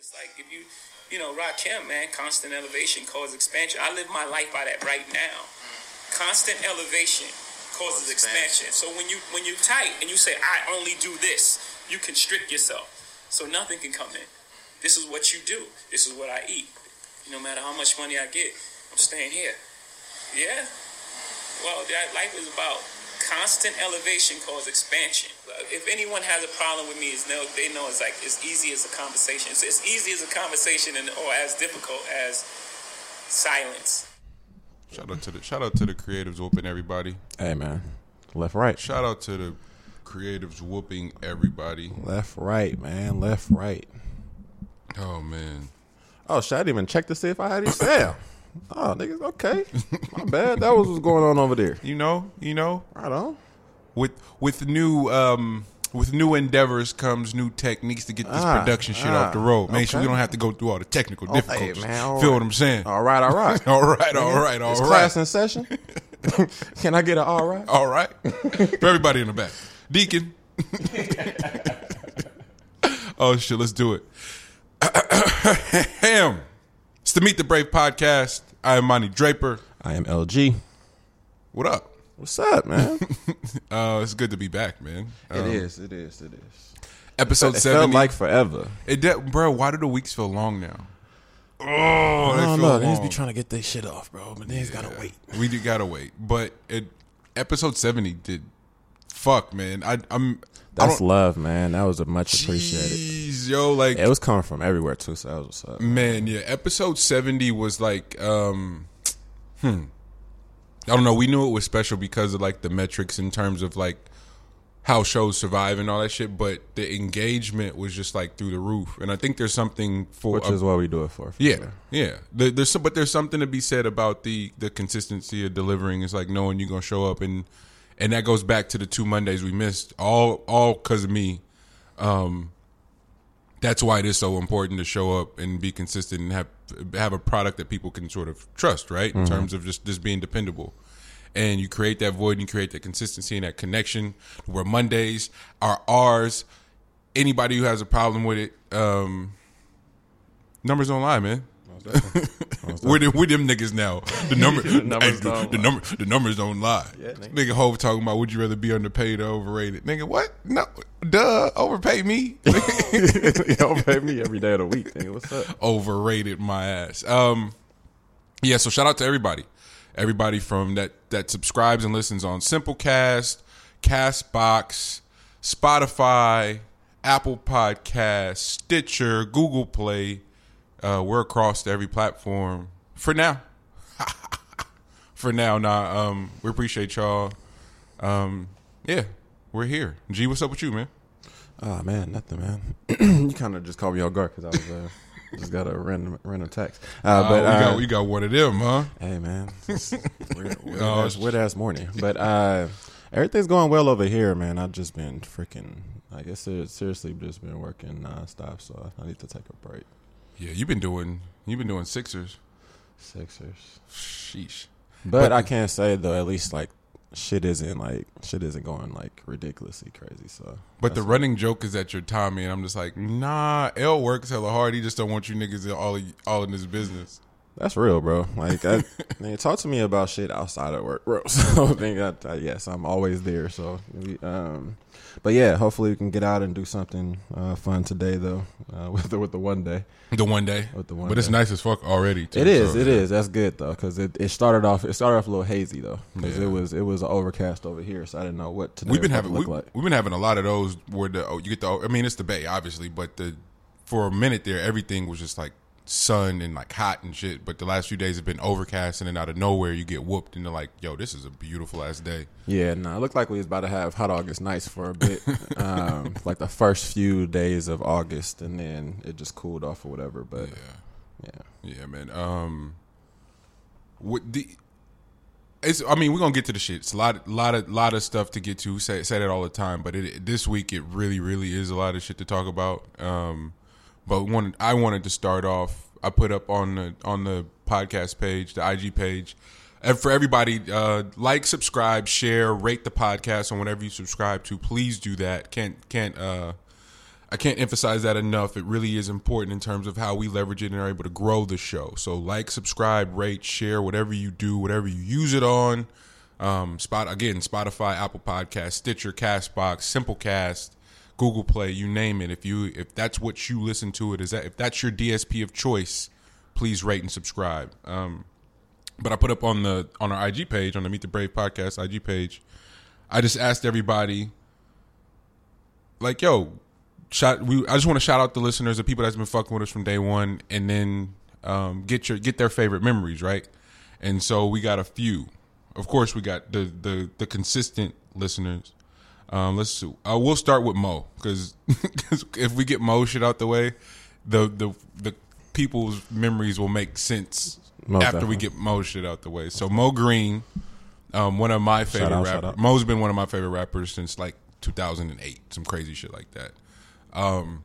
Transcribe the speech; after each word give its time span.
It's 0.00 0.16
like 0.16 0.32
if 0.40 0.48
you, 0.48 0.64
you 1.12 1.20
know, 1.20 1.36
rock 1.36 1.60
him, 1.60 1.84
man, 1.84 2.08
constant 2.16 2.56
elevation 2.56 3.04
causes 3.04 3.34
expansion. 3.34 3.84
I 3.84 3.92
live 3.92 4.08
my 4.08 4.24
life 4.24 4.48
by 4.48 4.64
that 4.64 4.80
right 4.80 5.04
now. 5.12 5.44
Constant 6.16 6.56
elevation 6.64 7.28
causes 7.76 8.08
expansion. 8.08 8.72
So 8.72 8.88
when 8.96 9.12
you 9.12 9.20
when 9.36 9.44
you 9.44 9.52
tight 9.60 9.92
and 10.00 10.08
you 10.08 10.16
say 10.16 10.40
I 10.40 10.72
only 10.72 10.96
do 11.04 11.12
this, 11.20 11.60
you 11.92 11.98
constrict 12.00 12.50
yourself. 12.50 12.88
So 13.28 13.44
nothing 13.44 13.76
can 13.76 13.92
come 13.92 14.08
in. 14.16 14.24
This 14.80 14.96
is 14.96 15.04
what 15.04 15.36
you 15.36 15.40
do. 15.44 15.68
This 15.92 16.08
is 16.08 16.16
what 16.16 16.32
I 16.32 16.48
eat. 16.48 16.72
No 17.30 17.36
matter 17.36 17.60
how 17.60 17.76
much 17.76 18.00
money 18.00 18.16
I 18.16 18.24
get, 18.24 18.56
I'm 18.88 18.96
staying 18.96 19.36
here. 19.36 19.52
Yeah. 20.32 20.64
Well, 21.60 21.84
that 21.92 22.16
life 22.16 22.32
is 22.40 22.48
about 22.48 22.80
constant 23.30 23.74
elevation 23.82 24.36
causes 24.46 24.68
expansion. 24.68 25.30
If 25.70 25.86
anyone 25.90 26.22
has 26.22 26.44
a 26.44 26.48
problem 26.56 26.88
with 26.88 26.98
me, 26.98 27.06
is 27.06 27.28
know 27.28 27.44
they 27.56 27.72
know 27.72 27.86
it's 27.86 28.00
like 28.00 28.14
as 28.24 28.44
easy 28.44 28.72
as 28.72 28.84
a 28.84 28.96
conversation. 28.96 29.52
It's 29.52 29.62
as 29.62 29.86
easy 29.86 30.12
as 30.12 30.22
a 30.22 30.34
conversation, 30.34 30.94
and 30.96 31.08
or 31.10 31.32
as 31.32 31.54
difficult 31.54 32.00
as 32.26 32.38
silence. 33.28 34.08
Shout 34.90 35.10
out 35.10 35.22
to 35.22 35.30
the 35.30 35.42
shout 35.42 35.62
out 35.62 35.76
to 35.76 35.86
the 35.86 35.94
creatives 35.94 36.40
whooping 36.40 36.66
everybody. 36.66 37.14
Hey 37.38 37.54
man, 37.54 37.82
left 38.34 38.54
right, 38.54 38.78
Shout 38.78 39.04
out 39.04 39.20
to 39.22 39.36
the 39.36 39.54
creatives 40.04 40.60
whooping 40.60 41.12
everybody. 41.22 41.92
left 42.02 42.36
right, 42.36 42.80
man, 42.80 43.20
left 43.20 43.48
right. 43.50 43.86
Oh 44.98 45.20
man. 45.20 45.68
Oh 46.28 46.40
should 46.40 46.66
I 46.66 46.68
even 46.68 46.86
check 46.86 47.06
to 47.06 47.14
see 47.14 47.28
if 47.28 47.38
I 47.38 47.48
had 47.48 47.62
any 47.62 47.72
sound. 47.72 48.16
Oh 48.74 48.94
niggas, 48.98 49.20
okay, 49.22 49.64
my 50.16 50.24
bad. 50.24 50.60
That 50.60 50.74
was 50.76 50.88
what's 50.88 51.00
going 51.00 51.22
on 51.24 51.38
over 51.38 51.54
there. 51.54 51.76
You 51.82 51.94
know, 51.94 52.30
you 52.40 52.54
know, 52.54 52.82
I 52.96 53.02
Right 53.02 53.12
on. 53.12 53.36
with 53.94 54.12
with 54.40 54.66
new 54.66 55.08
um 55.08 55.64
with 55.92 56.12
new 56.12 56.34
endeavors 56.34 56.92
comes 56.92 57.34
new 57.34 57.50
techniques 57.50 58.04
to 58.06 58.12
get 58.12 58.26
this 58.26 58.42
Ah, 58.42 58.58
production 58.60 58.94
shit 58.94 59.08
ah, 59.08 59.26
off 59.26 59.32
the 59.32 59.38
road. 59.40 59.70
Make 59.70 59.88
sure 59.88 60.00
we 60.00 60.06
don't 60.06 60.16
have 60.16 60.30
to 60.30 60.36
go 60.36 60.52
through 60.52 60.70
all 60.70 60.78
the 60.78 60.84
technical 60.84 61.28
Oh, 61.30 61.34
hey, 61.34 61.40
difficulties. 61.40 61.84
man, 61.84 62.00
all 62.04 62.20
Feel 62.20 62.30
right. 62.30 62.34
what 62.34 62.42
I'm 62.42 62.52
saying? 62.52 62.86
All 62.86 63.02
right, 63.02 63.22
all 63.22 63.34
right. 63.36 63.66
All 63.68 63.82
right, 63.86 64.16
all 64.16 64.40
right, 64.40 64.60
all 64.62 64.72
Is 64.72 64.80
right. 64.80 64.86
class 64.86 65.16
in 65.16 65.26
session? 65.26 65.66
Can 66.80 66.94
I 66.94 67.02
get 67.02 67.18
an 67.18 67.24
all 67.24 67.46
right? 67.46 67.66
All 67.68 67.86
right. 67.86 68.10
For 68.22 68.86
everybody 68.86 69.20
in 69.20 69.26
the 69.28 69.32
back. 69.32 69.50
Deacon. 69.90 70.34
oh 73.18 73.36
shit, 73.36 73.58
let's 73.58 73.72
do 73.72 73.94
it. 73.94 74.04
Ham. 76.00 76.40
It's 77.02 77.12
the 77.12 77.20
Meet 77.20 77.36
the 77.36 77.44
Brave 77.44 77.70
podcast. 77.70 78.42
I 78.62 78.76
am 78.76 78.84
Monty 78.84 79.08
Draper. 79.08 79.60
I 79.82 79.94
am 79.94 80.04
LG. 80.04 80.54
What 81.52 81.66
up? 81.66 81.90
What's 82.16 82.38
up, 82.38 82.66
man? 82.66 82.98
Uh, 83.70 84.00
it's 84.02 84.14
good 84.14 84.30
to 84.32 84.36
be 84.36 84.48
back, 84.48 84.80
man. 84.82 85.06
Um, 85.30 85.40
it 85.46 85.54
is, 85.54 85.78
it 85.78 85.92
is, 85.92 86.20
it 86.22 86.32
is. 86.34 86.74
Episode 87.18 87.54
It 87.54 87.60
seven. 87.60 87.80
felt 87.82 87.90
like 87.92 88.10
forever. 88.10 88.66
it 88.84 89.00
de- 89.00 89.18
bro, 89.18 89.50
why 89.52 89.70
do 89.70 89.76
the 89.76 89.86
weeks 89.86 90.12
feel 90.12 90.26
long 90.30 90.60
now? 90.60 90.86
Oh, 91.60 91.66
I 91.66 92.40
don't 92.46 92.60
know. 92.60 92.78
They 92.80 92.86
just 92.86 93.02
be 93.02 93.08
trying 93.08 93.28
to 93.28 93.32
get 93.34 93.48
their 93.48 93.62
shit 93.62 93.86
off, 93.86 94.10
bro. 94.10 94.34
But 94.36 94.48
they 94.48 94.58
just 94.58 94.72
gotta 94.72 94.92
wait. 94.98 95.14
We 95.38 95.46
do 95.46 95.60
gotta 95.60 95.86
wait. 95.86 96.12
But 96.18 96.52
it 96.68 96.86
episode 97.36 97.76
seventy 97.76 98.12
did 98.14 98.42
fuck, 99.14 99.54
man. 99.54 99.84
I 99.84 99.98
I'm 100.10 100.40
That's 100.88 101.00
love, 101.00 101.36
man. 101.36 101.72
That 101.72 101.82
was 101.82 102.00
a 102.00 102.04
much 102.04 102.42
appreciated. 102.42 102.90
Jeez, 102.90 103.48
yo, 103.48 103.72
like 103.72 103.98
It 103.98 104.08
was 104.08 104.18
coming 104.18 104.42
from 104.42 104.62
everywhere 104.62 104.94
too, 104.94 105.16
so 105.16 105.28
that 105.28 105.36
was 105.36 105.46
what's 105.46 105.64
up. 105.64 105.80
Man, 105.80 106.26
yeah, 106.26 106.40
episode 106.44 106.98
70 106.98 107.50
was 107.52 107.80
like 107.80 108.20
um 108.20 108.86
hmm. 109.60 109.84
I 110.88 110.94
don't 110.94 111.04
know, 111.04 111.14
we 111.14 111.26
knew 111.26 111.46
it 111.46 111.50
was 111.50 111.64
special 111.64 111.96
because 111.96 112.34
of 112.34 112.40
like 112.40 112.62
the 112.62 112.70
metrics 112.70 113.18
in 113.18 113.30
terms 113.30 113.62
of 113.62 113.76
like 113.76 114.10
how 114.82 115.02
shows 115.02 115.36
survive 115.36 115.78
and 115.78 115.90
all 115.90 116.00
that 116.00 116.10
shit, 116.10 116.38
but 116.38 116.60
the 116.74 116.94
engagement 116.94 117.76
was 117.76 117.94
just 117.94 118.14
like 118.14 118.36
through 118.36 118.50
the 118.50 118.58
roof. 118.58 118.98
And 118.98 119.12
I 119.12 119.16
think 119.16 119.36
there's 119.36 119.52
something 119.52 120.06
for 120.10 120.32
Which 120.32 120.48
is 120.48 120.62
what 120.62 120.78
we 120.78 120.88
do 120.88 121.04
it 121.04 121.10
for. 121.10 121.32
for 121.32 121.42
yeah, 121.42 121.56
sure. 121.56 121.72
yeah. 121.90 122.16
There, 122.32 122.50
there's 122.50 122.70
some, 122.70 122.82
but 122.82 122.94
there's 122.94 123.10
something 123.10 123.40
to 123.40 123.46
be 123.46 123.60
said 123.60 123.86
about 123.86 124.22
the 124.22 124.52
the 124.58 124.70
consistency 124.70 125.44
of 125.44 125.54
delivering. 125.54 126.02
It's 126.02 126.14
like 126.14 126.28
knowing 126.28 126.58
you're 126.58 126.68
gonna 126.68 126.82
show 126.82 127.10
up, 127.10 127.20
and 127.20 127.44
and 128.00 128.12
that 128.12 128.24
goes 128.24 128.42
back 128.42 128.68
to 128.70 128.78
the 128.78 128.86
two 128.86 129.04
Mondays 129.04 129.44
we 129.44 129.52
missed, 129.52 129.92
all 129.98 130.42
all 130.48 130.74
because 130.74 131.04
of 131.04 131.10
me. 131.10 131.40
Um, 131.98 132.52
that's 133.60 133.82
why 133.82 133.98
it 133.98 134.06
is 134.06 134.16
so 134.16 134.38
important 134.38 134.78
to 134.78 134.84
show 134.84 135.20
up 135.20 135.38
and 135.38 135.60
be 135.60 135.70
consistent 135.70 136.22
and 136.22 136.32
have 136.32 136.46
have 136.94 137.12
a 137.12 137.18
product 137.18 137.58
that 137.58 137.68
people 137.68 137.90
can 137.90 138.08
sort 138.08 138.28
of 138.28 138.46
trust, 138.54 138.90
right? 138.90 139.14
In 139.14 139.26
terms 139.26 139.52
of 139.52 139.64
just 139.64 139.84
just 139.84 140.02
being 140.02 140.18
dependable. 140.18 140.72
And 141.34 141.60
you 141.60 141.68
create 141.68 142.00
that 142.00 142.14
void 142.14 142.32
and 142.32 142.40
you 142.40 142.46
create 142.46 142.72
that 142.72 142.80
consistency 142.82 143.36
and 143.36 143.44
that 143.44 143.56
connection 143.56 144.14
where 144.46 144.64
Mondays 144.64 145.30
are 145.62 145.80
ours. 145.86 146.44
Anybody 147.14 147.56
who 147.56 147.64
has 147.64 147.80
a 147.80 147.86
problem 147.86 148.24
with 148.24 148.38
it, 148.38 148.52
um, 148.72 149.34
numbers 150.64 150.88
don't 150.88 151.02
lie, 151.02 151.18
man. 151.20 151.44
We're 152.82 152.98
them, 152.98 153.12
we're 153.14 153.26
them 153.26 153.46
niggas 153.48 153.72
now. 153.72 154.00
The 154.28 154.36
number, 154.36 154.62
numbers 154.82 155.18
hey, 155.18 155.20
don't 155.20 155.50
the, 155.50 155.56
lie. 155.58 155.62
number, 155.62 155.80
the 155.96 156.06
numbers 156.06 156.36
don't 156.36 156.60
lie. 156.60 156.86
Yeah, 156.98 157.08
nigga. 157.12 157.28
nigga 157.30 157.50
Hove 157.52 157.78
talking 157.78 158.02
about 158.02 158.18
would 158.18 158.32
you 158.32 158.40
rather 158.40 158.56
be 158.56 158.72
underpaid 158.72 159.20
or 159.20 159.24
overrated? 159.24 159.84
Nigga, 159.84 160.04
what? 160.04 160.32
No, 160.44 160.66
duh, 161.08 161.50
overpay 161.56 162.02
me. 162.02 162.36
Y'all 163.58 164.00
me 164.02 164.20
every 164.20 164.38
day 164.40 164.52
of 164.52 164.58
the 164.60 164.66
week. 164.66 164.92
Nigga. 164.94 165.12
What's 165.12 165.32
up? 165.32 165.62
overrated 165.62 166.40
my 166.40 166.66
ass. 166.66 167.04
Um, 167.04 167.52
yeah. 168.42 168.56
So 168.56 168.70
shout 168.70 168.86
out 168.86 168.98
to 168.98 169.04
everybody, 169.04 169.44
everybody 169.94 170.38
from 170.38 170.74
that 170.76 170.92
that 171.10 171.30
subscribes 171.30 171.84
and 171.84 171.92
listens 171.92 172.24
on 172.24 172.40
Simplecast, 172.40 173.42
Castbox, 173.82 175.00
Spotify, 175.42 176.60
Apple 177.04 177.36
Podcast, 177.38 178.38
Stitcher, 178.38 179.24
Google 179.24 179.66
Play. 179.66 180.22
Uh, 180.82 181.02
we're 181.04 181.20
across 181.20 181.66
every 181.66 181.86
platform 181.88 182.68
for 182.94 183.12
now. 183.14 183.42
for 185.14 185.32
now, 185.32 185.58
nah. 185.58 186.08
Um, 186.08 186.30
we 186.42 186.50
appreciate 186.50 186.96
y'all. 186.96 187.32
Um, 188.00 188.48
yeah, 188.86 189.04
we're 189.52 189.66
here. 189.66 189.96
G, 190.10 190.26
what's 190.26 190.40
up 190.42 190.50
with 190.50 190.62
you, 190.62 190.72
man? 190.72 190.88
Oh 191.62 191.82
man, 191.82 192.12
nothing, 192.12 192.40
man. 192.40 192.74
you 193.28 193.34
kind 193.34 193.54
of 193.54 193.64
just 193.64 193.78
called 193.78 193.94
me 193.94 194.00
off 194.00 194.14
guard 194.14 194.34
because 194.34 194.44
I 194.46 194.48
was 194.48 194.70
uh, 194.70 194.88
just 195.38 195.52
got 195.52 195.66
a 195.66 195.76
random 195.76 196.18
random 196.22 196.48
text. 196.48 196.82
Uh, 197.04 197.28
but 197.28 197.42
we 197.42 197.46
uh, 197.46 197.60
got 197.60 197.76
we 197.76 197.86
got 197.86 198.06
one 198.06 198.22
of 198.22 198.30
them, 198.30 198.60
huh? 198.60 198.84
hey 198.98 199.18
man, 199.18 199.50
it's 199.68 199.92
weird, 200.34 200.62
weird, 200.64 200.80
Oh, 200.80 201.04
ass, 201.04 201.18
weird 201.18 201.34
ass 201.34 201.54
morning. 201.54 201.88
But 202.00 202.16
uh, 202.16 202.68
everything's 203.12 203.46
going 203.46 203.70
well 203.70 203.90
over 203.90 204.04
here, 204.04 204.34
man. 204.34 204.58
I've 204.58 204.72
just 204.72 204.94
been 204.94 205.20
freaking. 205.20 205.76
I 206.12 206.22
guess 206.22 206.40
seriously 206.40 207.14
just 207.20 207.40
been 207.42 207.60
working 207.60 207.98
nonstop, 208.02 208.60
so 208.60 208.90
I 209.00 209.06
need 209.06 209.18
to 209.20 209.26
take 209.28 209.44
a 209.48 209.66
break. 209.68 209.84
Yeah, 210.40 210.52
you've 210.52 210.68
been 210.68 210.80
doing 210.80 211.20
you've 211.46 211.58
been 211.58 211.68
doing 211.68 211.84
Sixers. 211.84 212.38
Sixers. 212.96 213.78
Sheesh. 213.90 214.66
But, 215.04 215.20
But- 215.20 215.32
I 215.32 215.42
can't 215.42 215.70
say 215.70 215.94
though. 215.96 216.14
At 216.14 216.26
least 216.26 216.52
like 216.52 216.70
shit 217.12 217.44
isn't 217.44 217.78
like 217.78 218.06
shit 218.22 218.42
isn't 218.42 218.64
going 218.64 218.92
like 218.94 219.22
ridiculously 219.26 219.92
crazy. 219.92 220.28
So, 220.28 220.58
But 220.80 220.94
the 220.94 221.02
running 221.02 221.36
joke 221.36 221.62
is 221.62 221.72
that 221.74 221.92
you're 221.92 222.02
Tommy, 222.02 222.44
and 222.44 222.52
I'm 222.52 222.62
just 222.62 222.76
like, 222.76 222.96
nah. 222.96 223.70
L 223.76 224.00
works 224.00 224.30
hella 224.30 224.50
hard. 224.50 224.72
He 224.74 224.80
just 224.80 224.96
don't 224.96 225.10
want 225.10 225.28
you 225.28 225.34
niggas 225.34 225.66
in 225.66 225.72
all 225.72 225.98
all 226.26 226.42
in 226.44 226.52
his 226.52 226.66
business. 226.66 227.20
That's 227.56 227.76
real, 227.76 228.00
bro. 228.00 228.26
Like, 228.36 228.64
I, 228.64 228.82
man, 229.20 229.36
talk 229.36 229.58
to 229.60 229.68
me 229.68 229.80
about 229.80 230.08
shit 230.08 230.30
outside 230.30 230.72
of 230.72 230.82
work, 230.84 231.04
bro. 231.04 231.22
So, 231.28 231.66
I 231.66 231.72
think 231.74 231.98
I, 231.98 232.28
I, 232.30 232.34
yes, 232.36 232.66
I'm 232.66 232.86
always 232.86 233.22
there. 233.22 233.48
So, 233.50 233.80
um, 234.22 234.76
but 235.22 235.34
yeah, 235.34 235.56
hopefully 235.56 235.90
we 235.90 235.96
can 235.96 236.10
get 236.10 236.22
out 236.22 236.42
and 236.42 236.54
do 236.54 236.64
something 236.64 237.18
uh, 237.34 237.56
fun 237.56 237.84
today, 237.84 238.16
though, 238.16 238.44
uh, 238.72 238.90
with 238.92 239.10
the 239.10 239.18
with 239.18 239.32
the 239.32 239.38
one 239.38 239.62
day. 239.64 239.84
The 240.12 240.24
one 240.24 240.44
day, 240.44 240.68
With 240.74 240.88
the 240.88 240.94
one 240.96 241.08
but 241.08 241.18
it's 241.18 241.28
day. 241.28 241.32
nice 241.32 241.50
as 241.52 241.60
fuck 241.60 241.84
already. 241.84 242.26
Too, 242.26 242.40
It 242.40 242.46
is, 242.48 242.72
so- 242.72 242.78
it 242.78 242.86
is. 242.88 243.10
That's 243.10 243.28
good 243.28 243.58
though, 243.58 243.70
because 243.70 243.98
it, 243.98 244.16
it 244.18 244.30
started 244.30 244.64
off 244.66 244.84
it 244.84 244.94
started 244.94 245.18
off 245.18 245.26
a 245.26 245.30
little 245.30 245.44
hazy 245.44 245.80
though, 245.80 246.00
because 246.16 246.38
Yeah. 246.38 246.44
it 246.44 246.48
was 246.48 246.72
it 246.72 246.80
was 246.80 247.02
overcast 247.02 247.66
over 247.66 247.80
here, 247.82 248.06
so 248.06 248.18
I 248.18 248.22
didn't 248.22 248.38
know 248.38 248.50
what 248.50 248.74
today 248.76 248.90
We've 248.92 249.00
been 249.02 249.10
was 249.12 249.16
having 249.16 249.32
We, 249.34 249.44
like. 249.44 249.66
We've 249.74 249.84
been 249.84 249.92
having 249.92 250.12
a 250.12 250.18
lot 250.18 250.38
of 250.38 250.44
those 250.44 250.76
where 250.90 251.08
the 251.08 251.26
oh, 251.26 251.38
you 251.38 251.50
get 251.50 251.60
the 251.60 251.68
I 251.68 251.88
mean 251.88 252.04
it's 252.04 252.14
the 252.16 252.24
Bay 252.24 252.46
obviously, 252.46 252.88
but 252.88 253.16
the 253.18 253.36
for 253.84 254.06
a 254.06 254.10
minute 254.10 254.44
there 254.44 254.60
everything 254.60 255.06
was 255.08 255.18
just 255.20 255.36
like 255.38 255.52
sun 255.90 256.40
and 256.40 256.54
like 256.54 256.72
hot 256.72 257.02
and 257.02 257.16
shit. 257.16 257.44
But 257.44 257.58
the 257.58 257.64
last 257.64 257.88
few 257.88 257.96
days 257.96 258.14
have 258.14 258.24
been 258.24 258.38
overcast 258.38 259.00
and 259.00 259.08
then 259.08 259.16
out 259.16 259.28
of 259.28 259.36
nowhere 259.36 259.72
you 259.72 259.84
get 259.84 260.04
whooped 260.04 260.36
and 260.36 260.44
they're 260.44 260.52
like, 260.52 260.70
yo, 260.80 260.94
this 260.94 261.14
is 261.14 261.24
a 261.24 261.30
beautiful 261.30 261.82
ass 261.82 261.98
day. 261.98 262.26
Yeah, 262.46 262.74
no, 262.74 262.96
it 262.96 263.00
looked 263.00 263.16
like 263.16 263.28
we 263.28 263.38
was 263.38 263.46
about 263.46 263.62
to 263.62 263.68
have 263.68 263.94
hot 263.94 264.08
August 264.08 264.40
nights 264.40 264.68
for 264.68 264.90
a 264.90 264.94
bit, 264.94 265.20
um, 265.56 266.14
like 266.24 266.38
the 266.38 266.46
first 266.46 266.94
few 266.94 267.26
days 267.26 267.66
of 267.66 267.82
August, 267.82 268.40
and 268.40 268.58
then 268.60 269.02
it 269.04 269.16
just 269.16 269.34
cooled 269.34 269.64
off 269.64 269.84
or 269.84 269.88
whatever. 269.88 270.22
But 270.22 270.48
Yeah. 270.50 271.24
yeah, 271.24 271.74
Yeah, 271.80 271.86
man. 271.86 272.10
Um, 272.10 272.76
what 273.98 274.32
the? 274.32 274.48
It's. 275.62 275.82
I 275.86 275.94
mean, 275.96 276.12
we're 276.12 276.20
gonna 276.20 276.32
get 276.32 276.46
to 276.46 276.52
the 276.52 276.58
shit. 276.58 276.76
It's 276.76 276.92
a 276.94 276.96
lot, 276.96 277.26
lot 277.28 277.54
of, 277.54 277.68
lot 277.68 277.92
of 277.94 278.02
stuff 278.02 278.30
to 278.30 278.40
get 278.40 278.58
to. 278.60 278.78
Say, 278.78 279.02
say 279.02 279.18
that 279.18 279.28
all 279.28 279.42
the 279.42 279.48
time, 279.50 279.82
but 279.82 279.94
it, 279.94 280.24
this 280.24 280.46
week 280.48 280.72
it 280.72 280.82
really, 280.82 281.20
really 281.20 281.52
is 281.52 281.68
a 281.68 281.74
lot 281.74 281.94
of 281.96 282.02
shit 282.02 282.16
to 282.18 282.24
talk 282.24 282.46
about. 282.46 282.84
Um, 282.98 283.52
but 284.10 284.24
one, 284.24 284.56
I 284.58 284.74
wanted 284.74 285.04
to 285.04 285.10
start 285.10 285.44
off. 285.44 285.88
I 286.02 286.10
put 286.10 286.32
up 286.32 286.50
on 286.50 286.74
the 286.74 286.94
on 287.04 287.22
the 287.22 287.46
podcast 287.64 288.18
page, 288.18 288.54
the 288.54 288.68
IG 288.68 288.96
page, 288.96 289.36
and 289.82 289.96
for 289.96 290.10
everybody, 290.10 290.60
uh, 290.68 291.04
like, 291.16 291.46
subscribe, 291.46 292.08
share, 292.08 292.52
rate 292.52 292.82
the 292.82 292.90
podcast 292.90 293.52
on 293.52 293.60
whatever 293.60 293.84
you 293.84 293.90
subscribe 293.90 294.42
to. 294.44 294.58
Please 294.58 294.98
do 294.98 295.14
that. 295.14 295.52
Can't 295.52 295.88
can't 295.88 296.18
uh, 296.18 296.54
I 297.30 297.36
can't 297.36 297.60
emphasize 297.60 298.02
that 298.02 298.16
enough. 298.16 298.56
It 298.56 298.64
really 298.64 298.96
is 298.96 299.08
important 299.08 299.52
in 299.52 299.60
terms 299.60 299.86
of 299.86 299.96
how 299.96 300.16
we 300.16 300.26
leverage 300.26 300.64
it 300.64 300.72
and 300.72 300.80
are 300.80 300.88
able 300.88 301.04
to 301.04 301.10
grow 301.10 301.44
the 301.44 301.56
show. 301.56 301.94
So 301.96 302.16
like, 302.16 302.50
subscribe, 302.50 303.16
rate, 303.16 303.44
share, 303.44 303.80
whatever 303.80 304.12
you 304.12 304.32
do, 304.32 304.58
whatever 304.58 304.88
you 304.88 305.00
use 305.00 305.34
it 305.34 305.44
on. 305.44 305.86
Um, 306.40 306.80
spot 306.80 307.08
again, 307.08 307.36
Spotify, 307.36 307.94
Apple 307.96 308.22
Podcast, 308.26 308.72
Stitcher, 308.72 309.12
Castbox, 309.12 309.82
Simplecast, 309.82 310.70
Google 311.20 311.44
Play, 311.44 311.70
you 311.70 311.86
name 311.86 312.22
it. 312.22 312.30
If 312.30 312.46
you 312.46 312.72
if 312.74 312.94
that's 312.94 313.20
what 313.20 313.50
you 313.50 313.60
listen 313.60 313.92
to 313.92 314.14
it 314.14 314.22
is 314.22 314.30
that 314.30 314.46
if 314.46 314.56
that's 314.56 314.82
your 314.82 314.90
DSP 314.90 315.42
of 315.42 315.52
choice, 315.52 316.08
please 316.54 316.82
rate 316.82 317.02
and 317.02 317.10
subscribe. 317.10 317.72
Um, 317.84 318.24
but 318.98 319.12
I 319.12 319.16
put 319.16 319.30
up 319.30 319.44
on 319.44 319.62
the 319.62 319.86
on 320.00 320.12
our 320.12 320.28
IG 320.28 320.48
page 320.48 320.76
on 320.76 320.82
the 320.82 320.88
Meet 320.88 321.02
the 321.02 321.08
Brave 321.08 321.34
podcast 321.34 321.76
IG 321.82 322.04
page. 322.04 322.40
I 323.10 323.20
just 323.20 323.38
asked 323.38 323.66
everybody, 323.66 324.30
like, 325.98 326.22
yo, 326.22 326.54
shout. 327.10 327.42
We 327.42 327.66
I 327.66 327.74
just 327.74 327.84
want 327.84 327.96
to 327.96 328.00
shout 328.00 328.18
out 328.18 328.32
the 328.32 328.40
listeners, 328.40 328.78
the 328.78 328.84
people 328.84 329.04
that's 329.04 329.16
been 329.16 329.26
fucking 329.26 329.52
with 329.52 329.62
us 329.62 329.68
from 329.68 329.84
day 329.84 329.98
one, 329.98 330.40
and 330.48 330.70
then 330.70 331.14
um, 331.44 331.84
get 331.86 332.08
your 332.08 332.16
get 332.16 332.38
their 332.38 332.48
favorite 332.48 332.82
memories, 332.82 333.20
right? 333.20 333.46
And 334.00 334.22
so 334.22 334.46
we 334.46 334.62
got 334.62 334.78
a 334.78 334.84
few. 334.84 335.26
Of 335.76 335.86
course, 335.86 336.14
we 336.14 336.22
got 336.22 336.50
the 336.50 336.72
the 336.80 337.10
the 337.18 337.26
consistent 337.26 337.94
listeners. 338.14 338.72
Um, 339.30 339.56
let's 339.56 339.70
see. 339.70 339.92
Uh, 340.04 340.18
we'll 340.18 340.36
start 340.36 340.64
with 340.64 340.76
Mo 340.76 341.06
because 341.16 341.54
if 342.36 342.52
we 342.52 342.64
get 342.64 342.80
Mo 342.80 343.04
shit 343.04 343.22
out 343.22 343.38
the 343.38 343.46
way, 343.46 343.74
the 344.26 344.48
the 344.48 344.74
the 344.96 345.14
people's 345.52 346.02
memories 346.10 346.58
will 346.58 346.68
make 346.68 346.98
sense 346.98 347.60
after 347.92 348.26
we 348.26 348.36
get 348.36 348.54
Mo 348.54 348.82
shit 348.82 349.04
out 349.04 349.22
the 349.22 349.30
way. 349.30 349.48
So 349.48 349.68
Mo 349.68 349.92
Green, 349.92 350.42
um, 351.14 351.38
one 351.38 351.50
of 351.50 351.62
my 351.62 351.84
favorite 351.84 352.12
out, 352.12 352.24
rappers. 352.24 352.58
Mo's 352.58 352.84
been 352.84 353.00
one 353.00 353.10
of 353.10 353.16
my 353.16 353.26
favorite 353.26 353.50
rappers 353.50 353.92
since 353.92 354.18
like 354.18 354.34
2008, 354.60 355.52
some 355.52 355.64
crazy 355.64 355.94
shit 355.94 356.12
like 356.12 356.30
that. 356.32 356.52
Um, 357.12 357.62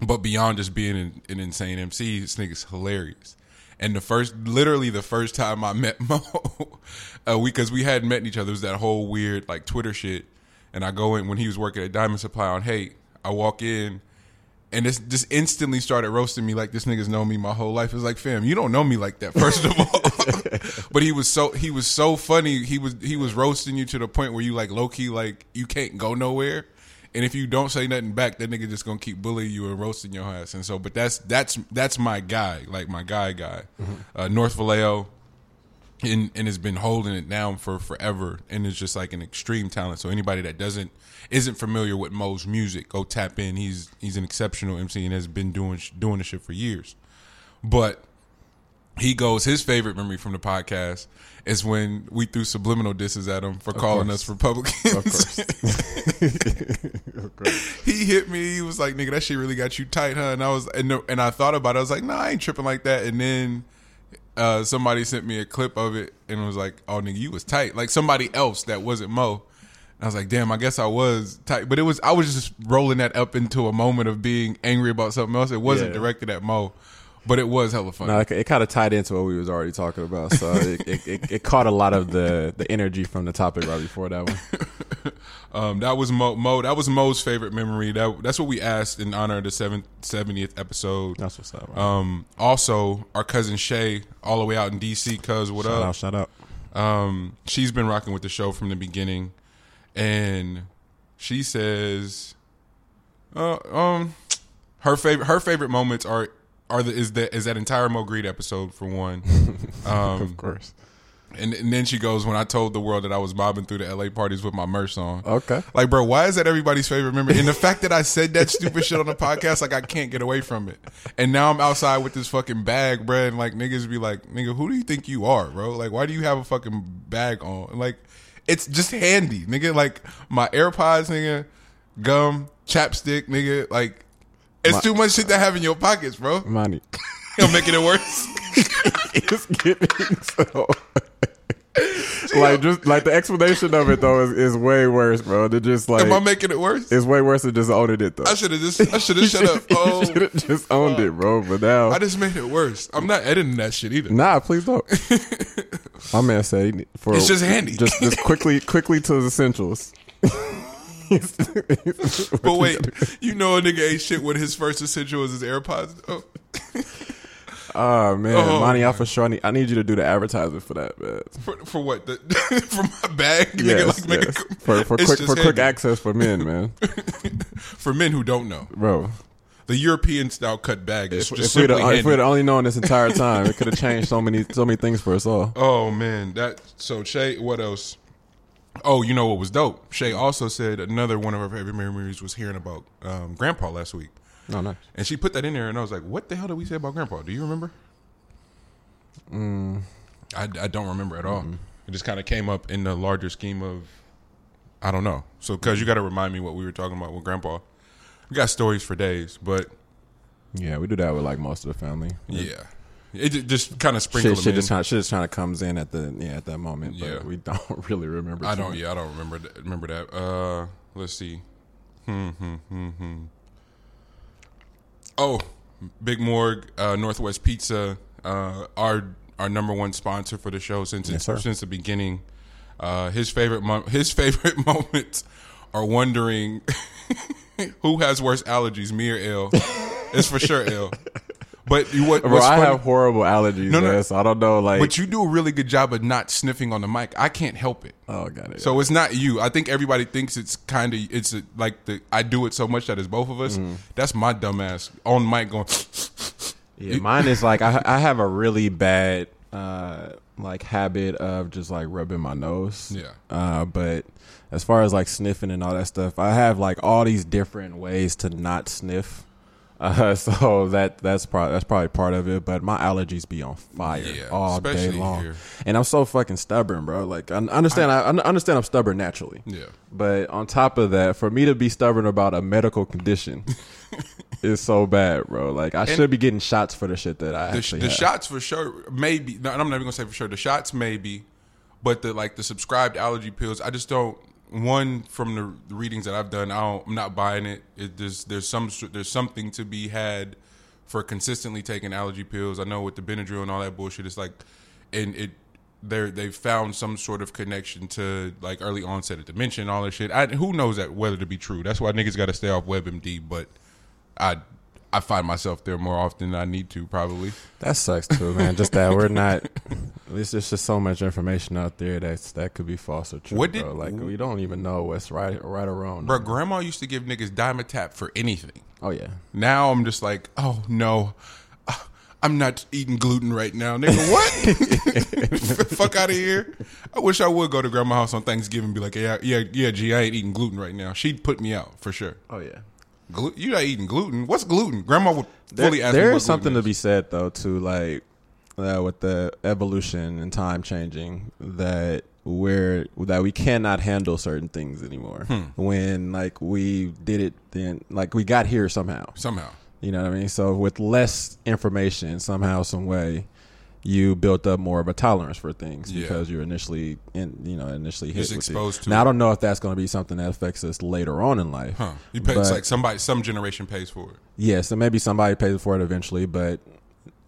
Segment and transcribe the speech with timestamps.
[0.00, 3.36] but beyond just being an, an insane MC, this nigga's hilarious.
[3.78, 6.20] And the first, literally the first time I met Mo,
[7.28, 9.92] uh, we because we hadn't met each other, it was that whole weird like Twitter
[9.92, 10.24] shit.
[10.72, 12.94] And I go in when he was working at Diamond Supply on Haight.
[13.24, 14.00] I walk in,
[14.72, 17.92] and this just instantly started roasting me like this nigga's known me my whole life.
[17.92, 20.88] It's like, fam, you don't know me like that, first of all.
[20.92, 22.64] but he was so he was so funny.
[22.64, 25.46] He was he was roasting you to the point where you like low key like
[25.52, 26.66] you can't go nowhere.
[27.14, 29.78] And if you don't say nothing back, that nigga just gonna keep bullying you and
[29.78, 30.54] roasting your ass.
[30.54, 33.64] And so, but that's that's that's my guy, like my guy guy,
[34.16, 35.08] uh, North Vallejo,
[36.02, 39.68] and and has been holding it down for forever, and is just like an extreme
[39.68, 39.98] talent.
[40.00, 40.90] So anybody that doesn't
[41.30, 43.56] isn't familiar with Mo's music, go tap in.
[43.56, 46.96] He's he's an exceptional MC and has been doing doing the shit for years.
[47.64, 48.04] But
[48.98, 51.06] he goes his favorite memory from the podcast
[51.46, 54.22] is when we threw subliminal disses at him for calling course.
[54.22, 54.94] us Republicans.
[54.94, 55.38] Of course.
[57.24, 57.82] of course.
[57.84, 58.54] he hit me.
[58.54, 60.92] He was like, "Nigga, that shit really got you tight, huh?" And I was, and,
[61.08, 61.78] and I thought about it.
[61.78, 63.64] I was like, "Nah, I ain't tripping like that." And then
[64.36, 67.44] uh, somebody sent me a clip of it and was like, "Oh, nigga, you was
[67.44, 69.42] tight." Like somebody else that wasn't Mo.
[70.00, 72.52] I was like, "Damn, I guess I was tight." But it was, I was just
[72.66, 75.50] rolling that up into a moment of being angry about something else.
[75.50, 76.00] It wasn't Yeah.
[76.00, 76.72] directed at Mo,
[77.26, 78.12] but it was hella funny.
[78.12, 80.86] No, it, it kind of tied into what we was already talking about, so it,
[80.88, 84.08] it, it, it caught a lot of the the energy from the topic right before
[84.08, 85.12] that one.
[85.54, 86.62] Um, that was Mo, Mo.
[86.62, 87.92] That was Mo's favorite memory.
[87.92, 91.18] That that's what we asked in honor of the seventh seventieth episode.
[91.18, 91.68] That's what's up.
[91.68, 91.78] man.
[91.78, 95.22] Um, also, our cousin Shay, all the way out in DC.
[95.22, 95.84] Cuz what shout up?
[95.88, 96.30] out, shout out.
[96.74, 99.32] Um, she's been rocking with the show from the beginning,
[99.94, 100.62] and
[101.18, 102.34] she says,
[103.36, 104.14] uh, um,
[104.80, 106.30] her favorite her favorite moments are
[106.72, 109.22] are the is that is that entire Mo Green episode for one,
[109.86, 110.72] um, Of course.
[111.38, 113.78] and and then she goes when I told the world that I was mobbing through
[113.78, 115.22] the LA parties with my merch on.
[115.24, 115.62] Okay.
[115.74, 117.38] Like, bro, why is that everybody's favorite memory?
[117.38, 120.10] And the fact that I said that stupid shit on the podcast, like, I can't
[120.10, 120.78] get away from it.
[121.16, 124.54] And now I'm outside with this fucking bag, bro, and like niggas be like, nigga,
[124.56, 125.70] who do you think you are, bro?
[125.70, 127.78] Like, why do you have a fucking bag on?
[127.78, 127.96] Like,
[128.48, 129.74] it's just handy, nigga.
[129.74, 131.46] Like my AirPods, nigga,
[132.02, 133.70] gum, chapstick, nigga.
[133.70, 134.04] Like,
[134.64, 136.40] it's My- too much shit to have in your pockets, bro.
[136.42, 136.80] Money.
[137.38, 138.26] You're making it worse.
[139.14, 139.88] it's getting
[140.22, 140.66] so.
[142.36, 145.48] like just like the explanation of it though is, is way worse, bro.
[145.48, 146.92] They're just like Am I making it worse?
[146.92, 148.24] it's way worse than just owning it though.
[148.26, 149.62] I should have just, I should have shut up.
[149.70, 151.40] Oh, should have just owned it, bro.
[151.40, 152.90] But now, I just made it worse.
[152.92, 154.10] I'm not editing that shit either.
[154.10, 154.84] nah, please don't.
[156.12, 157.72] My man said for It's just handy.
[157.72, 159.94] Just just quickly quickly to the essentials.
[162.42, 162.78] But wait,
[163.20, 166.00] you know a nigga ate shit when his first essential was his AirPods.
[166.08, 166.24] Oh,
[167.74, 170.74] Oh man, Oh, Monty Shaw, I need, I need you to do the advertisement for
[170.74, 171.20] that, man.
[171.40, 172.06] for, for what?
[172.06, 172.16] The,
[172.68, 173.48] for my bag?
[173.52, 174.44] Nigga, Yes, like, make yes.
[174.60, 176.72] for for quick for quick access for men, man.
[177.58, 179.10] For men who don't know, Bro,
[179.66, 182.76] the European style cut bag is if, just if we'd if we'd only known this
[182.76, 185.52] entire time, it could have changed so many so many things for us all.
[185.56, 187.38] Oh man, that so Shay.
[187.38, 187.96] What else?
[188.84, 189.92] Oh, you know what was dope?
[189.92, 193.92] Shay also said another one of her favorite memories was hearing about um, Grandpa last
[193.94, 194.08] week,
[194.48, 194.76] No, nice.
[194.94, 196.64] and she put that in there, and I was like, "What the hell did we
[196.64, 197.22] say about Grandpa?
[197.22, 197.70] Do you remember?"
[199.32, 199.82] Mm.
[200.34, 201.44] I, I don't remember at all.
[201.86, 203.86] It just kind of came up in the larger scheme of,
[204.80, 205.24] I don't know.
[205.40, 207.58] So, because you got to remind me what we were talking about with Grandpa.
[208.30, 209.66] We got stories for days, but
[210.54, 212.10] Yeah, we do that with like most of the family.
[212.28, 212.62] yeah,
[213.14, 214.56] it just kind of sprinkled Shit, shit in.
[214.56, 216.98] just kind shit just kind of comes in at the yeah at that moment.
[216.98, 217.22] But Yeah.
[217.22, 218.46] we don't really remember.
[218.46, 218.70] I don't.
[218.70, 218.78] much.
[218.78, 219.38] Yeah, I don't remember.
[219.38, 220.14] That, remember that.
[220.14, 221.42] Uh, let's see.
[222.06, 222.28] Hmm.
[222.30, 222.54] Hmm.
[222.68, 222.88] Hmm.
[222.88, 223.22] Hmm.
[225.18, 225.40] Oh,
[226.02, 229.04] Big Morg, uh, Northwest Pizza, uh, our
[229.38, 231.36] our number one sponsor for the show since Yes, sir.
[231.38, 232.22] since the beginning.
[232.80, 235.24] Uh, his favorite mo- his favorite moments
[235.74, 236.60] are wondering
[237.82, 239.50] who has worse allergies, me or L,
[240.12, 240.90] it's for sure L.
[241.72, 242.22] But you what?
[242.22, 243.92] Bro, I funny- have horrible allergies, No, no.
[243.92, 244.60] man, so I don't know.
[244.60, 247.14] Like, but you do a really good job of not sniffing on the mic.
[247.18, 247.94] I can't help it.
[248.08, 248.60] oh, got it.
[248.60, 249.40] So it's not you.
[249.40, 252.68] I think everybody thinks it's kind of it's a, like the I do it so
[252.68, 253.56] much that it's both of us.
[253.56, 253.76] Mm-hmm.
[253.94, 255.64] That's my dumbass on mic going.
[256.76, 261.70] Yeah, mine is like I I have a really bad uh like habit of just
[261.70, 262.92] like rubbing my nose.
[262.94, 263.12] Yeah.
[263.30, 264.04] Uh but
[264.50, 267.76] as far as like sniffing and all that stuff, I have like all these different
[267.76, 269.24] ways to not sniff.
[269.82, 273.56] Uh, so that that's probably that's probably part of it, but my allergies be on
[273.56, 275.34] fire Yeah, all day long, here.
[275.66, 277.04] and I'm so fucking stubborn, bro.
[277.04, 279.64] Like I understand, I, I understand I'm stubborn naturally, Yeah.
[279.90, 283.44] but on top of that, for me to be stubborn about a medical condition
[284.42, 285.50] is so bad, bro.
[285.52, 287.96] Like I should be getting shots for the shit that I The, actually the have.
[287.96, 289.36] shots for sure, maybe.
[289.38, 290.28] No, I'm not even gonna say for sure.
[290.28, 291.24] The shots maybe,
[291.82, 294.16] but the like the subscribed allergy pills, I just don't.
[294.52, 295.34] One from
[295.68, 297.62] the, readings that I've done, I I'm not buying it.
[297.76, 297.96] it.
[297.96, 300.36] There's there's some there's something to be had
[300.84, 302.60] for consistently taking allergy pills.
[302.60, 304.32] I know with the Benadryl and all that bullshit, it's like,
[304.92, 305.30] and it
[305.82, 309.82] they they've found some sort of connection to like early onset of dementia and all
[309.82, 310.10] that shit.
[310.10, 311.62] I, who knows that whether to be true?
[311.62, 313.22] That's why niggas got to stay off WebMD.
[313.28, 313.48] But
[314.18, 314.38] I
[314.92, 317.32] I find myself there more often than I need to probably.
[317.60, 318.56] That sucks too, man.
[318.56, 319.44] Just that we're not.
[319.44, 323.20] At least There's just, so much information out there that's that could be false or
[323.20, 323.38] true.
[323.38, 323.72] What did- bro.
[323.72, 326.04] like we don't even know what's right, right or wrong.
[326.04, 328.62] Bro, grandma used to give niggas Dimetapp for anything.
[328.82, 331.14] Oh yeah, Now I'm just like, oh no,
[332.22, 334.12] I'm not eating gluten right now, nigga.
[334.12, 335.40] What?
[335.70, 336.54] Fuck out of here.
[336.94, 339.42] I wish I would go to grandma's house on Thanksgiving and be like, yeah, yeah,
[339.52, 340.92] yeah, gee, I ain't eating gluten right now.
[340.92, 342.16] She'd put me out for sure.
[342.30, 342.58] oh yeah.
[343.12, 344.26] Glu- you not eating gluten?
[344.26, 344.82] What's gluten?
[344.82, 347.58] Grandma would There, fully ask me there is something gluten to be said though, to
[347.58, 348.02] like
[348.58, 354.82] uh, with the evolution and time changing that we're that we cannot handle certain things
[354.82, 355.24] anymore.
[355.26, 355.42] Hmm.
[355.56, 359.12] When like we did it, then like we got here somehow.
[359.14, 359.50] somehow.
[359.80, 360.28] You know what I mean?
[360.28, 363.26] So with less information, somehow, some way,
[363.84, 366.02] you built up more of a tolerance for things Yeah.
[366.02, 368.36] because you're initially, in, you know, initially hit with it.
[368.36, 369.00] exposed to Now it.
[369.00, 371.50] I don't know if that's going to be something that affects us later on in
[371.50, 371.76] life.
[371.78, 371.92] Huh.
[372.12, 374.16] You pay, it's like somebody, some generation pays for it.
[374.36, 376.60] Yes, and maybe somebody pays for it eventually, but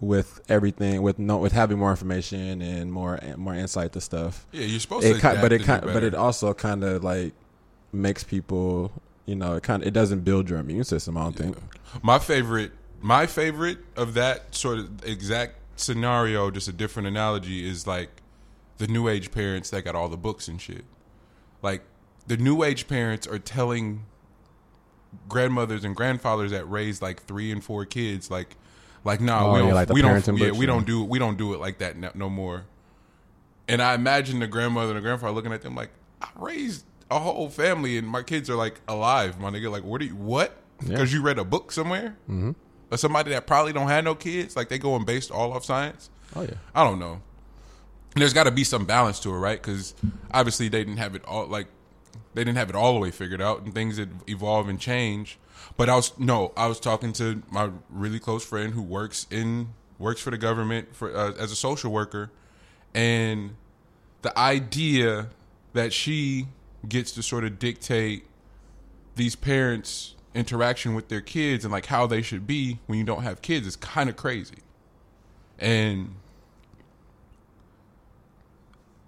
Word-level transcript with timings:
with 0.01 0.43
everything, 0.49 1.03
with 1.03 1.19
no, 1.19 1.39
with 1.39 1.53
having 1.53 1.79
more 1.79 1.91
information 1.91 2.61
and 2.63 2.93
more 2.93 3.19
more 3.37 3.55
insight 3.55 3.93
to 3.95 4.01
stuff, 4.01 4.47
Yeah, 4.53 4.65
you're 4.67 4.79
supposed 4.81 5.07
it 5.07 5.15
to. 5.15 5.21
ki- 5.21 5.27
adapt 5.29 5.41
but 5.43 5.53
it 5.53 5.63
kind, 5.63 5.83
but 5.83 6.03
it 6.03 6.15
also 6.15 6.53
kind 6.55 6.85
of 6.85 7.03
like 7.03 7.33
makes 7.93 8.23
people, 8.23 8.93
you 9.27 9.35
know, 9.35 9.55
it 9.55 9.63
kind 9.63 9.83
of 9.83 9.89
it 9.89 9.93
doesn't 9.93 10.21
build 10.21 10.51
your 10.51 10.59
immune 10.59 10.85
system. 10.85 11.17
I 11.17 11.23
don't 11.25 11.37
think. 11.37 11.57
My 12.03 12.19
favorite, 12.19 12.73
my 13.01 13.27
favorite 13.27 13.79
of 13.97 14.15
that 14.15 14.55
sort 14.55 14.79
of 14.79 15.05
exact 15.05 15.57
scenario, 15.77 16.51
just 16.51 16.69
a 16.69 16.73
different 16.73 17.09
analogy, 17.09 17.69
is 17.69 17.87
like 17.87 18.23
the 18.79 18.87
new 18.87 19.09
age 19.09 19.31
parents 19.31 19.71
that 19.71 19.85
got 19.85 19.95
all 19.95 20.09
the 20.09 20.17
books 20.17 20.49
and 20.49 20.61
shit. 20.61 20.85
Like 21.63 21.83
the 22.27 22.37
new 22.37 22.63
age 22.63 22.89
parents 22.89 23.27
are 23.27 23.39
telling 23.39 24.05
grandmothers 25.29 25.85
and 25.85 25.95
grandfathers 25.95 26.51
that 26.51 26.69
raised 26.71 27.03
like 27.03 27.23
three 27.23 27.53
and 27.53 27.63
four 27.63 27.85
kids, 27.85 28.31
like, 28.31 28.57
like 29.05 29.21
nah, 29.21 29.47
Oh, 29.47 29.53
we 29.53 29.59
don't, 29.61 29.75
like 29.75 29.89
the 29.89 29.95
we 29.95 30.03
don't, 30.03 30.39
yeah, 30.39 30.51
we 30.51 30.67
don't 30.67 30.87
do, 30.87 31.05
we 31.05 31.19
don't 31.19 31.37
do 31.39 31.55
it 31.55 31.61
like 31.61 31.79
that 31.79 31.97
no, 31.97 32.11
no 32.15 32.29
more. 32.29 32.65
And 33.69 33.81
I 33.81 33.95
imagine 33.95 34.41
the 34.41 34.47
grandmother 34.47 34.89
and 34.91 34.97
the 34.99 35.03
grandfather 35.03 35.33
looking 35.33 35.53
at 35.53 35.63
them 35.63 35.75
like, 35.75 35.91
I 36.21 36.29
raised 36.37 36.85
a 37.11 37.19
whole 37.19 37.49
family 37.49 37.97
and 37.99 38.09
my 38.09 38.23
kids 38.23 38.51
are 38.51 38.57
like 38.57 38.81
alive, 38.89 39.39
my 39.39 39.51
nigga. 39.51 39.71
Like, 39.71 39.85
what 39.85 40.01
do 40.01 40.07
you, 40.07 40.17
what? 40.17 40.57
Because 40.87 41.13
you 41.13 41.23
read 41.23 41.39
a 41.39 41.45
book 41.45 41.71
somewhere? 41.73 42.17
Mm-hmm. 42.29 42.53
Or 42.91 42.97
somebody 42.97 43.31
that 43.31 43.47
probably 43.47 43.73
don't 43.73 43.89
have 43.89 44.05
no 44.05 44.15
kids? 44.15 44.57
Like, 44.57 44.69
they 44.69 44.79
going 44.79 45.05
based 45.05 45.31
all 45.31 45.53
off 45.53 45.65
science? 45.65 46.11
Oh 46.37 46.43
yeah. 46.43 46.55
I 46.75 46.85
don't 46.85 46.99
know. 46.99 47.21
There's 48.15 48.33
got 48.33 48.45
to 48.45 48.51
be 48.51 48.65
some 48.65 48.85
balance 48.85 49.19
to 49.21 49.31
it, 49.31 49.39
right? 49.39 49.61
Because 49.61 49.95
obviously 50.31 50.69
they 50.69 50.85
didn't 50.85 50.99
have 50.99 51.15
it 51.15 51.25
all, 51.25 51.47
like, 51.47 51.67
they 52.35 52.45
didn't 52.45 52.59
have 52.59 52.71
it 52.71 52.77
all 52.77 52.95
the 52.95 53.01
way 53.01 53.11
figured 53.11 53.43
out 53.43 53.63
and 53.63 53.75
things 53.75 53.97
that 53.97 54.09
evolve 54.29 54.69
and 54.69 54.79
change. 54.79 55.39
But 55.77 55.89
I 55.89 55.97
was, 55.97 56.17
no, 56.19 56.53
I 56.57 56.67
was 56.67 56.79
talking 56.79 57.13
to 57.15 57.43
my 57.51 57.71
really 57.91 58.21
close 58.21 58.45
friend 58.45 58.75
who 58.75 58.83
works 58.83 59.27
in, 59.31 59.71
works 59.99 60.21
for 60.21 60.31
the 60.31 60.39
government 60.39 60.95
for 60.95 61.17
uh, 61.17 61.33
as 61.39 61.51
a 61.51 61.57
social 61.57 61.91
worker 61.91 62.31
and 62.95 63.57
the 64.23 64.37
idea 64.39 65.29
that 65.73 65.93
she 65.93 66.47
gets 66.89 67.13
to 67.13 67.23
sort 67.23 67.45
of 67.45 67.59
dictate 67.59 68.25
these 69.17 69.35
parents 69.37 70.14
interaction 70.35 70.95
with 70.95 71.09
their 71.09 71.21
kids 71.21 71.65
and 71.65 71.73
like 71.73 71.87
how 71.87 72.07
they 72.07 72.23
should 72.23 72.47
be 72.47 72.79
when 72.87 72.99
you 72.99 73.05
don't 73.05 73.23
have 73.23 73.41
kids 73.43 73.67
is 73.67 73.77
kind 73.77 74.11
of 74.11 74.17
crazy. 74.17 74.59
And 75.59 76.17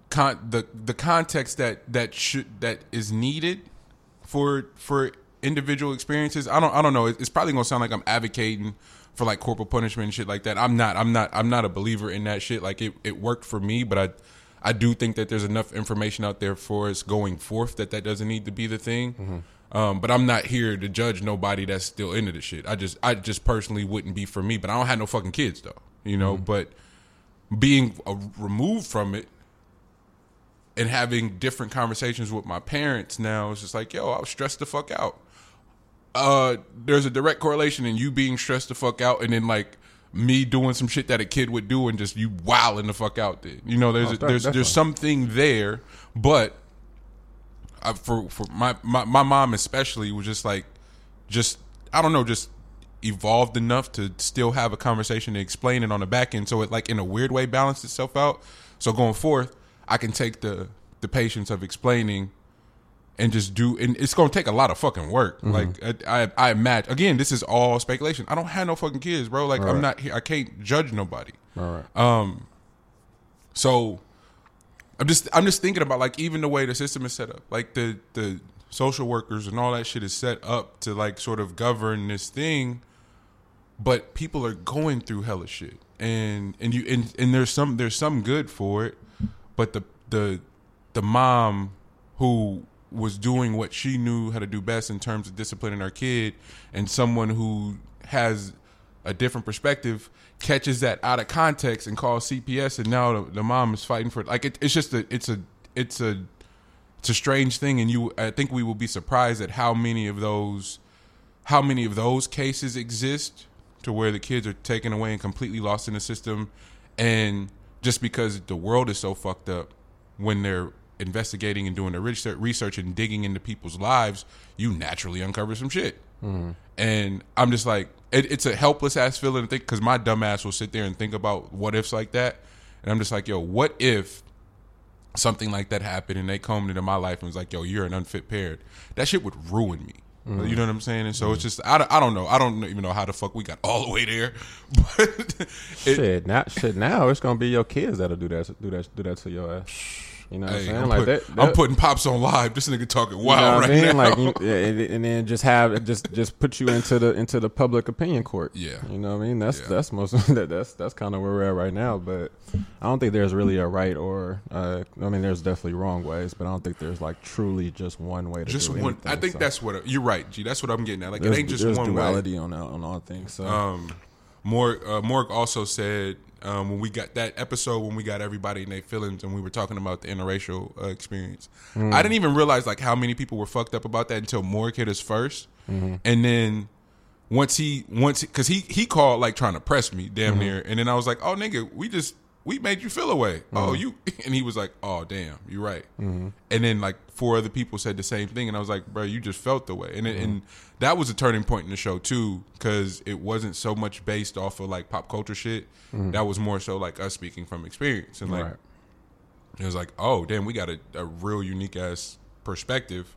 con- 0.09 0.47
the 0.49 0.65
the 0.73 0.93
context 0.93 1.57
that 1.57 1.91
that 1.91 2.13
should 2.13 2.61
that 2.61 2.79
is 2.91 3.11
needed 3.11 3.61
for 4.21 4.67
for 4.75 5.11
individual 5.41 5.93
experiences 5.93 6.47
i 6.47 6.59
don't 6.59 6.73
i 6.73 6.81
don't 6.81 6.93
know. 6.93 7.05
It's 7.05 7.29
probably 7.29 7.53
going 7.53 7.63
to 7.63 7.67
sound 7.67 7.81
like 7.81 7.91
i'm 7.91 8.03
advocating 8.07 8.75
for 9.13 9.25
like 9.25 9.39
corporal 9.39 9.65
punishment 9.65 10.05
and 10.05 10.13
shit 10.13 10.27
like 10.27 10.43
that. 10.43 10.57
I'm 10.57 10.77
not 10.77 10.95
i'm 10.95 11.11
not 11.11 11.29
i'm 11.33 11.49
not 11.49 11.65
a 11.65 11.69
believer 11.69 12.09
in 12.09 12.23
that 12.23 12.41
shit. 12.41 12.63
Like 12.63 12.81
it, 12.81 12.93
it 13.03 13.19
worked 13.19 13.45
for 13.45 13.59
me 13.59 13.83
but 13.83 13.97
i 13.97 14.09
i 14.63 14.73
do 14.73 14.93
think 14.93 15.15
that 15.17 15.29
there's 15.29 15.43
enough 15.43 15.73
information 15.73 16.23
out 16.23 16.39
there 16.39 16.55
for 16.55 16.89
us 16.89 17.03
going 17.03 17.37
forth 17.37 17.75
that 17.75 17.91
that 17.91 18.03
doesn't 18.03 18.27
need 18.27 18.45
to 18.45 18.51
be 18.51 18.65
the 18.65 18.77
thing 18.77 19.13
mm-hmm. 19.13 19.37
Um, 19.71 19.99
but 19.99 20.09
I'm 20.11 20.25
not 20.25 20.45
here 20.45 20.77
to 20.77 20.87
judge 20.89 21.21
nobody 21.21 21.65
that's 21.65 21.85
still 21.85 22.13
into 22.13 22.31
the 22.31 22.41
shit. 22.41 22.67
I 22.67 22.75
just, 22.75 22.97
I 23.03 23.15
just 23.15 23.43
personally 23.43 23.83
wouldn't 23.83 24.15
be 24.15 24.25
for 24.25 24.41
me. 24.41 24.57
But 24.57 24.69
I 24.69 24.75
don't 24.77 24.87
have 24.87 24.99
no 24.99 25.05
fucking 25.05 25.31
kids 25.31 25.61
though, 25.61 25.81
you 26.03 26.17
know. 26.17 26.37
But 26.37 26.69
being 27.57 27.95
uh, 28.05 28.15
removed 28.37 28.87
from 28.87 29.15
it 29.15 29.27
and 30.75 30.89
having 30.89 31.37
different 31.39 31.71
conversations 31.71 32.31
with 32.31 32.45
my 32.45 32.59
parents 32.59 33.17
now 33.19 33.51
is 33.51 33.61
just 33.61 33.73
like, 33.73 33.93
yo, 33.93 34.09
I 34.11 34.19
was 34.19 34.29
stressed 34.29 34.59
the 34.59 34.65
fuck 34.65 34.91
out. 34.91 35.19
Uh, 36.15 36.57
there's 36.75 37.05
a 37.05 37.09
direct 37.09 37.39
correlation 37.39 37.85
in 37.85 37.95
you 37.97 38.09
being 38.11 38.37
stressed 38.37 38.69
the 38.69 38.75
fuck 38.75 39.01
out, 39.01 39.21
and 39.21 39.33
then 39.33 39.45
like 39.47 39.77
me 40.13 40.45
doing 40.45 40.73
some 40.73 40.87
shit 40.87 41.07
that 41.09 41.21
a 41.21 41.25
kid 41.25 41.49
would 41.49 41.67
do, 41.67 41.87
and 41.89 41.97
just 41.99 42.15
you 42.15 42.29
wilding 42.43 42.87
the 42.87 42.93
fuck 42.93 43.17
out. 43.19 43.43
Then 43.43 43.61
you 43.65 43.77
know, 43.77 43.91
there's 43.91 44.09
Oh, 44.09 44.13
a, 44.13 44.17
there's 44.17 44.43
definitely. 44.43 44.51
there's 44.57 44.67
something 44.71 45.27
there, 45.35 45.81
but 46.15 46.55
I, 47.81 47.93
for 47.93 48.29
for 48.29 48.45
my, 48.51 48.75
my 48.83 49.05
my 49.05 49.23
mom 49.23 49.53
especially 49.53 50.11
was 50.11 50.25
just 50.25 50.45
like, 50.45 50.65
just 51.27 51.59
I 51.93 52.01
don't 52.01 52.13
know, 52.13 52.23
just 52.23 52.49
evolved 53.03 53.55
enough 53.57 53.91
to 53.93 54.11
still 54.17 54.51
have 54.53 54.73
a 54.73 54.77
conversation 54.77 55.33
to 55.35 55.39
explain 55.39 55.83
it 55.83 55.91
on 55.91 55.99
the 55.99 56.07
back 56.07 56.33
end, 56.35 56.49
so 56.49 56.61
it 56.61 56.71
like 56.71 56.89
in 56.89 56.99
a 56.99 57.03
weird 57.03 57.31
way 57.31 57.45
balanced 57.45 57.83
itself 57.83 58.15
out. 58.17 58.41
So 58.79 58.91
going 58.91 59.13
forth, 59.13 59.55
I 59.87 59.97
can 59.97 60.11
take 60.11 60.41
the 60.41 60.69
the 61.01 61.07
patience 61.07 61.49
of 61.49 61.61
explaining 61.63 62.31
and 63.19 63.31
just 63.31 63.53
do 63.53 63.77
and 63.79 63.97
it's 63.97 64.13
going 64.13 64.29
to 64.29 64.33
take 64.33 64.45
a 64.47 64.51
lot 64.51 64.69
of 64.69 64.77
fucking 64.77 65.09
work 65.09 65.37
mm-hmm. 65.41 65.51
like 65.51 66.07
I, 66.07 66.23
I 66.23 66.31
i 66.37 66.51
imagine 66.51 66.91
again 66.91 67.17
this 67.17 67.31
is 67.31 67.41
all 67.41 67.79
speculation 67.79 68.25
i 68.27 68.35
don't 68.35 68.45
have 68.45 68.67
no 68.67 68.75
fucking 68.75 68.99
kids 68.99 69.27
bro 69.27 69.47
like 69.47 69.61
i'm 69.61 69.67
Right. 69.67 69.81
not 69.81 69.99
here 70.01 70.13
i 70.13 70.19
can't 70.19 70.61
judge 70.63 70.91
nobody 70.91 71.31
All 71.57 71.83
right. 71.95 71.97
Um, 71.97 72.45
so 73.53 73.99
I'm 74.99 75.07
just 75.07 75.27
I'm 75.33 75.45
just 75.45 75.61
thinking 75.61 75.83
about 75.83 75.99
like 75.99 76.19
even 76.19 76.41
the 76.41 76.49
way 76.49 76.65
the 76.65 76.75
system 76.75 77.05
is 77.05 77.13
set 77.13 77.29
up. 77.29 77.41
Like 77.49 77.73
the 77.73 77.99
the 78.13 78.39
social 78.69 79.07
workers 79.07 79.47
and 79.47 79.59
all 79.59 79.73
that 79.73 79.85
shit 79.85 80.03
is 80.03 80.13
set 80.13 80.43
up 80.43 80.79
to 80.81 80.93
like 80.93 81.19
sort 81.19 81.39
of 81.39 81.55
govern 81.55 82.07
this 82.07 82.29
thing, 82.29 82.81
but 83.79 84.13
people 84.13 84.45
are 84.45 84.53
going 84.53 85.01
through 85.01 85.23
hella 85.23 85.47
shit, 85.47 85.77
and 85.99 86.55
and 86.59 86.73
you 86.73 86.83
and, 86.87 87.13
and 87.19 87.33
there's 87.33 87.49
some 87.49 87.77
there's 87.77 87.95
some 87.95 88.21
good 88.21 88.49
for 88.49 88.85
it, 88.85 88.97
but 89.55 89.73
the 89.73 89.83
the 90.09 90.41
the 90.93 91.01
mom 91.01 91.71
who 92.17 92.63
was 92.91 93.17
doing 93.17 93.53
what 93.53 93.73
she 93.73 93.97
knew 93.97 94.31
how 94.31 94.39
to 94.39 94.47
do 94.47 94.61
best 94.61 94.89
in 94.89 94.99
terms 94.99 95.27
of 95.27 95.35
disciplining 95.35 95.79
her 95.79 95.91
kid, 95.91 96.33
and 96.73 96.89
someone 96.89 97.29
who 97.29 97.77
has 98.05 98.53
a 99.05 99.13
different 99.13 99.45
perspective 99.45 100.09
catches 100.39 100.79
that 100.81 100.99
out 101.03 101.19
of 101.19 101.27
context 101.27 101.87
and 101.87 101.97
calls 101.97 102.29
CPS, 102.29 102.79
and 102.79 102.89
now 102.89 103.21
the, 103.21 103.31
the 103.31 103.43
mom 103.43 103.73
is 103.73 103.83
fighting 103.83 104.09
for 104.09 104.21
it. 104.21 104.27
Like 104.27 104.45
it, 104.45 104.57
it's 104.61 104.73
just 104.73 104.93
a 104.93 105.05
it's 105.09 105.29
a 105.29 105.39
it's 105.75 106.01
a 106.01 106.23
it's 106.99 107.09
a 107.09 107.13
strange 107.13 107.57
thing, 107.57 107.79
and 107.79 107.89
you 107.89 108.13
I 108.17 108.31
think 108.31 108.51
we 108.51 108.63
will 108.63 108.75
be 108.75 108.87
surprised 108.87 109.41
at 109.41 109.51
how 109.51 109.73
many 109.73 110.07
of 110.07 110.19
those 110.19 110.79
how 111.45 111.61
many 111.61 111.85
of 111.85 111.95
those 111.95 112.27
cases 112.27 112.75
exist 112.75 113.47
to 113.83 113.93
where 113.93 114.11
the 114.11 114.19
kids 114.19 114.45
are 114.45 114.53
taken 114.53 114.91
away 114.91 115.13
and 115.13 115.21
completely 115.21 115.59
lost 115.59 115.87
in 115.87 115.93
the 115.93 115.99
system, 115.99 116.51
and 116.97 117.49
just 117.81 118.01
because 118.01 118.41
the 118.41 118.55
world 118.55 118.89
is 118.89 118.97
so 118.97 119.13
fucked 119.13 119.49
up, 119.49 119.73
when 120.17 120.41
they're 120.43 120.71
investigating 120.99 121.67
and 121.67 121.75
doing 121.75 121.93
the 121.93 121.99
research, 121.99 122.37
research 122.37 122.77
and 122.77 122.95
digging 122.95 123.23
into 123.23 123.39
people's 123.39 123.79
lives, 123.79 124.25
you 124.55 124.73
naturally 124.73 125.21
uncover 125.21 125.55
some 125.55 125.69
shit. 125.69 125.99
Mm-hmm. 126.23 126.51
And 126.77 127.23
I'm 127.35 127.51
just 127.51 127.65
like, 127.65 127.89
it, 128.11 128.31
it's 128.31 128.45
a 128.45 128.55
helpless 128.55 128.95
ass 128.97 129.17
feeling 129.17 129.43
to 129.43 129.47
think 129.49 129.63
because 129.63 129.81
my 129.81 129.97
dumb 129.97 130.23
ass 130.23 130.45
will 130.45 130.51
sit 130.51 130.71
there 130.71 130.83
and 130.83 130.97
think 130.97 131.13
about 131.13 131.51
what 131.53 131.75
ifs 131.75 131.91
like 131.93 132.11
that, 132.11 132.37
and 132.83 132.91
I'm 132.91 132.99
just 132.99 133.11
like, 133.11 133.27
yo, 133.27 133.39
what 133.39 133.75
if 133.79 134.23
something 135.15 135.49
like 135.51 135.69
that 135.69 135.81
happened 135.81 136.19
and 136.19 136.29
they 136.29 136.37
come 136.39 136.69
into 136.69 136.81
my 136.81 136.95
life 136.95 137.19
and 137.21 137.27
was 137.27 137.35
like, 137.35 137.51
yo, 137.51 137.63
you're 137.63 137.85
an 137.85 137.93
unfit 137.93 138.27
parent? 138.29 138.61
That 138.95 139.07
shit 139.07 139.23
would 139.23 139.33
ruin 139.51 139.85
me. 139.85 139.93
You 140.29 140.57
know 140.57 140.63
what 140.63 140.69
I'm 140.69 140.81
saying? 140.81 141.05
And 141.05 141.15
so 141.15 141.31
it's 141.31 141.41
just 141.41 141.61
I, 141.65 141.77
don't- 141.77 141.89
I 141.89 142.01
don't 142.01 142.13
know 142.13 142.27
I 142.27 142.37
don't 142.37 142.61
even 142.65 142.81
know 142.81 142.91
how 142.91 143.05
the 143.05 143.13
fuck 143.13 143.33
we 143.33 143.45
got 143.45 143.59
all 143.63 143.85
the 143.85 143.91
way 143.93 144.03
there, 144.03 144.33
but 144.97 145.07
it, 145.39 145.49
shit, 145.95 146.27
now, 146.27 146.43
shit, 146.49 146.75
now 146.75 147.07
it's 147.07 147.21
gonna 147.21 147.39
be 147.39 147.47
your 147.47 147.63
kids 147.63 147.99
that'll 147.99 148.17
do 148.17 148.27
that, 148.27 148.53
do 148.61 148.69
that, 148.71 148.89
do 148.93 149.03
that 149.03 149.17
to 149.19 149.29
your 149.29 149.55
ass. 149.55 150.03
You 150.29 150.39
know 150.39 150.47
what 150.47 150.55
I'm 150.55 150.61
saying? 150.61 150.75
I'm, 150.77 150.89
like 150.89 150.99
put- 151.05 151.27
that, 151.35 151.41
I'm 151.41 151.53
putting 151.53 151.75
pops 151.77 152.05
on 152.05 152.19
live. 152.21 152.53
This 152.53 152.67
nigga 152.67 152.87
talking 152.87 153.17
You 153.17 153.23
wild 153.23 153.41
know 153.41 153.55
what 153.59 153.69
right 153.69 153.71
I 153.71 153.93
mean? 153.93 153.97
now. 153.97 154.25
Like, 154.25 154.39
yeah, 154.41 154.53
and, 154.55 154.79
and 154.81 155.05
then 155.05 155.25
just 155.25 155.43
have 155.43 155.83
just 155.85 156.11
just 156.11 156.37
put 156.39 156.59
you 156.59 156.67
into 156.67 156.99
the 156.99 157.13
into 157.13 157.39
the 157.39 157.49
public 157.49 157.87
opinion 157.87 158.23
court. 158.23 158.51
Yeah. 158.53 158.77
you 158.89 158.97
know 158.97 159.17
what 159.17 159.23
I 159.23 159.27
mean. 159.27 159.39
That's 159.39 159.61
Yeah. 159.61 159.67
that's 159.69 159.91
most 159.93 160.11
that, 160.35 160.49
that's 160.49 160.73
that's 160.73 160.93
kind 160.93 161.15
of 161.15 161.21
where 161.21 161.31
we're 161.31 161.43
at 161.43 161.53
right 161.53 161.73
now. 161.73 161.97
But 161.97 162.31
I 162.81 162.85
don't 162.87 162.99
think 162.99 163.13
there's 163.13 163.33
really 163.33 163.57
a 163.57 163.67
right 163.67 163.95
or 163.95 164.41
uh, 164.51 164.83
I 165.01 165.09
mean, 165.09 165.21
there's 165.21 165.41
definitely 165.41 165.73
wrong 165.73 166.03
ways, 166.03 166.33
but 166.33 166.45
I 166.45 166.49
don't 166.49 166.63
think 166.63 166.77
there's 166.79 166.99
like 166.99 167.21
truly 167.21 167.71
just 167.71 167.99
one 167.99 168.29
way 168.29 168.43
to 168.43 168.51
just 168.51 168.69
one. 168.69 168.79
anything, 168.79 169.11
I 169.11 169.15
think 169.15 169.33
so. 169.33 169.39
that's 169.39 169.61
what 169.61 169.87
you're 169.87 170.01
right, 170.01 170.29
G. 170.29 170.43
That's 170.43 170.61
what 170.61 170.69
I'm 170.71 170.83
getting 170.83 171.03
at. 171.03 171.11
Like 171.11 171.21
there's, 171.21 171.37
it 171.37 171.39
ain't 171.39 171.49
just 171.49 171.63
there's 171.63 171.77
one 171.77 171.87
way. 171.87 172.01
duality 172.01 172.37
on 172.37 172.51
on 172.53 172.83
all 172.83 172.99
things. 172.99 173.33
So 173.33 173.45
Um, 173.47 173.91
Morg, 174.47 174.81
uh, 174.87 175.01
Morg 175.01 175.29
also 175.29 175.65
said 175.65 176.15
um, 176.41 176.69
when 176.69 176.79
we 176.79 176.89
got 176.89 177.15
that 177.15 177.33
episode 177.37 177.79
when 177.79 177.95
we 177.95 178.03
got 178.03 178.21
everybody 178.21 178.63
in 178.63 178.69
their 178.69 178.81
feelings 178.81 179.23
and 179.23 179.35
we 179.35 179.41
were 179.41 179.49
talking 179.49 179.75
about 179.77 180.01
the 180.03 180.07
interracial 180.07 180.71
uh, 180.81 180.87
experience. 180.87 181.49
I 181.75 182.01
didn't 182.01 182.13
even 182.15 182.33
realize 182.33 182.65
like 182.65 182.79
how 182.79 182.95
many 182.95 183.13
people 183.13 183.37
were 183.37 183.45
fucked 183.45 183.75
up 183.75 183.83
about 183.85 184.07
that 184.09 184.17
until 184.17 184.43
Morg 184.43 184.75
hit 184.77 184.87
us 184.87 185.03
1st 185.03 185.47
and 186.05 186.23
then 186.23 186.69
once 187.29 187.57
he 187.57 187.83
once 187.89 188.21
because 188.21 188.47
he 188.47 188.59
he 188.69 188.85
called 188.85 189.19
like 189.19 189.35
trying 189.35 189.53
to 189.53 189.59
press 189.59 189.91
me 189.91 190.09
damn 190.13 190.39
near, 190.39 190.61
and 190.65 190.79
then 190.79 190.87
I 190.87 190.93
was 190.95 191.05
like, 191.05 191.19
oh 191.21 191.35
nigga, 191.35 191.69
we 191.73 191.89
just 191.89 192.15
we 192.47 192.59
made 192.59 192.81
you 192.81 192.89
feel 192.89 193.11
away. 193.11 193.43
Oh 193.51 193.73
mm-hmm. 193.73 193.75
you, 193.75 193.95
and 194.25 194.33
he 194.33 194.41
was 194.41 194.55
like, 194.55 194.71
oh 194.81 195.03
damn, 195.03 195.37
you're 195.49 195.61
right. 195.61 195.83
Mm-hmm. 195.99 196.29
And 196.49 196.63
then 196.63 196.79
like 196.79 196.95
four 197.11 197.35
other 197.35 197.49
people 197.49 197.77
said 197.77 197.97
the 197.97 198.03
same 198.03 198.29
thing, 198.29 198.47
and 198.47 198.55
I 198.55 198.59
was 198.61 198.69
like, 198.69 198.87
bro, 198.87 199.03
you 199.03 199.19
just 199.19 199.37
felt 199.37 199.67
the 199.67 199.75
way, 199.75 199.91
and 199.93 200.07
it, 200.07 200.15
mm-hmm. 200.15 200.23
and 200.23 200.41
that 200.79 200.97
was 200.97 201.09
a 201.09 201.13
turning 201.13 201.43
point 201.43 201.65
in 201.65 201.71
the 201.71 201.75
show 201.75 201.99
too, 201.99 202.45
because 202.53 203.03
it 203.05 203.19
wasn't 203.19 203.57
so 203.57 203.75
much 203.75 204.05
based 204.05 204.37
off 204.37 204.61
of 204.61 204.69
like 204.69 204.87
pop 204.89 205.09
culture 205.09 205.35
shit. 205.35 205.67
That 206.11 206.21
was 206.21 206.39
more 206.39 206.61
so 206.61 206.77
like 206.77 207.01
us 207.01 207.13
speaking 207.13 207.45
from 207.45 207.65
experience, 207.65 208.21
and 208.21 208.31
like 208.31 208.45
right. 208.45 208.55
it 209.59 209.65
was 209.65 209.75
like, 209.75 209.91
oh 209.99 210.23
damn, 210.23 210.45
we 210.45 210.53
got 210.53 210.69
a, 210.69 210.79
a 210.93 211.03
real 211.03 211.43
unique 211.43 211.75
ass 211.75 212.17
perspective, 212.45 213.13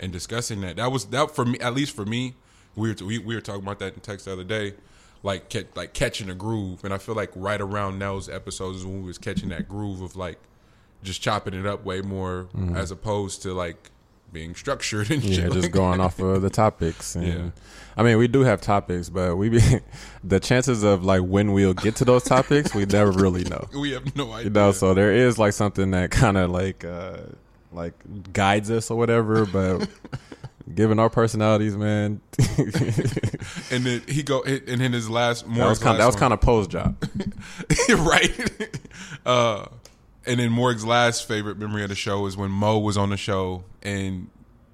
and 0.00 0.12
discussing 0.12 0.60
that. 0.62 0.76
That 0.76 0.90
was 0.90 1.04
that 1.06 1.30
for 1.30 1.44
me, 1.44 1.60
at 1.60 1.74
least 1.74 1.94
for 1.94 2.04
me. 2.04 2.34
We 2.74 2.88
were 2.88 3.06
we, 3.06 3.18
we 3.18 3.36
were 3.36 3.40
talking 3.40 3.62
about 3.62 3.78
that 3.78 3.94
in 3.94 4.00
text 4.00 4.24
the 4.24 4.32
other 4.32 4.42
day, 4.42 4.74
like 5.24 5.52
like 5.74 5.92
catching 5.94 6.30
a 6.30 6.34
groove, 6.34 6.84
and 6.84 6.94
I 6.94 6.98
feel 6.98 7.16
like 7.16 7.30
right 7.34 7.60
around 7.60 7.98
those 7.98 8.28
episodes 8.28 8.78
is 8.78 8.86
when 8.86 9.00
we 9.00 9.06
was 9.08 9.18
catching 9.18 9.48
that 9.48 9.68
groove 9.68 10.00
of 10.02 10.14
like 10.14 10.38
just 11.02 11.20
chopping 11.20 11.54
it 11.54 11.66
up 11.66 11.84
way 11.84 12.00
more 12.02 12.46
as 12.76 12.90
opposed 12.92 13.42
to 13.42 13.52
like 13.52 13.90
being 14.32 14.54
structured 14.54 15.10
and 15.10 15.22
Mm-hmm. 15.22 15.32
Yeah, 15.32 15.48
just 15.48 15.62
like 15.62 15.72
going 15.72 16.00
off 16.00 16.18
of 16.18 16.42
the 16.42 16.50
topics. 16.64 17.14
And, 17.14 17.26
Yeah. 17.26 17.50
I 17.96 18.02
mean, 18.02 18.18
we 18.18 18.26
do 18.26 18.40
have 18.40 18.60
topics, 18.60 19.08
but 19.08 19.36
we 19.36 19.48
be 19.48 19.60
the 20.24 20.40
chances 20.40 20.82
of 20.82 21.04
like 21.04 21.20
when 21.22 21.52
we'll 21.52 21.72
get 21.74 21.96
to 21.96 22.04
those 22.04 22.24
topics, 22.24 22.74
we 22.74 22.84
never 22.84 23.12
really 23.12 23.44
know. 23.44 23.68
We 23.78 23.92
have 23.92 24.14
no 24.16 24.30
idea. 24.32 24.44
You 24.44 24.50
know, 24.50 24.72
so 24.72 24.92
there 24.94 25.12
is 25.12 25.38
like 25.38 25.52
something 25.52 25.92
that 25.92 26.10
kind 26.10 26.36
of 26.36 26.50
like 26.50 26.84
uh 26.84 27.18
like 27.72 27.94
guides 28.32 28.70
us 28.70 28.90
or 28.90 28.98
whatever, 28.98 29.46
but 29.46 29.88
given 30.72 30.98
our 30.98 31.10
personalities, 31.10 31.76
man, 31.76 32.20
and 33.70 33.84
then 33.84 34.02
he 34.08 34.22
go 34.22 34.42
and 34.42 34.80
in 34.80 34.92
his 34.92 35.10
last 35.10 35.46
more 35.46 35.64
that 35.64 35.68
was 35.68 35.78
kind 35.78 36.00
that 36.00 36.06
was 36.06 36.16
kind 36.16 36.32
of 36.32 36.40
Poe's 36.40 36.66
job. 36.66 36.96
right. 37.98 38.68
Uh, 39.26 39.66
and 40.26 40.38
then 40.38 40.52
Morg's 40.52 40.84
last 40.84 41.26
favorite 41.26 41.56
memory 41.58 41.82
of 41.82 41.88
the 41.88 41.94
show 41.94 42.26
is 42.26 42.36
when 42.36 42.50
Mo 42.50 42.78
was 42.78 42.98
on 42.98 43.08
the 43.08 43.16
show 43.16 43.64
and 43.82 44.28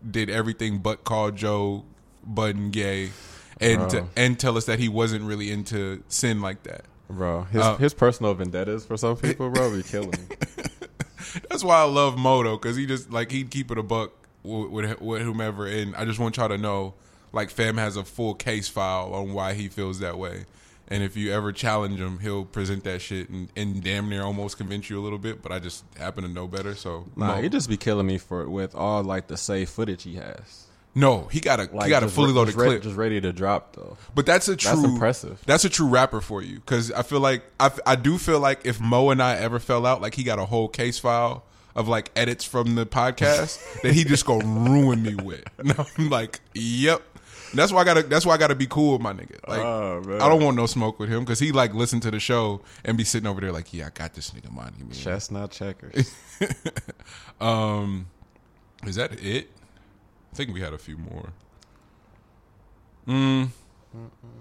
did 0.08 0.28
everything 0.28 0.78
but 0.78 1.04
call 1.04 1.30
Joe 1.30 1.84
Budden 2.24 2.70
gay, 2.72 3.10
and 3.60 3.88
to, 3.90 4.06
and 4.16 4.38
tell 4.38 4.56
us 4.56 4.66
that 4.66 4.80
he 4.80 4.88
wasn't 4.88 5.24
really 5.24 5.52
into 5.52 6.02
sin 6.08 6.40
like 6.40 6.64
that. 6.64 6.84
Bro, 7.08 7.44
his 7.44 7.62
Uh, 7.62 7.76
his 7.76 7.94
personal 7.94 8.34
vendettas 8.34 8.84
for 8.84 8.96
some 8.96 9.16
people, 9.16 9.50
bro, 9.50 9.74
be 9.74 9.84
killing 9.84 10.10
me. 10.10 10.36
That's 11.48 11.62
why 11.62 11.76
I 11.76 11.84
love 11.84 12.18
Mo 12.18 12.42
though, 12.42 12.56
because 12.56 12.76
he 12.76 12.86
just 12.86 13.12
like 13.12 13.30
he'd 13.30 13.50
keep 13.50 13.70
it 13.70 13.78
a 13.78 13.84
buck 13.84 14.10
with, 14.42 15.00
with, 15.00 15.22
whomever, 15.22 15.66
and 15.66 15.94
I 15.96 16.04
just 16.04 16.18
want 16.18 16.36
y'all 16.36 16.48
to 16.48 16.58
know, 16.58 16.94
like, 17.32 17.50
Fam 17.50 17.76
has 17.76 17.96
a 17.96 18.04
full 18.04 18.34
case 18.34 18.68
file 18.68 19.12
on 19.14 19.32
why 19.32 19.54
he 19.54 19.68
feels 19.68 19.98
that 20.00 20.18
way. 20.18 20.44
And 20.88 21.04
if 21.04 21.16
you 21.16 21.32
ever 21.32 21.52
challenge 21.52 22.00
him, 22.00 22.18
he'll 22.18 22.44
present 22.44 22.82
that 22.82 23.00
shit 23.00 23.28
and, 23.28 23.48
and 23.54 23.80
damn 23.80 24.08
near 24.08 24.22
almost 24.24 24.56
convince 24.56 24.90
you 24.90 24.98
a 24.98 25.02
little 25.02 25.18
bit. 25.18 25.40
But 25.40 25.52
I 25.52 25.60
just 25.60 25.84
happen 25.96 26.24
to 26.24 26.28
know 26.28 26.48
better, 26.48 26.74
so 26.74 27.06
Nah, 27.14 27.36
Mo- 27.36 27.42
he 27.42 27.48
just 27.48 27.68
be 27.68 27.76
killing 27.76 28.06
me 28.06 28.18
for 28.18 28.48
with 28.48 28.74
all 28.74 29.04
like 29.04 29.28
the 29.28 29.36
safe 29.36 29.70
footage 29.70 30.02
he 30.02 30.16
has. 30.16 30.66
no, 30.96 31.28
he 31.30 31.38
got 31.38 31.60
a 31.60 31.68
Like 31.72 31.84
he 31.84 31.90
got 31.90 32.02
a 32.02 32.08
fully 32.08 32.32
loaded 32.32 32.56
re- 32.56 32.66
clip. 32.66 32.82
just 32.82 32.96
ready 32.96 33.20
to 33.20 33.32
drop 33.32 33.76
though. 33.76 33.96
But 34.16 34.26
that's 34.26 34.48
a 34.48 34.56
true. 34.56 34.84
impressive. 34.84 35.40
That's 35.46 35.64
a 35.64 35.68
true 35.68 35.86
rapper 35.86 36.20
for 36.20 36.42
you 36.42 36.56
because 36.56 36.90
I 36.90 37.02
feel 37.02 37.20
like 37.20 37.44
I, 37.60 37.70
I 37.86 37.94
do 37.94 38.18
feel 38.18 38.40
like 38.40 38.62
if 38.66 38.80
Mo 38.80 39.10
and 39.10 39.22
I 39.22 39.36
ever 39.36 39.60
fell 39.60 39.86
out, 39.86 40.02
like 40.02 40.16
he 40.16 40.24
got 40.24 40.40
a 40.40 40.46
whole 40.46 40.66
case 40.66 40.98
file 40.98 41.44
of 41.74 41.88
like 41.88 42.10
edits 42.16 42.44
from 42.44 42.74
the 42.74 42.86
podcast 42.86 43.82
that 43.82 43.92
he 43.94 44.04
just 44.04 44.26
gonna 44.26 44.44
ruin 44.44 45.02
me 45.02 45.14
with. 45.14 45.44
And 45.58 45.74
I'm 45.98 46.08
like, 46.10 46.40
yep. 46.54 47.02
That's 47.52 47.72
why 47.72 47.80
I 47.80 47.84
gotta. 47.84 48.02
That's 48.04 48.24
why 48.24 48.34
I 48.34 48.36
gotta 48.36 48.54
be 48.54 48.66
cool 48.68 48.92
with 48.92 49.00
my 49.00 49.12
nigga. 49.12 49.36
Like, 49.48 49.58
Oh. 49.60 50.02
I 50.20 50.28
don't 50.28 50.40
want 50.42 50.56
no 50.56 50.66
smoke 50.66 51.00
with 51.00 51.08
him 51.08 51.20
because 51.24 51.40
he 51.40 51.50
like 51.50 51.74
listen 51.74 51.98
to 52.00 52.10
the 52.10 52.20
show 52.20 52.60
and 52.84 52.96
be 52.96 53.02
sitting 53.02 53.26
over 53.26 53.40
there 53.40 53.50
like, 53.50 53.74
yeah, 53.74 53.86
I 53.86 53.90
got 53.90 54.14
this 54.14 54.30
nigga 54.30 54.52
money, 54.52 54.76
man. 54.78 54.92
Chestnut 54.92 55.50
checkers. 55.50 56.14
Um, 57.40 58.06
is 58.86 58.96
that 58.96 59.12
it? 59.24 59.50
I 60.32 60.36
think 60.36 60.52
we 60.52 60.60
had 60.60 60.74
a 60.74 60.78
few 60.78 60.96
more. 60.98 61.30
Mm, 63.08 63.48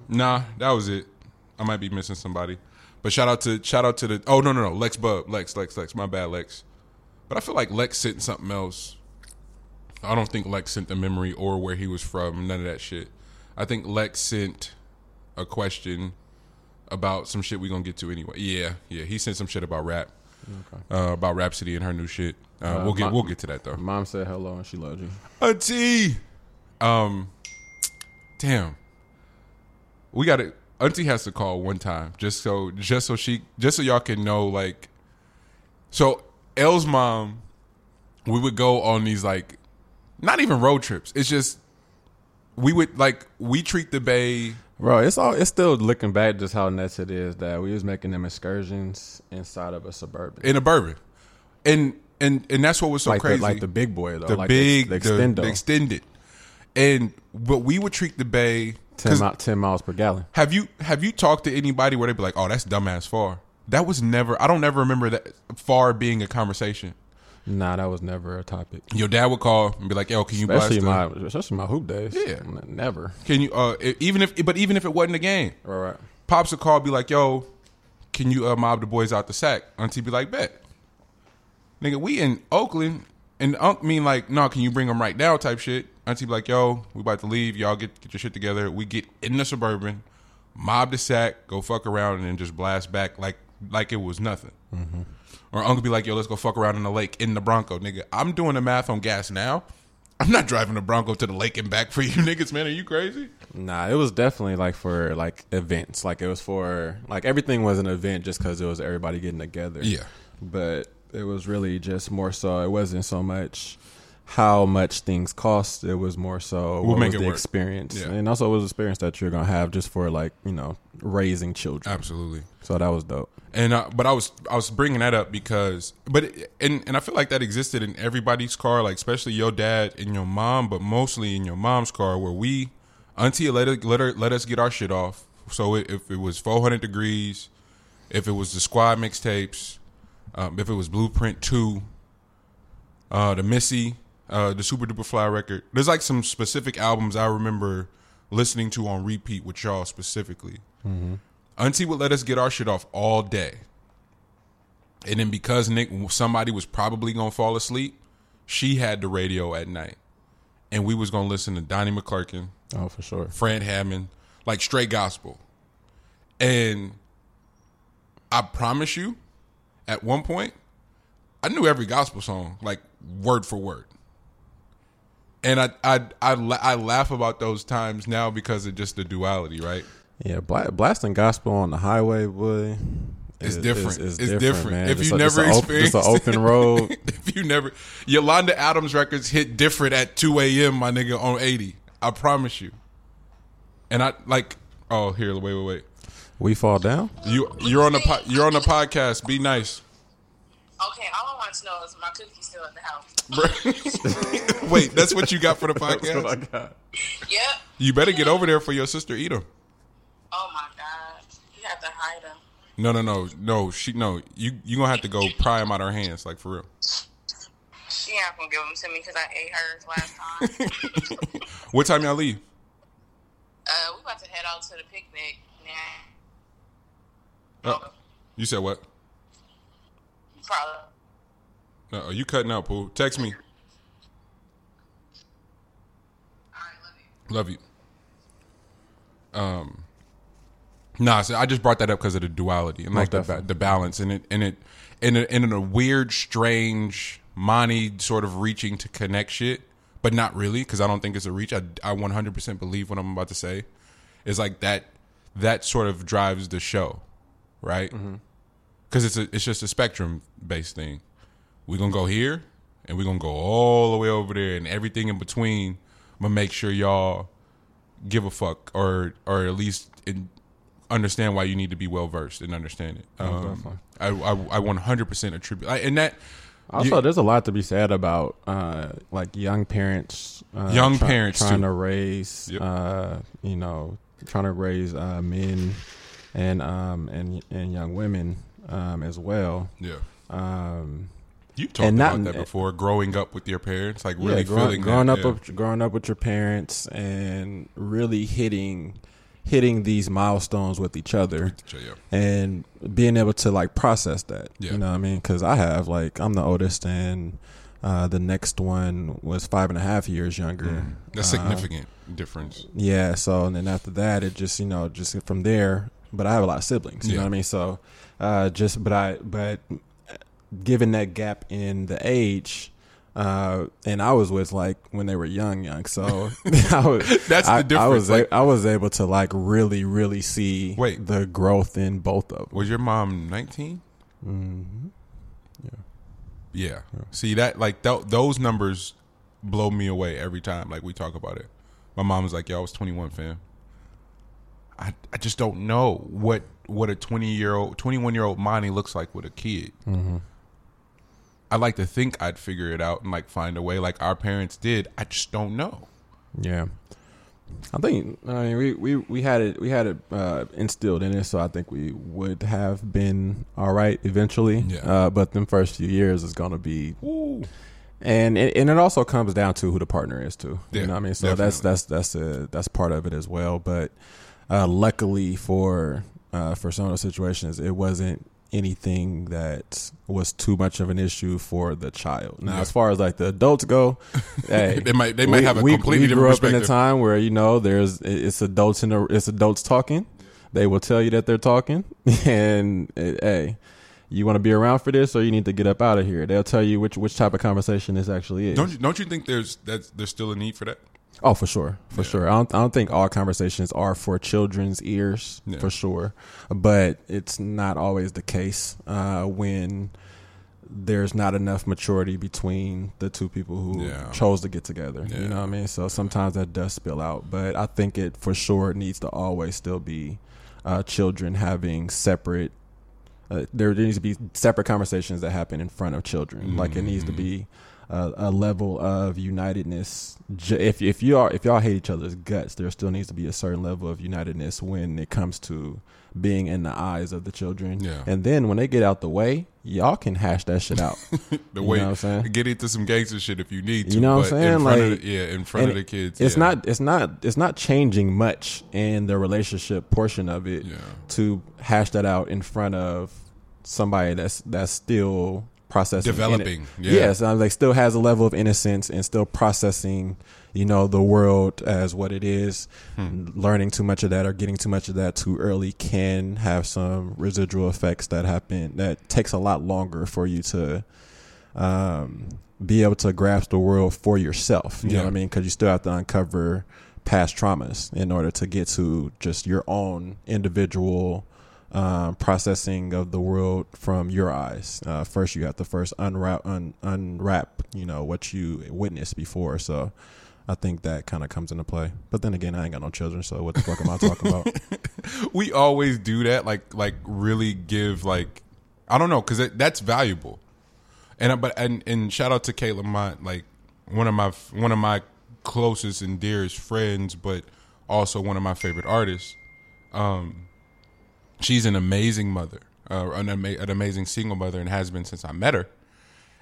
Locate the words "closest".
505.44-506.02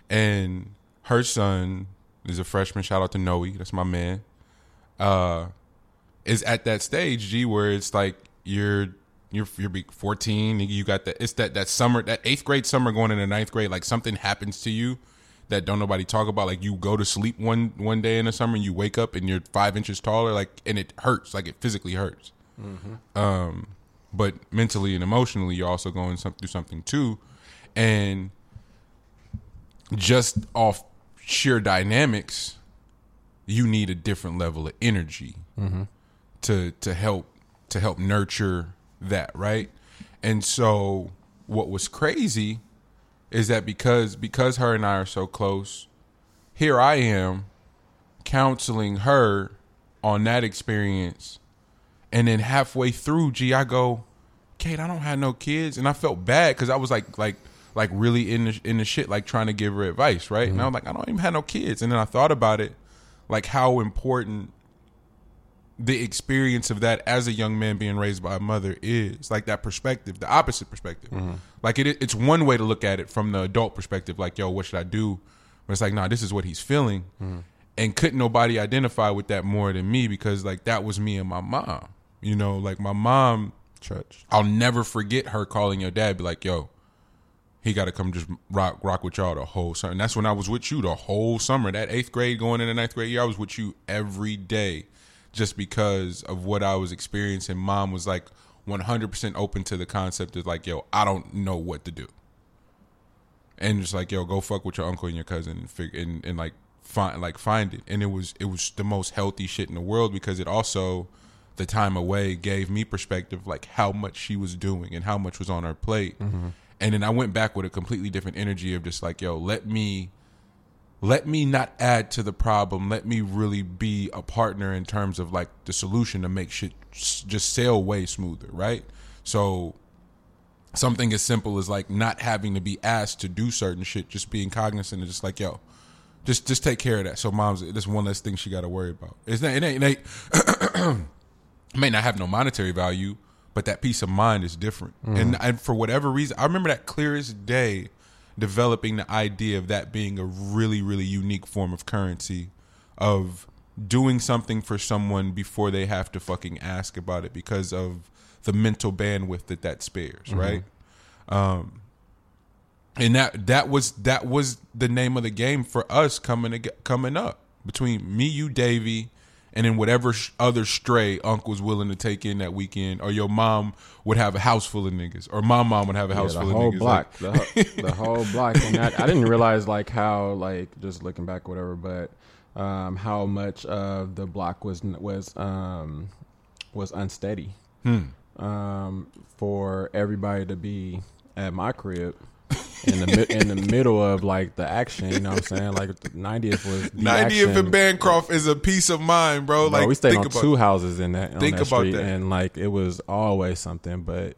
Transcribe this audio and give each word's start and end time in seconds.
And 0.10 0.74
her 1.04 1.24
son 1.24 1.88
is 2.26 2.40
a 2.40 2.44
freshman. 2.44 2.84
Shout 2.84 3.02
out 3.02 3.12
to 3.12 3.18
noe. 3.18 3.46
That's 3.46 3.74
my 3.74 3.84
man. 3.84 4.24
Uh 5.00 5.48
is 6.24 6.44
at 6.44 6.66
that 6.66 6.82
stage, 6.82 7.22
G, 7.28 7.46
where 7.46 7.72
it's 7.72 7.94
like 7.94 8.16
you're 8.44 8.90
you're 9.32 9.48
you're 9.58 9.72
14, 9.92 10.60
you 10.62 10.84
got 10.84 11.06
that 11.06 11.18
it's 11.22 11.34
that 11.34 11.54
that 11.54 11.68
summer 11.68 12.02
that 12.04 12.22
eighth 12.24 12.44
grade 12.46 12.66
summer 12.66 12.92
going 12.92 13.12
into 13.12 13.28
ninth 13.28 13.52
grade, 13.52 13.70
like 13.70 13.84
something 13.84 14.16
happens 14.16 14.62
to 14.62 14.70
you 14.70 14.98
that 15.50 15.66
don't 15.66 15.80
nobody 15.80 16.04
talk 16.04 16.28
about. 16.28 16.48
Like 16.48 16.64
you 16.64 16.76
go 16.76 16.98
to 16.98 17.06
sleep 17.06 17.40
one 17.40 17.74
one 17.78 18.02
day 18.02 18.20
in 18.20 18.26
the 18.26 18.32
summer 18.32 18.56
and 18.56 18.64
you 18.64 18.74
wake 18.74 18.98
up 18.98 19.16
and 19.16 19.28
you're 19.28 19.42
five 19.54 19.78
inches 19.78 20.00
taller, 20.00 20.32
like 20.34 20.62
and 20.66 20.80
it 20.80 20.94
hurts, 21.00 21.34
like 21.34 21.48
it 21.48 21.56
physically 21.60 21.94
hurts. 21.94 22.32
Um, 23.16 23.68
but 24.18 24.34
mentally 24.52 24.96
and 24.96 25.04
emotionally, 25.04 25.56
you're 25.56 25.70
also 25.70 25.92
going 25.92 26.18
some, 26.18 26.34
through 26.34 26.48
something 26.48 26.82
too, 26.84 27.20
and 27.76 28.32
just 29.96 30.40
off 30.54 30.84
sheer 31.22 31.60
dynamics, 31.60 32.58
you 33.46 33.68
need 33.68 33.90
a 33.90 33.96
different 33.96 34.38
level 34.38 34.68
of 34.68 34.74
energy 34.82 35.36
mm-hmm. 35.60 35.84
to 36.42 36.72
to 36.72 36.94
help 36.94 37.28
to 37.70 37.80
help 37.80 38.00
nurture 38.00 38.74
that, 39.00 39.32
right? 39.34 39.70
And 40.24 40.44
so 40.44 41.12
what 41.46 41.70
was 41.70 41.88
crazy 41.88 42.60
is 43.32 43.48
that 43.48 43.66
because 43.66 44.16
because 44.16 44.58
her 44.58 44.74
and 44.74 44.86
I 44.86 44.98
are 44.98 45.06
so 45.06 45.28
close, 45.28 45.88
here 46.54 46.82
I 46.82 46.96
am 46.96 47.46
counseling 48.24 48.98
her 48.98 49.52
on 50.04 50.24
that 50.26 50.44
experience. 50.44 51.40
And 52.12 52.28
then 52.28 52.40
halfway 52.40 52.92
through, 52.92 53.32
G, 53.34 53.54
I 53.54 53.64
go, 53.66 54.06
Kate, 54.68 54.80
I 54.80 54.88
don't 54.88 55.00
have 55.00 55.20
no 55.20 55.34
kids, 55.34 55.78
and 55.78 55.88
I 55.88 55.94
felt 55.94 56.26
bad 56.26 56.56
because 56.56 56.70
I 56.70 56.76
was 56.76 56.92
like, 56.92 57.18
like, 57.18 57.36
like 57.76 57.90
really 57.94 58.34
in 58.34 58.46
the 58.46 58.60
in 58.64 58.78
the 58.78 58.86
shit, 58.86 59.08
like 59.08 59.26
trying 59.26 59.48
to 59.48 59.54
give 59.54 59.74
her 59.74 59.84
advice, 59.84 60.30
right? 60.30 60.50
And 60.50 60.60
I 60.60 60.66
mm-hmm. 60.66 60.74
was 60.74 60.84
like, 60.84 60.88
I 60.88 60.94
don't 60.94 61.08
even 61.08 61.20
have 61.20 61.34
no 61.34 61.42
kids, 61.42 61.82
and 61.82 61.92
then 61.92 62.00
I 62.00 62.06
thought 62.06 62.32
about 62.32 62.60
it, 62.60 62.74
like 63.30 63.46
how 63.46 63.80
important 63.80 64.52
the 65.80 66.04
experience 66.04 66.72
of 66.72 66.80
that 66.80 67.04
as 67.06 67.28
a 67.28 67.32
young 67.32 67.58
man 67.60 67.78
being 67.78 67.98
raised 67.98 68.24
by 68.24 68.36
a 68.36 68.40
mother 68.40 68.76
is, 68.82 69.30
like 69.30 69.46
that 69.46 69.62
perspective, 69.62 70.20
the 70.20 70.30
opposite 70.30 70.70
perspective. 70.70 71.12
Mm-hmm. 71.12 71.36
Like 71.62 71.78
it, 71.80 72.02
it's 72.02 72.16
one 72.16 72.46
way 72.46 72.58
to 72.58 72.64
look 72.64 72.84
at 72.84 73.00
it 73.00 73.10
from 73.10 73.32
the 73.32 73.44
adult 73.44 73.76
perspective, 73.76 74.18
like, 74.18 74.38
yo, 74.38 74.50
what 74.50 74.66
should 74.66 74.80
I 74.80 74.84
do? 74.84 75.20
But 75.66 75.74
it's 75.74 75.82
like, 75.82 75.94
nah, 75.94 76.08
this 76.08 76.24
is 76.24 76.34
what 76.34 76.46
he's 76.46 76.60
feeling, 76.60 77.04
mm-hmm. 77.22 77.40
and 77.78 77.96
couldn't 77.96 78.18
nobody 78.18 78.60
identify 78.60 79.12
with 79.12 79.28
that 79.28 79.46
more 79.46 79.72
than 79.72 79.90
me 79.90 80.08
because 80.08 80.44
like 80.44 80.64
that 80.64 80.84
was 80.84 81.00
me 81.00 81.18
and 81.18 81.30
my 81.30 81.42
mom. 81.42 81.90
You 82.22 82.36
know, 82.36 82.58
like 82.58 82.80
my 82.80 82.94
mom 82.94 83.54
Church. 83.80 84.26
I'll 84.30 84.44
never 84.44 84.84
forget 84.84 85.30
her 85.30 85.46
calling 85.46 85.80
your 85.80 85.92
dad, 85.92 86.18
be 86.18 86.24
like, 86.24 86.44
"Yo, 86.44 86.70
he 87.62 87.74
got 87.74 87.86
to 87.86 87.92
come 87.92 88.12
just 88.12 88.28
rock 88.50 88.84
rock 88.84 89.04
with 89.04 89.18
y'all 89.18 89.36
the 89.36 89.46
whole 89.46 89.74
summer." 89.76 89.92
And 89.92 90.02
that's 90.02 90.16
when 90.16 90.26
I 90.26 90.32
was 90.32 90.50
with 90.50 90.72
you 90.72 90.82
the 90.82 90.96
whole 90.96 91.40
summer. 91.40 91.72
That 91.72 91.92
eighth 91.92 92.12
grade 92.12 92.40
going 92.40 92.62
into 92.62 92.74
ninth 92.74 92.96
grade 92.96 93.10
year, 93.10 93.22
I 93.22 93.26
was 93.26 93.38
with 93.38 93.58
you 93.58 93.76
every 93.88 94.38
day, 94.38 94.86
just 95.32 95.58
because 95.58 96.24
of 96.24 96.46
what 96.46 96.64
I 96.64 96.76
was 96.76 96.92
experiencing. 96.92 97.58
Mom 97.58 97.92
was 97.92 98.08
like 98.08 98.26
100 98.66 99.10
percent 99.10 99.36
open 99.36 99.64
to 99.66 99.78
the 99.78 99.86
concept 99.86 100.36
of 100.36 100.46
like, 100.46 100.68
"Yo, 100.68 100.86
I 100.92 101.06
don't 101.06 101.34
know 101.34 101.58
what 101.58 101.86
to 101.86 101.92
do," 101.92 102.08
and 103.58 103.82
just 103.82 103.94
like, 103.94 104.12
"Yo, 104.12 104.26
go 104.26 104.42
fuck 104.42 104.66
with 104.66 104.78
your 104.78 104.88
uncle 104.88 105.08
and 105.08 105.16
your 105.16 105.26
cousin 105.26 105.58
and 105.58 105.70
figure 105.70 106.00
and, 106.00 106.26
and 106.26 106.38
like 106.38 106.54
find 106.82 107.22
like 107.22 107.38
find 107.38 107.74
it." 107.74 107.82
And 107.88 108.04
it 108.04 108.08
was 108.08 108.34
it 108.40 108.46
was 108.46 108.72
the 108.76 108.84
most 108.84 109.12
healthy 109.12 109.48
shit 109.48 109.70
in 109.70 109.76
the 109.76 109.82
world 109.82 110.14
because 110.14 110.40
it 110.40 110.48
also 110.48 111.08
the 111.58 111.66
time 111.66 111.98
away 111.98 112.36
gave 112.36 112.70
me 112.70 112.84
perspective 112.84 113.46
like 113.46 113.66
how 113.66 113.92
much 113.92 114.16
she 114.16 114.36
was 114.36 114.56
doing 114.56 114.94
and 114.96 115.04
how 115.04 115.18
much 115.18 115.40
was 115.40 115.50
on 115.50 115.64
her 115.64 115.74
plate 115.74 116.18
mm-hmm. 116.20 116.50
and 116.80 116.94
then 116.94 117.04
i 117.04 117.10
went 117.10 117.34
back 117.34 117.56
with 117.56 117.66
a 117.66 117.70
completely 117.70 118.10
different 118.10 118.38
energy 118.38 118.74
of 118.74 118.84
just 118.84 119.04
like 119.04 119.22
yo 119.22 119.38
let 119.38 119.68
me 119.68 120.10
let 121.02 121.28
me 121.28 121.46
not 121.46 121.72
add 121.80 122.10
to 122.10 122.24
the 122.24 122.34
problem 122.34 122.90
let 122.90 123.06
me 123.06 123.22
really 123.22 123.62
be 123.62 124.10
a 124.14 124.22
partner 124.22 124.74
in 124.74 124.86
terms 124.86 125.20
of 125.20 125.32
like 125.32 125.50
the 125.66 125.74
solution 125.74 126.22
to 126.22 126.30
make 126.30 126.50
shit 126.50 126.74
just 126.92 127.54
sail 127.54 127.84
way 127.84 128.06
smoother 128.06 128.48
right 128.52 128.84
so 129.24 129.76
something 130.78 131.14
as 131.14 131.22
simple 131.22 131.58
as 131.58 131.68
like 131.68 131.90
not 131.90 132.22
having 132.22 132.54
to 132.54 132.62
be 132.62 132.78
asked 132.84 133.20
to 133.22 133.30
do 133.30 133.52
certain 133.52 133.84
shit, 133.84 134.10
just 134.10 134.30
being 134.30 134.50
cognizant 134.50 135.02
of 135.02 135.08
just 135.08 135.24
like, 135.24 135.40
yo, 135.40 135.60
just 136.26 136.48
just 136.48 136.64
take 136.64 136.80
care 136.80 137.00
of 137.00 137.06
that. 137.06 137.20
So 137.20 137.32
mom's 137.32 137.62
this 137.74 137.88
one 137.88 138.06
less 138.06 138.22
thing 138.22 138.36
she 138.36 138.50
got 138.50 138.62
to 138.62 138.70
worry 138.70 138.92
about. 138.92 139.16
It's 139.26 139.42
not, 139.42 139.52
it 139.52 139.64
ain't, 139.64 139.84
it 139.84 140.00
ain't 140.76 141.08
may 141.78 141.90
not 141.90 142.04
have 142.04 142.18
no 142.20 142.28
monetary 142.28 142.72
value, 142.72 143.18
but 143.54 143.66
that 143.66 143.82
peace 143.82 144.02
of 144.02 144.10
mind 144.10 144.44
is 144.44 144.56
different. 144.56 144.94
And 145.06 145.38
and 145.42 145.60
for 145.62 145.74
whatever 145.74 146.12
reason, 146.12 146.38
I 146.40 146.44
remember 146.44 146.70
that 146.70 146.86
clearest 146.86 147.46
day 147.46 147.90
developing 148.38 148.98
the 148.98 149.12
idea 149.12 149.58
of 149.58 149.68
that 149.68 149.92
being 149.92 150.20
a 150.20 150.26
really 150.26 150.82
really 150.82 151.06
unique 151.06 151.48
form 151.48 151.74
of 151.74 151.86
currency 151.86 152.50
of 152.98 153.48
doing 153.88 154.20
something 154.20 154.62
for 154.62 154.78
someone 154.78 155.32
before 155.32 155.70
they 155.72 155.86
have 155.86 156.12
to 156.12 156.20
fucking 156.20 156.58
ask 156.60 156.98
about 156.98 157.26
it 157.26 157.34
because 157.34 157.72
of 157.72 158.10
the 158.44 158.54
mental 158.54 158.92
bandwidth 158.92 159.46
that 159.48 159.62
that 159.62 159.84
spares, 159.84 160.34
right? 160.34 160.64
Um, 161.30 161.82
and 162.96 163.16
that 163.16 163.48
that 163.48 163.70
was 163.70 163.92
that 163.94 164.26
was 164.26 164.58
the 164.74 164.88
name 164.88 165.18
of 165.18 165.24
the 165.24 165.30
game 165.30 165.64
for 165.64 165.92
us 165.92 166.20
coming 166.20 166.64
coming 166.84 167.16
up 167.18 167.40
between 167.66 168.16
me, 168.16 168.26
you, 168.26 168.50
Davy, 168.50 169.10
and 169.58 169.66
then 169.66 169.76
whatever 169.76 170.14
sh- 170.14 170.32
other 170.40 170.64
stray 170.64 171.20
uncle 171.22 171.50
was 171.52 171.62
willing 171.62 171.90
to 171.90 171.96
take 171.96 172.26
in 172.26 172.38
that 172.38 172.54
weekend, 172.54 173.02
or 173.02 173.12
your 173.12 173.28
mom 173.28 173.74
would 174.06 174.16
have 174.18 174.36
a 174.36 174.40
house 174.40 174.66
full 174.66 174.86
of 174.88 174.94
niggas, 174.94 175.28
or 175.32 175.42
my 175.42 175.64
mom 175.64 175.88
would 175.88 175.96
have 175.98 176.12
a 176.12 176.16
house 176.16 176.36
Yeah, 176.36 176.42
full 176.42 176.52
of 176.68 176.74
niggas. 176.76 176.80
block, 176.80 177.08
Like, 177.20 177.46
the, 177.46 177.62
ho- 177.82 177.82
the 177.82 177.92
whole 177.96 178.26
block, 178.32 178.56
and 178.64 178.76
that, 178.76 179.00
I 179.00 179.06
didn't 179.08 179.26
realize 179.26 179.68
like 179.68 179.90
how 179.90 180.34
like 180.34 180.70
just 180.80 181.02
looking 181.04 181.26
back, 181.26 181.48
whatever, 181.48 181.76
but 181.76 182.12
um, 182.62 182.96
how 182.96 183.26
much 183.26 183.66
of 183.66 184.16
the 184.16 184.26
block 184.26 184.64
was 184.64 184.84
was 184.84 185.36
um, 185.36 186.08
was 186.74 186.92
unsteady. 186.92 187.50
Um, 188.38 189.08
for 189.38 189.90
everybody 189.94 190.46
to 190.46 190.56
be 190.56 191.02
at 191.36 191.54
my 191.54 191.72
crib 191.72 192.16
in 192.86 193.00
the 193.00 193.08
mi- 193.08 193.36
in 193.36 193.48
the 193.50 193.56
middle 193.56 194.02
of 194.02 194.24
like 194.24 194.56
the 194.56 194.68
action. 194.68 195.10
You 195.12 195.20
know 195.20 195.32
what 195.32 195.52
I'm 195.52 195.58
saying? 195.58 195.74
Like 195.74 196.00
the 196.00 196.10
90th 196.12 196.66
was 196.66 196.84
the 196.84 196.90
90th 197.02 197.08
action. 197.26 197.58
and 197.58 197.72
Bancroft 197.72 198.32
is 198.32 198.48
a 198.48 198.56
peace 198.56 198.90
of 198.90 199.02
mind, 199.02 199.46
bro. 199.46 199.70
Bro, 199.70 199.80
Like 199.80 199.88
we 199.88 199.96
stayed 199.96 200.12
think 200.12 200.22
on 200.22 200.32
about 200.32 200.42
two 200.42 200.56
houses 200.56 201.00
in 201.00 201.12
that 201.14 201.34
on 201.34 201.40
think 201.40 201.58
that 201.58 201.68
about 201.68 201.80
street, 201.82 201.92
that. 201.94 202.04
and 202.06 202.30
like 202.30 202.58
it 202.58 202.68
was 202.68 203.00
always 203.02 203.60
something. 203.60 204.04
But 204.04 204.38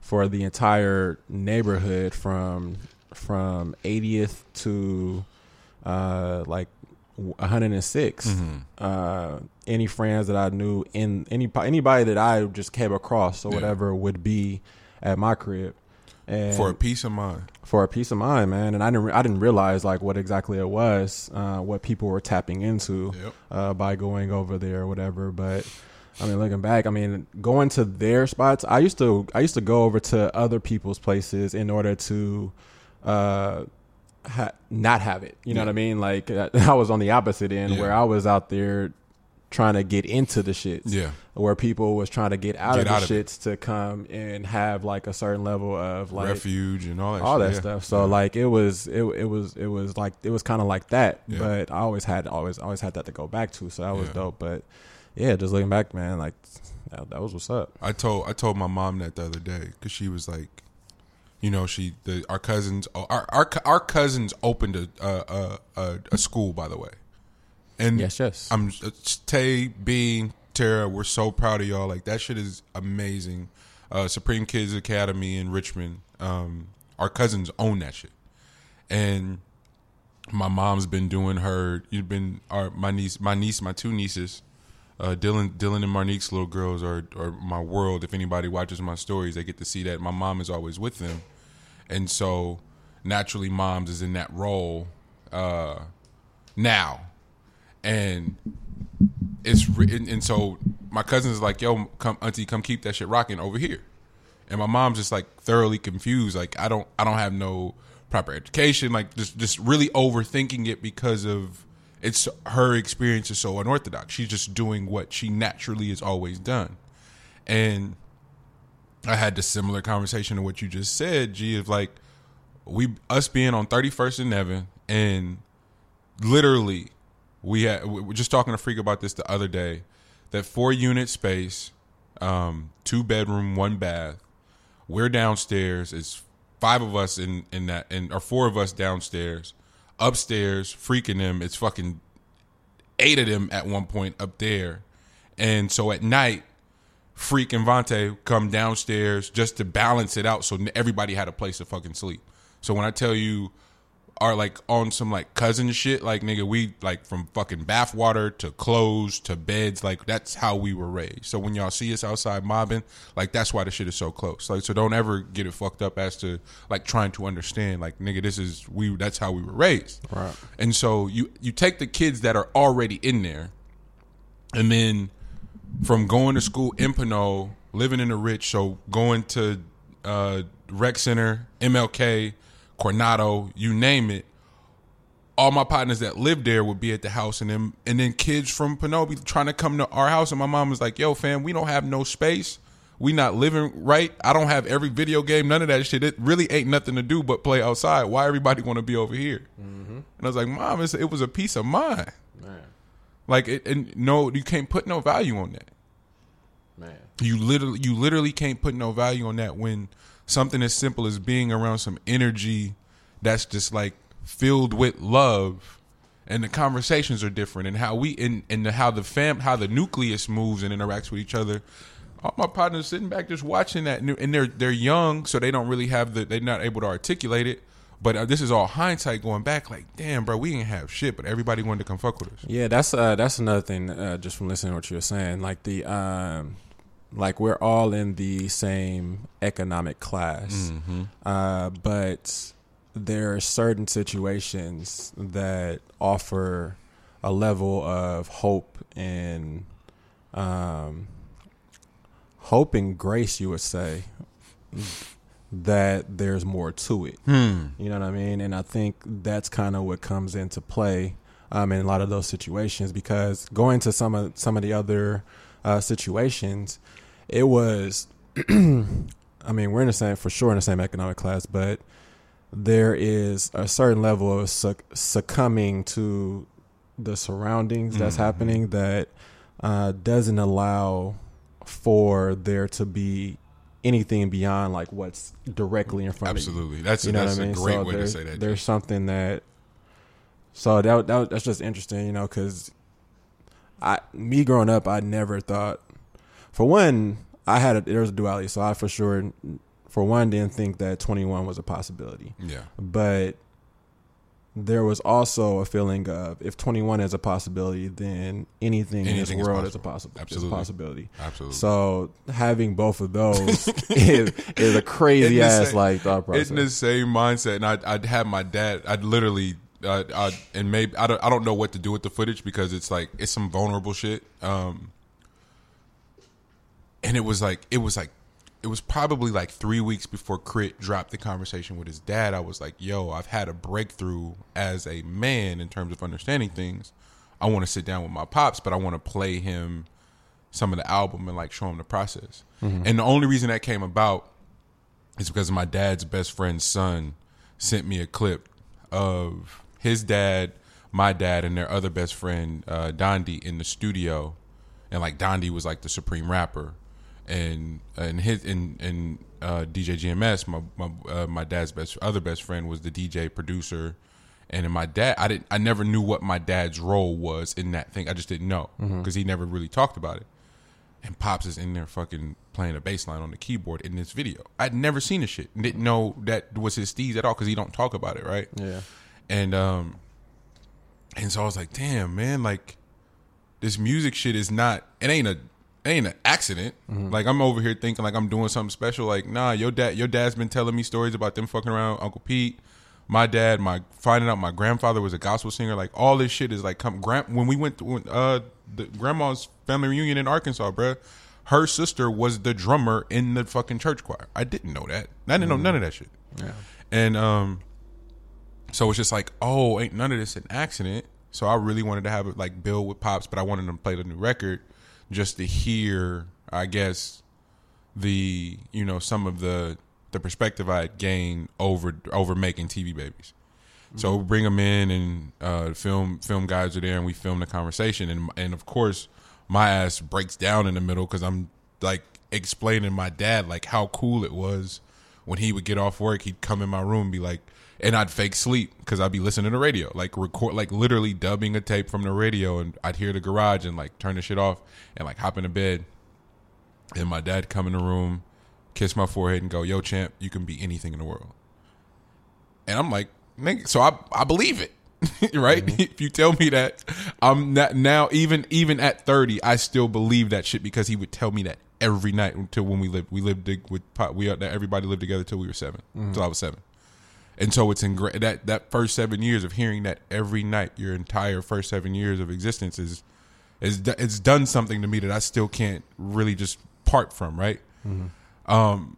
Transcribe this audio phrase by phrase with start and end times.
[0.00, 2.76] for the entire neighborhood, from
[3.12, 5.24] from 80th to
[5.84, 6.68] uh, like
[7.16, 8.56] 106, Mm-hmm.
[8.78, 13.50] uh, any friends that I knew in any anybody that I just came across or
[13.50, 13.56] Yeah.
[13.56, 14.62] whatever would be
[15.02, 15.74] at my crib.
[16.30, 17.50] And for a peace of mind.
[17.64, 18.74] for a peace of mind, man.
[18.74, 22.20] And I didn't I didn't realize like what exactly it was, uh, what people were
[22.20, 23.34] tapping into Yep.
[23.50, 25.32] uh, by going over there or whatever.
[25.32, 25.66] But
[26.20, 28.64] I mean, looking back, I mean, going to their spots.
[28.68, 32.52] I used to I used to go over to other people's places in order to.
[33.04, 33.64] Uh,
[34.26, 35.64] ha- not have it, you know Yeah.
[35.64, 35.98] what I mean?
[36.00, 37.80] Like I was on the opposite end Yeah.
[37.80, 38.92] where I was out there
[39.50, 41.10] trying to get into the shits Yeah.
[41.34, 44.06] where people was trying to get out Get of the out of shits to come
[44.08, 47.48] and have like a certain level of like Refuge and all that all shit.
[47.48, 47.60] that yeah.
[47.60, 47.84] stuff.
[47.84, 50.88] So like it was it it was it was like it was kind of like
[50.90, 51.22] that.
[51.26, 51.38] Yeah.
[51.40, 53.68] But I always had always always had that to go back to.
[53.70, 54.14] So that was Yeah.
[54.14, 54.36] dope.
[54.38, 54.62] But
[55.16, 56.34] yeah, just looking back, man, like
[56.92, 57.72] that, that was what's up.
[57.82, 60.62] I told I told my mom that the other day because she was like,
[61.40, 65.98] you know, she the our cousins oh, our our our cousins opened a a a,
[66.12, 66.90] a school by the way,
[67.80, 68.48] and Yes, yes.
[68.50, 68.90] I'm uh,
[69.26, 71.88] Tay Bean Tara, we're so proud of y'all.
[71.88, 73.48] Like that shit is amazing.
[73.90, 76.00] Uh, Supreme Kids Academy in Richmond.
[76.20, 78.10] Um, our cousins own that shit,
[78.88, 79.38] and
[80.30, 81.82] my mom's been doing her.
[81.90, 84.42] You've been our my niece, my niece, my two nieces.
[85.00, 88.04] Uh, Dylan, Dylan and Marnique's little girls are, are my world.
[88.04, 90.98] If anybody watches my stories, they get to see that my mom is always with
[90.98, 91.22] them,
[91.88, 92.60] and so
[93.02, 94.88] naturally, mom's is in that role
[95.32, 95.80] uh,
[96.54, 97.00] now,
[97.82, 98.36] and
[99.44, 100.58] it's re- and, so
[100.90, 103.80] my cousin's like, "Yo, come, auntie, come keep that shit rocking over here,"
[104.48, 106.36] and my mom's just like thoroughly confused.
[106.36, 107.74] Like, I don't, I don't have no
[108.10, 108.92] proper education.
[108.92, 111.64] Like, just, just really overthinking it because of
[112.02, 114.14] it's her experience is so unorthodox.
[114.14, 116.76] She's just doing what she naturally has always done,
[117.46, 117.96] and
[119.06, 121.90] I had the similar conversation to what you just said, G, of like
[122.64, 125.38] we us being on 31st and Nevin and
[126.22, 126.88] literally
[127.42, 129.82] we had we were just talking to freak about this the other day
[130.30, 131.72] that four unit space
[132.20, 134.16] um two bedroom one bath.
[134.88, 135.92] We're downstairs.
[135.92, 136.22] It's
[136.60, 139.54] five of us in in that and or four of us downstairs.
[139.98, 142.00] Upstairs freaking them it's fucking
[142.98, 144.82] eight of them at one point up there.
[145.38, 146.42] And so at night
[147.14, 151.58] Freak and Vontae come downstairs just to balance it out so everybody had a place
[151.58, 152.20] to fucking sleep.
[152.62, 153.52] So when I tell you
[154.20, 158.50] are like on some like cousin shit, like nigga, we like from fucking bathwater to
[158.50, 161.24] clothes to beds, like that's how we were raised.
[161.24, 162.82] So when y'all see us outside mobbing,
[163.16, 164.50] like that's why the shit is so close.
[164.50, 167.98] Like so don't ever get it fucked up as to like trying to understand, like
[167.98, 170.06] nigga, this is we that's how we were raised.
[170.12, 170.34] Right.
[170.58, 173.50] And so you you take the kids that are already in there
[174.54, 175.10] and then
[175.84, 179.62] from going to school in Pinot, living in the rich, so going to
[180.04, 182.34] uh, rec center, MLK,
[182.80, 184.24] Coronado, you name it.
[185.36, 188.12] All my partners that lived there would be at the house, and then and then
[188.12, 190.98] kids from Pinot be trying to come to our house, and my mom was like,
[190.98, 192.58] "Yo, fam, we don't have no space.
[192.98, 194.12] We not living right.
[194.22, 196.04] I don't have every video game, none of that shit.
[196.04, 198.04] It really ain't nothing to do but play outside.
[198.04, 199.96] Why everybody want to be over here?" Mm-hmm.
[199.96, 202.12] And I was like, "Mom, it's, it was a peace of mind."
[202.42, 202.60] Man,
[203.26, 205.68] Like, it, and no, you can't put no value on that.
[206.76, 206.96] man.
[207.22, 209.88] You literally, you literally can't put no value on that when
[210.30, 212.74] something as simple as being around some energy
[213.22, 215.78] that's just like filled with love,
[216.26, 219.68] and the conversations are different, and how we and, and how the fam, how the
[219.68, 221.62] nucleus moves and interacts with each other
[222.22, 225.50] all my partners sitting back just watching that, new, and they're they're young, so they
[225.50, 227.62] don't really have the they're not able to articulate it.
[228.02, 229.68] But uh, this is all hindsight going back.
[229.68, 232.38] Like, damn, bro, we didn't have shit, but everybody wanted to come fuck with us.
[232.46, 233.90] Yeah, that's uh, that's another thing.
[233.90, 236.56] Uh, just from listening to what you were saying, like the um,
[237.12, 240.72] like we're all in the same economic class,
[241.26, 242.52] uh, but
[242.94, 246.76] there are certain situations that offer
[247.22, 249.64] a level of hope and
[250.34, 251.08] um,
[252.38, 253.40] hope and grace.
[253.40, 254.04] You would say
[255.52, 257.18] that there's more to it.
[257.78, 258.40] You know what I mean?
[258.40, 261.16] And I think that's kind of what comes into play
[261.52, 264.72] um, in a lot of those situations because going to some of some of the
[264.72, 265.24] other
[265.64, 266.78] uh, situations,
[267.30, 268.06] it was.
[268.48, 271.80] I mean, we're in the same for sure in the same economic class, but
[272.52, 276.46] there is a certain level of suc- succumbing to
[276.98, 279.08] the surroundings that's happening that
[279.62, 281.14] uh, doesn't allow
[281.64, 283.38] for there to be
[283.82, 286.50] anything beyond like what's directly in front of you.
[286.50, 287.54] Absolutely, that's You know that's what I mean?
[287.54, 288.40] a great So way to say that.
[288.40, 289.42] There's something that.
[290.52, 292.70] So that, that that's just interesting, you know, because
[293.80, 295.80] I me growing up, I never thought.
[296.52, 299.32] For one, I had a, there was a duality, so I for sure,
[299.88, 302.34] for one, didn't think that 21 was a possibility.
[302.38, 303.36] yeah, But
[304.56, 309.38] there was also a feeling of if 21 is a possibility, then anything, in Anything
[309.38, 310.20] this is world is a possible.
[310.20, 310.46] Absolutely.
[310.48, 311.08] is a possibility.
[311.20, 311.56] absolutely.
[311.56, 316.50] So having both of those is, is a crazy ass same- like thought process.
[316.50, 318.82] in the same mindset, and I'd, I'd have my dad.
[318.86, 322.02] I'd literally, uh, I'd, and maybe I don't, I don't know what to do with
[322.02, 324.24] the footage because it's like it's some vulnerable shit.
[324.42, 324.90] Um,
[327.02, 328.10] and it was like it was like
[328.62, 332.34] it was probably like three weeks before Crit dropped the conversation with his dad.
[332.34, 336.50] I was like, "Yo, I've had a breakthrough as a man in terms of understanding
[336.50, 336.92] things.
[337.40, 339.86] I want to sit down with my pops, but I want to play him
[340.50, 342.44] some of the album and like show him the process."
[342.86, 344.30] And the only reason that came about
[345.18, 347.14] is because my dad's best friend's son
[347.56, 348.48] sent me a clip
[348.92, 350.52] of his dad,
[350.92, 354.36] my dad, and their other best friend, uh, Dondi, in the studio,
[354.90, 356.74] and like Dondi was like the supreme rapper,
[357.30, 362.20] and and his and and uh, DJ GMS, my my uh, my dad's best other
[362.20, 363.96] best friend was the DJ producer,
[364.50, 367.70] and in my dad, I didn't, I never knew what my dad's role was in
[367.72, 368.08] that thing.
[368.08, 368.68] I just didn't know
[368.98, 370.26] because he never really talked about it.
[371.02, 374.12] And Pops is in there fucking playing a bass line on the keyboard in this
[374.12, 374.42] video.
[374.58, 375.48] I'd never seen this shit.
[375.56, 378.48] Didn't know that was his steez at all because he don't talk about it, right?
[378.56, 378.80] yeah.
[379.30, 379.96] And um
[381.16, 382.76] and so I was like, damn, man, like
[383.60, 385.38] this music shit is not it ain't a
[385.84, 386.74] ain't an accident.
[386.88, 389.06] Like I'm over here thinking like I'm doing something special.
[389.06, 392.20] Like, nah, your dad your dad's been telling me stories about them fucking around Uncle
[392.24, 392.58] Pete.
[393.08, 396.52] My dad, my finding out my grandfather was a gospel singer, like all this shit
[396.52, 398.40] is like come grand when we went to when, uh
[398.72, 400.96] the grandma's family reunion in Arkansas, bruh,
[401.44, 404.28] her sister was the drummer in the fucking church choir.
[404.36, 405.08] I didn't know that.
[405.26, 406.08] I didn't know none of that shit.
[406.36, 406.52] Yeah.
[406.92, 407.60] And um
[408.72, 411.04] so it's just like, oh, ain't none of this an accident.
[411.32, 413.76] So I really wanted to have it like Bill with Pops, but I wanted them
[413.76, 414.60] to play the new record
[415.10, 417.22] just to hear, I guess,
[417.96, 419.76] the you know some of the
[420.12, 423.32] the perspective I had gained over over making TV babies.
[423.96, 427.40] So we bring them in, and uh, film film guys are there, and we film
[427.40, 429.08] the conversation, and and of course
[429.48, 431.50] my ass breaks down in the middle because I'm
[431.80, 434.80] like explaining my dad like how cool it was
[435.24, 437.40] when he would get off work, he'd come in my room and be like,
[437.82, 441.56] and I'd fake sleep because I'd be listening to radio, like record, like literally dubbing
[441.56, 444.38] a tape from the radio, and I'd hear the garage and like turn the shit
[444.38, 444.60] off
[444.96, 445.84] and like hop into bed,
[446.96, 448.22] and my dad come in the room,
[448.74, 451.32] kiss my forehead, and go, "Yo, champ, you can be anything in the world."
[452.66, 453.08] And I'm like,
[453.38, 454.72] nigga, so I I believe it,
[455.34, 455.64] right?
[455.64, 455.80] Mm-hmm.
[455.80, 456.84] If you tell me that,
[457.22, 461.12] I'm not now even even at 30, I still believe that shit because he would
[461.12, 463.08] tell me that every night until when we lived.
[463.10, 463.82] We lived with
[464.14, 466.22] we everybody lived together till we were 7 till mm-hmm.
[466.22, 466.60] I was seven.
[467.40, 470.94] And so it's in that that first seven years of hearing that every night, your
[470.94, 473.02] entire first seven years of existence is
[473.60, 477.60] is it's done something to me that I still can't really just part from, right?
[478.46, 478.96] Um,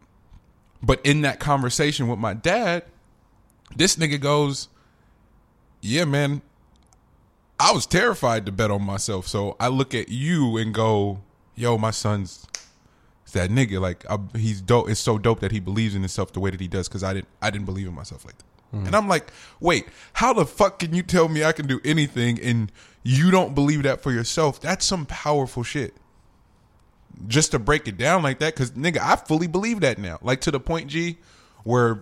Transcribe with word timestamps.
but 0.83 1.01
in 1.05 1.23
that 1.23 1.39
conversation 1.39 2.09
with 2.09 2.19
my 2.19 2.35
dad, 2.35 2.85
this 3.77 3.95
nigga 3.97 4.21
goes, 4.21 4.69
"Yeah, 5.81 6.05
man, 6.05 6.43
I 7.63 7.71
was 7.71 7.87
terrified 7.87 8.45
to 8.47 8.53
bet 8.53 8.73
on 8.73 8.83
myself. 8.83 9.29
So 9.29 9.57
I 9.61 9.69
look 9.69 9.95
at 9.95 10.09
you 10.09 10.57
and 10.57 10.75
go, 10.75 11.21
yo, 11.55 11.79
my 11.79 11.93
son's 11.93 12.45
that 13.33 13.51
nigga. 13.51 13.81
Like 13.81 14.05
I, 14.11 14.19
he's 14.37 14.61
dope. 14.61 14.89
It's 14.89 15.01
so 15.01 15.19
dope 15.19 15.41
that 15.41 15.53
he 15.53 15.61
believes 15.61 15.95
in 15.95 16.03
himself 16.03 16.33
the 16.33 16.41
way 16.41 16.51
that 16.51 16.61
he 16.61 16.69
does. 16.69 16.89
Because 16.89 17.05
I 17.05 17.15
didn't, 17.15 17.29
I 17.41 17.51
didn't 17.51 17.67
believe 17.67 17.87
in 17.87 17.95
myself 17.95 18.25
like 18.25 18.39
that. 18.39 18.45
Hmm. 18.71 18.87
And 18.87 18.97
I'm 18.97 19.09
like, 19.09 19.31
wait, 19.61 19.87
how 20.15 20.33
the 20.33 20.47
fuck 20.47 20.79
can 20.79 20.95
you 20.95 21.03
tell 21.03 21.29
me 21.29 21.45
I 21.45 21.53
can 21.53 21.67
do 21.67 21.81
anything 21.85 22.41
and 22.41 22.73
you 23.03 23.31
don't 23.31 23.55
believe 23.55 23.83
that 23.83 24.01
for 24.03 24.13
yourself? 24.13 24.61
That's 24.61 24.85
some 24.85 25.07
powerful 25.07 25.63
shit. 25.63 25.95
Just 27.27 27.51
to 27.51 27.59
break 27.59 27.87
it 27.87 27.99
down 27.99 28.23
like 28.23 28.39
that, 28.39 28.55
because 28.55 28.73
nigga, 28.73 28.99
I 28.99 29.17
fully 29.17 29.47
believe 29.47 29.81
that 29.81 29.99
now. 29.99 30.19
Like 30.23 30.41
to 30.43 30.51
the 30.51 30.59
point, 30.59 30.89
G, 30.89 31.19
where 31.63 32.01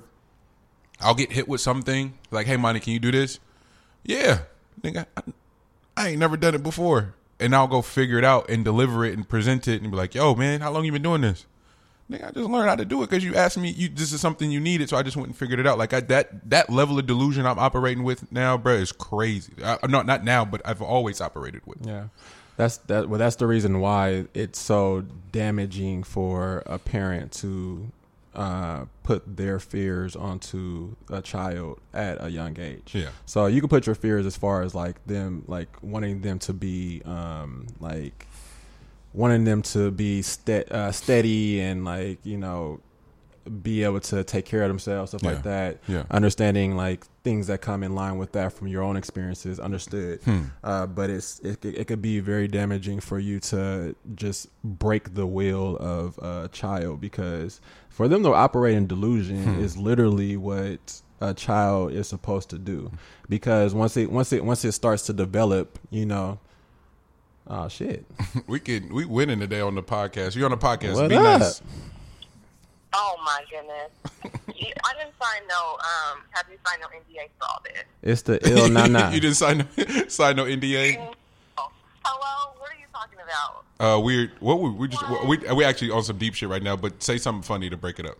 I'll 1.01 1.16
get 1.16 1.33
hit 1.33 1.49
with 1.49 1.61
something 1.61 2.14
like, 2.31 2.47
"Hey, 2.47 2.57
Monty, 2.57 2.78
can 2.78 2.93
you 2.93 3.01
do 3.01 3.11
this?" 3.11 3.41
Yeah, 4.05 4.43
nigga, 4.81 5.07
I, 5.16 5.22
I 5.97 6.09
ain't 6.11 6.20
never 6.20 6.37
done 6.37 6.55
it 6.55 6.62
before. 6.62 7.14
And 7.41 7.55
I'll 7.55 7.68
go 7.68 7.82
figure 7.82 8.18
it 8.18 8.24
out 8.24 8.49
and 8.49 8.64
deliver 8.64 9.05
it 9.05 9.14
and 9.14 9.28
present 9.28 9.66
it 9.68 9.82
and 9.82 9.91
be 9.91 9.97
like, 9.97 10.14
"Yo, 10.14 10.34
man, 10.34 10.61
how 10.61 10.70
long 10.70 10.84
you 10.84 10.93
been 10.93 11.03
doing 11.03 11.22
this?" 11.22 11.47
Nigga, 12.11 12.28
I 12.28 12.30
just 12.32 12.51
learned 12.51 12.68
how 12.68 12.74
to 12.74 12.84
do 12.84 13.03
it 13.03 13.09
because 13.09 13.22
you 13.22 13.36
asked 13.36 13.57
me. 13.57 13.70
You 13.70 13.88
this 13.88 14.12
is 14.12 14.20
something 14.20 14.51
you 14.51 14.59
needed, 14.59 14.88
so 14.88 14.97
I 14.97 15.03
just 15.03 15.16
went 15.16 15.28
and 15.28 15.36
figured 15.36 15.61
it 15.61 15.66
out. 15.66 15.78
Like 15.78 15.93
I, 15.93 16.01
that 16.01 16.51
that 16.51 16.68
level 16.68 16.99
of 16.99 17.07
delusion 17.07 17.47
I'm 17.47 17.59
operating 17.59 18.03
with 18.03 18.30
now, 18.32 18.57
bro, 18.57 18.74
is 18.74 18.91
crazy. 18.91 19.53
I, 19.64 19.78
not 19.86 20.07
not 20.07 20.24
now, 20.24 20.45
but 20.45 20.61
I've 20.64 20.82
always 20.82 21.20
operated 21.20 21.62
with. 21.66 21.86
Yeah. 21.86 22.07
That's 22.57 22.78
that 22.78 23.09
well 23.09 23.18
that's 23.18 23.36
the 23.36 23.47
reason 23.47 23.80
why 23.80 24.26
it's 24.34 24.59
so 24.59 25.05
damaging 25.32 26.03
for 26.03 26.62
a 26.66 26.78
parent 26.78 27.32
to 27.32 27.91
uh, 28.35 28.85
put 29.03 29.37
their 29.37 29.59
fears 29.59 30.14
onto 30.14 30.95
a 31.11 31.20
child 31.20 31.81
at 31.93 32.22
a 32.24 32.31
young 32.31 32.59
age. 32.61 32.95
Yeah. 32.95 33.09
So 33.26 33.47
you 33.47 33.61
can 33.61 33.68
put 33.68 33.87
your 33.87 33.95
fears 33.97 34.24
as 34.26 34.37
far 34.37 34.62
as 34.62 34.74
like 34.74 35.05
them 35.07 35.45
like 35.49 35.68
wanting 35.83 36.20
them 36.20 36.39
to 36.41 36.53
be 36.53 37.03
um 37.05 37.66
like 37.81 38.26
wanting 39.12 39.43
them 39.45 39.62
to 39.62 39.91
be 39.91 40.22
ste- 40.22 40.70
uh, 40.70 40.93
steady 40.93 41.61
and 41.61 41.85
like, 41.85 42.18
you 42.24 42.39
know, 42.39 42.78
be 43.62 43.83
able 43.83 43.99
to 43.99 44.22
take 44.22 44.45
care 44.45 44.62
of 44.62 44.68
themselves, 44.68 45.11
stuff 45.11 45.22
Yeah. 45.24 45.31
like 45.33 45.43
that. 45.43 45.78
Yeah. 45.89 46.05
Understanding 46.11 46.76
like 46.76 47.05
things 47.24 47.49
that 47.49 47.61
come 47.61 47.83
in 47.83 47.95
line 47.95 48.18
with 48.18 48.31
that 48.33 48.53
from 48.53 48.68
your 48.68 48.83
own 48.85 48.97
experiences, 48.97 49.59
understood. 49.59 50.22
Hmm. 50.22 50.43
Uh, 50.62 50.87
but 50.87 51.11
it's 51.11 51.41
it, 51.41 51.64
it 51.64 51.87
could 51.89 52.01
be 52.03 52.20
very 52.20 52.47
damaging 52.47 53.01
for 53.01 53.18
you 53.18 53.41
to 53.41 53.97
just 54.14 54.49
break 54.62 55.14
the 55.14 55.26
will 55.26 55.76
of 55.81 56.16
a 56.18 56.49
child 56.53 57.01
because 57.01 57.61
for 58.01 58.09
them 58.09 58.23
to 58.23 58.33
operate 58.33 58.75
in 58.77 58.87
delusion 58.87 59.43
Hmm. 59.45 59.61
is 59.63 59.77
literally 59.77 60.35
what 60.35 61.03
a 61.21 61.35
child 61.35 61.93
is 61.93 62.09
supposed 62.09 62.49
to 62.49 62.57
do. 62.57 62.91
Because 63.29 63.75
once 63.75 63.95
it 63.99 64.11
once 64.11 64.33
it 64.33 64.43
once 64.43 64.65
it 64.65 64.73
starts 64.73 65.03
to 65.05 65.13
develop, 65.13 65.79
you 65.91 66.07
know, 66.07 66.39
oh 67.47 67.69
shit, 67.69 68.07
We 68.47 68.59
could 68.59 68.91
we 68.91 69.05
winning 69.05 69.39
today 69.39 69.61
on 69.61 69.75
the 69.75 69.83
podcast. 69.83 70.35
you're 70.35 70.47
on 70.47 70.51
the 70.51 70.57
podcast? 70.57 70.95
What 70.95 71.11
Be 71.11 71.17
up? 71.17 71.41
nice. 71.41 71.61
Oh 72.95 73.17
my 73.23 73.45
goodness. 73.51 73.91
You- 74.57 74.73
I 74.85 74.95
didn't 74.95 75.15
sign 75.23 75.43
no. 75.47 75.73
Um, 75.73 76.23
have 76.31 76.47
you 76.51 76.57
signed 76.67 76.81
no 76.81 76.89
NDA 76.89 77.29
for 77.39 77.45
all 77.51 77.63
this? 77.65 77.85
it's 78.03 78.23
the 78.23 78.51
ill 78.51 78.71
nana. 78.71 79.11
you 79.15 79.21
didn't 79.21 79.37
sign 79.37 79.59
no, 79.59 80.09
sign 80.09 80.37
no 80.37 80.45
NDA. 80.47 80.97
Oh, 81.59 81.71
hello. 82.03 82.60
What 83.01 83.09
are 83.09 83.17
talking 83.17 83.19
about? 83.79 83.97
Uh, 83.99 84.01
weird. 84.01 84.33
What 84.41 84.61
we 84.61 84.71
we 84.71 84.89
just 84.89 85.03
we 85.27 85.37
we 85.55 85.65
actually 85.65 85.91
on 85.91 86.03
some 86.03 86.19
deep 86.19 86.35
shit 86.35 86.49
right 86.49 86.63
now. 86.63 86.77
But 86.77 87.03
say 87.03 87.19
something 87.19 87.43
funny 87.43 87.71
to 87.71 87.77
break 87.77 87.99
it 87.99 88.07
up. 88.07 88.19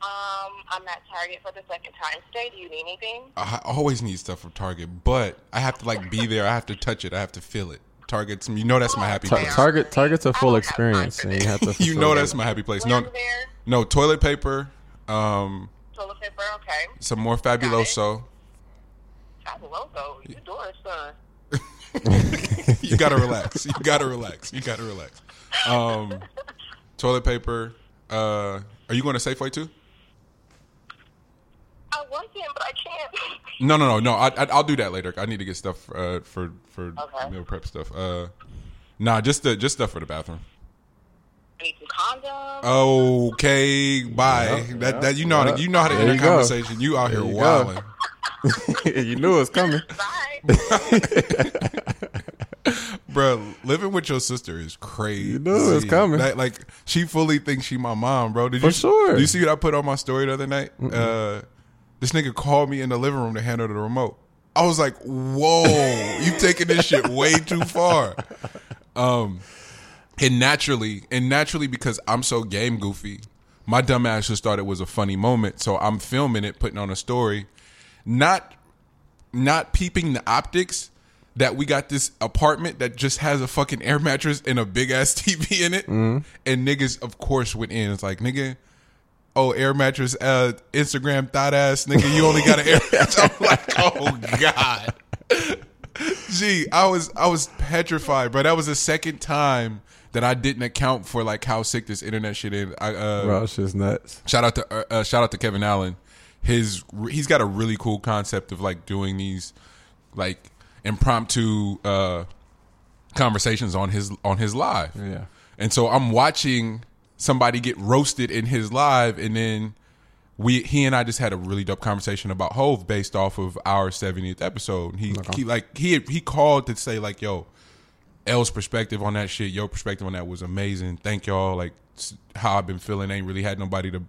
Um, 0.00 0.52
I'm 0.70 0.86
at 0.88 1.02
Target 1.12 1.40
for 1.42 1.52
the 1.52 1.62
second 1.68 1.92
time 2.00 2.20
today. 2.32 2.50
Do 2.54 2.56
you 2.60 2.68
need 2.70 2.80
anything? 2.82 3.22
I 3.36 3.60
always 3.64 4.00
need 4.02 4.18
stuff 4.18 4.40
from 4.40 4.52
Target, 4.52 4.88
but 5.04 5.38
I 5.52 5.60
have 5.60 5.78
to 5.78 5.84
like 5.84 6.10
be 6.10 6.26
there. 6.26 6.46
I 6.46 6.54
have 6.54 6.66
to 6.66 6.76
touch 6.76 7.04
it. 7.04 7.12
I 7.12 7.20
have 7.20 7.32
to 7.32 7.40
feel 7.40 7.72
it. 7.72 7.80
Target's, 8.06 8.48
you 8.48 8.64
know, 8.64 8.78
that's 8.78 8.96
my 8.96 9.06
happy 9.06 9.28
Ta- 9.28 9.36
place. 9.36 9.54
target 9.54 9.92
target's 9.92 10.24
a 10.24 10.32
full 10.32 10.52
don't 10.52 10.64
have 10.64 10.74
time 10.76 10.94
experience, 11.08 11.24
and 11.24 11.42
you 11.42 11.46
have 11.46 11.60
to. 11.60 11.74
you 11.84 11.94
know, 11.94 12.00
fulfill 12.00 12.14
that's 12.14 12.32
it. 12.32 12.36
my 12.36 12.44
happy 12.44 12.62
place. 12.62 12.86
No, 12.86 13.04
no 13.66 13.84
toilet 13.84 14.20
paper. 14.22 14.70
Um, 15.08 15.68
Toilet 15.94 16.18
paper. 16.20 16.42
Okay. 16.54 16.86
some 17.00 17.18
more 17.18 17.36
fabuloso. 17.36 18.22
Fabuloso. 19.44 20.26
You 20.26 20.36
Doris 20.44 20.76
son. 20.82 21.12
you 22.82 22.96
gotta 22.96 23.16
relax. 23.16 23.66
You 23.66 23.72
gotta 23.82 24.06
relax. 24.06 24.52
You 24.52 24.60
gotta 24.60 24.82
relax. 24.82 25.20
Um, 25.66 26.20
toilet 26.96 27.24
paper. 27.24 27.74
Uh, 28.10 28.60
are 28.88 28.94
you 28.94 29.02
going 29.02 29.18
to 29.18 29.20
Safeway 29.20 29.50
too? 29.52 29.68
I 31.92 32.04
wasn't, 32.10 32.32
but 32.54 32.62
I 32.64 32.72
can't. 32.72 33.10
No, 33.60 33.76
no, 33.76 33.86
no, 33.88 33.98
no. 34.00 34.12
I, 34.14 34.28
I, 34.28 34.44
I'll 34.52 34.62
do 34.62 34.76
that 34.76 34.92
later. 34.92 35.12
I 35.16 35.26
need 35.26 35.38
to 35.38 35.44
get 35.44 35.56
stuff 35.56 35.90
uh, 35.94 36.20
for 36.20 36.52
for 36.70 36.92
Okay. 36.98 37.30
meal 37.30 37.44
prep 37.44 37.66
stuff. 37.66 37.90
Uh, 37.94 38.28
nah, 38.98 39.20
just 39.20 39.42
the 39.42 39.56
just 39.56 39.74
stuff 39.76 39.90
for 39.90 40.00
the 40.00 40.06
bathroom. 40.06 40.40
I 41.60 41.64
need 41.64 41.74
some 41.78 41.88
condoms. 42.22 43.32
Okay, 43.32 44.04
bye. 44.04 44.44
Yeah, 44.68 44.76
that 44.78 44.94
yeah, 44.94 45.00
that 45.00 45.16
you 45.16 45.24
know 45.24 45.38
how 45.38 45.54
to, 45.56 45.60
you 45.60 45.68
know 45.68 45.80
how 45.80 45.88
to 45.88 45.94
There 45.94 46.02
end 46.02 46.10
a 46.10 46.14
you 46.14 46.20
go. 46.20 46.28
conversation. 46.28 46.80
You 46.80 46.96
out 46.96 47.10
here 47.10 47.20
There 47.20 47.28
you 47.28 47.34
go. 47.34 47.40
wilding. 47.64 47.82
you 48.84 49.16
knew 49.16 49.36
it 49.36 49.40
was 49.40 49.50
coming. 49.50 49.80
Bye. 49.98 50.40
bro. 53.08 53.42
Living 53.64 53.92
with 53.92 54.08
your 54.08 54.20
sister 54.20 54.58
is 54.58 54.76
crazy. 54.76 55.30
You 55.32 55.38
knew 55.38 55.70
it 55.70 55.74
was 55.74 55.84
coming. 55.84 56.18
That- 56.18 56.36
like 56.36 56.54
she 56.84 57.04
fully 57.04 57.38
thinks 57.38 57.66
she 57.66 57.76
my 57.76 57.94
mom, 57.94 58.32
bro. 58.32 58.48
Did 58.48 58.60
For 58.60 58.66
you 58.68 58.72
sure. 58.72 59.12
Did 59.12 59.20
you 59.20 59.26
see 59.26 59.40
what 59.40 59.48
I 59.48 59.54
put 59.56 59.74
on 59.74 59.84
my 59.84 59.94
story 59.96 60.26
the 60.26 60.32
other 60.34 60.46
night? 60.46 60.70
Uh, 60.80 61.42
this 62.00 62.12
nigga 62.12 62.34
called 62.34 62.70
me 62.70 62.80
in 62.80 62.88
the 62.90 62.98
living 62.98 63.18
room 63.20 63.34
to 63.34 63.42
hand 63.42 63.60
her 63.60 63.66
the 63.66 63.74
remote. 63.74 64.18
I 64.56 64.64
was 64.66 64.78
like, 64.78 64.96
"Whoa, 65.04 66.18
you 66.20 66.32
taking 66.38 66.66
this 66.68 66.86
shit 66.86 67.06
way 67.08 67.34
too 67.34 67.60
far." 67.62 68.16
Um, 68.96 69.38
and 70.20 70.40
naturally, 70.40 71.04
and 71.12 71.28
naturally 71.28 71.68
because 71.68 72.00
I'm 72.08 72.24
so 72.24 72.42
game 72.42 72.78
goofy, 72.78 73.20
my 73.66 73.80
dumb 73.82 74.04
ass 74.06 74.26
just 74.26 74.42
thought 74.42 74.58
it 74.58 74.66
was 74.66 74.80
a 74.80 74.86
funny 74.86 75.14
moment, 75.14 75.60
so 75.60 75.78
I'm 75.78 75.98
filming 76.00 76.42
it, 76.42 76.58
putting 76.58 76.78
on 76.78 76.90
a 76.90 76.96
story, 76.96 77.46
not 78.08 78.54
not 79.32 79.72
peeping 79.74 80.14
the 80.14 80.22
optics 80.28 80.90
that 81.36 81.54
we 81.54 81.66
got 81.66 81.88
this 81.90 82.10
apartment 82.20 82.78
that 82.80 82.96
just 82.96 83.18
has 83.18 83.40
a 83.42 83.46
fucking 83.46 83.82
air 83.82 83.98
mattress 83.98 84.42
and 84.46 84.58
a 84.58 84.64
big 84.64 84.90
ass 84.90 85.14
TV 85.22 85.60
in 85.64 85.74
it, 85.74 85.86
and 85.86 86.24
niggas 86.66 87.00
of 87.02 87.18
course 87.18 87.54
went 87.54 87.70
in. 87.70 87.90
It's 87.92 88.02
like 88.02 88.18
nigga. 88.20 88.56
Oh, 89.36 89.52
air 89.52 89.72
mattress, 89.72 90.16
uh, 90.20 90.52
Instagram 90.72 91.30
thought 91.30 91.54
ass 91.54 91.84
nigga. 91.84 92.12
You 92.16 92.26
only 92.26 92.42
got 92.42 92.58
an 92.58 92.66
air 92.66 92.80
mattress. 92.92 93.18
I'm 93.20 93.30
like, 93.38 93.60
oh 93.78 94.18
god. 94.40 94.94
Gee, 96.30 96.66
I 96.72 96.86
was 96.86 97.10
I 97.14 97.26
was 97.28 97.48
petrified, 97.58 98.32
bro. 98.32 98.42
That 98.44 98.56
was 98.56 98.66
the 98.66 98.74
second 98.74 99.20
time 99.20 99.82
that 100.12 100.24
I 100.24 100.34
didn't 100.34 100.62
account 100.62 101.06
for 101.06 101.22
like 101.22 101.44
how 101.44 101.62
sick 101.62 101.86
this 101.86 102.02
internet 102.02 102.34
shit 102.36 102.52
is. 102.54 102.72
I 102.80 102.94
uh, 102.94 103.24
Bro, 103.24 103.42
it's 103.44 103.56
just 103.56 103.74
nuts. 103.74 104.22
shout 104.26 104.44
out 104.44 104.54
to 104.56 104.74
uh, 104.74 104.84
uh, 104.90 105.02
shout 105.04 105.22
out 105.22 105.30
to 105.32 105.38
Kevin 105.38 105.62
Allen. 105.62 105.96
His 106.42 106.82
he's 107.10 107.26
got 107.26 107.40
a 107.40 107.44
really 107.44 107.76
cool 107.78 107.98
concept 107.98 108.52
of 108.52 108.60
like 108.60 108.86
doing 108.86 109.16
these 109.16 109.52
like 110.14 110.50
impromptu 110.84 111.78
uh 111.84 112.24
conversations 113.14 113.74
on 113.74 113.90
his 113.90 114.10
on 114.24 114.38
his 114.38 114.54
live. 114.54 114.92
Yeah. 114.96 115.24
And 115.58 115.72
so 115.72 115.88
I'm 115.88 116.12
watching 116.12 116.84
somebody 117.16 117.60
get 117.60 117.76
roasted 117.76 118.30
in 118.30 118.46
his 118.46 118.72
live 118.72 119.18
and 119.18 119.36
then 119.36 119.74
we 120.38 120.62
he 120.62 120.84
and 120.84 120.94
I 120.94 121.02
just 121.02 121.18
had 121.18 121.32
a 121.32 121.36
really 121.36 121.64
dope 121.64 121.80
conversation 121.80 122.30
about 122.30 122.52
Hove 122.52 122.86
based 122.86 123.16
off 123.16 123.38
of 123.38 123.58
our 123.66 123.90
70th 123.90 124.40
episode. 124.40 124.96
He 124.96 125.14
he 125.34 125.44
like 125.44 125.76
he 125.76 125.98
he 126.08 126.20
called 126.20 126.68
to 126.68 126.76
say 126.76 127.00
like, 127.00 127.20
"Yo, 127.20 127.48
L's 128.24 128.50
perspective 128.50 129.02
on 129.02 129.14
that 129.14 129.30
shit, 129.30 129.50
your 129.50 129.68
perspective 129.68 130.06
on 130.06 130.12
that 130.12 130.28
was 130.28 130.40
amazing. 130.40 130.98
Thank 130.98 131.26
y'all. 131.26 131.56
Like 131.56 131.72
how 132.36 132.56
I've 132.56 132.68
been 132.68 132.78
feeling, 132.78 133.10
ain't 133.10 133.26
really 133.26 133.42
had 133.42 133.58
nobody 133.58 133.90
to 133.90 134.02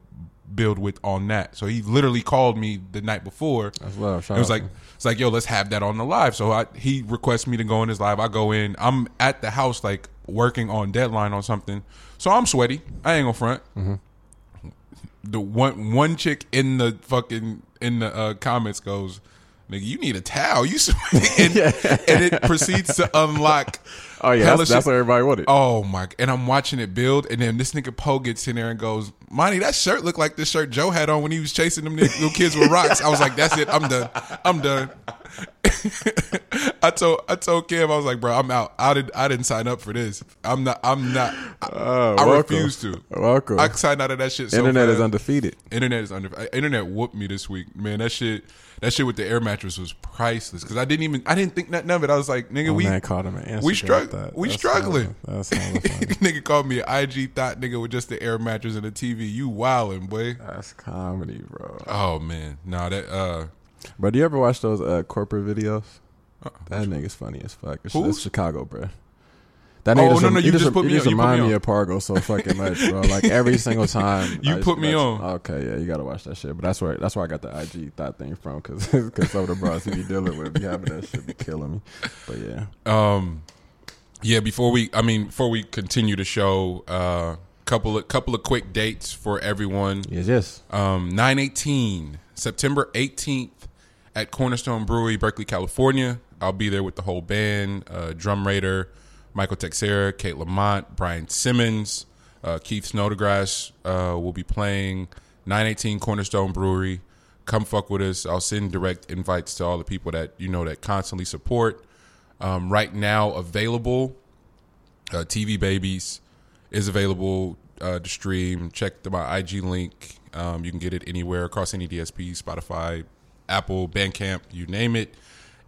build 0.54 0.80
with 0.80 1.00
on 1.04 1.28
that. 1.28 1.56
So 1.56 1.66
he 1.66 1.82
literally 1.82 2.22
called 2.22 2.58
me 2.58 2.80
the 2.91 3.02
night 3.02 3.24
before. 3.24 3.72
That's 3.82 3.97
love. 3.97 4.26
Shout 4.26 4.38
It 4.38 4.39
was 4.39 4.50
like 4.50 4.64
it's 4.95 5.06
like 5.06 5.20
yo, 5.20 5.30
let's 5.30 5.45
have 5.45 5.70
that 5.70 5.84
on 5.84 5.97
the 5.97 6.06
live. 6.06 6.36
So 6.36 6.52
I, 6.52 6.66
he 6.76 7.04
requests 7.08 7.47
me 7.47 7.58
to 7.58 7.64
go 7.64 7.84
in 7.84 7.89
his 7.89 8.00
live. 8.00 8.20
I 8.20 8.28
go 8.28 8.52
in. 8.52 8.76
I'm 8.80 9.08
at 9.20 9.41
the 9.41 9.52
house 9.52 9.84
like 9.84 10.10
working 10.28 10.70
on 10.70 10.91
deadline 10.91 11.34
on 11.34 11.43
something. 11.43 11.84
So 12.18 12.32
I'm 12.32 12.45
sweaty. 12.45 12.82
I 13.04 13.16
ain't 13.16 13.26
gonna 13.26 13.34
front. 13.34 13.62
Mm-hmm. 13.78 14.70
The 15.24 15.39
one 15.39 15.93
one 15.93 16.16
chick 16.16 16.45
in 16.52 16.78
the 16.78 16.97
fucking 17.02 17.62
in 17.82 18.00
the 18.00 18.16
uh, 18.16 18.34
comments 18.36 18.80
goes, 18.80 19.22
"Nigga, 19.70 19.84
you 19.84 19.97
need 20.00 20.16
a 20.16 20.22
towel. 20.22 20.66
You 20.66 20.80
sweaty." 20.80 21.28
and, 21.43 21.58
and 22.08 22.24
it 22.24 22.41
proceeds 22.43 22.95
to 22.95 23.10
unlock. 23.14 23.80
Oh 24.22 24.32
yeah, 24.32 24.56
that's, 24.56 24.70
that's 24.70 24.86
what 24.86 24.94
everybody 24.96 25.24
wanted. 25.24 25.46
Oh 25.48 25.84
my! 25.84 26.08
And 26.20 26.30
I'm 26.30 26.46
watching 26.48 26.80
it 26.80 26.94
build, 26.94 27.26
and 27.32 27.42
then 27.42 27.58
this 27.58 27.74
nigga 27.74 27.96
Poe 27.96 28.20
gets 28.20 28.48
in 28.48 28.56
there 28.58 28.70
and 28.70 28.80
goes, 28.80 29.12
"Monty, 29.32 29.60
that 29.60 29.76
shirt 29.76 30.04
looked 30.04 30.20
like 30.20 30.36
the 30.36 30.46
shirt 30.46 30.70
Joe 30.70 30.90
had 30.92 31.10
on 31.10 31.22
when 31.22 31.32
he 31.32 31.40
was 31.40 31.54
chasing 31.54 31.84
them 31.86 31.96
little 31.96 32.30
kids 32.32 32.56
with 32.56 32.70
rocks." 32.70 33.02
I 33.02 33.10
was 33.10 33.20
like, 33.22 33.36
"That's 33.36 33.58
it. 33.58 33.70
I'm 33.70 33.88
done. 33.88 34.10
I'm 34.44 34.60
done." 34.62 34.90
I 36.82 36.92
told 36.92 37.22
I 37.30 37.36
told 37.36 37.68
Kim, 37.68 37.92
I 37.92 37.96
was 37.96 38.06
like, 38.06 38.20
"Bro, 38.20 38.34
I'm 38.34 38.52
out. 38.52 38.74
I 38.78 38.94
didn't 38.94 39.16
I 39.16 39.28
didn't 39.28 39.46
sign 39.46 39.68
up 39.68 39.82
for 39.82 39.94
this. 39.94 40.24
I'm 40.44 40.64
not. 40.64 40.80
I'm 40.84 41.14
not. 41.14 41.34
I, 41.62 41.70
Oh, 41.72 42.16
I 42.18 42.38
refuse 42.38 42.80
to. 42.82 43.02
Welcome. 43.10 43.60
I 43.60 43.70
signed 43.70 44.02
out 44.02 44.12
of 44.12 44.18
that 44.20 44.32
shit. 44.32 44.52
So 44.52 44.58
Internet 44.58 44.90
is 44.90 45.00
undefeated. 45.00 45.56
Internet 45.72 46.04
is 46.04 46.12
under. 46.12 46.38
uh, 46.38 46.46
Internet 46.54 46.88
whooped 46.88 47.14
me 47.16 47.28
this 47.28 47.50
week, 47.50 47.76
man. 47.76 48.00
That 48.00 48.12
shit. 48.12 48.44
That 48.82 48.94
shit 48.94 49.06
with 49.06 49.18
the 49.18 49.26
air 49.26 49.42
mattress 49.42 49.78
was 49.78 49.92
priceless 49.92 50.64
because 50.64 50.78
I 50.78 50.86
didn't 50.86 51.04
even. 51.04 51.22
I 51.26 51.36
didn't 51.36 51.54
think 51.54 51.70
nothing 51.70 51.92
of 51.92 52.04
it. 52.04 52.10
I 52.10 52.16
was 52.16 52.30
like, 52.30 52.50
nigga, 52.50 52.70
Oh, 52.70 52.74
we 52.74 52.86
man 52.86 53.02
called 53.02 53.26
him 53.26 53.36
an 53.36 53.44
Instagram 53.44 53.62
we 54.12 54.18
strugg- 54.18 54.36
we 54.36 54.47
That's 54.49 54.57
struggling. 54.60 55.16
That's 55.28 55.49
funny. 55.55 55.80
nigga 55.80 56.43
called 56.43 56.68
me 56.68 56.82
an 56.82 56.89
IG 57.10 57.34
thought 57.36 57.60
nigga 57.60 57.82
with 57.82 57.91
just 57.91 58.10
the 58.10 58.22
air 58.22 58.38
mattress 58.38 58.76
and 58.76 58.86
a 58.86 58.91
TV. 58.91 59.32
You 59.32 59.49
wildin', 59.49 60.10
boy. 60.10 60.34
That's 60.36 60.74
comedy, 60.74 61.41
bro. 61.49 61.78
Oh 61.88 62.20
man, 62.20 62.57
nah, 62.66 62.89
that 62.89 63.10
uh, 63.10 63.47
Bro, 63.97 64.12
do 64.12 64.20
you 64.20 64.26
ever 64.26 64.38
watch 64.38 64.62
those 64.62 64.82
uh, 64.82 65.03
corporate 65.03 65.45
videos? 65.45 65.84
That 66.70 66.88
nigga's 66.88 67.16
funny 67.16 67.41
as 67.43 67.53
fuck. 67.53 67.80
It's, 67.84 67.93
it's 67.95 68.20
Chicago, 68.22 68.64
bro. 68.66 68.89
That 69.86 69.97
Oh, 69.97 70.01
nigga 70.01 70.07
no, 70.07 70.20
just, 70.20 70.34
no, 70.34 70.39
he 70.41 70.45
you 70.45 70.51
just, 70.51 70.64
just 70.66 70.74
put 70.74 70.86
me 70.86 70.91
just 70.91 71.07
on- 71.07 71.14
me 71.14 71.20
remind 71.20 71.47
me 71.47 71.53
of 71.53 71.62
Pargo 71.62 72.01
so 72.01 72.16
fucking 72.16 72.57
much, 72.57 72.78
bro. 72.89 72.99
Like 73.01 73.24
every 73.24 73.57
single 73.68 73.88
time. 73.88 74.39
You 74.43 74.57
put 74.57 74.78
me 74.78 74.93
on. 74.93 75.22
Okay, 75.36 75.66
yeah, 75.66 75.78
you 75.78 75.86
gotta 75.86 76.03
watch 76.03 76.26
that 76.26 76.36
shit. 76.36 76.55
But 76.55 76.64
that's 76.64 76.82
where 76.82 76.97
that's 76.97 77.16
where 77.16 77.24
I 77.24 77.28
got 77.28 77.41
the 77.41 77.57
IG 77.62 77.93
thought 77.93 78.18
thing 78.18 78.36
from 78.36 78.57
because 78.57 78.88
because 78.88 79.32
some 79.32 79.41
of 79.43 79.47
the 79.47 79.55
bros 79.55 79.86
he 79.86 79.91
be 79.91 80.03
dealing 80.03 80.38
with 80.38 80.53
be 80.53 80.62
having 80.64 80.93
that 80.93 81.07
shit 81.07 81.26
be 81.26 81.34
killing 81.34 81.72
me. 81.76 81.82
But 82.28 82.38
yeah, 82.39 82.66
Um, 82.86 83.41
yeah. 84.22 84.40
Before 84.40 84.72
we, 84.72 84.90
I 84.94 85.02
mean, 85.02 85.26
before 85.26 85.50
we 85.50 85.64
continue 85.64 86.16
the 86.16 86.24
show, 86.24 86.84
uh, 86.88 87.36
couple 87.66 87.98
of 87.98 88.08
couple 88.08 88.34
of 88.34 88.42
quick 88.44 88.74
dates 88.74 89.14
for 89.14 89.40
everyone. 89.40 90.04
yes, 90.10 90.28
yes. 90.28 90.64
Um, 90.72 91.10
nine 91.10 91.38
eighteen, 91.38 92.20
September 92.34 92.90
eighteenth, 92.96 93.68
at 94.16 94.32
Cornerstone 94.32 94.86
Brewery, 94.86 95.18
Berkeley, 95.18 95.46
California. 95.46 96.20
I'll 96.42 96.52
be 96.52 96.70
there 96.70 96.84
with 96.84 96.96
the 96.96 97.04
whole 97.04 97.22
band: 97.22 97.86
uh, 97.90 98.14
Drum 98.14 98.48
Raider, 98.48 98.90
Michael 99.34 99.58
Texera, 99.58 100.18
Kate 100.18 100.38
Lamont, 100.38 100.96
Brian 100.96 101.28
Simmons, 101.28 102.06
uh, 102.44 102.58
Keith 102.58 102.92
Snowdegrass 102.92 103.72
uh, 103.86 104.18
will 104.18 104.34
be 104.34 104.44
playing. 104.44 105.08
Nine 105.46 105.68
eighteen 105.68 106.00
Cornerstone 106.00 106.52
Brewery. 106.52 107.02
Come 107.46 107.66
fuck 107.66 107.90
with 107.90 108.02
us. 108.02 108.26
I'll 108.26 108.42
send 108.42 108.72
direct 108.72 109.10
invites 109.10 109.56
to 109.56 109.66
all 109.66 109.78
the 109.78 109.84
people 109.84 110.12
that 110.12 110.34
you 110.38 110.48
know 110.48 110.66
that 110.66 110.82
constantly 110.82 111.26
support. 111.26 111.84
Um, 112.42 112.72
right 112.72 112.94
now, 112.94 113.32
available. 113.32 114.16
Uh, 115.12 115.24
TV 115.24 115.60
Babies 115.60 116.22
is 116.72 116.88
available 116.88 117.58
uh, 117.82 118.00
to 118.00 118.10
stream. 118.10 118.72
Check 118.72 119.04
the, 119.04 119.10
my 119.10 119.38
IG 119.38 119.64
link. 119.64 120.20
Um, 120.34 120.64
you 120.64 120.72
can 120.72 120.80
get 120.80 120.94
it 120.94 121.04
anywhere 121.08 121.46
across 121.46 121.74
any 121.74 121.88
DSP, 121.88 122.42
Spotify, 122.42 123.04
Apple, 123.48 123.90
Bandcamp, 123.90 124.42
you 124.52 124.68
name 124.68 124.96
it. 124.96 125.16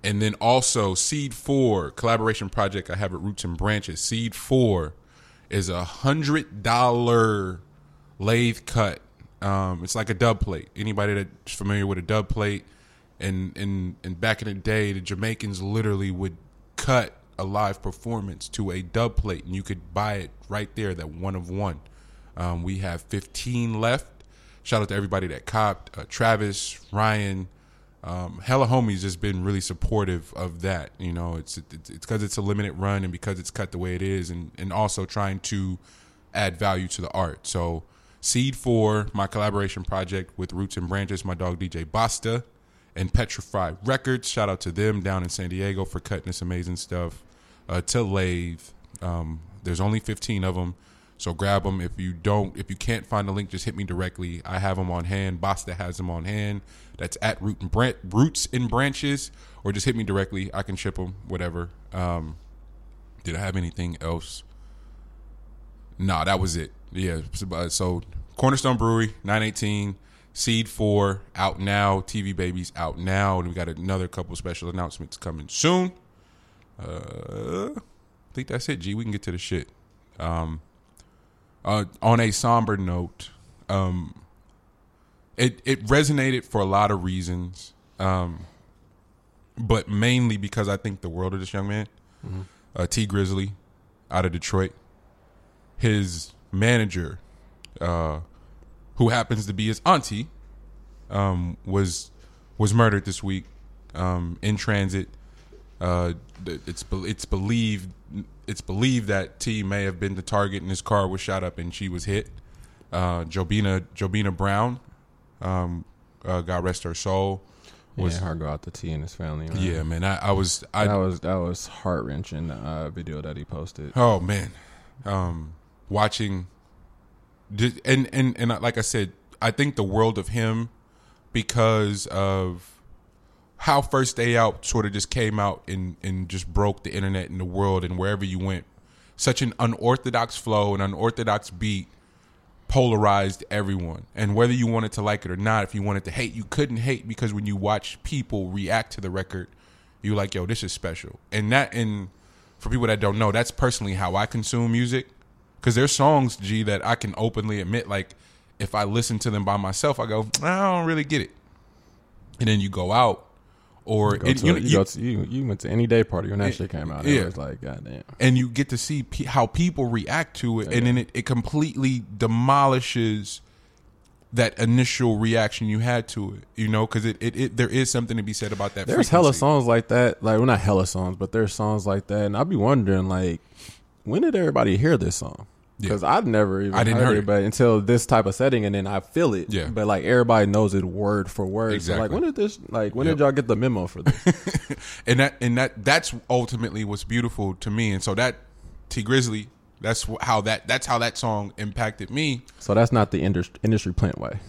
And 0.03 0.21
then 0.21 0.33
also 0.35 0.95
Seed 0.95 1.33
Four 1.33 1.91
collaboration 1.91 2.49
project 2.49 2.89
I 2.89 2.95
have 2.95 3.13
at 3.13 3.19
Roots 3.19 3.43
and 3.43 3.57
Branches. 3.57 3.99
Seed 3.99 4.33
Four 4.33 4.93
is 5.49 5.69
a 5.69 5.83
hundred 5.83 6.63
dollar 6.63 7.59
lathe 8.17 8.65
cut. 8.65 8.99
Um, 9.41 9.83
it's 9.83 9.95
like 9.95 10.09
a 10.09 10.13
dub 10.13 10.39
plate. 10.39 10.69
Anybody 10.75 11.13
that's 11.13 11.53
familiar 11.53 11.85
with 11.85 11.97
a 11.99 12.03
dub 12.03 12.29
plate, 12.29 12.65
and 13.19 13.55
and 13.55 13.95
and 14.03 14.19
back 14.19 14.41
in 14.41 14.47
the 14.47 14.55
day, 14.55 14.91
the 14.91 15.01
Jamaicans 15.01 15.61
literally 15.61 16.09
would 16.09 16.37
cut 16.75 17.13
a 17.37 17.43
live 17.43 17.81
performance 17.81 18.47
to 18.49 18.71
a 18.71 18.81
dub 18.81 19.15
plate, 19.15 19.45
and 19.45 19.55
you 19.55 19.63
could 19.63 19.93
buy 19.93 20.15
it 20.15 20.31
right 20.47 20.69
there. 20.75 20.93
That 20.93 21.09
one 21.09 21.35
of 21.35 21.49
one. 21.49 21.79
Um, 22.37 22.63
we 22.63 22.77
have 22.79 23.01
15 23.03 23.81
left. 23.81 24.07
Shout 24.63 24.81
out 24.81 24.89
to 24.89 24.95
everybody 24.95 25.27
that 25.27 25.45
copped. 25.45 25.97
Uh, 25.97 26.05
Travis, 26.07 26.79
Ryan, 26.91 27.47
um, 28.03 28.39
hella 28.43 28.67
homies 28.67 29.03
has 29.03 29.15
been 29.15 29.43
really 29.43 29.61
supportive 29.61 30.33
of 30.33 30.61
that. 30.61 30.91
You 30.97 31.13
know, 31.13 31.35
it's 31.35 31.57
it's 31.57 31.89
because 31.89 32.23
it's 32.23 32.37
a 32.37 32.41
limited 32.41 32.73
run 32.73 33.03
and 33.03 33.11
because 33.11 33.39
it's 33.39 33.51
cut 33.51 33.71
the 33.71 33.77
way 33.77 33.95
it 33.95 34.01
is, 34.01 34.29
and 34.29 34.51
and 34.57 34.71
also 34.71 35.05
trying 35.05 35.39
to 35.41 35.77
add 36.33 36.57
value 36.57 36.87
to 36.89 37.01
the 37.01 37.11
art. 37.11 37.45
So, 37.45 37.83
Seed 38.19 38.55
Four, 38.55 39.07
my 39.13 39.27
collaboration 39.27 39.83
project 39.83 40.37
with 40.37 40.53
Roots 40.53 40.77
and 40.77 40.87
Branches, 40.87 41.25
my 41.25 41.33
dog 41.33 41.59
DJ 41.59 41.89
Basta, 41.89 42.43
and 42.95 43.13
Petrify 43.13 43.73
Records. 43.83 44.27
Shout 44.29 44.49
out 44.49 44.61
to 44.61 44.71
them 44.71 45.01
down 45.01 45.23
in 45.23 45.29
San 45.29 45.49
Diego 45.49 45.85
for 45.85 45.99
cutting 45.99 46.25
this 46.25 46.41
amazing 46.41 46.75
stuff. 46.75 47.23
Uh, 47.69 47.81
to 47.81 48.03
Lathe, 48.03 48.61
um, 49.01 49.39
there's 49.63 49.79
only 49.79 49.99
15 49.99 50.43
of 50.43 50.55
them. 50.55 50.75
So 51.17 51.33
grab 51.33 51.63
them. 51.63 51.79
If 51.81 51.99
you 51.99 52.13
don't, 52.13 52.57
if 52.57 52.69
you 52.69 52.75
can't 52.75 53.05
find 53.05 53.27
the 53.27 53.31
link, 53.31 53.49
just 53.49 53.65
hit 53.65 53.75
me 53.75 53.83
directly. 53.83 54.41
I 54.43 54.57
have 54.57 54.77
them 54.77 54.89
on 54.89 55.05
hand. 55.05 55.39
Basta 55.39 55.75
has 55.75 55.97
them 55.97 56.09
on 56.09 56.25
hand. 56.25 56.61
That's 56.97 57.15
at 57.21 57.39
Root 57.41 57.61
and 57.61 57.69
Bran- 57.69 57.93
Roots 58.09 58.47
and 58.51 58.67
Branches, 58.67 59.31
or 59.63 59.71
just 59.71 59.85
hit 59.85 59.95
me 59.95 60.03
directly. 60.03 60.49
I 60.51 60.63
can 60.63 60.75
ship 60.75 60.95
them, 60.95 61.13
whatever. 61.27 61.69
Um, 61.93 62.37
did 63.23 63.35
I 63.35 63.39
have 63.39 63.55
anything 63.55 63.97
else? 64.01 64.41
Nah, 65.99 66.23
that 66.23 66.39
was 66.39 66.55
it. 66.55 66.71
Yeah. 66.91 67.21
So, 67.33 67.47
uh, 67.51 67.99
Cornerstone 68.35 68.77
Brewery, 68.77 69.13
nine 69.23 69.43
eighteen. 69.43 69.95
Seed 70.33 70.69
Four 70.69 71.21
out 71.35 71.59
now. 71.59 72.01
TV 72.01 72.35
Babies 72.35 72.71
out 72.75 72.97
now, 72.97 73.39
and 73.39 73.49
we 73.49 73.53
got 73.53 73.67
another 73.67 74.07
couple 74.07 74.35
special 74.35 74.69
announcements 74.69 75.17
coming 75.17 75.47
soon. 75.49 75.91
Uh, 76.79 77.69
I 77.75 78.33
think 78.33 78.47
that's 78.47 78.69
it. 78.69 78.79
G, 78.79 78.95
we 78.95 79.03
can 79.03 79.11
get 79.11 79.21
to 79.23 79.31
the 79.31 79.37
shit. 79.37 79.67
Um, 80.19 80.61
uh, 81.63 81.85
on 82.01 82.19
a 82.19 82.31
somber 82.31 82.77
note, 82.77 83.29
um, 83.69 84.21
it 85.37 85.61
it 85.65 85.85
resonated 85.85 86.45
for 86.45 86.61
a 86.61 86.65
lot 86.65 86.91
of 86.91 87.03
reasons, 87.03 87.73
um, 87.99 88.45
but 89.57 89.89
mainly 89.89 90.37
because 90.37 90.67
I 90.69 90.77
think 90.77 91.01
the 91.01 91.09
world 91.09 91.33
of 91.33 91.39
this 91.39 91.53
young 91.53 91.67
man, 91.67 91.87
uh, 92.75 92.87
Tee 92.87 93.05
Grizzley, 93.05 93.51
out 94.09 94.25
of 94.25 94.31
Detroit, 94.31 94.71
his 95.77 96.33
manager, 96.51 97.19
uh, 97.79 98.21
who 99.01 99.09
happens 99.09 99.47
to 99.47 99.53
be 99.53 99.65
his 99.65 99.81
auntie, 99.83 100.27
um, 101.09 101.57
was 101.65 102.11
was 102.59 102.71
murdered 102.71 103.03
this 103.03 103.23
week 103.23 103.45
um, 103.95 104.37
in 104.43 104.55
transit. 104.57 105.09
Uh, 105.79 106.13
it's 106.45 106.85
it's 106.91 107.25
believed 107.25 107.89
it's 108.45 108.61
believed 108.61 109.07
that 109.07 109.39
T 109.39 109.63
may 109.63 109.85
have 109.85 109.99
been 109.99 110.13
the 110.13 110.21
target, 110.21 110.61
and 110.61 110.69
his 110.69 110.83
car 110.83 111.07
was 111.07 111.19
shot 111.19 111.43
up, 111.43 111.57
and 111.57 111.73
she 111.73 111.89
was 111.89 112.05
hit. 112.05 112.29
Uh, 112.91 113.23
Jobina 113.23 113.85
Jobina 113.95 114.37
Brown, 114.37 114.79
um, 115.41 115.83
uh, 116.23 116.41
God 116.41 116.63
rest 116.63 116.83
her 116.83 116.93
soul. 116.93 117.41
Was 117.95 118.13
yeah, 118.13 118.19
hard 118.19 118.39
go 118.39 118.49
out 118.49 118.61
to 118.61 118.71
T 118.71 118.91
and 118.91 119.01
his 119.01 119.15
family. 119.15 119.47
Man. 119.47 119.57
yeah, 119.57 119.81
man. 119.81 120.03
I, 120.03 120.27
I 120.27 120.31
was 120.31 120.63
I 120.75 120.85
that 120.85 120.93
was 120.93 121.21
that 121.21 121.35
was 121.37 121.65
heart 121.65 122.05
wrenching. 122.05 122.51
Uh, 122.51 122.91
video 122.91 123.19
that 123.19 123.35
he 123.35 123.45
posted. 123.45 123.93
Oh 123.95 124.19
man, 124.19 124.51
um, 125.05 125.53
watching, 125.89 126.45
and 127.85 128.09
and 128.13 128.37
and 128.37 128.61
like 128.61 128.77
I 128.77 128.81
said, 128.81 129.11
I 129.41 129.51
think 129.51 129.75
the 129.75 129.83
world 129.83 130.17
of 130.17 130.29
him 130.29 130.69
because 131.33 132.07
of 132.07 132.81
how 133.57 133.81
first 133.81 134.15
day 134.15 134.35
out 134.35 134.65
sort 134.65 134.85
of 134.85 134.93
just 134.93 135.09
came 135.09 135.39
out 135.39 135.63
and 135.67 135.95
and 136.03 136.29
just 136.29 136.51
broke 136.51 136.83
the 136.83 136.91
internet 136.91 137.29
and 137.29 137.39
the 137.39 137.45
world 137.45 137.83
and 137.83 137.97
wherever 137.97 138.25
you 138.25 138.39
went. 138.39 138.65
Such 139.15 139.41
an 139.41 139.53
unorthodox 139.59 140.35
flow, 140.35 140.73
an 140.73 140.81
unorthodox 140.81 141.49
beat 141.51 141.87
polarized 142.67 143.43
everyone. 143.51 144.05
And 144.15 144.33
whether 144.33 144.53
you 144.53 144.65
wanted 144.65 144.93
to 144.93 145.01
like 145.01 145.25
it 145.25 145.31
or 145.31 145.35
not, 145.35 145.65
if 145.65 145.75
you 145.75 145.83
wanted 145.83 146.05
to 146.05 146.11
hate, 146.11 146.33
you 146.33 146.45
couldn't 146.45 146.77
hate 146.77 147.05
because 147.05 147.33
when 147.33 147.45
you 147.45 147.57
watch 147.57 148.01
people 148.03 148.47
react 148.49 148.93
to 148.93 149.01
the 149.01 149.09
record, 149.09 149.49
you're 150.01 150.15
like, 150.15 150.33
yo, 150.33 150.45
this 150.45 150.63
is 150.63 150.71
special. 150.71 151.19
And 151.31 151.51
that 151.51 151.73
and 151.73 152.09
for 152.57 152.69
people 152.69 152.87
that 152.87 152.99
don't 152.99 153.19
know, 153.19 153.31
that's 153.31 153.51
personally 153.51 153.93
how 153.93 154.15
I 154.15 154.25
consume 154.25 154.71
music. 154.71 155.07
Cause 155.61 155.75
there's 155.75 155.91
songs, 155.91 156.37
G, 156.37 156.63
that 156.63 156.83
I 156.85 156.95
can 156.95 157.13
openly 157.17 157.61
admit, 157.61 157.87
like, 157.87 158.09
if 158.59 158.73
I 158.75 158.83
listen 158.83 159.19
to 159.19 159.29
them 159.29 159.45
by 159.45 159.57
myself, 159.57 159.99
I 159.99 160.05
go, 160.07 160.27
I 160.41 160.59
don't 160.71 160.85
really 160.87 161.03
get 161.03 161.21
it. 161.21 161.29
And 162.39 162.47
then 162.47 162.59
you 162.59 162.69
go 162.69 162.91
out, 162.91 163.25
or 163.85 164.17
Go 164.17 164.27
it, 164.29 164.37
to, 164.37 164.45
you, 164.47 164.55
you, 164.55 164.59
you- 164.61 164.77
go 164.77 164.83
to, 164.83 165.01
you, 165.01 165.23
you 165.29 165.45
went 165.45 165.59
to 165.61 165.69
any 165.69 165.85
day 165.87 166.03
party 166.03 166.29
when 166.29 166.39
that 166.39 166.53
shit 166.55 166.69
came 166.71 166.91
out. 166.91 167.05
yeah. 167.05 167.21
It 167.21 167.25
was 167.25 167.37
like, 167.37 167.61
goddamn. 167.61 168.03
and 168.19 168.37
you 168.37 168.49
get 168.49 168.69
to 168.69 168.77
see 168.77 169.03
pe- 169.03 169.25
how 169.25 169.45
people 169.47 169.85
react 169.85 170.37
to 170.37 170.61
it, 170.61 170.71
and 170.73 170.85
then 170.87 170.97
it, 170.97 171.09
it 171.13 171.25
completely 171.27 172.03
demolishes 172.17 173.41
that 174.33 174.57
initial 174.59 175.17
reaction 175.17 175.67
you 175.67 175.79
had 175.79 176.07
to 176.07 176.35
it. 176.35 176.43
You 176.55 176.67
know, 176.69 176.87
because 176.87 177.05
it, 177.05 177.17
it, 177.19 177.35
it 177.35 177.57
there 177.57 177.67
is 177.69 177.91
something 177.91 178.17
to 178.17 178.23
be 178.23 178.33
said 178.33 178.51
about 178.53 178.75
that. 178.75 178.87
There's 178.87 179.09
hella 179.09 179.33
songs 179.33 179.65
like 179.65 179.89
that. 179.89 180.23
Like, 180.23 180.37
well, 180.37 180.45
not 180.45 180.59
hella 180.59 180.87
songs, 180.87 181.17
but 181.17 181.31
there's 181.31 181.53
songs 181.53 181.85
like 181.85 182.07
that. 182.07 182.25
And 182.25 182.37
I'd 182.37 182.49
be 182.49 182.55
wondering, 182.55 183.07
like, 183.09 183.41
when 184.03 184.21
did 184.21 184.35
everybody 184.35 184.77
hear 184.77 184.97
this 184.97 185.17
song? 185.17 185.47
Because 185.81 186.03
I'd 186.03 186.25
never 186.27 186.61
even 186.61 186.73
I 186.75 186.83
didn't 186.83 187.01
heard 187.03 187.15
it, 187.15 187.19
it. 187.19 187.25
but 187.25 187.43
until 187.43 187.81
this 187.81 188.05
type 188.05 188.25
of 188.25 188.35
setting, 188.35 188.65
and 188.65 188.73
then 188.75 188.87
I 188.87 188.99
feel 188.99 189.33
it. 189.33 189.51
Yeah. 189.51 189.67
But 189.67 189.87
like 189.87 190.03
everybody 190.05 190.45
knows 190.45 190.73
it 190.73 190.85
word 190.85 191.29
for 191.29 191.45
word. 191.45 191.81
So 191.81 191.97
like, 191.97 192.11
when 192.11 192.21
did 192.23 192.35
this? 192.35 192.59
Like, 192.69 192.95
when 192.95 193.07
Yep. 193.07 193.17
did 193.17 193.23
y'all 193.23 193.31
get 193.31 193.47
the 193.47 193.55
memo 193.55 193.87
for 193.87 194.01
this? 194.03 195.01
and 195.07 195.19
that 195.19 195.35
and 195.41 195.57
that 195.57 195.83
that's 195.83 196.13
ultimately 196.29 196.83
what's 196.85 197.03
beautiful 197.03 197.55
to 197.55 197.69
me. 197.69 197.91
And 197.91 198.03
so 198.03 198.13
that 198.15 198.35
Tee 198.89 199.03
Grizzley, 199.03 199.47
that's 199.79 200.07
how 200.21 200.41
that 200.41 200.67
that's 200.67 200.85
how 200.85 200.97
that 200.99 201.17
song 201.17 201.53
impacted 201.57 202.09
me. 202.09 202.43
so 202.59 202.73
that's 202.73 202.91
not 202.91 203.11
the 203.11 203.21
industry 203.21 203.59
industry 203.63 203.93
plant 203.93 204.19
way. 204.19 204.39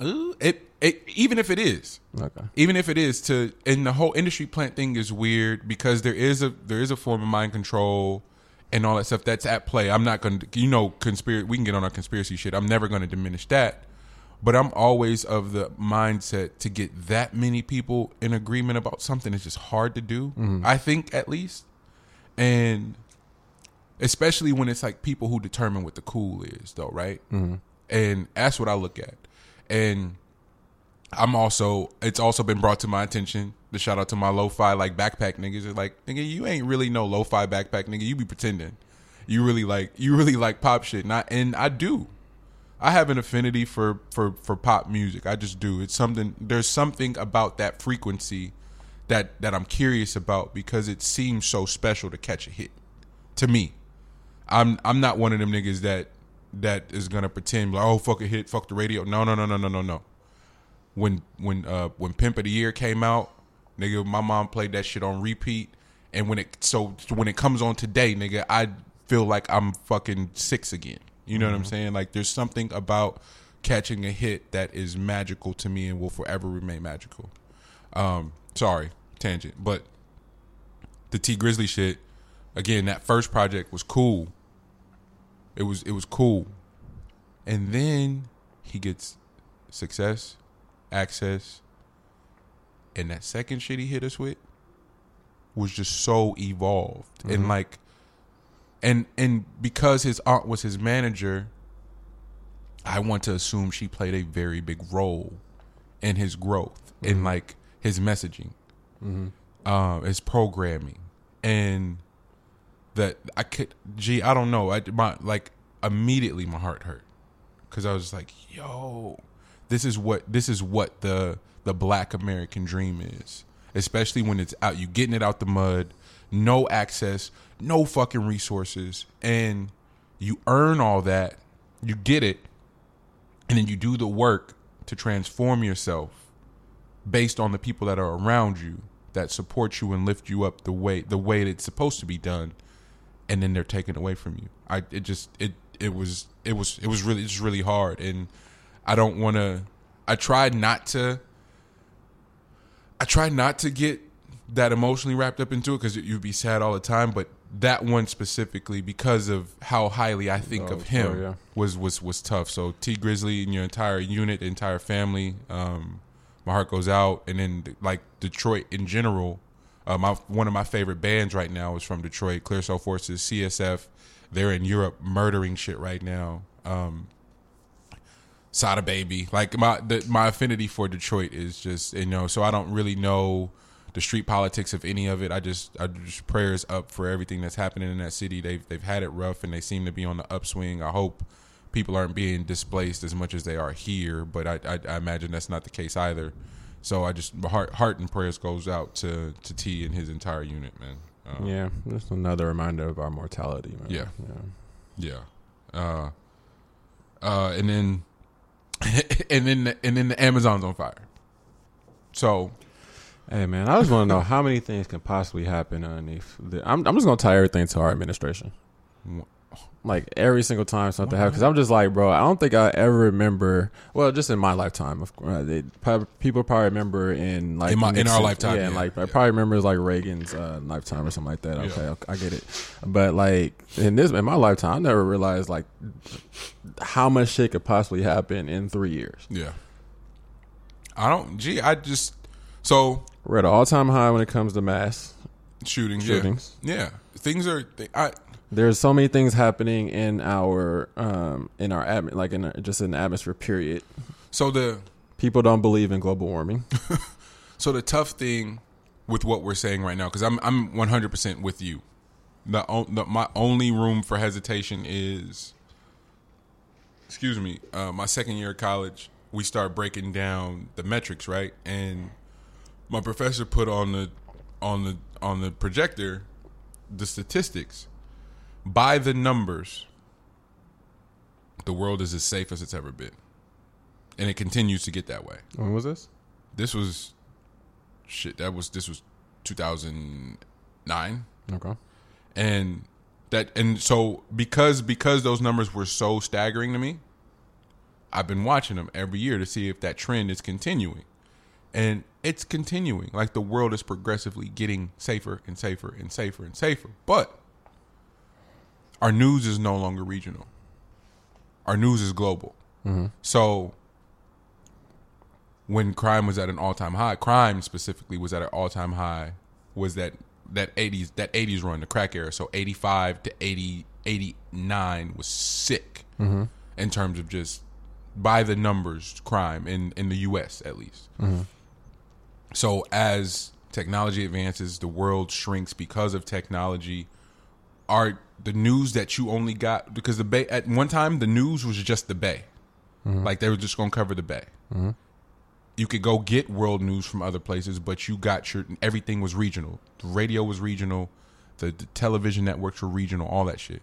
Uh, 0.00 0.32
It 0.40 0.64
it 0.80 1.02
even 1.16 1.38
if 1.38 1.50
it 1.50 1.58
is, 1.58 1.98
Okay. 2.20 2.42
even 2.54 2.76
if 2.76 2.88
it 2.88 2.96
is 2.96 3.20
to 3.22 3.52
and 3.66 3.84
the 3.84 3.92
whole 3.94 4.12
industry 4.14 4.46
plant 4.46 4.76
thing 4.76 4.94
is 4.96 5.12
weird 5.12 5.66
because 5.66 6.02
there 6.02 6.14
is 6.14 6.40
a 6.42 6.50
there 6.66 6.80
is 6.80 6.90
a 6.92 6.96
form 6.96 7.20
of 7.22 7.28
mind 7.28 7.52
control 7.52 8.22
and 8.72 8.84
all 8.84 8.96
that 8.96 9.04
stuff 9.04 9.24
that's 9.24 9.46
at 9.46 9.66
play. 9.66 9.90
I'm 9.90 10.04
not 10.04 10.20
going 10.20 10.40
to 10.40 10.60
you 10.60 10.68
know 10.68 10.90
conspiracy 10.90 11.44
we 11.44 11.56
can 11.56 11.64
get 11.64 11.74
on 11.74 11.84
our 11.84 11.90
conspiracy 11.90 12.36
shit. 12.36 12.54
I'm 12.54 12.66
never 12.66 12.88
going 12.88 13.00
to 13.02 13.06
diminish 13.06 13.46
that. 13.46 13.84
But 14.40 14.54
I'm 14.54 14.72
always 14.74 15.24
of 15.24 15.52
the 15.52 15.70
mindset 15.70 16.58
to 16.58 16.68
get 16.68 17.08
that 17.08 17.34
many 17.34 17.60
people 17.60 18.12
in 18.20 18.32
agreement 18.32 18.78
about 18.78 19.02
something 19.02 19.34
is 19.34 19.42
just 19.42 19.56
hard 19.56 19.96
to 19.96 20.00
do. 20.00 20.28
Mm-hmm. 20.28 20.64
I 20.64 20.78
think 20.78 21.12
at 21.12 21.28
least. 21.28 21.64
And 22.36 22.94
especially 23.98 24.52
when 24.52 24.68
it's 24.68 24.82
like 24.82 25.02
people 25.02 25.26
who 25.26 25.40
determine 25.40 25.82
what 25.82 25.96
the 25.96 26.02
cool 26.02 26.44
is 26.44 26.74
though, 26.74 26.90
right? 26.92 27.20
Mm-hmm. 27.32 27.56
And 27.90 28.28
that's 28.34 28.60
what 28.60 28.68
I 28.68 28.74
look 28.74 28.98
at. 28.98 29.14
And 29.68 30.14
I'm 31.12 31.34
also 31.34 31.90
it's 32.00 32.20
also 32.20 32.42
been 32.42 32.60
brought 32.60 32.80
to 32.80 32.86
my 32.88 33.02
attention 33.02 33.54
the 33.70 33.78
shout 33.78 33.98
out 33.98 34.08
to 34.10 34.16
my 34.16 34.28
lo-fi 34.28 34.72
like 34.72 34.96
backpack 34.96 35.36
niggas. 35.36 35.66
It's 35.66 35.76
like 35.76 36.04
nigga, 36.06 36.28
you 36.28 36.46
ain't 36.46 36.64
really 36.64 36.90
no 36.90 37.04
lo-fi 37.04 37.46
backpack 37.46 37.84
nigga. 37.84 38.02
You 38.02 38.16
be 38.16 38.24
pretending. 38.24 38.76
You 39.26 39.44
really 39.44 39.64
like 39.64 39.92
you 39.96 40.16
really 40.16 40.36
like 40.36 40.60
pop 40.60 40.84
shit. 40.84 41.04
Not 41.04 41.28
and 41.30 41.54
I 41.54 41.68
do. 41.68 42.06
I 42.80 42.92
have 42.92 43.10
an 43.10 43.18
affinity 43.18 43.64
for 43.64 44.00
for 44.10 44.32
for 44.42 44.56
pop 44.56 44.88
music. 44.88 45.26
I 45.26 45.36
just 45.36 45.60
do. 45.60 45.80
It's 45.80 45.94
something. 45.94 46.34
There's 46.40 46.66
something 46.66 47.16
about 47.18 47.58
that 47.58 47.82
frequency 47.82 48.52
that 49.08 49.40
that 49.40 49.54
I'm 49.54 49.64
curious 49.64 50.14
about 50.16 50.54
because 50.54 50.88
it 50.88 51.02
seems 51.02 51.44
so 51.44 51.66
special 51.66 52.10
to 52.10 52.16
catch 52.16 52.46
a 52.46 52.50
hit. 52.50 52.70
To 53.36 53.48
me, 53.48 53.72
I'm 54.48 54.78
I'm 54.84 55.00
not 55.00 55.18
one 55.18 55.32
of 55.32 55.40
them 55.40 55.50
niggas 55.50 55.80
that 55.80 56.08
that 56.54 56.84
is 56.90 57.08
gonna 57.08 57.28
pretend 57.28 57.74
like 57.74 57.84
oh 57.84 57.98
fuck 57.98 58.22
a 58.22 58.26
hit, 58.26 58.48
fuck 58.48 58.68
the 58.68 58.74
radio. 58.74 59.04
No 59.04 59.24
no 59.24 59.34
no 59.34 59.44
no 59.44 59.56
no 59.56 59.68
no 59.68 59.82
no. 59.82 60.02
When 60.94 61.22
when 61.38 61.64
uh 61.64 61.88
when 61.98 62.12
Pimp 62.12 62.38
of 62.38 62.44
the 62.44 62.50
Year 62.50 62.72
came 62.72 63.02
out, 63.02 63.32
nigga, 63.78 64.04
my 64.04 64.20
mom 64.20 64.48
played 64.48 64.72
that 64.72 64.84
shit 64.84 65.02
on 65.02 65.20
repeat. 65.20 65.70
And 66.12 66.28
when 66.28 66.38
it 66.38 66.56
so 66.60 66.94
when 67.14 67.28
it 67.28 67.36
comes 67.36 67.60
on 67.62 67.74
today, 67.74 68.14
nigga, 68.14 68.44
I 68.48 68.70
feel 69.06 69.24
like 69.24 69.50
I'm 69.50 69.72
fucking 69.72 70.30
six 70.34 70.72
again. 70.72 70.98
You 71.26 71.38
know 71.38 71.46
what 71.46 71.54
I'm 71.54 71.64
saying? 71.64 71.92
Like 71.92 72.12
there's 72.12 72.28
something 72.28 72.72
about 72.72 73.20
catching 73.62 74.06
a 74.06 74.10
hit 74.10 74.50
that 74.52 74.74
is 74.74 74.96
magical 74.96 75.52
to 75.54 75.68
me 75.68 75.88
and 75.88 76.00
will 76.00 76.10
forever 76.10 76.48
remain 76.48 76.82
magical. 76.82 77.28
Um, 77.92 78.32
sorry, 78.54 78.90
tangent, 79.18 79.54
but 79.58 79.82
the 81.10 81.18
Tee 81.18 81.36
Grizzley 81.36 81.68
shit, 81.68 81.98
again, 82.54 82.86
that 82.86 83.02
first 83.02 83.30
project 83.30 83.72
was 83.72 83.82
cool. 83.82 84.28
It 85.56 85.64
was 85.64 85.82
it 85.82 85.92
was 85.92 86.04
cool. 86.04 86.46
And 87.46 87.72
then 87.72 88.28
he 88.62 88.78
gets 88.78 89.16
success, 89.70 90.36
access, 90.92 91.60
and 92.98 93.10
that 93.10 93.22
second 93.22 93.60
shit 93.60 93.78
he 93.78 93.86
hit 93.86 94.02
us 94.02 94.18
with 94.18 94.36
was 95.54 95.72
just 95.72 96.00
so 96.00 96.34
evolved. 96.38 97.24
And 97.24 97.40
mm-hmm. 97.40 97.48
like 97.48 97.78
and 98.82 99.06
and 99.16 99.44
because 99.60 100.02
his 100.02 100.20
aunt 100.26 100.46
was 100.46 100.62
his 100.62 100.78
manager, 100.78 101.46
I 102.84 103.00
want 103.00 103.22
to 103.24 103.34
assume 103.34 103.70
she 103.70 103.88
played 103.88 104.14
a 104.14 104.22
very 104.22 104.60
big 104.60 104.80
role 104.92 105.34
in 106.02 106.16
his 106.16 106.36
growth, 106.36 106.92
in 107.02 107.16
mm-hmm. 107.16 107.26
like 107.26 107.56
his 107.80 108.00
messaging, 108.00 108.50
mm-hmm. 109.02 109.28
uh, 109.64 110.00
his 110.00 110.20
programming, 110.20 110.98
and 111.42 111.98
that 112.94 113.16
I 113.36 113.42
could. 113.44 113.74
Gee, 113.96 114.22
I 114.22 114.34
don't 114.34 114.50
know. 114.50 114.70
I 114.70 114.82
my 114.92 115.16
like 115.20 115.52
immediately 115.82 116.46
my 116.46 116.58
heart 116.58 116.82
hurt 116.84 117.02
because 117.68 117.86
I 117.86 117.92
was 117.92 118.12
like, 118.12 118.32
yo, 118.54 119.18
this 119.68 119.84
is 119.84 119.98
what 119.98 120.22
this 120.30 120.48
is 120.48 120.62
what 120.62 121.00
the 121.00 121.38
the 121.68 121.74
Black 121.74 122.14
American 122.14 122.64
dream 122.64 123.02
is, 123.02 123.44
especially 123.74 124.22
when 124.22 124.40
it's 124.40 124.54
out. 124.62 124.78
You 124.78 124.86
getting 124.86 125.14
it 125.14 125.22
out 125.22 125.38
the 125.38 125.44
mud, 125.44 125.92
no 126.30 126.66
access, 126.70 127.30
no 127.60 127.84
fucking 127.84 128.26
resources, 128.26 129.04
and 129.20 129.70
you 130.18 130.38
earn 130.46 130.80
all 130.80 131.02
that. 131.02 131.36
You 131.82 131.94
get 131.94 132.22
it, 132.22 132.38
and 133.50 133.58
then 133.58 133.66
you 133.66 133.76
do 133.76 133.98
the 133.98 134.06
work 134.06 134.54
to 134.86 134.96
transform 134.96 135.62
yourself 135.62 136.08
based 137.08 137.38
on 137.38 137.52
the 137.52 137.58
people 137.58 137.86
that 137.86 137.98
are 137.98 138.14
around 138.14 138.58
you 138.58 138.80
that 139.12 139.30
support 139.30 139.82
you 139.82 139.92
and 139.92 140.06
lift 140.06 140.30
you 140.30 140.44
up 140.44 140.62
the 140.62 140.72
way 140.72 141.02
the 141.02 141.18
way 141.18 141.42
it's 141.42 141.64
supposed 141.64 142.00
to 142.00 142.06
be 142.06 142.16
done 142.16 142.52
and 143.28 143.42
then 143.42 143.52
they're 143.52 143.64
taken 143.64 143.96
away 143.96 144.14
from 144.14 144.36
you 144.36 144.48
i 144.68 144.78
it 144.90 145.00
just 145.00 145.30
it 145.38 145.52
it 145.80 145.94
was 145.94 146.26
it 146.44 146.54
was 146.54 146.78
it 146.82 146.86
was 146.86 147.02
really 147.02 147.22
it's 147.22 147.40
really 147.40 147.62
hard 147.62 148.00
and 148.00 148.28
i 148.86 148.94
don't 148.94 149.18
want 149.18 149.36
to 149.36 149.62
i 150.06 150.14
tried 150.14 150.54
not 150.54 150.86
to 150.86 151.18
i 153.00 153.04
try 153.04 153.28
not 153.28 153.58
to 153.58 153.70
get 153.70 154.00
that 154.48 154.72
emotionally 154.72 155.14
wrapped 155.14 155.40
up 155.40 155.52
into 155.52 155.74
it 155.74 155.78
because 155.78 155.96
you'd 155.96 156.22
be 156.22 156.32
sad 156.32 156.62
all 156.62 156.72
the 156.72 156.80
time 156.80 157.10
but 157.10 157.28
that 157.60 157.84
one 157.84 158.06
specifically 158.06 158.80
because 158.80 159.28
of 159.28 159.50
how 159.62 159.88
highly 159.88 160.30
i 160.30 160.38
think 160.38 160.70
Oh, 160.70 160.74
of 160.74 160.88
him 160.88 161.12
sure, 161.12 161.22
yeah. 161.22 161.34
was 161.54 161.76
was 161.78 162.02
was 162.02 162.20
tough. 162.20 162.50
So 162.50 162.74
tee 162.80 162.96
grizzley 162.96 163.42
and 163.44 163.54
your 163.54 163.62
entire 163.64 163.98
unit 163.98 164.42
entire 164.42 164.78
family 164.78 165.34
um 165.48 166.00
my 166.44 166.52
heart 166.54 166.70
goes 166.70 166.88
out. 166.88 167.22
And 167.26 167.38
then 167.38 167.76
like 167.82 168.00
detroit 168.20 168.66
in 168.70 168.86
general 168.86 169.38
uh, 169.86 169.96
my 169.98 170.12
one 170.28 170.46
of 170.46 170.52
my 170.52 170.64
favorite 170.64 171.00
bands 171.00 171.34
right 171.34 171.50
now 171.50 171.74
is 171.76 171.82
from 171.82 172.02
detroit 172.02 172.44
clear 172.44 172.60
soul 172.62 172.78
forces 172.78 173.22
csf 173.22 173.86
they're 174.30 174.52
in 174.52 174.64
europe 174.66 174.96
murdering 175.00 175.54
shit 175.56 175.78
right 175.78 176.02
now. 176.02 176.42
Um 176.66 177.06
Sada 178.58 178.82
Baby. 178.82 179.28
Like 179.32 179.56
my 179.56 179.80
the, 179.80 180.04
my 180.08 180.26
affinity 180.28 180.66
for 180.66 180.88
Detroit 180.88 181.32
is 181.32 181.60
just 181.60 181.94
you 181.94 182.06
know, 182.06 182.26
so 182.26 182.42
I 182.42 182.50
don't 182.50 182.70
really 182.72 182.94
know 182.96 183.50
the 183.94 184.00
street 184.00 184.26
politics 184.26 184.72
of 184.74 184.84
any 184.84 185.06
of 185.06 185.22
it. 185.22 185.32
I 185.32 185.40
just 185.40 185.76
I 185.80 185.86
just 185.86 186.26
prayers 186.26 186.66
up 186.68 186.90
for 186.90 187.08
everything 187.08 187.40
that's 187.40 187.54
happening 187.54 187.90
in 187.90 187.98
that 187.98 188.12
city. 188.12 188.40
They've 188.40 188.66
they've 188.68 188.82
had 188.82 189.02
it 189.02 189.08
rough 189.08 189.44
and 189.44 189.52
they 189.52 189.60
seem 189.60 189.84
to 189.86 189.92
be 189.92 190.04
on 190.04 190.16
the 190.18 190.32
upswing. 190.32 190.82
I 190.82 190.90
hope 190.90 191.22
people 191.72 191.96
aren't 191.96 192.14
being 192.14 192.44
displaced 192.44 193.04
as 193.04 193.14
much 193.14 193.34
as 193.34 193.44
they 193.44 193.56
are 193.56 193.72
here, 193.72 194.24
but 194.24 194.46
I 194.46 194.60
I, 194.64 194.78
I 194.88 194.96
imagine 194.96 195.30
that's 195.30 195.48
not 195.48 195.64
the 195.64 195.70
case 195.70 195.96
either. 195.96 196.32
So 196.82 197.04
I 197.04 197.12
just 197.12 197.34
my 197.34 197.48
heart 197.48 197.74
heart 197.74 197.98
and 197.98 198.10
prayers 198.10 198.38
goes 198.38 198.66
out 198.68 198.94
to 198.96 199.34
to 199.42 199.54
T 199.54 199.84
and 199.84 199.94
his 199.94 200.08
entire 200.08 200.42
unit, 200.42 200.78
man. 200.80 200.96
Uh, 201.26 201.44
Yeah, 201.44 201.68
just 201.88 202.10
another 202.10 202.46
reminder 202.46 202.88
of 202.88 202.98
our 202.98 203.10
mortality, 203.10 203.74
man. 203.80 203.90
Yeah. 203.90 204.06
yeah. 204.96 205.20
Yeah. 205.74 205.80
Uh 205.80 206.10
uh 207.22 207.52
and 207.56 207.68
then 207.68 208.02
and 209.30 209.46
then 209.46 209.64
the, 209.64 209.76
and 209.82 209.96
then 209.96 210.08
the 210.08 210.22
Amazon's 210.22 210.64
on 210.64 210.74
fire. 210.74 210.94
So 212.12 212.52
Hey 213.30 213.44
man, 213.44 213.68
I 213.68 213.78
just 213.78 213.90
want 213.90 214.08
to 214.08 214.14
know 214.14 214.20
how 214.20 214.40
many 214.40 214.58
things 214.58 214.86
can 214.86 215.00
possibly 215.00 215.44
happen 215.44 215.84
underneath. 215.84 216.36
The, 216.40 216.66
I'm 216.66 216.86
I'm 216.86 216.94
just 216.94 217.04
gonna 217.04 217.18
tie 217.18 217.36
everything 217.36 217.66
to 217.66 217.80
our 217.80 217.90
administration. 217.90 218.52
Like 219.84 220.08
every 220.16 220.42
single 220.42 220.64
time 220.66 220.90
something 220.92 221.16
happens, 221.16 221.34
because 221.36 221.42
I'm 221.44 221.54
just 221.54 221.70
like, 221.70 221.94
bro, 221.94 222.10
I 222.10 222.18
don't 222.18 222.38
think 222.38 222.52
I 222.52 222.68
ever 222.70 222.92
remember. 222.98 223.70
Well, 223.94 224.10
just 224.12 224.28
in 224.28 224.38
my 224.38 224.52
lifetime, 224.52 225.00
of 225.00 225.14
course, 225.16 225.46
they, 225.46 225.62
people 226.18 226.42
probably 226.42 226.64
remember 226.64 227.12
in 227.12 227.58
like 227.58 227.72
In 227.72 227.78
my- 227.78 227.92
in 227.94 228.06
our 228.08 228.20
lifetime, 228.20 228.56
yeah, 228.56 228.64
and 228.64 228.74
yeah, 228.74 228.80
like 228.80 228.98
I 228.98 229.06
probably 229.06 229.30
remember 229.30 229.60
like 229.60 229.78
Reagan's 229.78 230.34
uh, 230.34 230.60
lifetime 230.64 231.06
or 231.06 231.10
something 231.10 231.30
like 231.30 231.42
that. 231.42 231.56
Yeah. 231.56 231.62
Okay, 231.70 231.80
okay, 231.82 232.04
I 232.12 232.16
get 232.16 232.32
it. 232.34 232.44
But 232.84 233.14
like 233.14 233.52
in 233.76 233.94
this, 233.96 234.10
in 234.10 234.24
my 234.24 234.34
lifetime, 234.34 234.74
I 234.74 234.78
never 234.80 235.02
realized 235.04 235.48
like 235.48 235.64
how 236.82 237.08
much 237.08 237.28
shit 237.28 237.52
could 237.52 237.64
possibly 237.64 238.02
happen 238.02 238.48
in 238.48 238.68
three 238.68 238.90
years. 238.90 239.26
yeah. 239.30 239.52
I 240.96 241.08
don't 241.08 241.38
gee, 241.38 241.60
I 241.60 241.76
just 241.76 242.14
so 242.62 243.04
We're 243.24 243.38
at 243.38 243.44
an 243.44 243.50
all 243.52 243.64
time 243.64 243.88
high 243.88 244.10
when 244.10 244.20
it 244.20 244.28
comes 244.28 244.52
to 244.54 244.60
mass 244.60 245.14
shootings, 245.64 246.04
shootings. 246.04 246.56
yeah. 246.62 246.74
Yeah. 246.74 246.90
Things 247.14 247.46
are 247.46 247.64
I 247.94 248.10
There's 248.50 248.78
so 248.78 248.94
many 248.94 249.08
things 249.08 249.34
happening 249.34 249.88
in 249.88 250.20
our 250.20 250.88
um 250.96 251.50
in 251.58 251.72
our 251.72 251.84
atm- 251.84 252.14
like 252.14 252.32
in 252.32 252.46
our, 252.46 252.52
just 252.52 252.80
in 252.80 252.92
the 252.92 252.98
atmosphere. 252.98 253.34
Period. 253.34 253.82
so 254.30 254.50
the 254.50 254.80
People 255.18 255.42
don't 255.42 255.60
believe 255.60 255.90
in 255.90 255.98
global 255.98 256.28
warming. 256.28 256.64
So 257.58 257.72
the 257.72 257.82
tough 257.82 258.10
thing 258.10 258.60
with 259.08 259.24
what 259.24 259.42
we're 259.42 259.56
saying 259.56 259.82
right 259.82 259.98
now, 259.98 260.06
because 260.06 260.22
I'm 260.22 260.38
I'm 260.44 260.76
100 260.76 261.10
percent 261.10 261.42
with 261.42 261.60
you. 261.60 261.82
The, 262.46 262.64
the 262.88 263.04
my 263.04 263.26
only 263.34 263.72
room 263.72 264.04
for 264.04 264.16
hesitation 264.16 264.84
is, 264.86 265.54
excuse 267.04 267.40
me, 267.40 267.58
uh, 267.72 267.90
my 267.90 268.06
second 268.06 268.36
year 268.36 268.50
of 268.50 268.56
college. 268.58 269.10
We 269.32 269.42
start 269.42 269.74
breaking 269.74 270.12
down 270.12 270.68
the 270.76 270.84
metrics, 270.84 271.26
right? 271.26 271.52
And 271.64 272.10
my 272.88 273.00
professor 273.00 273.44
put 273.44 273.68
on 273.68 273.90
the 273.90 274.10
on 274.62 274.84
the 274.84 274.96
on 275.20 275.40
the 275.40 275.50
projector 275.50 276.22
the 276.96 277.06
statistics 277.06 277.87
by 278.72 278.98
the 278.98 279.14
numbers. 279.14 279.86
The 281.64 281.72
world 281.72 282.00
is 282.00 282.14
as 282.14 282.22
safe 282.24 282.50
as 282.52 282.62
it's 282.62 282.72
ever 282.72 282.90
been, 282.92 283.10
and 284.16 284.30
it 284.30 284.34
continues 284.34 284.82
to 284.84 284.90
get 284.90 285.06
that 285.06 285.24
way 285.26 285.38
when 285.56 285.72
was 285.74 285.84
this? 285.84 286.08
this 286.56 286.72
was 286.74 287.12
shit 288.06 288.38
that 288.38 288.54
was 288.54 288.70
this 288.70 288.88
was 288.88 289.02
2009 289.44 291.24
Okay. 291.52 291.74
and 292.36 292.84
that 293.30 293.50
and 293.56 293.80
so 293.82 294.22
because 294.34 294.80
because 294.82 295.22
those 295.22 295.40
numbers 295.42 295.74
were 295.74 295.84
so 295.84 296.20
staggering 296.20 296.72
to 296.72 296.78
me 296.78 296.98
i've 298.12 298.26
been 298.26 298.44
watching 298.44 298.76
them 298.76 298.90
every 298.94 299.18
year 299.18 299.36
to 299.38 299.44
see 299.46 299.68
if 299.68 299.80
that 299.80 299.96
trend 299.98 300.30
is 300.30 300.40
continuing 300.40 301.04
and 301.74 302.02
it's 302.22 302.44
continuing 302.44 303.10
like 303.12 303.34
the 303.34 303.40
world 303.42 303.74
is 303.74 303.82
progressively 303.82 304.48
getting 304.48 304.90
safer 304.96 305.42
and 305.46 305.58
safer 305.58 305.94
and 305.98 306.10
safer 306.12 306.44
and 306.44 306.56
safer 306.56 306.88
but 307.04 307.37
our 309.00 309.12
news 309.12 309.46
is 309.46 309.58
no 309.58 309.76
longer 309.76 310.04
regional. 310.04 310.46
Our 311.66 311.76
news 311.76 312.00
is 312.00 312.12
global. 312.12 312.54
Mm-hmm. 312.86 313.06
So 313.22 313.74
when 315.66 315.92
crime 315.94 316.26
was 316.26 316.38
at 316.38 316.48
an 316.48 316.58
all-time 316.58 316.94
high 316.94 317.14
crime 317.14 317.60
specifically 317.60 318.16
was 318.16 318.32
at 318.32 318.40
an 318.40 318.48
all-time 318.48 318.92
high 318.92 319.32
was 319.74 319.94
that 319.94 320.14
that 320.50 320.74
80s 320.76 321.12
that 321.16 321.32
80s 321.34 321.62
run 321.62 321.80
the 321.80 321.86
crack 321.86 322.16
era. 322.16 322.32
So 322.32 322.48
85 322.52 323.22
to 323.24 323.34
80 323.40 323.84
89 324.06 325.14
was 325.16 325.26
sick 325.26 326.04
mm-hmm. 326.18 326.44
in 326.78 326.90
terms 326.90 327.18
of 327.18 327.28
just 327.28 327.62
by 328.16 328.42
the 328.42 328.56
numbers 328.56 329.20
crime 329.24 329.68
in 329.68 329.92
in 329.96 330.08
the 330.08 330.16
US 330.18 330.62
at 330.64 330.78
least. 330.78 331.08
Mm-hmm. 331.20 331.42
So 332.54 332.84
as 332.90 333.52
technology 333.72 334.24
advances, 334.24 334.78
the 334.78 334.88
world 334.88 335.30
shrinks 335.30 335.74
because 335.74 336.14
of 336.14 336.24
technology. 336.24 337.06
Are 337.88 338.18
the 338.42 338.52
news 338.52 338.92
that 338.92 339.18
you 339.18 339.30
only 339.30 339.54
got 339.54 339.94
because 339.94 340.18
the 340.18 340.24
bay 340.24 340.46
at 340.46 340.66
one 340.66 340.88
time 340.88 341.18
the 341.18 341.26
news 341.26 341.64
was 341.64 341.76
just 341.76 342.08
the 342.08 342.14
bay, 342.14 342.44
mm-hmm. 343.06 343.24
like 343.24 343.40
they 343.40 343.48
were 343.48 343.56
just 343.56 343.76
gonna 343.76 343.90
cover 343.90 344.14
the 344.14 344.22
bay. 344.22 344.44
Mm-hmm. 344.72 344.90
You 345.76 345.86
could 345.86 346.02
go 346.02 346.18
get 346.18 346.50
world 346.50 346.82
news 346.82 347.06
from 347.06 347.22
other 347.22 347.38
places, 347.38 347.78
but 347.78 348.08
you 348.08 348.16
got 348.16 348.52
your 348.52 348.66
everything 348.82 349.20
was 349.20 349.34
regional. 349.34 349.80
The 349.98 350.08
radio 350.08 350.42
was 350.42 350.60
regional, 350.60 351.08
the, 351.58 351.66
the 351.66 351.86
television 351.86 352.44
networks 352.44 352.82
were 352.82 352.88
regional, 352.88 353.28
all 353.28 353.44
that 353.46 353.60
shit. 353.60 353.82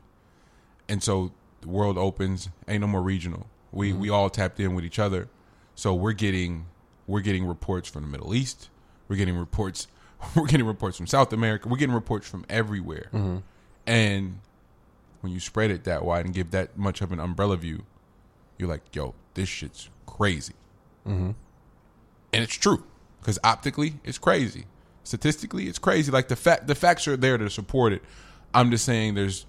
And 0.87 1.01
so 1.01 1.31
the 1.61 1.69
world 1.69 1.97
opens, 1.97 2.49
ain't 2.67 2.81
no 2.81 2.87
more 2.87 3.01
regional. 3.01 3.47
We 3.71 3.91
mm-hmm. 3.91 3.99
we 3.99 4.09
all 4.09 4.29
tapped 4.29 4.59
in 4.59 4.75
with 4.75 4.85
each 4.85 4.99
other. 4.99 5.29
So 5.75 5.93
we're 5.93 6.13
getting 6.13 6.67
we're 7.07 7.21
getting 7.21 7.45
reports 7.45 7.89
from 7.89 8.03
the 8.03 8.09
Middle 8.09 8.33
East. 8.33 8.69
We're 9.07 9.17
getting 9.17 9.37
reports 9.37 9.87
we're 10.35 10.47
getting 10.47 10.65
reports 10.65 10.97
from 10.97 11.07
South 11.07 11.33
America. 11.33 11.67
We're 11.67 11.77
getting 11.77 11.95
reports 11.95 12.27
from 12.27 12.45
everywhere. 12.49 13.09
And 13.87 14.39
when 15.21 15.31
you 15.33 15.39
spread 15.39 15.71
it 15.71 15.83
that 15.85 16.03
wide 16.03 16.25
and 16.25 16.33
give 16.33 16.51
that 16.51 16.77
much 16.77 17.01
of 17.01 17.11
an 17.11 17.19
umbrella 17.19 17.57
view, 17.57 17.83
you're 18.57 18.69
like, 18.69 18.95
yo, 18.95 19.13
this 19.33 19.49
shit's 19.49 19.89
crazy. 20.05 20.53
And 21.05 21.35
it's 22.31 22.55
true 22.55 22.83
because 23.19 23.37
optically, 23.43 23.95
it's 24.03 24.17
crazy. 24.17 24.65
Statistically, 25.03 25.67
it's 25.67 25.77
crazy. 25.79 26.11
Like 26.11 26.29
the 26.29 26.35
fact, 26.35 26.65
the 26.67 26.73
facts 26.75 27.07
are 27.07 27.15
there 27.15 27.37
to 27.37 27.49
support 27.49 27.93
it. 27.93 28.01
I'm 28.53 28.71
just 28.71 28.85
saying, 28.85 29.13
there's 29.13 29.45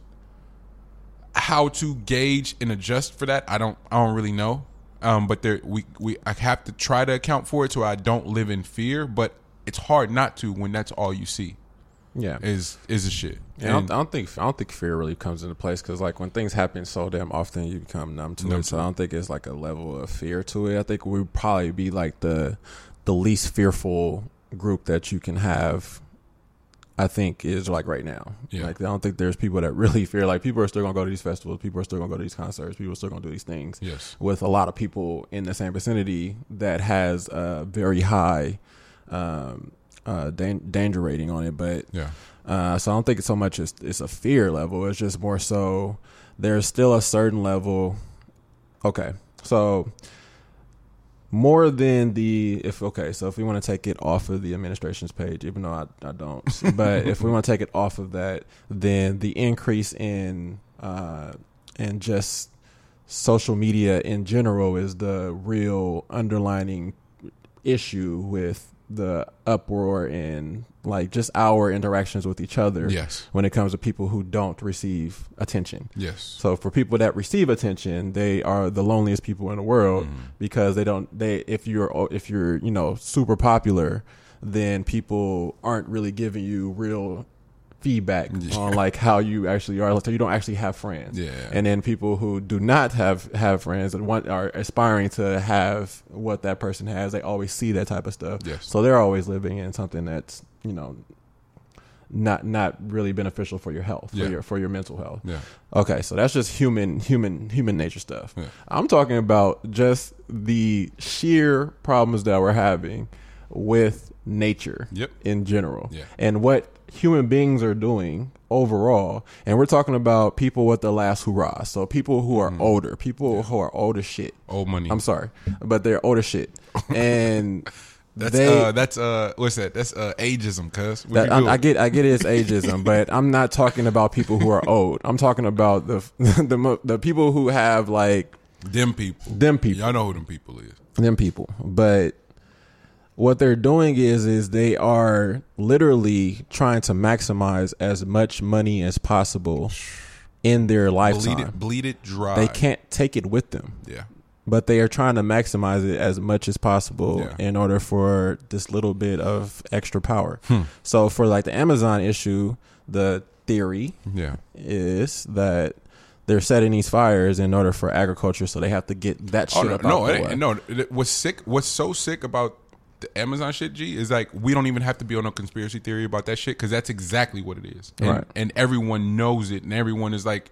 how 1.34 1.68
to 1.68 1.95
gauge 1.95 2.57
and 2.61 2.70
adjust 2.72 3.18
for 3.18 3.26
that. 3.26 3.45
I 3.49 3.57
don't, 3.59 3.78
I 3.91 3.97
don't 4.05 4.14
really 4.14 4.32
know. 4.32 4.66
Um, 5.03 5.26
but 5.26 5.43
there, 5.43 5.61
we, 5.64 5.84
we, 5.99 6.16
I 6.26 6.32
have 6.32 6.64
to 6.64 6.72
try 6.72 7.05
to 7.05 7.12
account 7.14 7.47
for 7.49 7.64
it 7.64 7.72
so 7.72 7.82
I 7.82 7.95
don't 7.95 8.26
live 8.26 8.51
in 8.51 8.62
fear. 8.62 9.07
But 9.07 9.34
it's 9.66 9.78
hard 9.78 10.11
not 10.11 10.37
to 10.39 10.53
when 10.53 10.72
that's 10.72 10.93
all 10.93 11.12
you 11.14 11.26
see 11.26 11.57
Yeah. 12.14 12.39
is 12.43 12.76
is 12.89 13.07
a 13.07 13.11
shit. 13.11 13.39
Yeah, 13.59 13.69
I, 13.69 13.73
don't, 13.73 13.91
I 13.91 13.95
don't 13.97 14.13
think 14.13 14.29
I 14.39 14.43
don't 14.43 14.59
think 14.59 14.73
fear 14.73 14.97
really 14.97 15.15
comes 15.15 15.43
into 15.43 15.55
place 15.55 15.81
because 15.83 16.01
like 16.01 16.21
when 16.21 16.31
things 16.31 16.53
happen 16.53 16.85
so 16.85 17.09
damn 17.09 17.33
often, 17.33 17.65
you 17.65 17.79
become 17.81 18.15
numb 18.15 18.35
to 18.37 18.47
Numb 18.47 18.61
it. 18.61 18.63
to 18.65 18.69
So. 18.69 18.79
I 18.79 18.83
don't 18.83 18.97
think 18.97 19.13
it's 19.13 19.31
like 19.31 19.47
a 19.47 19.53
level 19.53 20.01
of 20.01 20.11
fear 20.11 20.43
to 20.45 20.67
it. 20.69 20.79
I 20.79 20.83
think 20.83 21.07
we'd 21.07 21.33
probably 21.33 21.71
be 21.73 21.91
like 21.91 22.21
the 22.21 22.59
the 23.07 23.15
least 23.15 23.55
fearful 23.55 24.25
group 24.57 24.85
that 24.87 25.11
you 25.13 25.21
can 25.21 25.37
have. 25.37 26.01
I 26.99 27.09
think 27.09 27.45
is 27.45 27.69
like 27.69 27.87
right 27.87 28.05
now. 28.07 28.33
Yeah. 28.51 28.65
Like 28.67 28.81
I 28.81 28.85
don't 28.85 29.03
think 29.03 29.19
there's 29.19 29.37
people 29.37 29.61
that 29.61 29.73
really 29.85 30.07
fear. 30.07 30.27
Like 30.27 30.43
people 30.43 30.63
are 30.63 30.69
still 30.69 30.81
gonna 30.83 30.95
go 30.95 31.05
to 31.05 31.11
these 31.11 31.21
festivals. 31.21 31.61
People 31.61 31.79
are 31.81 31.85
still 31.85 31.99
gonna 31.99 32.09
go 32.11 32.17
to 32.17 32.23
these 32.23 32.35
concerts. 32.35 32.77
People 32.77 32.93
are 32.93 32.97
still 32.97 33.11
gonna 33.11 33.21
do 33.21 33.29
these 33.31 33.43
things. 33.43 33.79
Yes. 33.83 34.17
With 34.19 34.41
a 34.43 34.49
lot 34.49 34.69
of 34.69 34.75
people 34.75 35.27
in 35.31 35.45
the 35.45 35.53
same 35.53 35.75
vicinity 35.75 36.37
that 36.49 36.81
has 36.81 37.29
a 37.29 37.67
very 37.69 38.01
high 38.01 38.59
um, 39.11 39.73
uh, 40.07 40.31
dan- 40.31 40.63
danger 40.71 41.01
rating 41.03 41.31
on 41.31 41.45
it, 41.45 41.57
but 41.57 41.85
yeah, 41.93 42.11
uh, 42.47 42.79
so 42.79 42.93
I 42.93 42.95
don't 42.95 43.05
think 43.05 43.19
it's 43.19 43.27
so 43.27 43.37
much 43.37 43.59
it's, 43.59 43.75
it's 43.83 44.01
a 44.01 44.09
fear 44.09 44.51
level. 44.51 44.87
It's 44.87 44.99
just 44.99 45.21
more 45.21 45.39
so 45.39 45.99
there's 46.39 46.67
still 46.67 46.95
a 46.95 47.03
certain 47.03 47.43
level. 47.43 47.97
Okay, 48.85 49.15
so 49.43 49.91
more 51.31 51.71
than 51.71 52.15
the 52.15 52.61
if 52.65 52.83
okay, 52.83 53.13
so 53.13 53.27
if 53.27 53.37
we 53.37 53.45
want 53.45 53.63
to 53.63 53.67
take 53.67 53.87
it 53.87 53.97
off 54.01 54.29
of 54.29 54.43
the 54.43 54.55
administration's 54.55 55.13
page, 55.13 55.45
even 55.45 55.63
though 55.63 55.73
I, 55.73 55.87
I 56.03 56.13
don't, 56.13 56.45
but 56.77 57.07
if 57.07 57.21
we 57.21 57.31
want 57.31 57.45
to 57.45 57.51
take 57.51 57.61
it 57.61 57.71
off 57.75 57.99
of 57.99 58.13
that, 58.13 58.45
then 58.71 59.19
the 59.19 59.37
increase 59.37 59.93
in 59.93 60.61
uh, 60.81 61.33
in 61.79 62.01
just 62.01 62.51
social 63.07 63.57
media 63.57 64.01
in 64.01 64.25
general 64.25 64.77
is 64.77 64.97
the 64.97 65.33
real 65.33 66.05
underlining 66.11 66.93
issue 67.65 68.19
with 68.19 68.73
the 68.89 69.26
uproar 69.47 70.07
and 70.07 70.64
like 70.84 71.11
just 71.11 71.30
our 71.34 71.72
interactions 71.72 72.26
with 72.26 72.41
each 72.41 72.57
other 72.59 72.89
Yes. 72.89 73.26
when 73.32 73.45
it 73.45 73.51
comes 73.51 73.72
to 73.72 73.78
people 73.78 74.09
who 74.09 74.22
don't 74.22 74.62
receive 74.62 75.28
attention. 75.39 75.89
yes, 75.97 76.20
So 76.39 76.55
for 76.55 76.70
people 76.70 76.97
that 76.99 77.16
receive 77.16 77.49
attention, 77.49 78.12
they 78.12 78.43
are 78.45 78.70
the 78.70 78.84
loneliest 78.84 79.22
people 79.24 79.51
in 79.51 79.57
the 79.57 79.62
world 79.64 80.07
Mm. 80.07 80.11
because 80.39 80.76
they 80.76 80.84
don't 80.84 81.09
they 81.18 81.39
if 81.49 81.66
you're 81.66 81.91
if 82.12 82.30
you're, 82.30 82.59
you 82.59 82.70
know, 82.70 82.95
super 82.95 83.37
popular, 83.37 84.05
then 84.41 84.84
people 84.84 85.57
aren't 85.64 85.89
really 85.89 86.12
giving 86.12 86.45
you 86.45 86.70
real 86.70 87.26
feedback 87.87 88.30
Yeah. 88.39 88.57
on 88.59 88.74
like 88.74 88.97
how 88.97 89.18
you 89.18 89.47
actually 89.47 89.78
are. 89.80 90.01
So 90.01 90.11
you 90.11 90.18
don't 90.18 90.32
actually 90.32 90.57
have 90.57 90.74
friends. 90.76 91.16
Yeah. 91.18 91.30
And 91.53 91.64
then 91.66 91.82
people 91.82 92.16
who 92.16 92.41
do 92.41 92.59
not 92.59 92.93
have 92.93 93.30
have 93.32 93.62
friends 93.62 93.95
and 93.95 94.07
want 94.07 94.28
are 94.28 94.49
aspiring 94.55 95.09
to 95.11 95.39
have 95.41 96.03
what 96.09 96.43
that 96.43 96.59
person 96.59 96.87
has, 96.89 97.12
they 97.12 97.20
always 97.22 97.53
see 97.53 97.72
that 97.72 97.87
type 97.87 98.07
of 98.07 98.14
stuff. 98.14 98.41
Yes. 98.45 98.66
So 98.66 98.82
they're 98.82 98.99
always 98.99 99.28
living 99.28 99.59
in 99.59 99.72
something 99.72 100.05
that's, 100.05 100.43
you 100.64 100.72
know, 100.72 100.97
not 102.11 102.45
not 102.45 102.76
really 102.93 103.12
beneficial 103.12 103.59
for 103.59 103.72
your 103.72 103.82
health, 103.82 104.11
Yeah. 104.12 104.24
for 104.26 104.30
your 104.30 104.43
for 104.43 104.59
your 104.59 104.68
mental 104.68 104.97
health. 104.97 105.20
yeah, 105.24 105.41
Okay, 105.74 106.03
so 106.03 106.14
that's 106.14 106.32
just 106.32 106.57
human 106.59 107.01
human 107.01 107.51
human 107.51 107.76
nature 107.76 107.99
stuff. 108.01 108.32
Yeah. 108.37 108.45
I'm 108.68 108.87
talking 108.89 109.16
about 109.16 109.68
just 109.70 110.14
the 110.28 110.91
sheer 110.99 111.66
problems 111.82 112.22
that 112.24 112.41
we're 112.41 112.53
having 112.53 113.09
with 113.49 114.12
nature 114.24 114.87
Yep. 114.93 115.11
in 115.24 115.45
general 115.45 115.89
Yeah. 115.93 116.05
and 116.18 116.43
what 116.43 116.66
human 116.93 117.26
beings 117.26 117.62
are 117.62 117.74
doing 117.74 118.32
overall. 118.51 119.26
And 119.45 119.59
we're 119.59 119.66
talking 119.66 119.95
about 119.95 120.37
people 120.37 120.66
with 120.66 120.80
the 120.80 120.93
last 120.93 121.24
hurrah. 121.24 121.64
So 121.64 121.87
people 121.87 122.22
who 122.22 122.39
are 122.39 122.53
older, 122.61 122.97
people 122.97 123.43
who 123.45 123.59
are 123.59 123.74
older 123.74 124.03
shit. 124.03 124.34
old 124.49 124.68
money. 124.68 124.89
I'm 124.91 125.01
sorry, 125.01 125.30
but 125.61 125.84
they're 125.84 126.05
older 126.05 126.22
shit. 126.22 126.51
And 126.95 127.68
That's 128.16 128.32
they, 128.37 128.47
uh, 128.47 128.72
that's 128.72 128.97
uh, 128.99 129.32
what's 129.37 129.57
that? 129.57 129.74
That's 129.74 129.93
uh, 129.93 130.12
ageism, 130.18 130.72
cuz. 130.72 131.03
That, 131.05 131.30
I? 131.32 131.53
I 131.53 131.57
get, 131.59 131.76
I 131.76 131.89
get 131.91 132.05
it's 132.07 132.22
ageism, 132.24 132.82
but 132.84 133.12
I'm 133.16 133.30
not 133.30 133.53
talking 133.53 133.87
about 133.87 134.12
people 134.12 134.39
who 134.39 134.49
are 134.51 134.66
old. 134.68 135.01
I'm 135.05 135.16
talking 135.18 135.45
about 135.47 135.87
the 135.87 136.03
the 136.18 136.78
the 136.84 136.99
people 136.99 137.32
who 137.32 137.49
have 137.49 137.89
like 137.91 138.34
them 138.64 138.95
people. 138.95 139.32
them 139.34 139.59
people, 139.59 139.82
Y'all 139.84 139.93
know 139.93 140.07
who 140.07 140.14
them 140.14 140.24
people 140.24 140.59
is. 140.61 140.72
them 140.95 141.16
people. 141.16 141.49
But 141.62 142.14
what 143.17 143.39
they're 143.39 143.57
doing 143.57 143.97
is, 143.97 144.25
is 144.27 144.51
they 144.51 144.77
are 144.77 145.43
literally 145.59 146.45
trying 146.51 146.81
to 146.83 146.93
maximize 146.93 147.75
as 147.81 148.07
much 148.07 148.41
money 148.43 148.83
as 148.83 148.99
possible 148.99 149.73
in 150.43 150.69
their 150.69 150.87
Bleed 150.91 150.97
lifetime. 150.97 151.41
it, 151.41 151.59
bleed 151.59 151.87
it 151.87 152.03
dry. 152.03 152.37
They 152.37 152.49
can't 152.49 152.79
take 152.91 153.17
it 153.17 153.27
with 153.27 153.51
them. 153.51 153.73
Yeah, 153.87 154.05
but 154.47 154.67
they 154.69 154.79
are 154.81 154.87
trying 154.89 155.17
to 155.17 155.23
maximize 155.23 155.85
it 155.89 155.97
as 155.99 156.21
much 156.21 156.47
as 156.47 156.57
possible 156.57 157.21
Yeah. 157.21 157.47
in 157.47 157.57
order 157.57 157.81
for 157.81 158.39
this 158.51 158.71
little 158.71 158.95
bit 158.95 159.19
of 159.19 159.62
extra 159.73 160.01
power. 160.01 160.39
Hmm. 160.45 160.62
So 160.85 161.09
for 161.09 161.27
like 161.27 161.45
the 161.47 161.55
Amazon 161.55 162.01
issue, 162.01 162.57
the 162.87 163.23
theory 163.47 163.95
yeah. 164.14 164.37
is 164.55 165.25
that 165.31 165.75
they're 166.27 166.41
setting 166.41 166.73
these 166.73 166.89
fires 166.89 167.39
in 167.39 167.55
order 167.55 167.73
for 167.73 167.91
agriculture, 167.91 168.47
so 168.47 168.61
they 168.61 168.69
have 168.69 168.87
to 168.87 168.95
get 168.95 169.29
that 169.29 169.53
Oh 169.57 169.62
shit 169.62 169.71
no, 169.71 169.75
up 169.77 169.83
no, 169.83 170.05
out 170.05 170.11
it 170.11 170.23
the 170.23 170.29
way. 170.29 170.35
no. 170.37 170.59
it- 170.69 170.93
What's 170.93 171.11
sick? 171.11 171.41
What's 171.45 171.67
so 171.69 171.93
sick 171.93 172.23
about 172.25 172.57
the 173.01 173.19
Amazon 173.19 173.53
shit? 173.53 173.73
G 173.75 173.97
is 173.97 174.11
like 174.11 174.29
we 174.33 174.55
don't 174.55 174.67
even 174.67 174.83
have 174.83 174.99
to 174.99 175.05
be 175.05 175.15
on 175.17 175.27
a 175.27 175.33
conspiracy 175.33 175.79
theory 175.79 176.05
about 176.05 176.27
that 176.27 176.37
shit 176.39 176.57
because 176.57 176.71
that's 176.71 176.91
exactly 176.91 177.43
what 177.43 177.59
it 177.59 177.67
is, 177.67 177.93
and, 177.99 178.09
Right. 178.11 178.25
and 178.35 178.53
everyone 178.57 179.17
knows 179.17 179.51
it, 179.51 179.63
and 179.63 179.73
everyone 179.73 180.15
is 180.15 180.25
like 180.27 180.51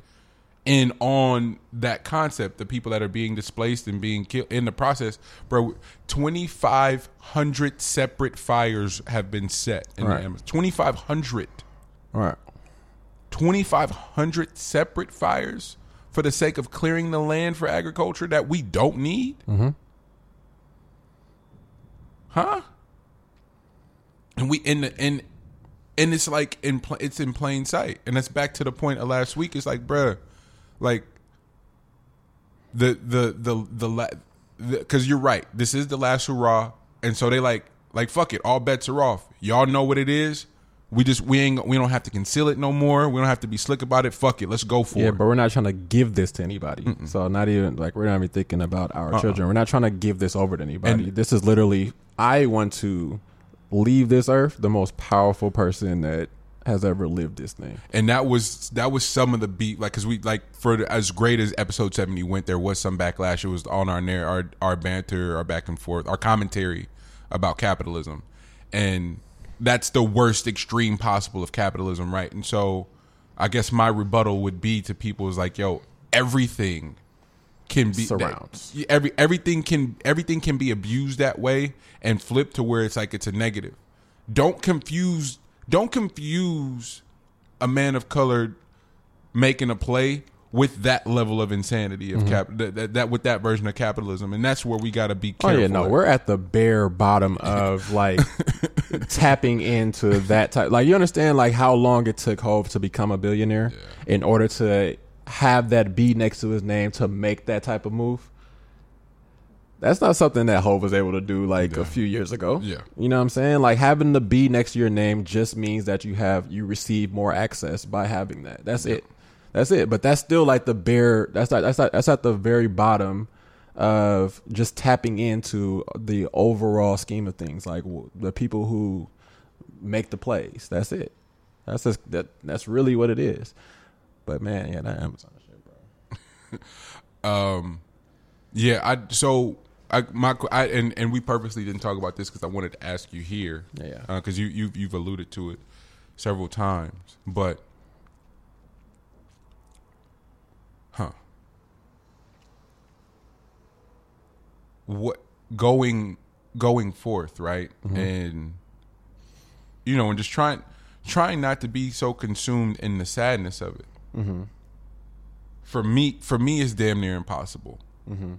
in 0.64 0.92
on 1.00 1.58
that 1.74 2.04
concept. 2.04 2.56
The 2.58 2.64
people 2.66 2.90
that 2.92 3.02
are 3.02 3.08
being 3.08 3.34
displaced 3.34 3.86
and 3.86 4.00
being 4.00 4.24
killed 4.24 4.50
in 4.50 4.64
the 4.64 4.72
process, 4.72 5.18
bro. 5.48 5.74
Twenty 6.06 6.46
five 6.46 7.08
hundred 7.18 7.80
separate 7.80 8.38
fires 8.38 9.00
have 9.08 9.30
been 9.30 9.48
set 9.48 9.88
in 9.98 10.04
Right. 10.06 10.18
the 10.18 10.24
Amazon. 10.24 10.46
Twenty 10.46 10.70
five 10.70 10.94
hundred. 10.96 11.48
Right. 12.12 12.36
2,500 13.30 14.56
separate 14.56 15.10
fires 15.10 15.76
for 16.10 16.22
the 16.22 16.30
sake 16.30 16.56
of 16.58 16.70
clearing 16.70 17.10
the 17.10 17.18
land 17.18 17.56
for 17.56 17.66
agriculture 17.68 18.26
that 18.28 18.48
we 18.48 18.62
don't 18.62 18.96
need? 18.98 19.36
Mm-hmm. 19.48 19.70
Huh? 22.34 22.60
And 24.36 24.50
we 24.50 24.58
in 24.58 24.80
the 24.82 24.96
in 24.96 25.22
and 25.96 26.12
it's 26.12 26.26
like 26.26 26.58
in 26.62 26.80
pl- 26.80 26.96
it's 26.98 27.20
in 27.20 27.32
plain 27.32 27.64
sight, 27.64 28.00
and 28.06 28.16
that's 28.16 28.26
back 28.28 28.54
to 28.54 28.64
the 28.64 28.72
point 28.72 28.98
of 28.98 29.06
last 29.08 29.36
week. 29.36 29.54
It's 29.54 29.66
like, 29.66 29.86
bruh, 29.86 30.18
like 30.80 31.04
the 32.74 32.98
the 33.00 33.34
the 33.38 33.66
the 33.70 33.88
la- 33.88 34.08
because 34.58 35.08
you're 35.08 35.18
right. 35.18 35.44
This 35.54 35.74
is 35.74 35.86
the 35.86 35.96
last 35.96 36.26
hurrah, 36.26 36.72
and 37.02 37.16
so 37.16 37.30
they 37.30 37.38
like 37.38 37.66
like 37.92 38.10
fuck 38.10 38.32
it. 38.32 38.40
All 38.44 38.58
bets 38.58 38.88
are 38.88 39.00
off. 39.00 39.28
Y'all 39.40 39.66
know 39.66 39.84
what 39.84 39.98
it 39.98 40.08
is. 40.08 40.46
We 40.90 41.04
just 41.04 41.20
we 41.20 41.38
ain't 41.38 41.64
we 41.66 41.76
don't 41.76 41.90
have 41.90 42.02
to 42.04 42.10
conceal 42.10 42.48
it 42.48 42.58
no 42.58 42.72
more. 42.72 43.08
We 43.08 43.20
don't 43.20 43.28
have 43.28 43.40
to 43.40 43.46
be 43.46 43.56
slick 43.56 43.82
about 43.82 44.04
it. 44.06 44.14
Fuck 44.14 44.42
it. 44.42 44.48
Let's 44.48 44.64
go 44.64 44.82
for 44.82 44.98
Yeah, 44.98 45.04
it. 45.04 45.06
Yeah, 45.06 45.10
but 45.12 45.26
we're 45.26 45.34
not 45.36 45.50
trying 45.52 45.64
to 45.66 45.72
give 45.72 46.14
this 46.14 46.32
to 46.32 46.42
anybody. 46.42 46.84
So 47.06 47.28
not 47.28 47.48
even 47.48 47.76
like 47.76 47.94
we're 47.94 48.06
not 48.06 48.16
even 48.16 48.28
thinking 48.28 48.60
about 48.62 48.94
our 48.96 49.14
uh-uh. 49.14 49.20
children. 49.20 49.46
We're 49.46 49.54
not 49.54 49.68
trying 49.68 49.82
to 49.82 49.90
give 49.90 50.18
this 50.18 50.34
over 50.34 50.56
to 50.56 50.62
anybody. 50.62 50.92
Uh-uh. 50.92 51.06
And- 51.08 51.14
this 51.16 51.32
is 51.32 51.44
literally 51.44 51.92
I 52.18 52.46
want 52.46 52.72
to 52.74 53.20
leave 53.70 54.08
this 54.08 54.28
earth 54.28 54.56
the 54.58 54.70
most 54.70 54.96
powerful 54.96 55.50
person 55.50 56.02
that 56.02 56.28
has 56.66 56.84
ever 56.84 57.06
lived 57.06 57.36
this 57.36 57.52
thing. 57.52 57.78
and 57.92 58.08
that 58.08 58.24
was 58.24 58.70
that 58.70 58.90
was 58.90 59.04
some 59.04 59.34
of 59.34 59.40
the 59.40 59.48
beat 59.48 59.78
like 59.78 59.92
because 59.92 60.06
we 60.06 60.18
like 60.20 60.42
for 60.54 60.90
as 60.90 61.10
great 61.10 61.38
as 61.38 61.52
episode 61.58 61.94
70 61.94 62.22
went 62.22 62.46
there 62.46 62.58
was 62.58 62.78
some 62.78 62.96
backlash 62.96 63.44
it 63.44 63.48
was 63.48 63.66
on 63.66 63.90
our 63.90 64.00
our 64.24 64.50
our 64.62 64.74
banter 64.76 65.36
our 65.36 65.44
back 65.44 65.68
and 65.68 65.78
forth 65.78 66.08
our 66.08 66.16
commentary 66.16 66.88
about 67.30 67.58
capitalism 67.58 68.22
and 68.72 69.20
that's 69.60 69.90
the 69.90 70.02
worst 70.02 70.46
extreme 70.46 70.98
possible 70.98 71.42
of 71.42 71.52
capitalism, 71.52 72.12
right? 72.12 72.32
And 72.32 72.44
so, 72.44 72.86
I 73.36 73.48
guess 73.48 73.72
my 73.72 73.88
rebuttal 73.88 74.40
would 74.42 74.60
be 74.60 74.82
to 74.82 74.94
people 74.94 75.28
is 75.28 75.38
like, 75.38 75.58
yo, 75.58 75.82
everything 76.12 76.96
can 77.68 77.92
be 77.92 78.04
Surrounds. 78.04 78.72
that- 78.72 78.90
every 78.90 79.12
everything 79.18 79.62
can 79.62 79.96
everything 80.04 80.40
can 80.40 80.56
be 80.58 80.70
abused 80.70 81.18
that 81.18 81.38
way 81.38 81.74
and 82.02 82.20
flipped 82.22 82.54
to 82.56 82.62
where 82.62 82.82
it's 82.84 82.96
like 82.96 83.14
it's 83.14 83.26
a 83.26 83.32
negative. 83.32 83.74
Don't 84.32 84.60
confuse 84.62 85.38
don't 85.68 85.90
confuse 85.92 87.02
a 87.60 87.66
man 87.68 87.94
of 87.94 88.08
color 88.08 88.54
making 89.32 89.70
a 89.70 89.76
play 89.76 90.24
with 90.52 90.82
that 90.84 91.04
level 91.06 91.42
of 91.42 91.50
insanity 91.50 92.12
Mm-hmm. 92.12 92.20
of 92.22 92.28
cap 92.28 92.46
that, 92.50 92.74
that, 92.76 92.94
that 92.94 93.10
with 93.10 93.24
that 93.24 93.40
version 93.40 93.66
of 93.66 93.74
capitalism, 93.74 94.32
and 94.32 94.44
that's 94.44 94.64
where 94.64 94.78
we 94.78 94.90
got 94.90 95.08
to 95.08 95.14
be 95.16 95.34
Oh 95.42 95.50
yeah, 95.50 95.66
no, 95.66 95.88
we're 95.88 96.04
at 96.04 96.26
the 96.26 96.38
bare 96.38 96.88
bottom 96.88 97.36
of 97.38 97.90
like 97.92 98.20
tapping 99.08 99.60
into 99.60 100.20
that 100.20 100.52
type. 100.52 100.70
Like 100.70 100.86
you 100.86 100.94
understand, 100.94 101.36
like 101.36 101.52
how 101.52 101.74
long 101.74 102.06
it 102.06 102.16
took 102.16 102.40
Hove 102.40 102.68
to 102.70 102.78
become 102.80 103.10
a 103.10 103.18
billionaire 103.18 103.72
in 104.06 104.22
order 104.22 104.46
to 104.48 104.96
have 105.26 105.70
that 105.70 105.94
B 105.94 106.14
next 106.14 106.40
to 106.40 106.48
his 106.48 106.62
name 106.62 106.90
to 106.92 107.08
make 107.08 107.46
that 107.46 107.62
type 107.62 107.86
of 107.86 107.92
move. 107.92 108.30
That's 109.80 110.00
not 110.00 110.16
something 110.16 110.46
that 110.46 110.62
Hove 110.62 110.82
was 110.82 110.94
able 110.94 111.12
to 111.12 111.20
do 111.20 111.44
like 111.44 111.76
a 111.76 111.84
few 111.84 112.04
years 112.04 112.32
ago. 112.32 112.60
Yeah. 112.62 112.78
you 112.96 113.08
know 113.08 113.16
what 113.16 113.22
I'm 113.22 113.28
saying. 113.28 113.60
Like 113.60 113.76
having 113.76 114.14
the 114.14 114.20
B 114.20 114.48
next 114.48 114.72
to 114.72 114.78
your 114.78 114.88
name 114.88 115.24
just 115.24 115.56
means 115.56 115.84
that 115.84 116.04
you 116.06 116.14
have 116.14 116.50
you 116.50 116.64
receive 116.64 117.12
more 117.12 117.34
access 117.34 117.84
by 117.84 118.06
having 118.06 118.44
that. 118.44 118.64
That's 118.64 118.86
it. 118.86 119.04
That's 119.52 119.70
it. 119.70 119.90
But 119.90 120.02
that's 120.02 120.20
still 120.20 120.44
like 120.44 120.64
the 120.64 120.74
bare. 120.74 121.28
That's 121.32 121.50
not. 121.50 121.60
That's 121.60 121.78
not. 121.78 121.92
That's 121.92 122.08
at 122.08 122.22
the 122.22 122.32
very 122.32 122.66
bottom 122.66 123.28
of 123.76 124.40
just 124.50 124.76
tapping 124.76 125.18
into 125.18 125.84
the 125.96 126.28
overall 126.32 126.96
scheme 126.96 127.26
of 127.26 127.36
things. 127.36 127.66
Like 127.66 127.84
the 128.14 128.32
people 128.32 128.66
who 128.66 129.08
make 129.80 130.10
the 130.10 130.16
plays. 130.16 130.66
That's 130.70 130.92
it. 130.92 131.12
That's 131.66 131.84
just, 131.84 132.10
that. 132.10 132.26
That's 132.42 132.66
really 132.66 132.96
what 132.96 133.10
it 133.10 133.18
is. 133.18 133.54
But 134.26 134.42
man, 134.42 134.72
yeah, 134.72 134.80
that 134.80 135.02
Amazon 135.02 135.30
shit, 135.46 135.64
bro. 135.64 136.58
Um, 137.24 137.80
yeah, 138.52 138.80
I 138.84 138.98
so 139.12 139.56
I 139.90 140.04
my 140.12 140.36
I 140.52 140.66
and 140.66 140.96
and 140.98 141.10
we 141.10 141.20
purposely 141.20 141.64
didn't 141.64 141.80
talk 141.80 141.96
about 141.96 142.16
this 142.16 142.28
because 142.28 142.42
I 142.42 142.46
wanted 142.46 142.72
to 142.72 142.84
ask 142.84 143.12
you 143.12 143.22
here. 143.22 143.64
Yeah, 143.74 143.86
yeah. 143.86 144.04
Uh, 144.08 144.16
because 144.16 144.38
you 144.38 144.46
you 144.46 144.70
you've 144.74 144.94
alluded 144.94 145.30
to 145.32 145.50
it 145.50 145.58
several 146.16 146.48
times, 146.48 147.16
but 147.26 147.60
huh? 150.92 151.10
What 154.86 155.20
going 155.56 156.18
going 156.56 156.92
forth 156.92 157.40
right 157.40 157.70
mm-hmm. 157.84 157.96
and 157.96 158.54
you 159.84 159.96
know 159.96 160.08
and 160.08 160.18
just 160.18 160.30
trying 160.30 160.62
trying 161.06 161.40
not 161.40 161.60
to 161.60 161.68
be 161.68 161.90
so 161.90 162.12
consumed 162.12 162.78
in 162.78 162.98
the 162.98 163.04
sadness 163.04 163.60
of 163.60 163.76
it 163.76 163.86
Mm-hmm. 164.16 164.42
for 165.62 165.82
me 165.82 166.18
for 166.20 166.38
me 166.38 166.60
it's 166.60 166.72
damn 166.74 167.00
near 167.00 167.16
impossible. 167.16 167.78
Mm-hmm. 168.08 168.34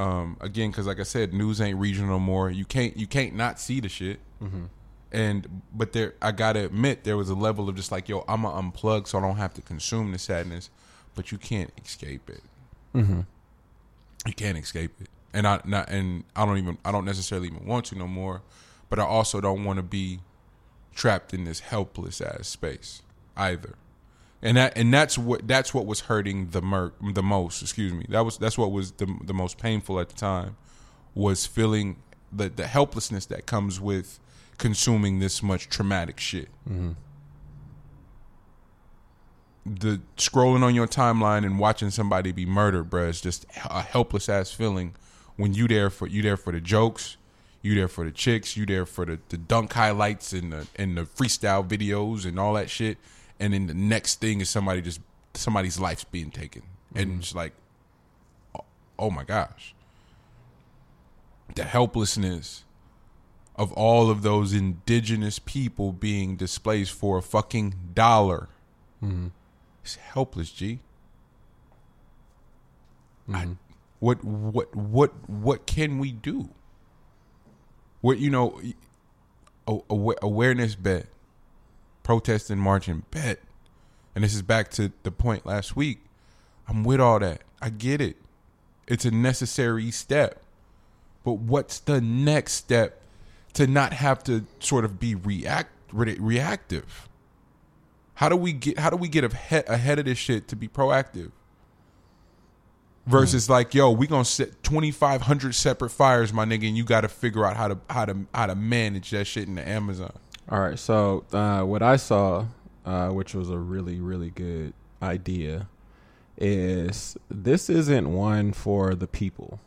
Um 0.00 0.36
again 0.40 0.70
because 0.70 0.86
like 0.86 1.00
i 1.00 1.02
said 1.04 1.34
news 1.34 1.60
ain't 1.60 1.78
regional 1.78 2.10
no 2.10 2.18
more. 2.20 2.50
You 2.50 2.64
can't 2.64 2.96
you 2.96 3.06
can't 3.06 3.34
not 3.34 3.60
see 3.60 3.80
the 3.80 3.88
shit. 3.88 4.20
Mm-hmm. 4.42 4.64
And 5.12 5.62
but 5.74 5.92
there 5.92 6.14
i 6.22 6.30
gotta 6.32 6.64
admit 6.64 7.04
there 7.04 7.16
was 7.16 7.28
a 7.30 7.34
level 7.34 7.68
of 7.68 7.74
just 7.76 7.90
like 7.90 8.08
yo 8.08 8.24
i'm 8.28 8.42
gonna 8.42 8.70
unplug 8.70 9.08
so 9.08 9.18
i 9.18 9.20
don't 9.20 9.36
have 9.36 9.52
to 9.54 9.62
consume 9.62 10.12
the 10.12 10.18
sadness 10.18 10.70
but 11.16 11.32
you 11.32 11.38
can't 11.38 11.72
escape 11.84 12.30
it. 12.30 12.42
You 12.94 14.32
can't 14.34 14.56
escape 14.56 14.92
it. 15.00 15.08
And 15.34 15.46
i 15.46 15.60
not 15.64 15.88
and 15.90 16.24
i 16.36 16.46
don't 16.46 16.58
even 16.58 16.78
i 16.84 16.92
don't 16.92 17.04
necessarily 17.04 17.48
even 17.48 17.66
want 17.66 17.86
to 17.86 17.96
no 17.98 18.06
more 18.06 18.42
but 18.88 18.98
i 18.98 19.04
also 19.04 19.40
don't 19.40 19.64
want 19.64 19.78
to 19.78 19.82
be 19.82 20.20
trapped 20.94 21.34
in 21.34 21.44
this 21.44 21.60
helpless 21.60 22.20
ass 22.20 22.48
space 22.48 23.02
either 23.36 23.74
and 24.42 24.56
that 24.56 24.76
and 24.76 24.92
that's 24.92 25.18
what 25.18 25.46
that's 25.46 25.74
what 25.74 25.86
was 25.86 26.00
hurting 26.00 26.50
the 26.50 26.62
mer- 26.62 26.92
the 27.12 27.22
most 27.22 27.62
excuse 27.62 27.92
me. 27.92 28.06
That 28.08 28.24
was 28.24 28.38
that's 28.38 28.56
what 28.56 28.72
was 28.72 28.92
the 28.92 29.06
the 29.22 29.34
most 29.34 29.58
painful 29.58 30.00
at 30.00 30.08
the 30.08 30.14
time 30.16 30.56
was 31.14 31.46
feeling 31.46 31.96
the 32.32 32.48
the 32.48 32.66
helplessness 32.66 33.26
that 33.26 33.46
comes 33.46 33.80
with 33.80 34.18
consuming 34.58 35.18
this 35.18 35.42
much 35.42 35.68
traumatic 35.68 36.20
shit. 36.20 36.48
Mm-hmm. 36.68 36.92
The 39.66 40.00
scrolling 40.16 40.62
on 40.62 40.74
your 40.74 40.86
timeline 40.86 41.44
and 41.44 41.58
watching 41.58 41.90
somebody 41.90 42.32
be 42.32 42.46
murdered 42.46 42.88
bruh 42.88 43.08
is 43.08 43.20
just 43.20 43.44
a 43.68 43.82
helpless 43.82 44.28
ass 44.28 44.52
feeling 44.52 44.94
when 45.36 45.52
you 45.52 45.68
there 45.68 45.90
for 45.90 46.06
you 46.06 46.22
there 46.22 46.38
for 46.38 46.52
the 46.52 46.60
jokes 46.60 47.18
you 47.62 47.74
there 47.74 47.88
for 47.88 48.04
the 48.04 48.10
chicks 48.10 48.56
you 48.56 48.64
there 48.64 48.86
for 48.86 49.04
the, 49.04 49.18
the 49.28 49.36
dunk 49.36 49.72
highlights 49.74 50.32
and 50.32 50.50
the 50.50 50.66
and 50.76 50.96
the 50.96 51.02
freestyle 51.02 51.66
videos 51.66 52.24
and 52.24 52.38
all 52.38 52.54
that 52.54 52.70
shit 52.70 52.96
and 53.40 53.54
then 53.54 53.66
the 53.66 53.74
next 53.74 54.20
thing 54.20 54.40
is 54.40 54.48
somebody 54.50 54.82
just 54.82 55.00
somebody's 55.34 55.80
life's 55.80 56.04
being 56.04 56.30
taken. 56.30 56.62
And 56.94 57.20
it's 57.20 57.34
like 57.34 57.52
oh, 58.54 58.64
oh 58.98 59.10
my 59.10 59.24
gosh. 59.24 59.74
The 61.54 61.64
helplessness 61.64 62.64
of 63.56 63.72
all 63.72 64.10
of 64.10 64.22
those 64.22 64.52
indigenous 64.52 65.38
people 65.38 65.92
being 65.92 66.36
displaced 66.36 66.92
for 66.92 67.18
a 67.18 67.22
fucking 67.22 67.74
dollar. 67.94 68.48
Mm-hmm. 69.02 69.28
it's 69.82 69.96
helpless 69.96 70.50
g. 70.50 70.80
I, 73.32 73.48
what 74.00 74.24
what 74.24 74.74
what 74.74 75.28
what 75.28 75.66
can 75.66 75.98
we 75.98 76.12
do? 76.12 76.50
What 78.00 78.18
you 78.18 78.30
know 78.30 78.60
a- 79.66 80.14
awareness 80.22 80.74
bet 80.74 81.06
protesting 82.10 82.58
marching 82.58 83.04
bet. 83.12 83.38
And 84.16 84.24
this 84.24 84.34
is 84.34 84.42
back 84.42 84.68
to 84.72 84.90
the 85.04 85.12
point 85.12 85.46
last 85.46 85.76
week. 85.76 86.00
I'm 86.66 86.82
with 86.82 86.98
all 86.98 87.20
that. 87.20 87.42
I 87.62 87.70
get 87.70 88.00
it. 88.00 88.16
It's 88.88 89.04
a 89.04 89.12
necessary 89.12 89.92
step. 89.92 90.42
But 91.22 91.34
what's 91.34 91.78
the 91.78 92.00
next 92.00 92.54
step 92.54 93.00
to 93.52 93.68
not 93.68 93.92
have 93.92 94.24
to 94.24 94.44
sort 94.58 94.84
of 94.84 94.98
be 94.98 95.14
react 95.14 95.70
re- 95.92 96.16
reactive? 96.18 97.08
How 98.14 98.28
do 98.28 98.34
we 98.34 98.54
get 98.54 98.80
how 98.80 98.90
do 98.90 98.96
we 98.96 99.06
get 99.06 99.22
ahead, 99.22 99.68
ahead 99.68 100.00
of 100.00 100.06
this 100.06 100.18
shit 100.18 100.48
to 100.48 100.56
be 100.56 100.66
proactive? 100.66 101.30
Versus 103.06 103.46
hmm. 103.46 103.52
like 103.52 103.72
yo 103.72 103.92
we 103.92 104.08
gonna 104.08 104.24
set 104.24 104.64
2500 104.64 105.54
separate 105.54 105.90
fires 105.90 106.32
my 106.32 106.44
nigga 106.44 106.66
and 106.66 106.76
you 106.76 106.82
gotta 106.82 107.08
figure 107.08 107.46
out 107.46 107.56
how 107.56 107.68
to 107.68 107.78
how 107.88 108.04
to 108.04 108.26
how 108.34 108.46
to 108.46 108.56
manage 108.56 109.10
that 109.10 109.28
shit 109.28 109.46
in 109.46 109.54
the 109.54 109.68
amazon 109.68 110.12
All 110.50 110.60
right. 110.60 110.78
So 110.78 111.24
uh, 111.32 111.62
what 111.62 111.82
I 111.82 111.96
saw, 111.96 112.46
uh, 112.84 113.10
which 113.10 113.34
was 113.34 113.50
a 113.50 113.58
really 113.58 114.00
really 114.00 114.30
good 114.30 114.74
idea, 115.02 115.68
is 116.36 117.16
this 117.30 117.70
isn't 117.70 118.12
one 118.12 118.52
for 118.52 118.94
the 118.94 119.06
people. 119.06 119.60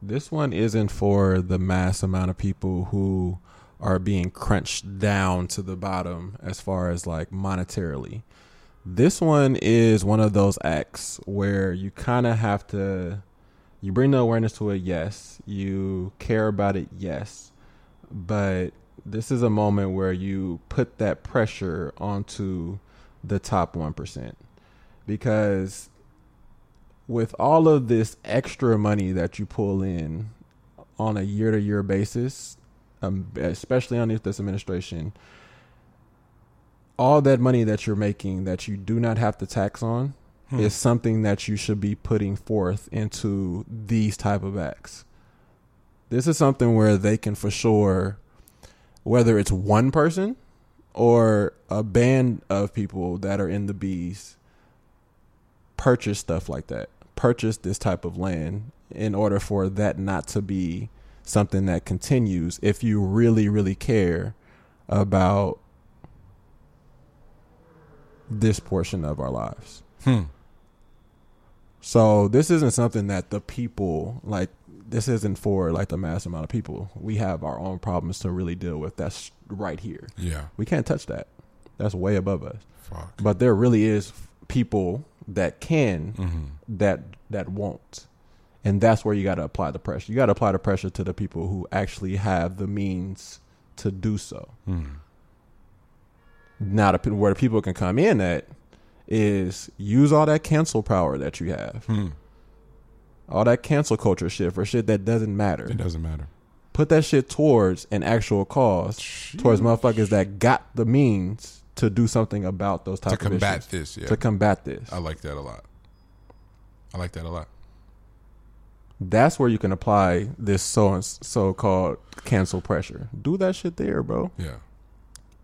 This 0.00 0.32
one 0.32 0.52
isn't 0.54 0.88
for 0.88 1.42
the 1.42 1.58
mass 1.58 2.02
amount 2.02 2.30
of 2.30 2.38
people 2.38 2.86
who 2.86 3.38
are 3.80 3.98
being 3.98 4.30
crunched 4.30 4.98
down 4.98 5.46
to 5.48 5.62
the 5.62 5.76
bottom 5.76 6.36
as 6.42 6.60
far 6.60 6.90
as 6.90 7.06
like 7.06 7.30
monetarily. 7.30 8.22
This 8.84 9.20
one 9.20 9.56
is 9.56 10.06
one 10.06 10.20
of 10.20 10.32
those 10.32 10.58
acts 10.64 11.20
where 11.26 11.72
you 11.72 11.90
kind 11.90 12.26
of 12.26 12.38
have 12.38 12.66
to 12.68 13.22
you 13.82 13.92
bring 13.92 14.10
the 14.10 14.18
awareness 14.18 14.52
to 14.54 14.70
it, 14.70 14.82
yes. 14.82 15.40
You 15.46 16.12
care 16.18 16.48
about 16.48 16.76
it, 16.76 16.88
yes. 16.96 17.52
But 18.10 18.70
this 19.04 19.30
is 19.30 19.42
a 19.42 19.50
moment 19.50 19.92
where 19.92 20.12
you 20.12 20.60
put 20.68 20.98
that 20.98 21.22
pressure 21.22 21.92
onto 21.98 22.78
the 23.22 23.38
top 23.38 23.74
1%. 23.74 24.34
Because 25.06 25.90
with 27.08 27.34
all 27.38 27.68
of 27.68 27.88
this 27.88 28.16
extra 28.24 28.78
money 28.78 29.12
that 29.12 29.38
you 29.38 29.46
pull 29.46 29.82
in 29.82 30.30
on 30.98 31.16
a 31.16 31.22
year 31.22 31.50
to 31.50 31.60
year 31.60 31.82
basis, 31.82 32.56
um, 33.02 33.30
especially 33.36 33.98
under 33.98 34.18
this 34.18 34.38
administration, 34.38 35.12
all 36.98 37.22
that 37.22 37.40
money 37.40 37.64
that 37.64 37.86
you're 37.86 37.96
making 37.96 38.44
that 38.44 38.68
you 38.68 38.76
do 38.76 39.00
not 39.00 39.16
have 39.16 39.38
to 39.38 39.46
tax 39.46 39.82
on 39.82 40.14
is 40.58 40.74
something 40.74 41.22
that 41.22 41.46
you 41.46 41.56
should 41.56 41.80
be 41.80 41.94
putting 41.94 42.34
forth 42.34 42.88
into 42.90 43.64
these 43.68 44.16
type 44.16 44.42
of 44.42 44.58
acts. 44.58 45.04
This 46.08 46.26
is 46.26 46.36
something 46.36 46.74
where 46.74 46.96
they 46.96 47.16
can 47.16 47.36
for 47.36 47.50
sure, 47.50 48.18
whether 49.02 49.38
it's 49.38 49.52
one 49.52 49.90
person 49.90 50.36
or 50.94 51.52
a 51.68 51.82
band 51.82 52.42
of 52.48 52.74
people 52.74 53.18
that 53.18 53.40
are 53.40 53.48
in 53.48 53.66
the 53.66 53.74
bees, 53.74 54.36
purchase 55.76 56.18
stuff 56.18 56.48
like 56.48 56.66
that. 56.68 56.88
Purchase 57.16 57.56
this 57.58 57.78
type 57.78 58.04
of 58.04 58.16
land 58.16 58.72
in 58.90 59.14
order 59.14 59.38
for 59.38 59.68
that 59.68 59.98
not 59.98 60.26
to 60.28 60.42
be 60.42 60.88
something 61.22 61.66
that 61.66 61.84
continues 61.84 62.58
if 62.62 62.82
you 62.82 63.00
really, 63.00 63.48
really 63.48 63.74
care 63.74 64.34
about 64.88 65.58
this 68.28 68.60
portion 68.60 69.04
of 69.04 69.20
our 69.20 69.30
lives. 69.30 69.82
Hmm. 70.04 70.22
So 71.80 72.28
this 72.28 72.50
isn't 72.50 72.72
something 72.72 73.06
that 73.06 73.30
the 73.30 73.40
people 73.40 74.20
like 74.22 74.50
this 74.90 75.08
isn't 75.08 75.38
for 75.38 75.72
like 75.72 75.88
the 75.88 75.96
mass 75.96 76.26
amount 76.26 76.44
of 76.44 76.50
people. 76.50 76.90
We 76.94 77.16
have 77.16 77.42
our 77.44 77.58
own 77.58 77.78
problems 77.78 78.18
to 78.20 78.30
really 78.30 78.54
deal 78.54 78.78
with. 78.78 78.96
That's 78.96 79.30
right 79.48 79.80
here. 79.80 80.08
Yeah. 80.18 80.46
We 80.56 80.66
can't 80.66 80.86
touch 80.86 81.06
that. 81.06 81.28
That's 81.78 81.94
way 81.94 82.16
above 82.16 82.42
us. 82.44 82.58
Fuck. 82.82 83.22
But 83.22 83.38
there 83.38 83.54
really 83.54 83.84
is 83.84 84.12
people 84.48 85.04
that 85.28 85.60
can 85.60 86.12
Mm-hmm. 86.14 86.44
that 86.78 87.00
that 87.30 87.48
won't. 87.48 88.06
And 88.64 88.80
that's 88.80 89.04
where 89.04 89.14
you 89.14 89.24
got 89.24 89.36
to 89.36 89.44
apply 89.44 89.70
the 89.70 89.78
pressure. 89.78 90.12
You 90.12 90.16
got 90.16 90.26
to 90.26 90.32
apply 90.32 90.52
the 90.52 90.58
pressure 90.58 90.90
to 90.90 91.02
the 91.04 91.14
people 91.14 91.48
who 91.48 91.66
actually 91.72 92.16
have 92.16 92.58
the 92.58 92.66
means 92.66 93.40
to 93.76 93.90
do 93.90 94.18
so. 94.18 94.50
Mm-hmm. 94.68 94.96
Now, 96.60 96.92
the, 96.92 97.14
where 97.14 97.32
the 97.32 97.38
people 97.40 97.62
can 97.62 97.72
come 97.74 97.98
in 97.98 98.20
at 98.20 98.46
is 99.08 99.70
use 99.78 100.12
all 100.12 100.26
that 100.26 100.42
cancel 100.44 100.82
power 100.82 101.16
that 101.16 101.40
you 101.40 101.50
have, 101.52 101.84
Hmm. 101.86 102.08
All 103.30 103.44
that 103.44 103.62
cancel 103.62 103.96
culture 103.96 104.28
shit 104.28 104.52
for 104.52 104.64
shit 104.64 104.86
that 104.86 105.04
doesn't 105.04 105.34
matter. 105.36 105.64
It 105.66 105.76
doesn't 105.76 106.02
matter. 106.02 106.26
Put 106.72 106.88
that 106.90 107.04
shit 107.04 107.28
towards 107.28 107.86
an 107.90 108.02
actual 108.02 108.44
cause, 108.44 108.98
towards 109.38 109.60
motherfuckers 109.60 110.08
that 110.10 110.38
got 110.38 110.64
the 110.74 110.84
means 110.84 111.62
to 111.76 111.90
do 111.90 112.06
something 112.06 112.44
about 112.44 112.84
those 112.84 113.00
type 113.00 113.18
To 113.18 113.26
of 113.26 113.30
combat 113.32 113.58
issues. 113.58 113.70
this, 113.70 113.96
yeah. 113.98 114.08
To 114.08 114.16
combat 114.16 114.64
this. 114.64 114.92
I 114.92 114.98
like 114.98 115.20
that 115.22 115.34
a 115.36 115.40
lot. 115.40 115.64
I 116.94 116.98
like 116.98 117.12
that 117.12 117.24
a 117.24 117.28
lot. 117.28 117.48
That's 119.00 119.38
where 119.38 119.48
you 119.48 119.58
can 119.58 119.72
apply 119.72 120.28
this 120.38 120.62
so 120.62 121.00
so 121.00 121.54
called 121.54 121.96
cancel 122.24 122.60
pressure. 122.60 123.08
Do 123.20 123.36
that 123.38 123.56
shit 123.56 123.76
there, 123.76 124.02
bro. 124.02 124.30
Yeah. 124.36 124.56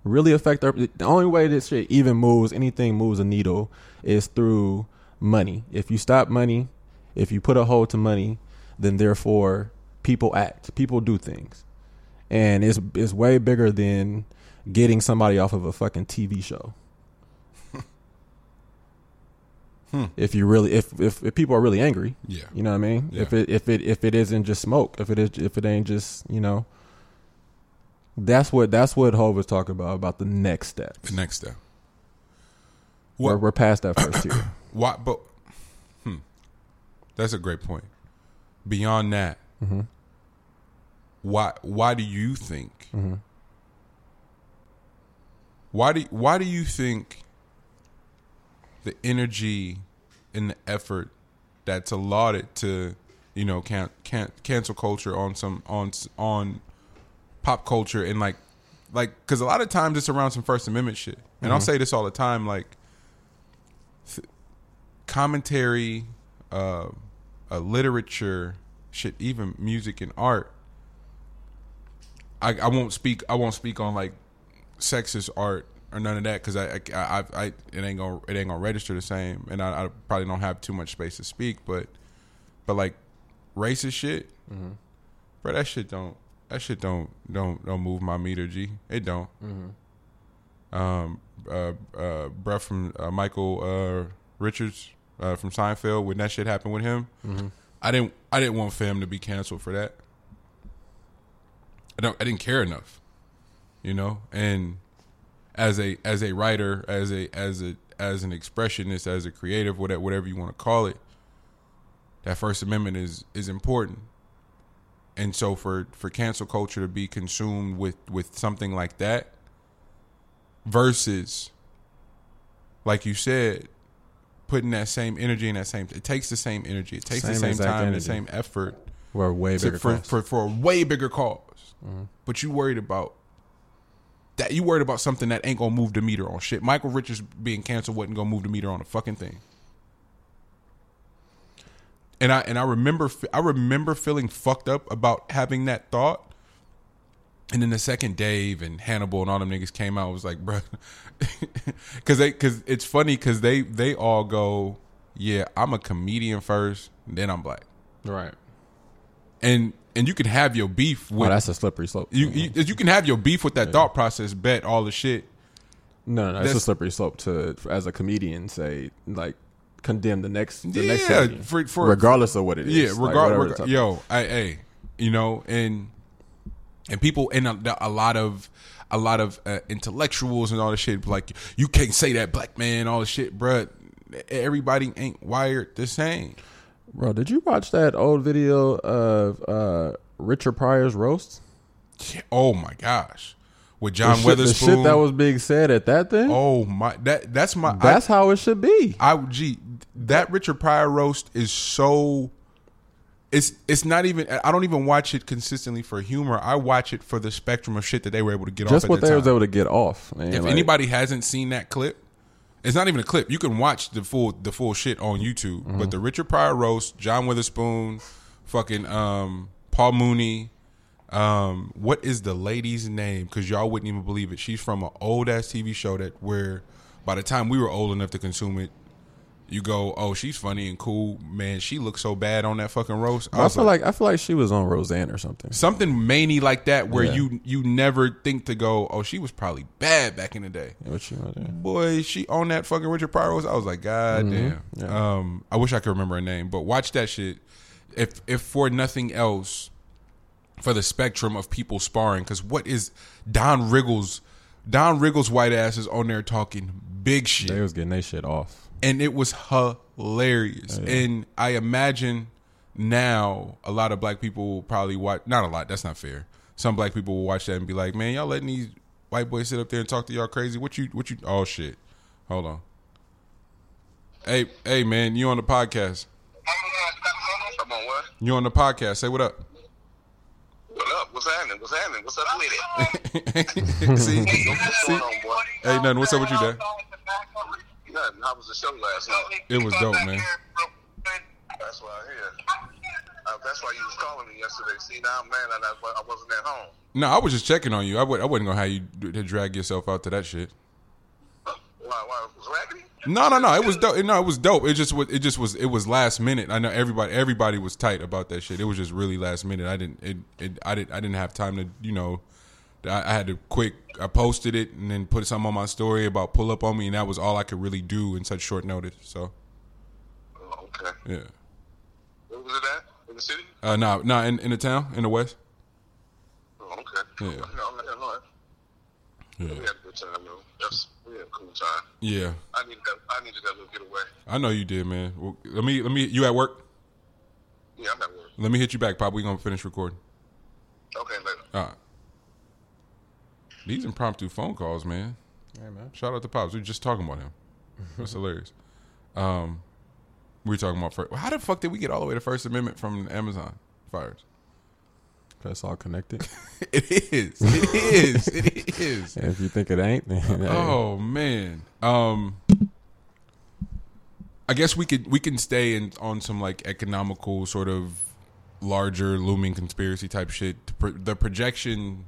Really 0.04 0.32
affect 0.32 0.62
our. 0.62 0.72
The 0.72 1.04
only 1.04 1.26
way 1.26 1.48
this 1.48 1.68
shit 1.68 1.90
even 1.90 2.16
moves, 2.16 2.52
anything 2.52 2.94
moves 2.96 3.18
a 3.18 3.24
needle, 3.24 3.70
is 4.02 4.26
through 4.26 4.86
money. 5.18 5.64
If 5.72 5.90
you 5.90 5.96
stop 5.98 6.28
money, 6.28 6.68
if 7.16 7.32
you 7.32 7.40
put 7.40 7.56
a 7.56 7.64
hold 7.64 7.90
to 7.90 7.96
money, 7.96 8.38
then 8.78 8.96
therefore 8.98 9.72
people 10.02 10.34
act, 10.36 10.74
people 10.74 11.00
do 11.00 11.18
things, 11.18 11.64
and 12.30 12.62
it's 12.64 12.78
it's 12.94 13.12
way 13.12 13.38
bigger 13.38 13.72
than 13.72 14.24
getting 14.70 15.00
somebody 15.00 15.38
off 15.38 15.52
of 15.52 15.64
a 15.64 15.72
fucking 15.72 16.06
TV 16.06 16.42
show. 16.44 16.74
If 20.16 20.34
you 20.34 20.46
really, 20.46 20.72
if, 20.72 20.98
if 21.00 21.22
if 21.22 21.34
people 21.34 21.54
are 21.56 21.60
really 21.60 21.80
angry, 21.80 22.16
Yeah. 22.26 22.44
you 22.52 22.62
know 22.62 22.70
what 22.70 22.74
I 22.76 22.78
mean. 22.78 23.08
Yeah. 23.12 23.22
If 23.22 23.32
it 23.32 23.48
if 23.48 23.66
it 23.68 23.80
if 23.80 24.04
it 24.04 24.14
isn't 24.14 24.44
just 24.44 24.60
smoke, 24.60 24.96
if 25.00 25.08
it 25.08 25.18
is 25.18 25.30
if 25.38 25.56
it 25.56 25.64
ain't 25.64 25.86
just 25.86 26.28
you 26.28 26.40
know, 26.40 26.66
that's 28.16 28.52
what 28.52 28.70
that's 28.70 28.94
what 28.94 29.14
Hov 29.14 29.34
was 29.34 29.46
talking 29.46 29.72
about 29.72 29.94
about 29.94 30.18
the 30.18 30.26
next 30.26 30.68
step. 30.68 31.00
The 31.02 31.14
next 31.14 31.36
step. 31.36 31.54
We're, 33.16 33.38
we're 33.38 33.52
past 33.52 33.84
that 33.84 33.98
first 33.98 34.22
tier. 34.24 34.52
Why? 34.72 34.96
But 35.02 35.14
hmm, 35.14 35.22
that's 37.16 37.32
a 37.32 37.38
great 37.38 37.60
point. 37.62 37.84
Beyond 38.68 39.12
that, 39.12 39.38
Mm-hmm. 39.64 39.80
why? 41.22 41.52
Why 41.62 41.94
do 41.94 42.02
you 42.02 42.34
think? 42.34 42.88
Why 45.72 45.92
do 45.92 46.00
Why 46.10 46.38
do 46.38 46.44
you 46.44 46.64
think 46.64 47.22
the 48.84 48.94
energy 49.02 49.78
and 50.34 50.50
the 50.50 50.56
effort 50.66 51.10
that's 51.64 51.90
allotted 51.90 52.54
to 52.56 52.94
you 53.34 53.44
know 53.44 53.60
can 53.60 53.90
can 54.04 54.30
cancel 54.42 54.74
culture 54.74 55.16
on 55.16 55.34
some 55.34 55.62
on 55.66 55.90
on 56.18 56.60
pop 57.42 57.64
culture 57.66 58.04
and 58.04 58.20
like 58.20 58.36
like 58.92 59.10
because 59.20 59.40
a 59.40 59.44
lot 59.44 59.60
of 59.60 59.68
times 59.68 59.98
it's 59.98 60.08
around 60.08 60.30
some 60.32 60.42
First 60.42 60.68
Amendment 60.68 60.96
shit, 60.96 61.18
and 61.42 61.52
I'll 61.52 61.60
say 61.60 61.76
this 61.78 61.92
all 61.92 62.04
the 62.04 62.10
time, 62.10 62.46
like 62.46 62.76
commentary, 65.06 66.04
uh, 66.52 66.86
uh, 67.50 67.58
literature, 67.58 68.56
shit, 68.90 69.14
even 69.18 69.54
music 69.58 70.00
and 70.00 70.12
art. 70.16 70.52
I, 72.40 72.54
I 72.54 72.68
won't 72.68 72.92
speak. 72.92 73.22
I 73.28 73.34
won't 73.34 73.54
speak 73.54 73.80
on 73.80 73.94
like 73.94 74.12
sexist 74.78 75.30
art 75.36 75.66
or 75.92 76.00
none 76.00 76.16
of 76.16 76.24
that 76.24 76.42
because 76.42 76.56
I, 76.56 76.66
I, 76.66 76.80
I, 76.94 77.24
I, 77.32 77.44
it 77.72 77.84
ain't 77.84 77.98
gonna, 77.98 78.20
it 78.28 78.36
ain't 78.36 78.48
gonna 78.48 78.60
register 78.60 78.94
the 78.94 79.02
same, 79.02 79.46
and 79.50 79.62
I, 79.62 79.84
I 79.84 79.88
probably 80.08 80.26
don't 80.26 80.40
have 80.40 80.60
too 80.60 80.72
much 80.72 80.92
space 80.92 81.16
to 81.16 81.24
speak. 81.24 81.58
But, 81.64 81.86
but 82.66 82.74
like 82.74 82.94
racist 83.56 83.94
shit, 83.94 84.28
bro, 85.42 85.52
that 85.54 85.66
shit 85.66 85.88
don't, 85.88 86.16
that 86.48 86.60
shit 86.60 86.80
don't, 86.80 87.10
don't, 87.30 87.64
don't 87.64 87.80
move 87.80 88.02
my 88.02 88.16
meter. 88.16 88.46
G, 88.46 88.70
it 88.88 89.04
don't. 89.04 89.28
Um, 90.72 91.20
uh, 91.48 91.72
uh, 91.96 92.28
bruh 92.28 92.60
from 92.60 92.92
uh, 92.98 93.10
Michael 93.10 93.62
uh, 93.62 94.12
Richards 94.38 94.90
uh, 95.20 95.36
from 95.36 95.50
Seinfeld 95.50 96.04
when 96.04 96.18
that 96.18 96.30
shit 96.30 96.46
happened 96.46 96.74
with 96.74 96.82
him. 96.82 97.06
I 97.82 97.90
didn't 97.90 98.12
I 98.32 98.40
didn't 98.40 98.54
want 98.56 98.72
fam 98.72 99.00
to 99.00 99.06
be 99.06 99.18
canceled 99.18 99.62
for 99.62 99.72
that. 99.72 99.94
I 101.98 102.02
don't 102.02 102.16
I 102.20 102.24
didn't 102.24 102.40
care 102.40 102.62
enough. 102.62 103.00
You 103.82 103.94
know? 103.94 104.18
And 104.32 104.78
as 105.54 105.78
a 105.78 105.96
as 106.04 106.22
a 106.22 106.32
writer, 106.32 106.84
as 106.88 107.12
a 107.12 107.28
as 107.34 107.62
a 107.62 107.76
as 107.98 108.24
an 108.24 108.30
expressionist, 108.32 109.06
as 109.06 109.24
a 109.24 109.30
creative, 109.30 109.78
whatever 109.78 110.00
whatever 110.00 110.28
you 110.28 110.36
want 110.36 110.56
to 110.56 110.62
call 110.62 110.86
it, 110.86 110.96
that 112.24 112.36
First 112.36 112.62
Amendment 112.62 112.96
is 112.96 113.24
is 113.34 113.48
important. 113.48 114.00
And 115.16 115.34
so 115.34 115.54
for 115.54 115.86
for 115.92 116.10
cancel 116.10 116.46
culture 116.46 116.82
to 116.82 116.88
be 116.88 117.08
consumed 117.08 117.78
with 117.78 117.96
with 118.10 118.36
something 118.36 118.74
like 118.74 118.98
that 118.98 119.32
versus 120.66 121.50
like 122.84 123.06
you 123.06 123.14
said 123.14 123.68
putting 124.48 124.70
that 124.70 124.88
same 124.88 125.18
energy 125.18 125.48
and 125.48 125.56
that 125.58 125.66
same 125.66 125.88
it 125.94 126.04
takes 126.04 126.28
the 126.30 126.36
same 126.36 126.64
energy. 126.66 126.96
It 126.96 127.04
takes 127.04 127.22
the 127.22 127.34
Same 127.34 127.54
same 127.54 127.66
time 127.66 127.86
and 127.88 127.96
the 127.96 128.00
same 128.00 128.26
effort 128.30 128.76
We're 129.12 129.32
way 129.32 129.58
to, 129.58 129.78
for, 129.78 129.96
for 129.98 130.22
for 130.22 130.42
a 130.44 130.46
way 130.46 130.84
bigger 130.84 131.08
because 131.08 131.40
Mm-hmm. 131.84 132.04
but 132.24 132.42
you 132.42 132.50
worried 132.50 132.78
about 132.78 133.12
that 134.36 134.52
you 134.52 134.62
worried 134.62 134.80
about 134.82 134.98
something 135.00 135.28
that 135.28 135.46
ain't 135.46 135.58
gonna 135.58 135.74
move 135.74 135.92
the 135.92 136.00
meter 136.00 136.28
on 136.28 136.38
shit. 136.40 136.62
Michael 136.62 136.90
richards 136.90 137.20
being 137.20 137.62
canceled 137.62 137.96
wasn't 137.96 138.16
gonna 138.16 138.30
move 138.30 138.44
the 138.44 138.48
meter 138.48 138.70
on 138.70 138.80
a 138.80 138.84
fucking 138.84 139.16
thing. 139.16 139.40
And 142.20 142.32
i 142.32 142.40
and 142.40 142.58
i 142.58 142.62
remember 142.62 143.10
i 143.32 143.38
remember 143.38 143.94
feeling 143.94 144.26
fucked 144.28 144.68
up 144.68 144.90
about 144.90 145.30
having 145.30 145.66
that 145.66 145.90
thought 145.90 146.25
and 147.52 147.62
then 147.62 147.70
the 147.70 147.78
second 147.78 148.16
Dave 148.16 148.60
and 148.62 148.80
Hannibal 148.80 149.22
and 149.22 149.30
all 149.30 149.38
them 149.38 149.50
niggas 149.50 149.72
came 149.72 149.96
out, 149.98 150.10
it 150.10 150.12
was 150.12 150.24
like, 150.24 150.38
bro, 150.38 150.60
because 151.96 152.18
they, 152.18 152.30
because 152.30 152.62
it's 152.66 152.84
funny 152.84 153.16
because 153.16 153.40
they 153.40 153.60
they 153.62 153.94
all 153.94 154.24
go, 154.24 154.76
yeah, 155.16 155.44
I'm 155.56 155.72
a 155.72 155.78
comedian 155.78 156.40
first, 156.40 156.90
then 157.06 157.30
I'm 157.30 157.42
black, 157.42 157.62
right. 158.04 158.34
and 159.42 159.72
and 159.94 160.06
you 160.06 160.14
can 160.14 160.26
have 160.26 160.54
your 160.56 160.68
beef 160.68 161.10
oh, 161.12 161.16
with 161.16 161.26
Oh, 161.28 161.30
that's 161.30 161.48
a 161.48 161.54
slippery 161.54 161.86
slope. 161.88 162.08
you, 162.10 162.28
you 162.28 162.50
you 162.54 162.74
can 162.74 162.86
have 162.88 163.06
your 163.06 163.16
beef 163.16 163.44
with 163.44 163.54
that 163.54 163.72
thought 163.72 163.94
process, 163.94 164.34
bet 164.34 164.64
all 164.64 164.84
the 164.84 164.92
shit. 164.92 165.24
no, 166.06 166.32
no, 166.32 166.38
no. 166.38 166.44
It's 166.44 166.54
a 166.54 166.60
slippery 166.60 166.90
slope 166.90 167.16
to, 167.18 167.56
as 167.70 167.86
a 167.86 167.92
comedian, 167.92 168.48
say, 168.48 168.90
like, 169.06 169.36
condemn 169.82 170.20
the 170.22 170.28
next, 170.28 170.62
the 170.70 170.86
next 170.86 171.08
Yeah, 171.08 171.16
comedian, 171.22 171.42
for- 171.44 171.66
for- 171.66 171.86
regardless 171.88 172.34
of 172.34 172.44
what 172.44 172.58
it 172.58 172.66
is. 172.68 172.74
Yeah, 172.74 172.90
like, 172.90 173.08
regard, 173.08 173.38
whatever 173.38 173.62
reg- 173.62 173.68
yo, 173.70 174.02
I, 174.10 174.22
hey, 174.24 174.58
you 174.98 175.10
know, 175.10 175.42
and 175.46 175.88
and 176.90 177.00
people 177.00 177.30
and 177.34 177.46
a, 177.46 177.86
a 177.86 177.88
lot 177.88 178.16
of 178.16 178.48
a 178.90 178.98
lot 178.98 179.20
of 179.20 179.40
uh, 179.46 179.58
intellectuals 179.68 180.52
and 180.52 180.60
all 180.60 180.70
the 180.70 180.76
shit 180.76 181.06
like 181.06 181.32
you 181.56 181.66
can't 181.68 181.92
say 181.94 182.12
that 182.12 182.32
black 182.32 182.56
man 182.58 182.86
all 182.88 183.00
the 183.00 183.06
shit, 183.06 183.36
bruh. 183.38 183.68
Everybody 184.28 184.92
ain't 184.96 185.20
wired 185.22 185.74
the 185.74 185.86
same. 185.86 186.36
Bro, 186.94 187.14
did 187.14 187.28
you 187.28 187.40
watch 187.44 187.72
that 187.72 187.94
old 187.96 188.22
video 188.22 188.76
of 188.76 189.44
uh, 189.48 189.96
Richard 190.18 190.52
Pryor's 190.52 190.94
roast? 190.94 191.42
Yeah, 192.14 192.22
Oh 192.30 192.54
my 192.54 192.72
gosh, 192.78 193.34
with 193.80 193.94
The 193.94 193.96
John 193.98 194.16
shit, 194.18 194.26
Witherspoon. 194.26 194.68
the 194.70 194.74
shit 194.76 194.84
that 194.84 194.96
was 194.96 195.10
being 195.12 195.38
said 195.40 195.70
at 195.72 195.86
that 195.86 196.10
thing. 196.10 196.28
oh 196.30 196.64
my, 196.64 196.96
that 197.02 197.34
that's 197.34 197.56
my 197.56 197.74
That's 197.74 198.06
how 198.06 198.30
it 198.30 198.36
should 198.36 198.60
be. 198.60 198.94
I, 199.00 199.14
I 199.14 199.16
gee 199.24 199.58
that 199.96 200.30
Richard 200.30 200.54
Pryor 200.60 200.88
roast 200.88 201.30
is 201.34 201.50
so. 201.50 202.30
It's 203.32 203.52
it's 203.66 203.84
not 203.84 204.06
even. 204.06 204.26
I 204.44 204.52
don't 204.52 204.64
even 204.64 204.86
watch 204.86 205.14
it 205.14 205.26
consistently 205.26 205.82
for 205.82 206.00
humor. 206.00 206.38
I 206.40 206.54
watch 206.54 206.92
it 206.92 207.02
for 207.02 207.18
the 207.18 207.30
spectrum 207.30 207.76
of 207.76 207.84
shit 207.84 208.04
that 208.04 208.10
they 208.10 208.22
were 208.22 208.32
able 208.32 208.44
to 208.46 208.52
get 208.52 208.68
Just 208.68 208.84
off. 208.84 208.88
what 208.88 209.00
the 209.00 209.06
they 209.06 209.10
time. 209.10 209.18
was 209.18 209.26
able 209.28 209.40
to 209.40 209.46
get 209.48 209.66
off. 209.66 210.14
Man. 210.14 210.32
if 210.32 210.42
Like, 210.42 210.52
anybody 210.52 210.86
hasn't 210.86 211.24
seen 211.24 211.48
that 211.48 211.68
clip, 211.68 212.02
it's 212.62 212.76
not 212.76 212.86
even 212.86 213.00
a 213.00 213.04
clip. 213.04 213.28
You 213.30 213.38
can 213.38 213.58
watch 213.58 213.90
the 213.90 214.02
full 214.04 214.32
the 214.32 214.52
full 214.52 214.74
shit 214.74 214.98
on 215.00 215.18
YouTube. 215.18 215.62
Mm-hmm. 215.64 215.78
But 215.78 215.90
the 215.90 215.98
Richard 215.98 216.24
Pryor 216.28 216.54
roast, 216.54 216.98
John 216.98 217.26
Witherspoon, 217.26 218.00
fucking 218.44 218.86
um, 218.86 219.48
Paul 219.72 219.92
Mooney. 219.92 220.50
Um, 221.10 221.72
what 221.76 222.04
is 222.04 222.22
the 222.22 222.34
lady's 222.34 222.88
name? 222.88 223.24
Because 223.26 223.48
y'all 223.50 223.70
wouldn't 223.70 223.88
even 223.88 224.02
believe 224.02 224.32
it. 224.32 224.38
She's 224.38 224.60
from 224.60 224.82
an 224.82 224.90
old 225.00 225.28
ass 225.28 225.46
TV 225.48 225.74
show 225.74 225.96
that 225.96 226.20
where 226.22 226.62
by 227.04 227.14
the 227.14 227.22
time 227.22 227.48
we 227.48 227.58
were 227.58 227.70
old 227.70 227.92
enough 227.92 228.10
to 228.10 228.18
consume 228.18 228.58
it, 228.58 228.70
you 229.48 229.62
go, 229.62 229.94
oh, 229.96 230.12
she's 230.12 230.36
funny 230.36 230.68
and 230.68 230.76
cool. 230.78 231.18
Man, 231.22 231.60
she 231.60 231.78
looks 231.78 232.00
so 232.00 232.14
bad 232.16 232.44
on 232.44 232.56
that 232.56 232.70
fucking 232.70 232.96
roast. 232.96 233.28
I 233.32 233.44
was 233.44 233.54
feel 233.54 233.64
like 233.64 233.82
I 233.82 233.92
feel 233.92 234.08
like 234.08 234.18
she 234.18 234.34
was 234.34 234.50
on 234.50 234.64
Roseanne 234.66 235.10
or 235.10 235.18
something. 235.18 235.52
something 235.52 236.06
many 236.06 236.40
like 236.40 236.64
that 236.64 236.88
where 236.88 237.04
Yeah. 237.04 237.12
you 237.14 237.40
you 237.44 237.62
never 237.62 238.10
think 238.24 238.46
to 238.46 238.54
go, 238.54 238.88
oh, 238.88 239.02
she 239.02 239.18
was 239.18 239.30
probably 239.30 239.64
bad 239.78 240.16
back 240.16 240.34
in 240.34 240.42
the 240.42 240.48
day 240.48 240.72
What 240.84 241.00
she 241.02 241.14
was 241.14 241.34
boy, 241.36 242.02
she 242.02 242.26
on 242.26 242.48
that 242.48 242.66
fucking 242.66 242.88
Richard 242.88 243.08
Pryor. 243.08 243.34
was- 243.34 243.46
I 243.46 243.54
was 243.54 243.64
like, 243.64 243.82
God 243.82 244.24
Mm-hmm. 244.26 244.80
damn. 244.80 244.90
Um, 244.92 245.44
I 245.52 245.56
wish 245.56 245.72
I 245.72 245.78
could 245.80 245.90
remember 245.90 246.16
her 246.16 246.20
name, 246.20 246.48
but 246.48 246.62
watch 246.62 246.92
that 246.92 247.08
shit. 247.08 247.38
if 247.96 248.20
if 248.26 248.40
for 248.42 248.68
nothing 248.68 249.12
else, 249.12 249.70
for 250.60 250.72
the 250.72 250.82
spectrum 250.82 251.36
of 251.36 251.50
people 251.50 251.78
sparring. 251.78 252.24
Because 252.24 252.42
what 252.42 252.66
is 252.66 252.90
Don 253.30 253.70
Rickles? 253.70 254.20
Don 254.68 254.98
Rickles' 254.98 255.30
white 255.30 255.52
ass 255.52 255.76
is 255.76 255.86
on 255.86 256.08
there 256.08 256.22
talking 256.22 256.72
big 257.04 257.28
shit 257.28 257.48
They 257.50 257.60
was 257.60 257.72
getting 257.72 257.90
their 257.90 258.02
shit 258.02 258.24
off. 258.24 258.65
And 258.82 259.00
it 259.02 259.14
was 259.14 259.34
hilarious. 259.96 260.78
Oh, 260.80 260.86
and 260.86 261.26
I 261.36 261.50
imagine 261.50 262.28
now 262.74 263.56
a 263.64 263.72
lot 263.72 263.92
of 263.92 264.00
black 264.00 264.20
people 264.20 264.54
will 264.54 264.62
probably 264.62 264.96
watch. 264.96 265.22
Not 265.26 265.44
a 265.44 265.48
lot. 265.48 265.68
That's 265.68 265.84
not 265.84 265.96
fair. 265.96 266.26
Some 266.56 266.76
black 266.76 266.94
people 266.94 267.14
will 267.14 267.24
watch 267.24 267.46
that 267.46 267.56
and 267.56 267.66
be 267.66 267.74
like, 267.74 267.94
"Man, 267.94 268.14
y'all 268.14 268.26
letting 268.26 268.48
these 268.48 268.68
white 269.08 269.30
boys 269.30 269.48
sit 269.48 269.58
up 269.58 269.68
there 269.68 269.80
and 269.80 269.88
talk 269.88 270.06
to 270.06 270.12
y'all 270.12 270.28
crazy? 270.28 270.58
What 270.58 270.78
you? 270.78 270.88
What 270.92 271.10
you? 271.10 271.16
Oh 271.24 271.44
shit! 271.44 271.76
Hold 272.28 272.46
on. 272.46 272.60
Hey, 274.24 274.46
hey, 274.64 274.82
man, 274.82 275.14
you 275.14 275.28
on 275.28 275.36
the 275.36 275.42
podcast? 275.42 276.06
I'm 277.60 277.70
on 277.70 277.86
what? 277.86 278.04
You 278.20 278.34
on 278.34 278.42
the 278.42 278.50
podcast? 278.50 278.96
Say 278.96 279.08
what 279.08 279.20
up. 279.20 279.40
What 280.68 280.86
up? 281.00 281.14
What's 281.14 281.28
happening? 281.30 281.60
What's 281.60 281.76
happening? 281.76 282.04
What's 282.04 282.18
up 282.18 282.26
with 282.36 283.46
it? 283.86 283.98
see, 283.98 284.18
What's 284.48 284.88
going 284.88 285.00
hey, 285.62 285.76
nothing. 285.76 285.98
What's 285.98 286.12
up 286.12 286.20
with 286.20 286.30
you, 286.30 286.38
Dad? 286.38 286.58
Nothing. 287.96 288.20
How 288.22 288.34
was 288.34 288.46
the 288.46 288.54
show 288.54 288.70
last 288.76 289.08
night? 289.08 289.40
It 289.48 289.64
was 289.64 289.72
dope, 289.80 289.94
man. 290.04 290.20
That's 291.58 291.80
why 291.80 291.88
I 291.88 292.12
hear. 292.12 292.30
Uh, 293.26 293.38
that's 293.42 293.62
why 293.62 293.72
you 293.74 293.84
was 293.86 293.96
calling 293.96 294.28
me 294.28 294.34
yesterday. 294.38 294.76
See 294.78 295.00
now, 295.02 295.22
man, 295.22 295.32
I, 295.50 295.72
I 295.82 296.02
wasn't 296.06 296.30
at 296.32 296.44
home. 296.44 296.68
No, 296.92 297.08
I 297.08 297.18
was 297.18 297.32
just 297.32 297.46
checking 297.46 297.72
on 297.72 297.86
you. 297.86 297.96
I 297.98 298.02
would. 298.02 298.20
I 298.20 298.26
wasn't 298.26 298.48
gonna 298.48 298.60
have 298.60 298.68
you 298.68 298.80
d- 298.80 299.12
to 299.12 299.22
drag 299.22 299.56
yourself 299.56 299.88
out 299.88 300.02
to 300.02 300.10
that 300.10 300.26
shit. 300.26 300.50
Why? 301.44 301.54
Why 301.80 302.26
was 302.36 302.46
raggedy? 302.54 302.84
No, 303.06 303.30
no, 303.30 303.38
no. 303.38 303.54
It 303.54 303.64
was 303.64 303.78
dope. 303.78 304.04
No, 304.04 304.20
it 304.20 304.26
was 304.26 304.36
dope. 304.36 304.66
It 304.66 304.74
just 304.74 304.92
was. 304.92 305.10
It 305.10 305.20
just 305.20 305.38
was. 305.38 305.54
It 305.54 305.66
was 305.66 305.88
last 305.88 306.20
minute. 306.20 306.50
I 306.50 306.58
know 306.58 306.70
everybody. 306.70 307.14
Everybody 307.14 307.56
was 307.56 307.76
tight 307.76 308.02
about 308.02 308.28
that 308.28 308.42
shit. 308.42 308.60
It 308.60 308.64
was 308.64 308.76
just 308.76 308.92
really 308.92 309.16
last 309.16 309.46
minute. 309.46 309.66
I 309.66 309.78
didn't. 309.78 310.02
It. 310.02 310.16
it 310.38 310.58
I 310.66 310.74
didn't. 310.74 310.92
I 310.92 311.00
didn't 311.00 311.16
have 311.16 311.32
time 311.32 311.56
to. 311.56 311.68
You 311.80 311.92
know. 311.92 312.20
I, 312.84 313.02
I 313.10 313.12
had 313.12 313.26
to 313.28 313.36
quick. 313.48 313.74
I 314.00 314.06
posted 314.06 314.54
it 314.54 314.72
and 314.72 314.90
then 314.90 315.06
put 315.06 315.26
something 315.26 315.46
on 315.46 315.54
my 315.54 315.64
story 315.66 316.04
about 316.06 316.34
pull 316.34 316.50
up 316.50 316.62
on 316.62 316.76
me, 316.76 316.86
and 316.86 316.94
that 316.94 317.06
was 317.06 317.18
all 317.18 317.36
I 317.36 317.44
could 317.44 317.60
really 317.62 317.80
do 317.80 318.14
in 318.16 318.24
such 318.24 318.40
short 318.42 318.64
notice. 318.64 318.94
So 319.00 319.32
Oh, 320.38 320.64
okay. 320.64 320.90
yeah. 321.06 321.16
Where 322.28 322.40
was 322.40 322.52
it 322.56 322.62
at? 322.76 322.84
In 323.08 323.16
the 323.16 323.22
city? 323.22 323.42
Uh, 323.62 323.76
no, 323.76 324.00
no, 324.02 324.22
in, 324.22 324.38
in 324.40 324.50
the 324.50 324.56
town, 324.58 324.88
in 324.96 325.02
the 325.02 325.08
west. 325.08 325.36
Oh, 326.60 326.70
okay. 326.72 327.08
Yeah. 327.24 327.40
No. 327.56 328.18
We 329.38 329.46
Yeah. 329.46 329.54
had 329.54 329.62
a 329.64 329.74
good 329.84 329.96
time, 329.96 330.08
though. 330.24 330.40
That's 330.60 330.86
we 331.06 331.12
had 331.12 331.22
a 331.22 331.24
cool 331.26 331.48
time. 331.48 331.82
Yeah. 332.00 332.32
I 332.54 332.64
needed 332.64 332.82
that. 332.84 332.96
I 333.10 333.24
needed 333.24 333.42
that 333.44 333.52
little 333.56 333.66
getaway. 333.72 334.00
I 334.26 334.38
know 334.38 334.48
you 334.48 334.64
did, 334.64 334.86
man. 334.86 335.12
Well, 335.16 335.36
let 335.44 335.62
me. 335.64 335.82
Let 335.82 335.92
me. 335.92 336.04
You 336.04 336.24
at 336.24 336.34
work? 336.34 336.64
Yeah, 337.78 337.90
I'm 337.94 338.00
at 338.02 338.08
work. 338.10 338.30
Let 338.38 338.50
me 338.50 338.58
hit 338.58 338.72
you 338.72 338.78
back, 338.78 338.96
Pop. 338.98 339.12
We 339.12 339.22
gonna 339.22 339.36
finish 339.38 339.64
recording. 339.64 339.98
Okay, 340.96 341.14
later. 341.18 341.40
All 341.54 341.62
right. 341.64 341.74
These 343.66 343.84
impromptu 343.84 344.28
phone 344.28 344.54
calls, 344.54 344.84
man. 344.84 345.16
Hey 345.58 345.70
man. 345.70 345.90
Shout 345.92 346.14
out 346.14 346.22
to 346.22 346.28
Pops. 346.28 346.52
We 346.54 346.60
were 346.60 346.64
just 346.64 346.82
talking 346.82 347.04
about 347.04 347.18
him. 347.18 347.30
That's 347.98 348.12
hilarious. 348.12 348.52
Um, 349.14 349.62
we 350.44 350.50
were 350.50 350.56
talking 350.56 350.78
about 350.78 350.94
first. 350.94 351.12
How 351.14 351.30
the 351.30 351.38
fuck 351.38 351.60
did 351.60 351.72
we 351.72 351.78
get 351.78 351.90
all 351.90 352.00
the 352.00 352.06
way 352.06 352.14
to 352.14 352.20
First 352.20 352.46
Amendment 352.46 352.78
from 352.78 353.08
Amazon 353.10 353.58
fires? 353.90 354.24
That's 355.42 355.62
all 355.64 355.76
connected. 355.76 356.26
It 356.72 356.90
is. 357.12 357.42
It 357.42 357.74
is. 357.74 358.28
It 358.28 358.80
is. 358.80 359.16
If 359.18 359.40
you 359.40 359.48
think 359.48 359.70
it 359.70 359.78
ain't, 359.78 360.08
then 360.08 360.20
hey. 360.22 360.46
Oh 360.48 360.96
man. 360.96 361.62
Um, 361.82 362.38
I 364.48 364.54
guess 364.54 364.74
we 364.74 364.86
could 364.86 365.10
we 365.10 365.20
can 365.20 365.36
stay 365.36 365.74
in 365.74 365.92
on 366.00 366.22
some 366.22 366.40
like 366.40 366.66
economical 366.66 367.44
sort 367.44 367.68
of 367.68 368.02
larger 368.62 369.18
looming 369.18 369.54
conspiracy 369.54 370.08
type 370.08 370.30
shit. 370.30 370.56
The 370.80 371.14
projection, 371.14 372.06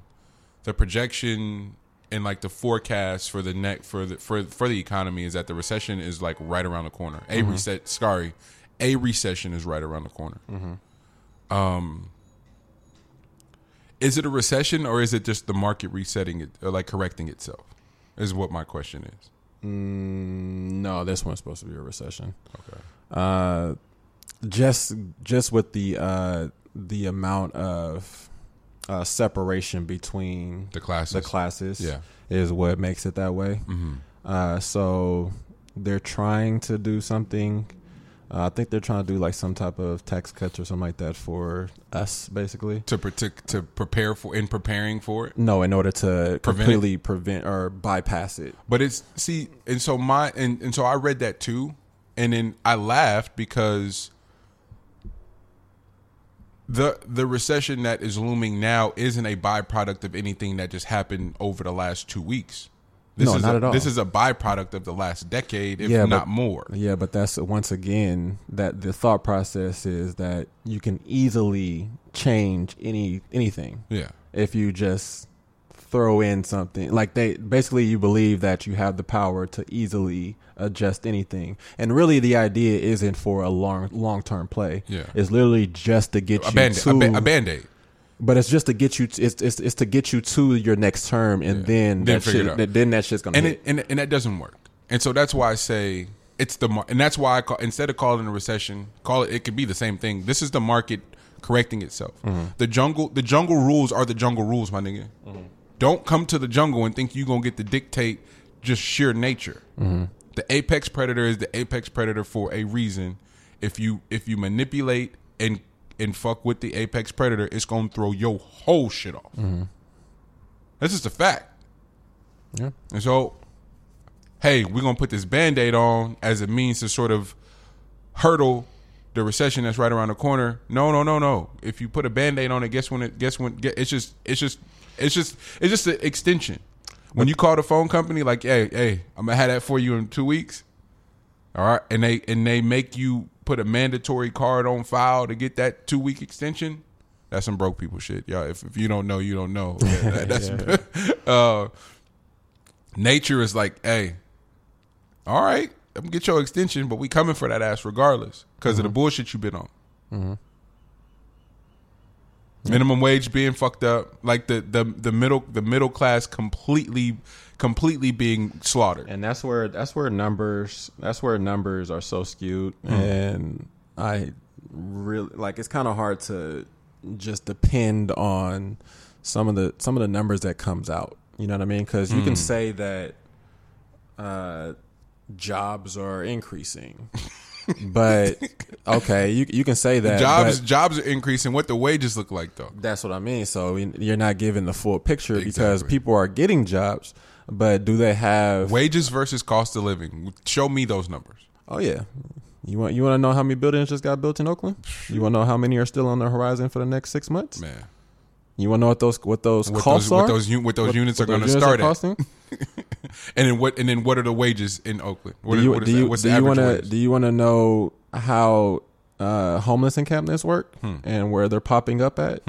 the 0.65 0.75
projection, 0.75 1.77
and 2.11 2.25
like 2.25 2.41
the 2.41 2.49
forecast 2.49 3.31
for 3.31 3.43
the 3.43 3.55
neck 3.55 3.83
for 3.85 4.07
the 4.07 4.17
for 4.17 4.43
for 4.45 4.69
the 4.69 4.79
economy 4.79 5.25
is 5.25 5.33
that 5.35 5.47
the 5.47 5.55
recession 5.55 6.01
is 6.01 6.21
like 6.23 6.37
right 6.41 6.65
around 6.67 6.85
the 6.85 6.91
corner. 6.91 7.23
A 7.29 7.43
reset. 7.43 7.89
Sorry, 7.89 8.35
a 8.81 8.97
recession 8.97 9.53
is 9.53 9.65
right 9.65 9.83
around 9.83 10.05
the 10.05 10.11
corner. 10.11 10.41
Um. 11.51 12.11
Is 14.01 14.17
it 14.17 14.25
a 14.25 14.29
recession 14.29 14.87
or 14.87 15.03
is 15.03 15.13
it 15.13 15.25
just 15.25 15.49
the 15.49 15.55
market 15.55 15.89
resetting 15.89 16.41
it, 16.41 16.51
or 16.63 16.71
like 16.71 16.87
correcting 16.87 17.27
itself? 17.29 17.67
Is 18.17 18.33
what 18.33 18.53
my 18.53 18.63
question 18.63 19.03
is. 19.03 19.31
Mm, 19.65 20.75
no, 20.83 21.05
this 21.05 21.25
one's 21.25 21.41
supposed 21.41 21.61
to 21.61 21.67
be 21.67 21.75
a 21.75 21.81
recession. 21.81 22.35
Okay. 22.61 22.81
Uh, 23.11 23.75
just 24.49 24.95
just 25.25 25.51
with 25.51 25.73
the 25.73 25.99
uh, 25.99 26.49
the 26.77 27.07
amount 27.07 27.55
of 27.55 28.31
uh, 28.89 29.05
separation 29.05 29.85
between 29.85 30.69
The 30.73 30.81
classes. 30.81 31.13
the 31.15 31.21
classes, 31.23 31.81
Yeah. 31.81 31.99
is 32.31 32.53
what 32.53 32.79
makes 32.79 33.05
it 33.07 33.15
that 33.17 33.35
way. 33.35 33.61
Mm-hmm. 33.67 33.95
Uh, 34.25 34.61
so 34.61 35.33
they're 35.77 36.01
trying 36.01 36.61
to 36.61 36.79
do 36.79 37.01
something. 37.01 37.67
Uh, 38.31 38.47
I 38.47 38.49
think 38.51 38.69
they're 38.69 38.81
trying 38.81 39.07
to 39.07 39.11
do 39.13 39.19
like 39.19 39.33
some 39.33 39.55
type 39.55 39.79
of 39.79 40.05
tax 40.05 40.33
cuts 40.33 40.59
or 40.61 40.65
something 40.67 40.83
like 40.83 40.99
that 40.99 41.17
for 41.17 41.71
us, 41.95 42.29
basically. 42.29 42.81
To, 42.83 42.99
pre- 42.99 43.13
to 43.13 43.31
to 43.47 43.63
prepare 43.63 44.15
for 44.15 44.35
in 44.37 44.49
preparing 44.49 45.01
for 45.01 45.29
it. 45.29 45.39
No, 45.39 45.63
in 45.63 45.73
order 45.73 45.91
to 45.93 46.07
Prevent 46.07 46.35
it? 46.35 46.43
completely 46.43 46.97
prevent 46.99 47.47
or 47.47 47.71
bypass 47.71 48.39
it. 48.39 48.55
But 48.69 48.83
it's 48.83 49.03
see, 49.17 49.49
and 49.67 49.81
so 49.81 49.97
my 49.97 50.31
and, 50.37 50.61
and 50.61 50.75
so 50.75 50.85
I 50.85 50.95
read 50.97 51.21
that 51.21 51.41
too, 51.41 51.75
and 52.19 52.35
then 52.35 52.55
I 52.67 52.75
laughed 52.75 53.35
because 53.35 54.11
the 56.69 56.99
the 57.07 57.27
recession 57.27 57.83
that 57.85 58.03
is 58.03 58.19
looming 58.19 58.61
now 58.61 58.93
isn't 58.97 59.25
a 59.25 59.37
byproduct 59.37 60.05
of 60.05 60.15
anything 60.15 60.57
that 60.59 60.71
just 60.71 60.87
happened 60.87 61.35
over 61.41 61.65
the 61.65 61.73
last 61.73 62.09
two 62.09 62.21
weeks. 62.23 62.69
This 63.17 63.27
No, 63.27 63.35
is 63.37 63.43
not 63.43 63.55
a, 63.55 63.57
at 63.57 63.65
all. 63.65 63.73
This 63.73 63.87
is 63.87 63.99
a 63.99 64.05
byproduct 64.05 64.75
of 64.75 64.85
the 64.85 64.93
last 64.93 65.29
decade, 65.29 65.81
if 65.81 65.91
Yeah, 65.91 66.03
but- 66.03 66.11
not 66.11 66.29
more. 66.29 66.67
Yeah, 66.73 66.95
but 66.95 67.11
that's 67.11 67.37
once 67.37 67.73
again 67.73 68.39
that 68.49 68.81
the 68.83 68.93
thought 68.93 69.25
process 69.25 69.85
is 69.87 70.15
that 70.17 70.47
you 70.65 70.79
can 70.79 71.01
easily 71.05 71.91
change 72.13 72.77
any 72.81 73.23
anything 73.33 73.83
Yeah. 73.89 74.11
if 74.33 74.55
you 74.55 74.71
just 74.73 75.27
throw 75.91 76.21
in 76.21 76.45
something 76.45 76.91
like 76.93 77.15
they 77.15 77.37
basically 77.37 77.85
you 77.85 77.99
believe 77.99 78.41
that 78.41 78.67
you 78.67 78.75
have 78.75 78.97
the 78.97 79.03
power 79.05 79.47
to 79.47 79.65
easily 79.71 80.37
adjust 80.57 81.07
anything 81.07 81.57
and 81.79 81.95
really 81.95 82.19
the 82.21 82.37
idea 82.37 82.79
isn't 82.81 83.17
for 83.17 83.43
a 83.43 83.49
long 83.49 83.89
long 83.93 84.23
term 84.23 84.47
play 84.49 84.83
Yeah. 84.87 85.05
it's 85.15 85.31
literally 85.31 85.67
just 85.67 86.13
to 86.13 86.21
get 86.21 86.45
A 86.45 86.49
you 86.49 86.55
band 86.55 86.75
to 86.75 86.91
a, 86.91 86.95
ba- 86.95 87.17
a 87.17 87.21
band-aid. 87.21 87.67
but 88.21 88.37
it's 88.37 88.49
just 88.51 88.67
to 88.67 88.73
get 88.75 88.99
you 88.99 89.07
t- 89.07 89.23
it's, 89.23 89.41
it's 89.41 89.61
it's 89.61 89.75
to 89.77 89.87
get 89.87 90.13
you 90.13 90.21
to 90.21 90.57
your 90.57 90.77
next 90.77 91.09
term 91.09 91.43
and 91.43 91.61
Yeah. 91.61 91.65
then 91.67 92.05
Then 92.05 92.15
that 92.21 92.23
shit 92.23 92.57
that, 92.57 92.75
then 92.75 92.91
that 92.91 93.05
shit's 93.05 93.23
gonna 93.23 93.39
and 93.39 93.47
it, 93.47 93.63
and 93.65 93.85
and 93.89 93.99
that 93.99 94.09
doesn't 94.11 94.39
work. 94.39 94.57
And 94.91 95.01
so 95.01 95.13
that's 95.13 95.33
why 95.35 95.53
I 95.53 95.55
say 95.55 96.09
it's 96.39 96.57
the 96.57 96.69
mar- 96.69 96.87
and 96.89 96.99
that's 97.01 97.17
why 97.17 97.39
I 97.39 97.41
call 97.43 97.57
instead 97.59 97.89
of 97.91 97.97
calling 97.97 98.27
a 98.27 98.31
recession, 98.31 98.89
call 99.05 99.23
it. 99.23 99.33
It 99.33 99.45
could 99.45 99.57
be 99.57 99.65
the 99.65 99.75
same 99.75 99.97
thing. 99.99 100.25
This 100.25 100.43
is 100.43 100.51
the 100.51 100.61
market 100.61 101.01
correcting 101.41 101.83
itself. 101.83 102.15
Mm-hmm. 102.25 102.45
The 102.59 102.67
jungle, 102.67 103.09
the 103.09 103.23
jungle 103.23 103.57
rules 103.57 103.93
are 103.93 104.05
the 104.05 104.15
jungle 104.15 104.45
rules, 104.45 104.73
my 104.73 104.81
nigga. 104.81 105.07
Mm-hmm. 105.27 105.43
Don't 105.79 106.05
come 106.05 106.27
to 106.27 106.39
the 106.39 106.49
jungle 106.49 106.85
and 106.85 106.95
think 106.95 107.15
you're 107.15 107.27
gonna 107.27 107.41
get 107.41 107.57
to 107.57 107.65
dictate 107.65 108.21
just 108.63 108.83
sheer 108.83 109.13
nature. 109.13 109.63
Mm-hmm. 109.79 110.05
The 110.35 110.53
apex 110.53 110.89
predator 110.89 111.25
is 111.25 111.39
the 111.39 111.57
apex 111.57 111.89
predator 111.89 112.25
for 112.25 112.53
a 112.53 112.65
reason. 112.65 113.19
If 113.61 113.79
you 113.79 114.03
if 114.11 114.29
you 114.29 114.37
manipulate 114.37 115.15
and 115.39 115.61
and 115.99 116.17
fuck 116.17 116.45
with 116.45 116.61
the 116.61 116.75
apex 116.75 117.13
predator, 117.13 117.49
it's 117.51 117.65
gonna 117.65 117.89
throw 117.89 118.13
your 118.13 118.39
whole 118.39 118.89
shit 118.91 119.15
off. 119.15 119.33
Mm-hmm. 119.37 119.65
That's 120.79 120.93
just 120.93 121.07
a 121.07 121.11
fact. 121.11 121.53
yeah 122.55 122.71
And 122.93 123.03
so, 123.03 123.37
hey, 124.41 124.65
we're 124.65 124.83
gonna 124.83 124.95
put 124.95 125.11
this 125.11 125.25
band 125.25 125.59
aid 125.59 125.75
on 125.75 126.17
as 126.23 126.41
a 126.41 126.47
means 126.47 126.81
to 126.81 126.89
sort 126.89 127.11
of 127.11 127.35
hurdle 128.15 128.67
the 129.15 129.23
recession 129.25 129.65
that's 129.65 129.79
right 129.79 129.91
around 129.91 130.09
the 130.09 130.15
corner. 130.15 130.61
No, 130.69 130.93
no, 130.93 131.03
no, 131.03 131.19
no. 131.19 131.51
If 131.63 131.81
you 131.81 131.89
put 131.89 132.07
a 132.07 132.11
band 132.11 132.39
aid 132.39 132.51
on 132.51 132.63
it, 132.63 132.69
guess 132.69 132.91
when 132.91 133.03
it 133.03 133.19
guess 133.19 133.39
when 133.39 133.59
it's 133.63 133.91
just 133.91 134.15
it's 134.25 134.41
just 134.41 134.61
it's 134.99 135.15
just 135.15 135.37
it's 135.61 135.71
just 135.71 135.87
an 135.87 135.99
extension. 136.01 136.59
When 137.15 137.27
you 137.27 137.35
call 137.35 137.57
the 137.57 137.63
phone 137.63 137.89
company, 137.89 138.23
like, 138.23 138.43
hey, 138.43 138.69
hey, 138.71 139.03
I'm 139.17 139.27
gonna 139.27 139.37
have 139.37 139.49
that 139.49 139.63
for 139.63 139.79
you 139.79 139.95
in 139.97 140.09
two 140.09 140.25
weeks. 140.25 140.63
All 141.55 141.65
right, 141.67 141.81
and 141.91 142.03
they 142.03 142.21
and 142.29 142.47
they 142.47 142.61
make 142.61 142.97
you 142.97 143.29
put 143.45 143.59
a 143.59 143.65
mandatory 143.65 144.31
card 144.31 144.67
on 144.67 144.85
file 144.85 145.27
to 145.27 145.35
get 145.35 145.57
that 145.57 145.87
two 145.87 145.99
week 145.99 146.21
extension. 146.23 146.83
That's 147.31 147.45
some 147.47 147.57
broke 147.57 147.79
people 147.79 147.99
shit, 147.99 148.27
y'all. 148.29 148.45
If, 148.45 148.63
if 148.63 148.77
you 148.77 148.89
don't 148.89 149.07
know, 149.07 149.19
you 149.19 149.35
don't 149.35 149.53
know. 149.53 149.79
Yeah, 149.83 150.11
that- 150.25 150.29
that's 150.29 150.49
uh, 151.27 151.69
nature 152.97 153.43
is 153.43 153.55
like, 153.55 153.85
hey, 153.85 154.17
all 155.27 155.43
right, 155.43 155.71
I'm 155.97 156.03
gonna 156.03 156.11
get 156.11 156.27
your 156.27 156.41
extension, 156.41 156.89
but 156.89 156.97
we 156.97 157.09
coming 157.09 157.35
for 157.35 157.49
that 157.49 157.63
ass 157.63 157.85
regardless 157.85 158.45
because 158.57 158.79
of 158.79 158.85
the 158.85 158.89
bullshit 158.91 159.33
you've 159.33 159.41
been 159.43 159.55
on. 159.57 160.39
Minimum 162.65 163.01
wage 163.01 163.33
being 163.33 163.53
fucked 163.53 163.85
up, 163.85 164.15
like 164.23 164.47
the, 164.47 164.61
the 164.61 164.85
the 164.85 165.13
middle 165.13 165.45
the 165.53 165.63
middle 165.63 165.89
class 165.89 166.27
completely 166.27 167.17
completely 167.59 168.11
being 168.11 168.53
slaughtered. 168.63 169.09
and 169.09 169.23
that's 169.25 169.43
where 169.43 169.69
that's 169.69 169.95
where 169.97 170.11
numbers 170.11 170.91
that's 170.99 171.23
where 171.23 171.39
numbers 171.39 171.91
are 171.91 172.01
so 172.01 172.23
skewed 172.23 172.73
and 172.85 173.67
i 173.97 174.33
really 174.71 175.31
like 175.35 175.59
it's 175.59 175.67
kind 175.67 175.89
of 175.89 175.97
hard 175.97 176.21
to 176.21 176.65
just 177.17 177.45
depend 177.47 178.13
on 178.13 178.77
some 179.23 179.49
of 179.49 179.55
the 179.57 179.75
some 179.79 179.97
of 179.97 180.01
the 180.03 180.09
numbers 180.09 180.41
that 180.41 180.57
comes 180.59 180.89
out. 180.89 181.17
You 181.37 181.47
know 181.47 181.55
what 181.55 181.63
I 181.63 181.67
mean? 181.67 181.85
Because 181.85 182.13
you 182.13 182.23
can 182.23 182.35
say 182.37 182.73
that 182.73 183.15
uh, 184.19 184.73
jobs 185.37 185.97
are 185.97 186.23
increasing, 186.25 187.09
but 187.83 188.39
okay, 188.87 189.31
you 189.31 189.47
you 189.49 189.65
can 189.65 189.75
say 189.75 190.01
that 190.01 190.21
jobs 190.21 190.61
jobs 190.61 190.99
are 190.99 191.03
increasing. 191.05 191.53
What 191.53 191.69
the 191.69 191.77
wages 191.77 192.17
look 192.17 192.31
like 192.31 192.57
though? 192.57 192.73
that's 192.77 193.05
what 193.05 193.13
I 193.13 193.19
mean. 193.19 193.47
So 193.47 193.77
you're 193.77 194.17
not 194.17 194.39
giving 194.39 194.65
the 194.65 194.73
full 194.73 194.99
picture 194.99 195.41
because 195.41 195.83
people 195.83 196.15
are 196.15 196.27
getting 196.27 196.65
jobs, 196.65 197.15
but 197.51 197.85
do 197.85 197.97
they 197.97 198.15
have? 198.15 198.71
Wages 198.71 199.09
versus 199.09 199.43
cost 199.43 199.77
of 199.77 199.85
living. 199.85 200.33
Show 200.47 200.69
me 200.69 200.85
those 200.85 201.09
numbers. 201.09 201.41
Oh 201.67 201.79
yeah. 201.79 202.03
You 202.65 202.79
want 202.79 202.95
you 202.95 203.03
want 203.03 203.15
to 203.15 203.19
know 203.19 203.33
how 203.33 203.43
many 203.43 203.55
buildings 203.55 203.89
just 203.89 204.05
got 204.05 204.21
built 204.21 204.41
in 204.41 204.49
Oakland? 204.49 204.77
You 205.09 205.21
want 205.23 205.35
to 205.35 205.41
know 205.41 205.45
how 205.47 205.57
many 205.57 205.77
are 205.79 205.87
still 205.87 206.07
on 206.07 206.19
the 206.19 206.29
horizon 206.29 206.69
for 206.69 206.81
the 206.81 206.87
next 206.87 207.11
six 207.11 207.31
months? 207.31 207.61
Man. 207.61 207.85
You 208.57 208.69
want 208.71 208.81
to 208.81 208.83
know 208.83 208.89
what 208.89 208.99
those 209.01 209.19
what 209.25 209.43
those 209.43 209.71
What 209.71 209.83
costs 209.83 210.09
those, 210.11 210.19
are? 210.19 210.23
what 210.23 210.29
those 210.29 210.59
what 210.59 210.77
those 210.77 210.95
units 210.95 211.19
what 211.19 211.25
are 211.25 211.27
going 211.27 211.43
to 211.43 211.49
start 211.49 211.81
at, 211.81 211.85
costing? 211.85 212.17
and 213.37 213.49
then 213.49 213.59
what 213.59 213.79
and 213.79 213.89
then 213.89 214.05
what 214.05 214.19
are 214.19 214.23
the 214.23 214.33
wages 214.33 214.81
in 214.85 215.01
Oakland? 215.01 215.37
What 215.43 215.57
do 215.57 215.63
you 215.63 215.81
do 215.81 215.91
you, 215.91 216.07
What's 216.09 216.23
do 216.23 216.29
the 216.31 216.35
you 216.37 216.55
to 216.55 216.61
wage? 216.63 216.89
do 216.89 216.97
you 216.97 217.11
want 217.11 217.25
to 217.25 217.33
know 217.33 217.93
how 218.13 218.83
uh, 219.21 219.59
homeless 219.61 219.99
encampments 219.99 220.45
work 220.45 220.75
Hmm. 220.81 220.97
and 221.05 221.33
where 221.33 221.49
they're 221.49 221.61
popping 221.61 222.01
up 222.01 222.19
at? 222.19 222.43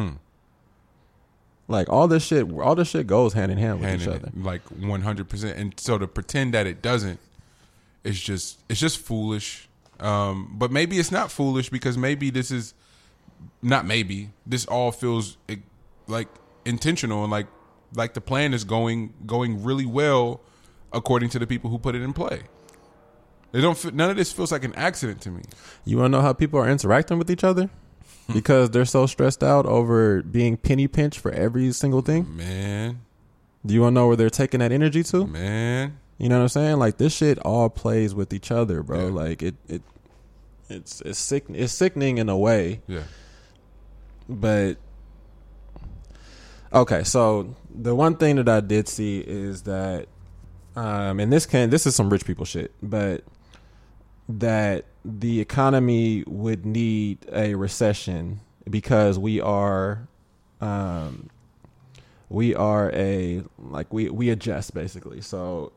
Like 1.67 1.87
all 1.87 2.07
this 2.07 2.23
shit, 2.23 2.51
all 2.51 2.73
this 2.73 2.87
shit 2.89 3.05
goes 3.05 3.33
hand 3.33 3.51
in 3.51 3.59
hand 3.59 3.79
with 3.79 3.87
hand 3.89 4.01
each 4.01 4.07
other. 4.07 4.19
hand, 4.19 4.43
like 4.43 4.61
one 4.69 5.01
hundred 5.01 5.29
percent. 5.29 5.55
And 5.57 5.79
so 5.79 5.99
to 5.99 6.07
pretend 6.07 6.53
that 6.55 6.65
it 6.65 6.81
doesn't, 6.81 7.19
it's 8.03 8.19
just 8.19 8.59
it's 8.69 8.79
just 8.79 8.97
foolish. 8.97 9.67
Um, 9.99 10.55
but 10.57 10.71
maybe 10.71 10.97
it's 10.97 11.11
not 11.11 11.29
foolish 11.31 11.69
because 11.69 11.95
maybe 11.97 12.31
this 12.31 12.49
is 12.49 12.73
not 13.61 13.85
maybe 13.85 14.29
this 14.47 14.65
all 14.65 14.91
feels 14.91 15.37
like 16.07 16.27
intentional 16.65 17.21
and 17.23 17.29
like 17.31 17.45
like 17.95 18.13
the 18.13 18.21
plan 18.21 18.53
is 18.53 18.63
going 18.63 19.13
going 19.25 19.63
really 19.63 19.85
well 19.85 20.41
according 20.93 21.29
to 21.29 21.39
the 21.39 21.47
people 21.47 21.69
who 21.69 21.77
put 21.77 21.95
it 21.95 22.01
in 22.01 22.13
play. 22.13 22.43
They 23.51 23.61
don't. 23.61 23.93
None 23.95 24.09
of 24.11 24.15
this 24.15 24.31
feels 24.31 24.51
like 24.51 24.63
an 24.63 24.75
accident 24.75 25.21
to 25.21 25.31
me. 25.31 25.41
You 25.85 25.97
want 25.97 26.11
to 26.13 26.17
know 26.17 26.21
how 26.21 26.33
people 26.33 26.59
are 26.59 26.69
interacting 26.69 27.17
with 27.17 27.31
each 27.31 27.43
other? 27.43 27.69
Hmm. 28.27 28.33
because 28.33 28.69
they're 28.69 28.85
so 28.85 29.07
stressed 29.07 29.43
out 29.43 29.65
over 29.65 30.21
being 30.21 30.55
penny 30.55 30.87
pinched 30.87 31.19
for 31.19 31.31
every 31.31 31.71
single 31.71 32.01
thing. 32.01 32.35
Man, 32.37 33.01
Do 33.65 33.73
you 33.73 33.81
want 33.81 33.93
to 33.93 33.95
know 33.95 34.07
where 34.07 34.15
they're 34.15 34.29
taking 34.29 34.59
that 34.59 34.71
energy 34.71 35.01
to? 35.03 35.25
man. 35.25 35.97
You 36.19 36.29
know 36.29 36.35
what 36.37 36.43
I'm 36.43 36.49
saying? 36.49 36.77
Like 36.77 36.97
this 36.97 37.15
shit 37.15 37.39
all 37.39 37.69
plays 37.69 38.13
with 38.13 38.31
each 38.33 38.51
other, 38.51 38.83
bro. 38.83 39.07
Yeah. 39.07 39.13
Like 39.13 39.41
it, 39.41 39.55
it, 39.67 39.81
it's 40.69 41.01
it's 41.01 41.17
sick. 41.17 41.45
It's 41.49 41.73
sickening 41.73 42.19
in 42.19 42.29
a 42.29 42.37
way, 42.37 42.81
Yeah. 42.87 43.03
but 44.27 44.77
okay. 46.73 47.03
So 47.03 47.55
the 47.81 47.95
one 47.95 48.17
thing 48.17 48.35
that 48.35 48.49
I 48.49 48.59
did 48.59 48.87
see 48.87 49.19
is 49.19 49.63
that, 49.63 50.07
um, 50.75 51.19
and 51.19 51.31
this 51.31 51.45
can 51.45 51.69
this 51.69 51.87
is 51.87 51.95
some 51.95 52.09
rich 52.09 52.25
people 52.25 52.45
shit, 52.45 52.73
but 52.83 53.23
that 54.27 54.85
the 55.03 55.39
economy 55.39 56.23
would 56.27 56.65
need 56.65 57.25
a 57.31 57.55
recession 57.55 58.41
because 58.69 59.17
we 59.17 59.39
are, 59.39 60.07
um, 60.61 61.29
we 62.27 62.53
are 62.53 62.91
a 62.93 63.43
like 63.57 63.91
we 63.93 64.09
we 64.09 64.29
adjust 64.29 64.73
basically. 64.73 65.21
So 65.21 65.71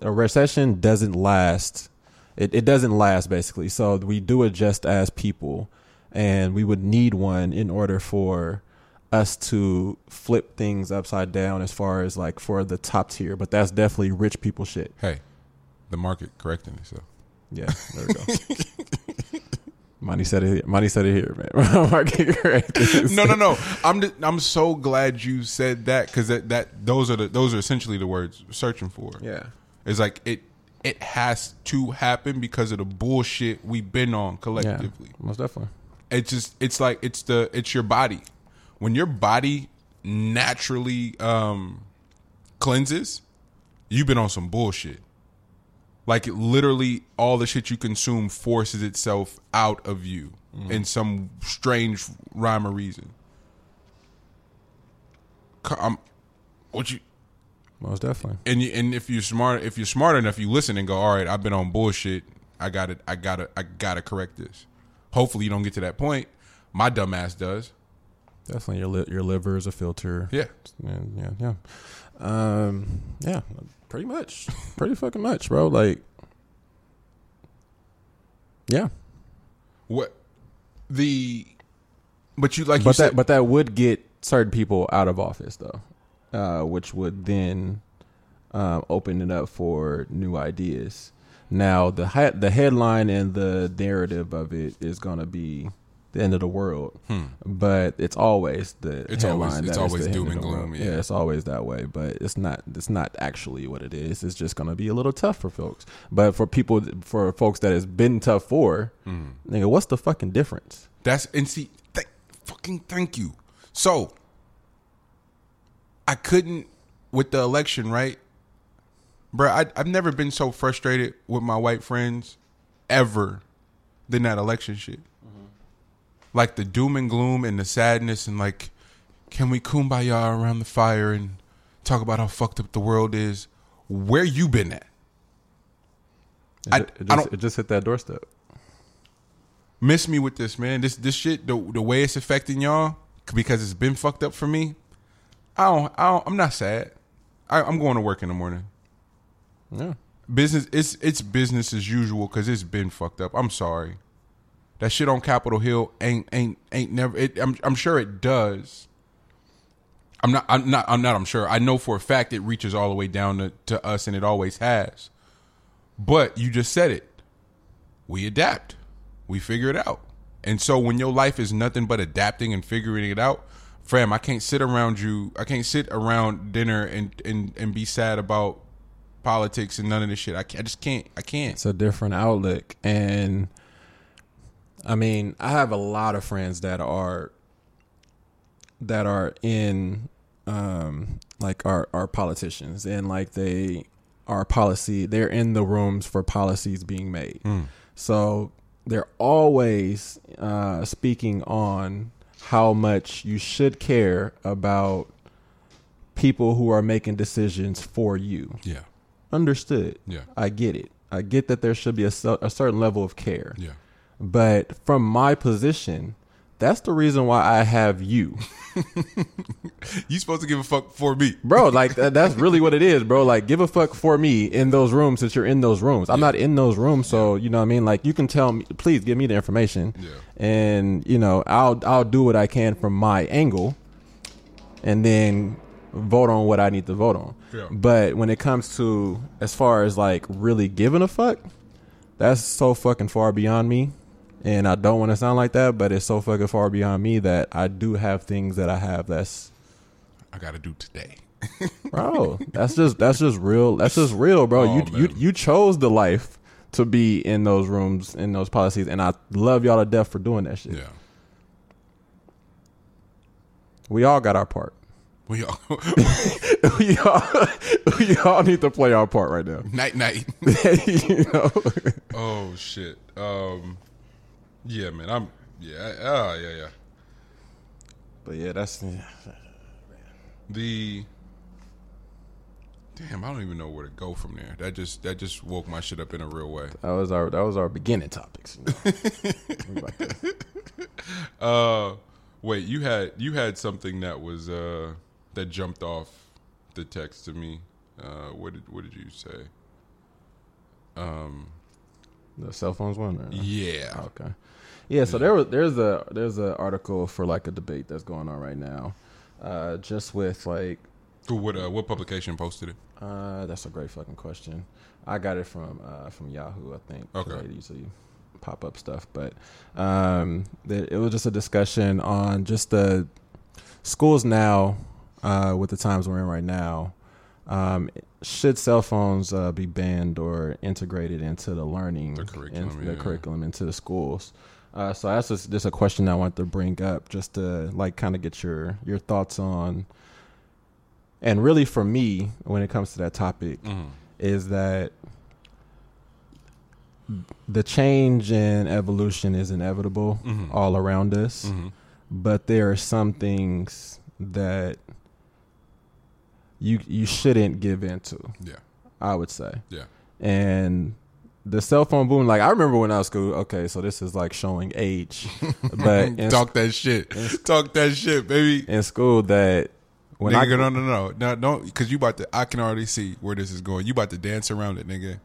a 0.00 0.10
recession 0.10 0.80
doesn't 0.80 1.14
last. 1.14 1.90
It, 2.36 2.52
it 2.54 2.64
doesn't 2.64 2.90
last 2.90 3.28
basically. 3.28 3.68
So 3.68 3.96
we 3.96 4.18
do 4.18 4.42
adjust 4.42 4.86
as 4.86 5.10
people, 5.10 5.68
and 6.10 6.54
we 6.54 6.64
would 6.64 6.82
need 6.82 7.14
one 7.14 7.52
in 7.52 7.70
order 7.70 8.00
for 8.00 8.62
us 9.14 9.36
to 9.36 9.96
flip 10.08 10.56
things 10.56 10.90
upside 10.92 11.32
down 11.32 11.62
as 11.62 11.72
far 11.72 12.02
as 12.02 12.16
like 12.16 12.40
for 12.40 12.64
the 12.64 12.76
top 12.76 13.10
tier. 13.10 13.36
But 13.36 13.50
that's 13.50 13.70
definitely 13.70 14.10
rich 14.12 14.40
people 14.40 14.64
shit. 14.64 14.92
Hey, 15.00 15.20
the 15.90 15.96
market 15.96 16.30
correcting 16.38 16.74
itself. 16.74 17.04
Yeah, 17.52 17.70
there 17.94 18.06
we 18.06 18.14
go. 18.14 19.38
Money 20.00 20.24
said 20.24 20.42
it. 20.42 20.66
Money 20.66 20.88
said 20.88 21.06
it 21.06 21.14
here, 21.14 21.34
man. 21.54 21.90
Market 21.90 22.36
correct. 22.36 22.78
no, 23.12 23.24
no, 23.24 23.34
no. 23.34 23.56
I'm 23.82 24.02
just, 24.02 24.14
I'm 24.22 24.38
so 24.38 24.74
glad 24.74 25.24
you 25.24 25.42
said 25.44 25.86
that 25.86 26.08
because 26.08 26.28
that, 26.28 26.50
that 26.50 26.84
those 26.84 27.10
are 27.10 27.16
the 27.16 27.28
those 27.28 27.54
are 27.54 27.58
essentially 27.58 27.96
the 27.96 28.06
words 28.06 28.44
we're 28.46 28.52
searching 28.52 28.90
for. 28.90 29.12
Yeah. 29.22 29.44
It's 29.86 29.98
like 29.98 30.20
it 30.26 30.42
it 30.82 31.02
has 31.02 31.54
to 31.64 31.92
happen 31.92 32.38
because 32.40 32.70
of 32.70 32.78
the 32.78 32.84
bullshit 32.84 33.64
we've 33.64 33.90
been 33.90 34.12
on 34.12 34.34
Yeah, 34.34 34.38
collectively. 34.42 35.08
most 35.18 35.38
definitely. 35.38 35.70
It's 36.10 36.28
just 36.28 36.54
it's 36.60 36.80
like 36.80 36.98
it's 37.00 37.22
the 37.22 37.48
it's 37.54 37.72
your 37.72 37.82
body. 37.82 38.20
When 38.84 38.94
your 38.94 39.06
body 39.06 39.70
naturally 40.02 41.18
um 41.18 41.86
cleanses, 42.58 43.22
you've 43.88 44.06
been 44.06 44.18
on 44.18 44.28
some 44.28 44.48
bullshit. 44.50 44.98
Like 46.06 46.26
it 46.26 46.34
literally 46.34 47.04
all 47.16 47.38
the 47.38 47.46
shit 47.46 47.70
you 47.70 47.78
consume 47.78 48.28
forces 48.28 48.82
itself 48.82 49.40
out 49.54 49.86
of 49.86 50.04
you 50.04 50.34
in 50.68 50.84
some 50.84 51.30
strange 51.40 52.04
rhyme 52.34 52.66
or 52.66 52.72
reason. 52.72 53.08
I'm, 55.70 55.96
what 56.70 56.90
you 56.90 57.00
Most 57.80 58.02
definitely. 58.02 58.38
and 58.44 58.60
you, 58.60 58.70
and 58.70 58.94
if 58.94 59.08
you're 59.08 59.22
smart 59.22 59.62
if 59.62 59.78
you're 59.78 59.86
smart 59.86 60.16
enough 60.16 60.38
you 60.38 60.50
listen 60.50 60.76
and 60.76 60.86
go 60.86 60.94
all 60.94 61.16
right 61.16 61.26
i've 61.26 61.42
been 61.42 61.54
on 61.54 61.70
bullshit 61.70 62.22
i 62.60 62.68
gotta 62.68 62.98
i 63.08 63.16
gotta 63.16 63.48
i 63.56 63.62
gotta 63.62 64.02
correct 64.02 64.36
this 64.36 64.66
hopefully 65.12 65.44
you 65.44 65.50
don't 65.50 65.62
get 65.62 65.72
to 65.72 65.80
that 65.80 65.96
point 65.96 66.28
my 66.74 66.90
dumbass 66.90 67.34
does 67.34 67.72
Definitely, 68.46 68.78
your 68.78 68.88
li- 68.88 69.04
your 69.08 69.22
liver 69.22 69.56
is 69.56 69.66
a 69.66 69.72
filter. 69.72 70.28
yeah 70.30 70.44
And 70.86 71.14
yeah, 71.16 71.30
yeah, 71.40 71.54
um, 72.20 73.00
yeah, 73.20 73.40
pretty 73.88 74.04
much, 74.06 74.48
pretty 74.76 74.94
fucking 74.94 75.22
much, 75.22 75.48
bro. 75.48 75.68
Like, 75.68 76.02
yeah, 78.68 78.88
what 79.88 80.12
the 80.90 81.46
but 82.36 82.58
you 82.58 82.64
like 82.64 82.80
you 82.80 82.84
but 82.86 82.96
said 82.96 83.10
that 83.10 83.16
but 83.16 83.26
that 83.28 83.46
would 83.46 83.74
get 83.74 84.04
certain 84.20 84.50
people 84.50 84.88
out 84.92 85.08
of 85.08 85.18
office 85.20 85.56
though, 85.56 85.80
uh, 86.38 86.64
which 86.64 86.92
would 86.94 87.26
then 87.26 87.80
um, 88.52 88.84
open 88.88 89.20
it 89.22 89.30
up 89.30 89.48
for 89.48 90.06
new 90.10 90.36
ideas. 90.36 91.12
Now 91.50 91.90
the 91.90 92.08
hi- 92.08 92.30
the 92.30 92.50
headline 92.50 93.08
and 93.10 93.34
the 93.34 93.72
narrative 93.78 94.32
of 94.32 94.52
it 94.52 94.74
is 94.80 94.98
going 94.98 95.18
to 95.18 95.26
be 95.26 95.68
the 96.14 96.22
end 96.22 96.32
of 96.34 96.40
the 96.40 96.48
world, 96.48 96.98
but 97.44 97.94
it's 97.98 98.16
always 98.16 98.74
the 98.80 99.02
Hmm. 99.04 99.12
It's 99.12 99.24
always- 99.24 99.58
it's 99.58 99.76
always 99.76 100.06
doom 100.08 100.30
and 100.30 100.40
gloom, 100.40 100.70
world. 100.70 100.76
yeah. 100.76 100.92
it's 100.98 101.10
always 101.10 101.44
that 101.44 101.66
way. 101.66 101.84
But 101.84 102.16
it's 102.22 102.36
not 102.36 102.62
it's 102.74 102.88
not 102.88 103.14
actually 103.18 103.66
what 103.66 103.82
it 103.82 103.92
is. 103.92 104.24
It's 104.24 104.34
just 104.34 104.56
going 104.56 104.70
to 104.70 104.74
be 104.74 104.88
a 104.88 104.94
little 104.94 105.12
tough 105.12 105.36
for 105.36 105.50
folks. 105.50 105.84
But 106.10 106.34
for 106.34 106.46
people 106.46 106.80
for 107.02 107.30
folks 107.32 107.60
that 107.60 107.72
has 107.72 107.84
been 107.86 108.18
tough 108.20 108.44
for, 108.44 108.92
Hmm. 109.04 109.26
nigga, 109.48 109.66
what's 109.68 109.86
the 109.86 109.98
fucking 109.98 110.30
difference? 110.30 110.88
That's 111.02 111.26
and 111.34 111.46
see, 111.46 111.68
th- 111.92 112.06
fucking 112.46 112.80
thank 112.88 113.18
you. 113.18 113.34
So 113.72 114.12
I 116.06 116.14
couldn't 116.14 116.66
with 117.12 117.30
the 117.30 117.40
election, 117.40 117.90
right, 117.90 118.18
bro? 119.32 119.50
I, 119.50 119.66
I've 119.76 119.86
never 119.86 120.12
been 120.12 120.30
so 120.30 120.50
frustrated 120.50 121.14
with 121.26 121.42
my 121.42 121.56
white 121.56 121.82
friends 121.82 122.36
ever 122.90 123.40
than 124.08 124.22
that 124.24 124.36
election 124.38 124.74
shit. 124.76 125.00
Like 126.34 126.56
the 126.56 126.64
doom 126.64 126.96
and 126.96 127.08
gloom 127.08 127.44
and 127.44 127.58
the 127.58 127.64
sadness 127.64 128.26
and 128.26 128.36
like, 128.38 128.70
can 129.30 129.48
we 129.50 129.60
kumbaya 129.60 130.36
around 130.38 130.58
the 130.58 130.64
fire 130.66 131.12
and 131.12 131.36
talk 131.84 132.02
about 132.02 132.18
how 132.18 132.26
fucked 132.26 132.60
up 132.60 132.72
the 132.72 132.80
world 132.80 133.14
is? 133.14 133.46
Where 133.88 134.24
you 134.24 134.48
been 134.48 134.72
at? 134.72 134.86
It, 136.66 136.72
I- 136.72 136.78
it 136.78 136.88
just, 136.98 137.08
don't- 137.08 137.32
it 137.32 137.36
just 137.38 137.56
hit 137.56 137.68
that 137.68 137.84
doorstep. 137.84 138.24
miss 139.80 140.08
me 140.08 140.18
with 140.18 140.36
this, 140.36 140.58
man. 140.58 140.80
This 140.80 140.96
this 140.96 141.14
shit, 141.14 141.46
the 141.46 141.56
the 141.72 141.82
way 141.82 142.02
it's 142.02 142.16
affecting 142.16 142.60
y'all 142.60 142.96
because 143.34 143.62
it's 143.62 143.74
been 143.74 143.94
fucked 143.94 144.22
up 144.22 144.34
for 144.34 144.46
me. 144.46 144.74
I 145.56 145.64
don't, 145.66 145.92
I 145.96 146.10
don't 146.10 146.26
I'm 146.26 146.36
not 146.36 146.52
sad. 146.52 146.92
I, 147.48 147.62
I'm 147.62 147.78
going 147.78 147.94
to 147.94 148.00
work 148.00 148.22
in 148.22 148.28
the 148.28 148.34
morning. 148.34 148.64
Yeah. 149.70 149.94
Business, 150.32 150.66
it's 150.72 150.94
it's 151.02 151.20
business 151.20 151.72
as 151.74 151.88
usual 151.88 152.26
because 152.28 152.48
it's 152.48 152.62
been 152.62 152.88
fucked 152.90 153.20
up. 153.20 153.32
I'm 153.34 153.50
sorry. 153.50 153.96
That 154.84 154.90
shit 154.90 155.08
on 155.08 155.22
Capitol 155.22 155.60
Hill 155.60 155.92
ain't 155.98 156.28
ain't 156.30 156.58
ain't 156.70 156.92
never. 156.92 157.16
It, 157.16 157.38
I'm 157.38 157.56
I'm 157.64 157.74
sure 157.74 157.98
it 157.98 158.20
does. 158.20 158.86
I'm 160.22 160.30
not. 160.30 160.44
I'm 160.46 160.70
not. 160.70 160.84
I'm 160.86 161.00
not. 161.00 161.16
I'm 161.16 161.24
sure. 161.24 161.48
I 161.48 161.58
know 161.58 161.78
for 161.78 161.96
a 161.96 162.00
fact 162.00 162.34
it 162.34 162.40
reaches 162.40 162.74
all 162.74 162.90
the 162.90 162.94
way 162.94 163.08
down 163.08 163.38
to, 163.38 163.52
to 163.64 163.82
us, 163.82 164.06
and 164.06 164.14
it 164.14 164.22
always 164.22 164.58
has. 164.58 165.08
But 165.98 166.36
you 166.36 166.50
just 166.50 166.70
said 166.70 166.90
it. 166.90 167.22
We 168.08 168.26
adapt. 168.26 168.76
We 169.26 169.38
figure 169.38 169.70
it 169.70 169.76
out. 169.86 170.02
And 170.44 170.60
so 170.60 170.78
when 170.78 170.98
your 170.98 171.14
life 171.14 171.40
is 171.40 171.50
nothing 171.50 171.86
but 171.86 171.98
adapting 171.98 172.52
and 172.52 172.62
figuring 172.62 173.10
it 173.10 173.18
out, 173.18 173.42
fam, 173.84 174.12
I 174.12 174.18
can't 174.18 174.42
sit 174.42 174.60
around 174.60 175.00
you. 175.00 175.32
I 175.38 175.44
can't 175.44 175.64
sit 175.64 175.88
around 175.92 176.52
dinner 176.52 176.84
and 176.84 177.22
and 177.24 177.54
and 177.56 177.72
be 177.72 177.86
sad 177.86 178.18
about 178.18 178.60
politics 179.22 179.78
and 179.78 179.88
none 179.88 180.02
of 180.02 180.10
this 180.10 180.18
shit. 180.18 180.34
I, 180.34 180.40
I 180.40 180.60
just 180.60 180.82
can't. 180.82 181.06
I 181.16 181.22
can't. 181.22 181.54
It's 181.54 181.64
a 181.64 181.72
different 181.72 182.12
outlook, 182.12 182.76
and 182.84 183.48
I 184.86 184.94
mean, 184.94 185.34
I 185.40 185.50
have 185.50 185.70
a 185.72 185.76
lot 185.76 186.14
of 186.14 186.24
friends 186.24 186.60
that 186.62 186.80
are 186.80 187.32
that 188.80 189.06
are 189.06 189.34
in 189.42 190.08
um 190.46 191.20
like 191.40 191.64
our 191.64 191.88
our 191.94 192.06
politicians 192.06 192.84
and 192.84 193.08
like 193.08 193.30
they 193.32 193.84
are 194.26 194.44
policy 194.44 195.06
they're 195.06 195.28
in 195.28 195.52
the 195.54 195.62
rooms 195.62 196.06
for 196.06 196.22
policies 196.22 196.84
being 196.84 197.10
made. 197.10 197.40
So 197.94 198.52
they're 198.86 199.08
always 199.18 200.18
uh 200.38 200.84
speaking 200.84 201.42
on 201.44 202.10
how 202.42 202.72
much 202.74 203.24
you 203.24 203.38
should 203.38 203.80
care 203.80 204.34
about 204.44 205.08
people 206.14 206.56
who 206.56 206.68
are 206.68 206.82
making 206.82 207.16
decisions 207.16 207.80
for 207.80 208.16
you. 208.16 208.58
Yeah. 208.62 208.80
Understood. 209.32 209.98
Yeah. 210.06 210.22
I 210.36 210.50
get 210.50 210.76
it. 210.76 210.90
I 211.10 211.22
get 211.22 211.48
that 211.48 211.62
there 211.62 211.74
should 211.74 211.94
be 211.94 212.04
a, 212.04 212.08
a 212.08 212.50
certain 212.50 212.78
level 212.78 213.02
of 213.02 213.16
care. 213.16 213.54
Yeah. 213.56 213.72
But 214.20 214.76
from 214.84 215.02
my 215.02 215.34
position, 215.34 216.14
that's 216.58 216.80
the 216.80 216.92
reason 216.92 217.26
why 217.26 217.42
I 217.44 217.62
have 217.64 218.00
you, 218.00 218.38
You 220.08 220.18
supposed 220.18 220.40
to 220.42 220.46
give 220.48 220.58
a 220.58 220.64
fuck 220.64 220.92
for 220.92 221.14
me. 221.14 221.34
bro. 221.44 221.68
Like 221.68 221.94
that, 221.96 222.14
that's 222.14 222.34
really 222.36 222.60
what 222.60 222.74
it 222.74 222.82
is, 222.82 223.04
bro. 223.04 223.22
Like 223.24 223.46
give 223.46 223.60
a 223.60 223.68
fuck 223.68 223.94
for 223.94 224.16
me 224.16 224.46
in 224.46 224.70
those 224.70 224.92
rooms 224.92 225.20
since 225.20 225.34
you're 225.34 225.44
in 225.46 225.60
those 225.60 225.82
rooms. 225.82 226.08
I'm 226.08 226.20
not 226.20 226.34
in 226.34 226.54
those 226.54 226.76
rooms, 226.76 227.06
so 227.06 227.34
you 227.36 227.50
know 227.50 227.58
what 227.58 227.62
I 227.62 227.66
mean. 227.66 227.84
Like 227.84 228.04
you 228.04 228.14
can 228.14 228.26
tell 228.26 228.52
me, 228.52 228.64
please 228.78 229.00
give 229.04 229.18
me 229.18 229.26
the 229.26 229.34
information, 229.34 229.94
Yeah. 229.98 230.10
and 230.36 231.06
you 231.06 231.18
know 231.18 231.42
I'll 231.46 231.80
I'll 231.84 232.04
do 232.04 232.22
what 232.22 232.34
I 232.36 232.46
can 232.46 232.74
from 232.74 232.94
my 232.94 233.24
angle, 233.26 233.76
and 234.82 235.04
then 235.04 235.56
vote 235.92 236.30
on 236.30 236.46
what 236.46 236.58
I 236.60 236.70
need 236.70 236.86
to 236.86 236.94
vote 236.94 237.16
on. 237.16 237.34
Yeah. 237.52 237.68
But 237.70 238.14
when 238.14 238.30
it 238.30 238.38
comes 238.38 238.76
to 238.78 239.20
as 239.40 239.54
far 239.54 239.82
as 239.84 239.98
like 239.98 240.24
really 240.28 240.68
giving 240.68 241.02
a 241.02 241.08
fuck, 241.08 241.38
that's 242.18 242.40
so 242.42 242.74
fucking 242.74 243.08
far 243.08 243.32
beyond 243.32 243.68
me. 243.68 243.90
And 244.44 244.68
I 244.68 244.74
don't 244.74 245.00
want 245.00 245.10
to 245.10 245.16
sound 245.16 245.36
like 245.36 245.52
that, 245.52 245.78
but 245.78 245.90
it's 245.90 246.04
so 246.04 246.20
fucking 246.20 246.48
far 246.48 246.68
beyond 246.68 247.02
me 247.02 247.18
that 247.20 247.48
I 247.50 247.66
do 247.68 247.94
have 247.94 248.24
things 248.24 248.56
that 248.56 248.68
I 248.68 248.76
have 248.76 249.06
that's 249.06 249.50
I 250.32 250.38
got 250.38 250.52
to 250.52 250.58
do 250.58 250.74
today. 250.78 251.16
bro. 251.90 252.38
that's 252.52 252.74
just 252.76 252.98
that's 252.98 253.18
just 253.18 253.38
real. 253.38 253.76
That's 253.76 253.94
just 253.94 254.12
real, 254.14 254.46
bro. 254.46 254.62
Oh, 254.62 254.76
you 254.76 254.98
you 254.98 255.14
you 255.16 255.32
chose 255.32 255.78
the 255.78 255.90
life 255.90 256.38
to 256.72 256.84
be 256.84 257.20
in 257.20 257.44
those 257.44 257.68
rooms 257.68 258.14
in 258.14 258.32
those 258.32 258.48
policies, 258.48 258.88
and 258.88 259.00
I 259.00 259.14
love 259.30 259.64
y'all 259.64 259.78
to 259.78 259.84
death 259.84 260.08
for 260.08 260.18
doing 260.18 260.44
that 260.44 260.58
shit. 260.58 260.74
Yeah. 260.74 260.88
We 263.88 264.04
all 264.04 264.20
got 264.20 264.36
our 264.36 264.46
part. 264.46 264.74
We 265.28 265.44
all 265.44 265.60
we 266.78 266.98
all 266.98 267.22
we 267.98 268.16
all 268.18 268.42
need 268.42 268.60
to 268.60 268.70
play 268.70 268.92
our 268.92 269.06
part 269.06 269.30
right 269.30 269.46
now. 269.46 269.62
night 269.72 269.94
night. 269.94 270.26
you 270.86 271.24
know. 271.32 271.50
Oh 272.12 272.54
shit. 272.56 272.98
Um. 273.16 273.78
Yeah, 274.66 274.90
man. 274.90 275.10
I'm. 275.10 275.28
Yeah. 275.60 275.92
Ah, 276.02 276.34
yeah, 276.34 276.50
yeah. 276.56 276.68
But 278.24 278.36
yeah, 278.36 278.52
that's 278.52 278.82
The. 280.50 281.04
Damn, 282.96 283.24
I 283.24 283.32
don't 283.32 283.42
even 283.42 283.58
know 283.58 283.68
where 283.68 283.86
to 283.86 283.90
go 283.90 284.14
from 284.14 284.36
there. 284.36 284.54
That 284.58 284.74
just 284.74 285.02
that 285.02 285.18
just 285.18 285.42
woke 285.42 285.66
my 285.66 285.80
shit 285.80 285.98
up 285.98 286.14
in 286.14 286.20
a 286.20 286.28
real 286.28 286.50
way. 286.50 286.68
that 286.80 286.90
was 286.92 287.10
our 287.10 287.28
that 287.28 287.40
was 287.40 287.56
our 287.56 287.68
beginning 287.68 288.08
topics. 288.08 288.56
you 288.56 288.72
know. 288.72 289.32
We 289.74 289.80
about 289.80 289.98
to- 289.98 290.44
Uh, 291.40 291.96
wait, 292.42 292.64
you 292.66 292.80
had 292.82 293.12
you 293.18 293.32
had 293.32 293.58
something 293.58 293.98
that 294.00 294.20
was 294.20 294.48
uh 294.48 294.92
that 295.34 295.46
jumped 295.46 295.82
off 295.82 296.08
the 296.74 296.84
text 296.84 297.24
to 297.24 297.32
me. 297.32 297.60
Uh, 298.00 298.28
what 298.30 298.52
did 298.52 298.68
what 298.68 298.84
did 298.84 298.94
you 298.94 299.10
say? 299.10 299.48
Um, 300.96 301.48
the 302.38 302.52
cell 302.52 302.74
phones 302.74 302.96
one. 302.96 303.16
Or? 303.16 303.28
Yeah. 303.32 304.02
Okay. 304.06 304.32
Yeah, 304.88 305.04
so 305.04 305.18
there 305.18 305.32
was 305.34 305.46
there's 305.48 305.78
a 305.78 306.06
there's 306.10 306.38
a 306.38 306.56
article 306.56 307.06
for 307.06 307.24
like 307.26 307.46
a 307.46 307.50
debate 307.50 307.88
that's 307.88 308.04
going 308.04 308.28
on 308.28 308.38
right 308.38 308.56
now, 308.56 308.94
uh, 309.42 309.76
just 309.78 310.14
with 310.14 310.46
like 310.46 310.78
For 311.22 311.34
what 311.34 311.56
uh, 311.56 311.70
what 311.70 311.86
publication 311.88 312.36
posted 312.36 312.70
it? 312.70 312.76
uh, 313.00 313.46
that's 313.46 313.66
a 313.66 313.70
great 313.70 313.90
fucking 313.90 314.16
question. 314.16 314.64
I 315.06 315.18
got 315.18 315.36
it 315.36 315.46
from 315.46 315.80
uh, 315.84 316.10
from 316.10 316.30
Yahoo, 316.30 316.74
I 316.74 316.78
think. 316.92 317.08
Okay. 317.14 317.46
They 317.46 317.54
usually 317.54 317.86
pop 318.40 318.64
up 318.64 318.76
stuff, 318.76 319.06
but 319.14 319.32
um, 319.76 320.44
it 320.68 320.92
was 320.98 321.10
just 321.10 321.26
a 321.26 321.30
discussion 321.30 322.00
on 322.00 322.44
just 322.44 322.70
the 322.70 323.06
schools 323.82 324.24
now 324.24 324.76
uh, 325.22 325.54
with 325.56 325.70
the 325.70 325.76
times 325.78 326.08
we're 326.08 326.18
in 326.20 326.26
right 326.26 326.44
now. 326.44 326.92
Um, 327.46 327.90
should 328.22 328.56
cell 328.56 328.80
phones 328.80 329.32
uh, 329.34 329.52
be 329.52 329.66
banned 329.66 330.18
or 330.18 330.56
integrated 330.62 331.20
into 331.20 331.54
the 331.54 331.64
learning, 331.64 332.14
The 332.14 332.24
curriculum, 332.24 332.70
into 332.70 332.84
the 332.84 332.92
yeah. 332.92 332.98
curriculum 333.02 333.42
into 333.42 333.64
the 333.66 333.72
schools? 333.72 334.32
Uh, 334.74 334.92
so 334.92 335.06
that's 335.08 335.28
just, 335.28 335.50
just 335.52 335.66
a 335.66 335.70
question 335.70 336.08
I 336.08 336.16
want 336.16 336.34
to 336.36 336.44
bring 336.44 336.82
up, 336.82 337.08
just 337.08 337.34
to 337.34 337.70
like 337.72 337.94
kind 337.96 338.14
of 338.16 338.22
get 338.22 338.42
your 338.42 338.76
your 338.84 338.98
thoughts 338.98 339.38
on. 339.38 339.86
And 341.22 341.42
really, 341.42 341.64
for 341.64 341.84
me, 341.84 342.30
when 342.42 342.60
it 342.62 342.68
comes 342.70 342.92
to 342.94 342.98
that 342.98 343.14
topic, 343.14 343.62
Mm-hmm. 343.62 343.84
is 344.18 344.48
that 344.48 344.92
the 347.48 347.62
change 347.62 348.32
and 348.32 348.68
evolution 348.68 349.34
is 349.34 349.50
inevitable 349.50 350.18
Mm-hmm. 350.24 350.50
all 350.52 350.76
around 350.76 351.14
us, 351.14 351.52
but 352.10 352.46
there 352.46 352.70
are 352.70 352.76
some 352.76 353.12
things 353.12 354.00
that 354.18 354.78
you 356.58 356.80
you 356.86 357.06
shouldn't 357.06 357.60
give 357.60 357.84
into. 357.84 358.18
Yeah. 358.42 358.56
I 359.00 359.14
would 359.14 359.30
say, 359.30 359.52
Yeah. 359.68 359.84
and 360.20 360.94
the 361.46 361.60
cell 361.60 361.84
phone 361.84 362.08
boom. 362.08 362.26
Like 362.26 362.40
I 362.40 362.50
remember 362.50 362.78
when 362.78 362.90
I 362.90 362.98
was 362.98 363.08
school. 363.08 363.34
Okay, 363.34 363.68
so 363.68 363.80
this 363.80 364.02
is 364.02 364.14
like 364.14 364.32
showing 364.32 364.72
age, 364.74 365.28
but 365.74 366.08
in, 366.18 366.30
Talk 366.30 366.52
that 366.54 366.72
shit. 366.72 367.10
Talk 367.44 367.72
that 367.74 367.94
shit, 367.94 368.26
baby. 368.26 368.64
in 368.68 368.82
school 368.82 369.22
that 369.24 369.70
when 370.18 370.32
nigga, 370.32 370.54
I 370.54 370.56
no, 370.56 370.68
no, 370.68 370.80
no, 370.80 371.10
no, 371.10 371.34
don't, 371.34 371.64
because 371.64 371.90
you 371.90 371.96
about 371.96 372.16
to. 372.18 372.28
I 372.32 372.44
can 372.44 372.60
already 372.60 372.86
see 372.86 373.16
where 373.20 373.34
this 373.34 373.50
is 373.50 373.60
going. 373.60 373.86
You 373.86 373.92
about 373.92 374.10
to 374.10 374.18
dance 374.18 374.50
around 374.50 374.78
it, 374.78 374.86
nigga. 374.88 375.20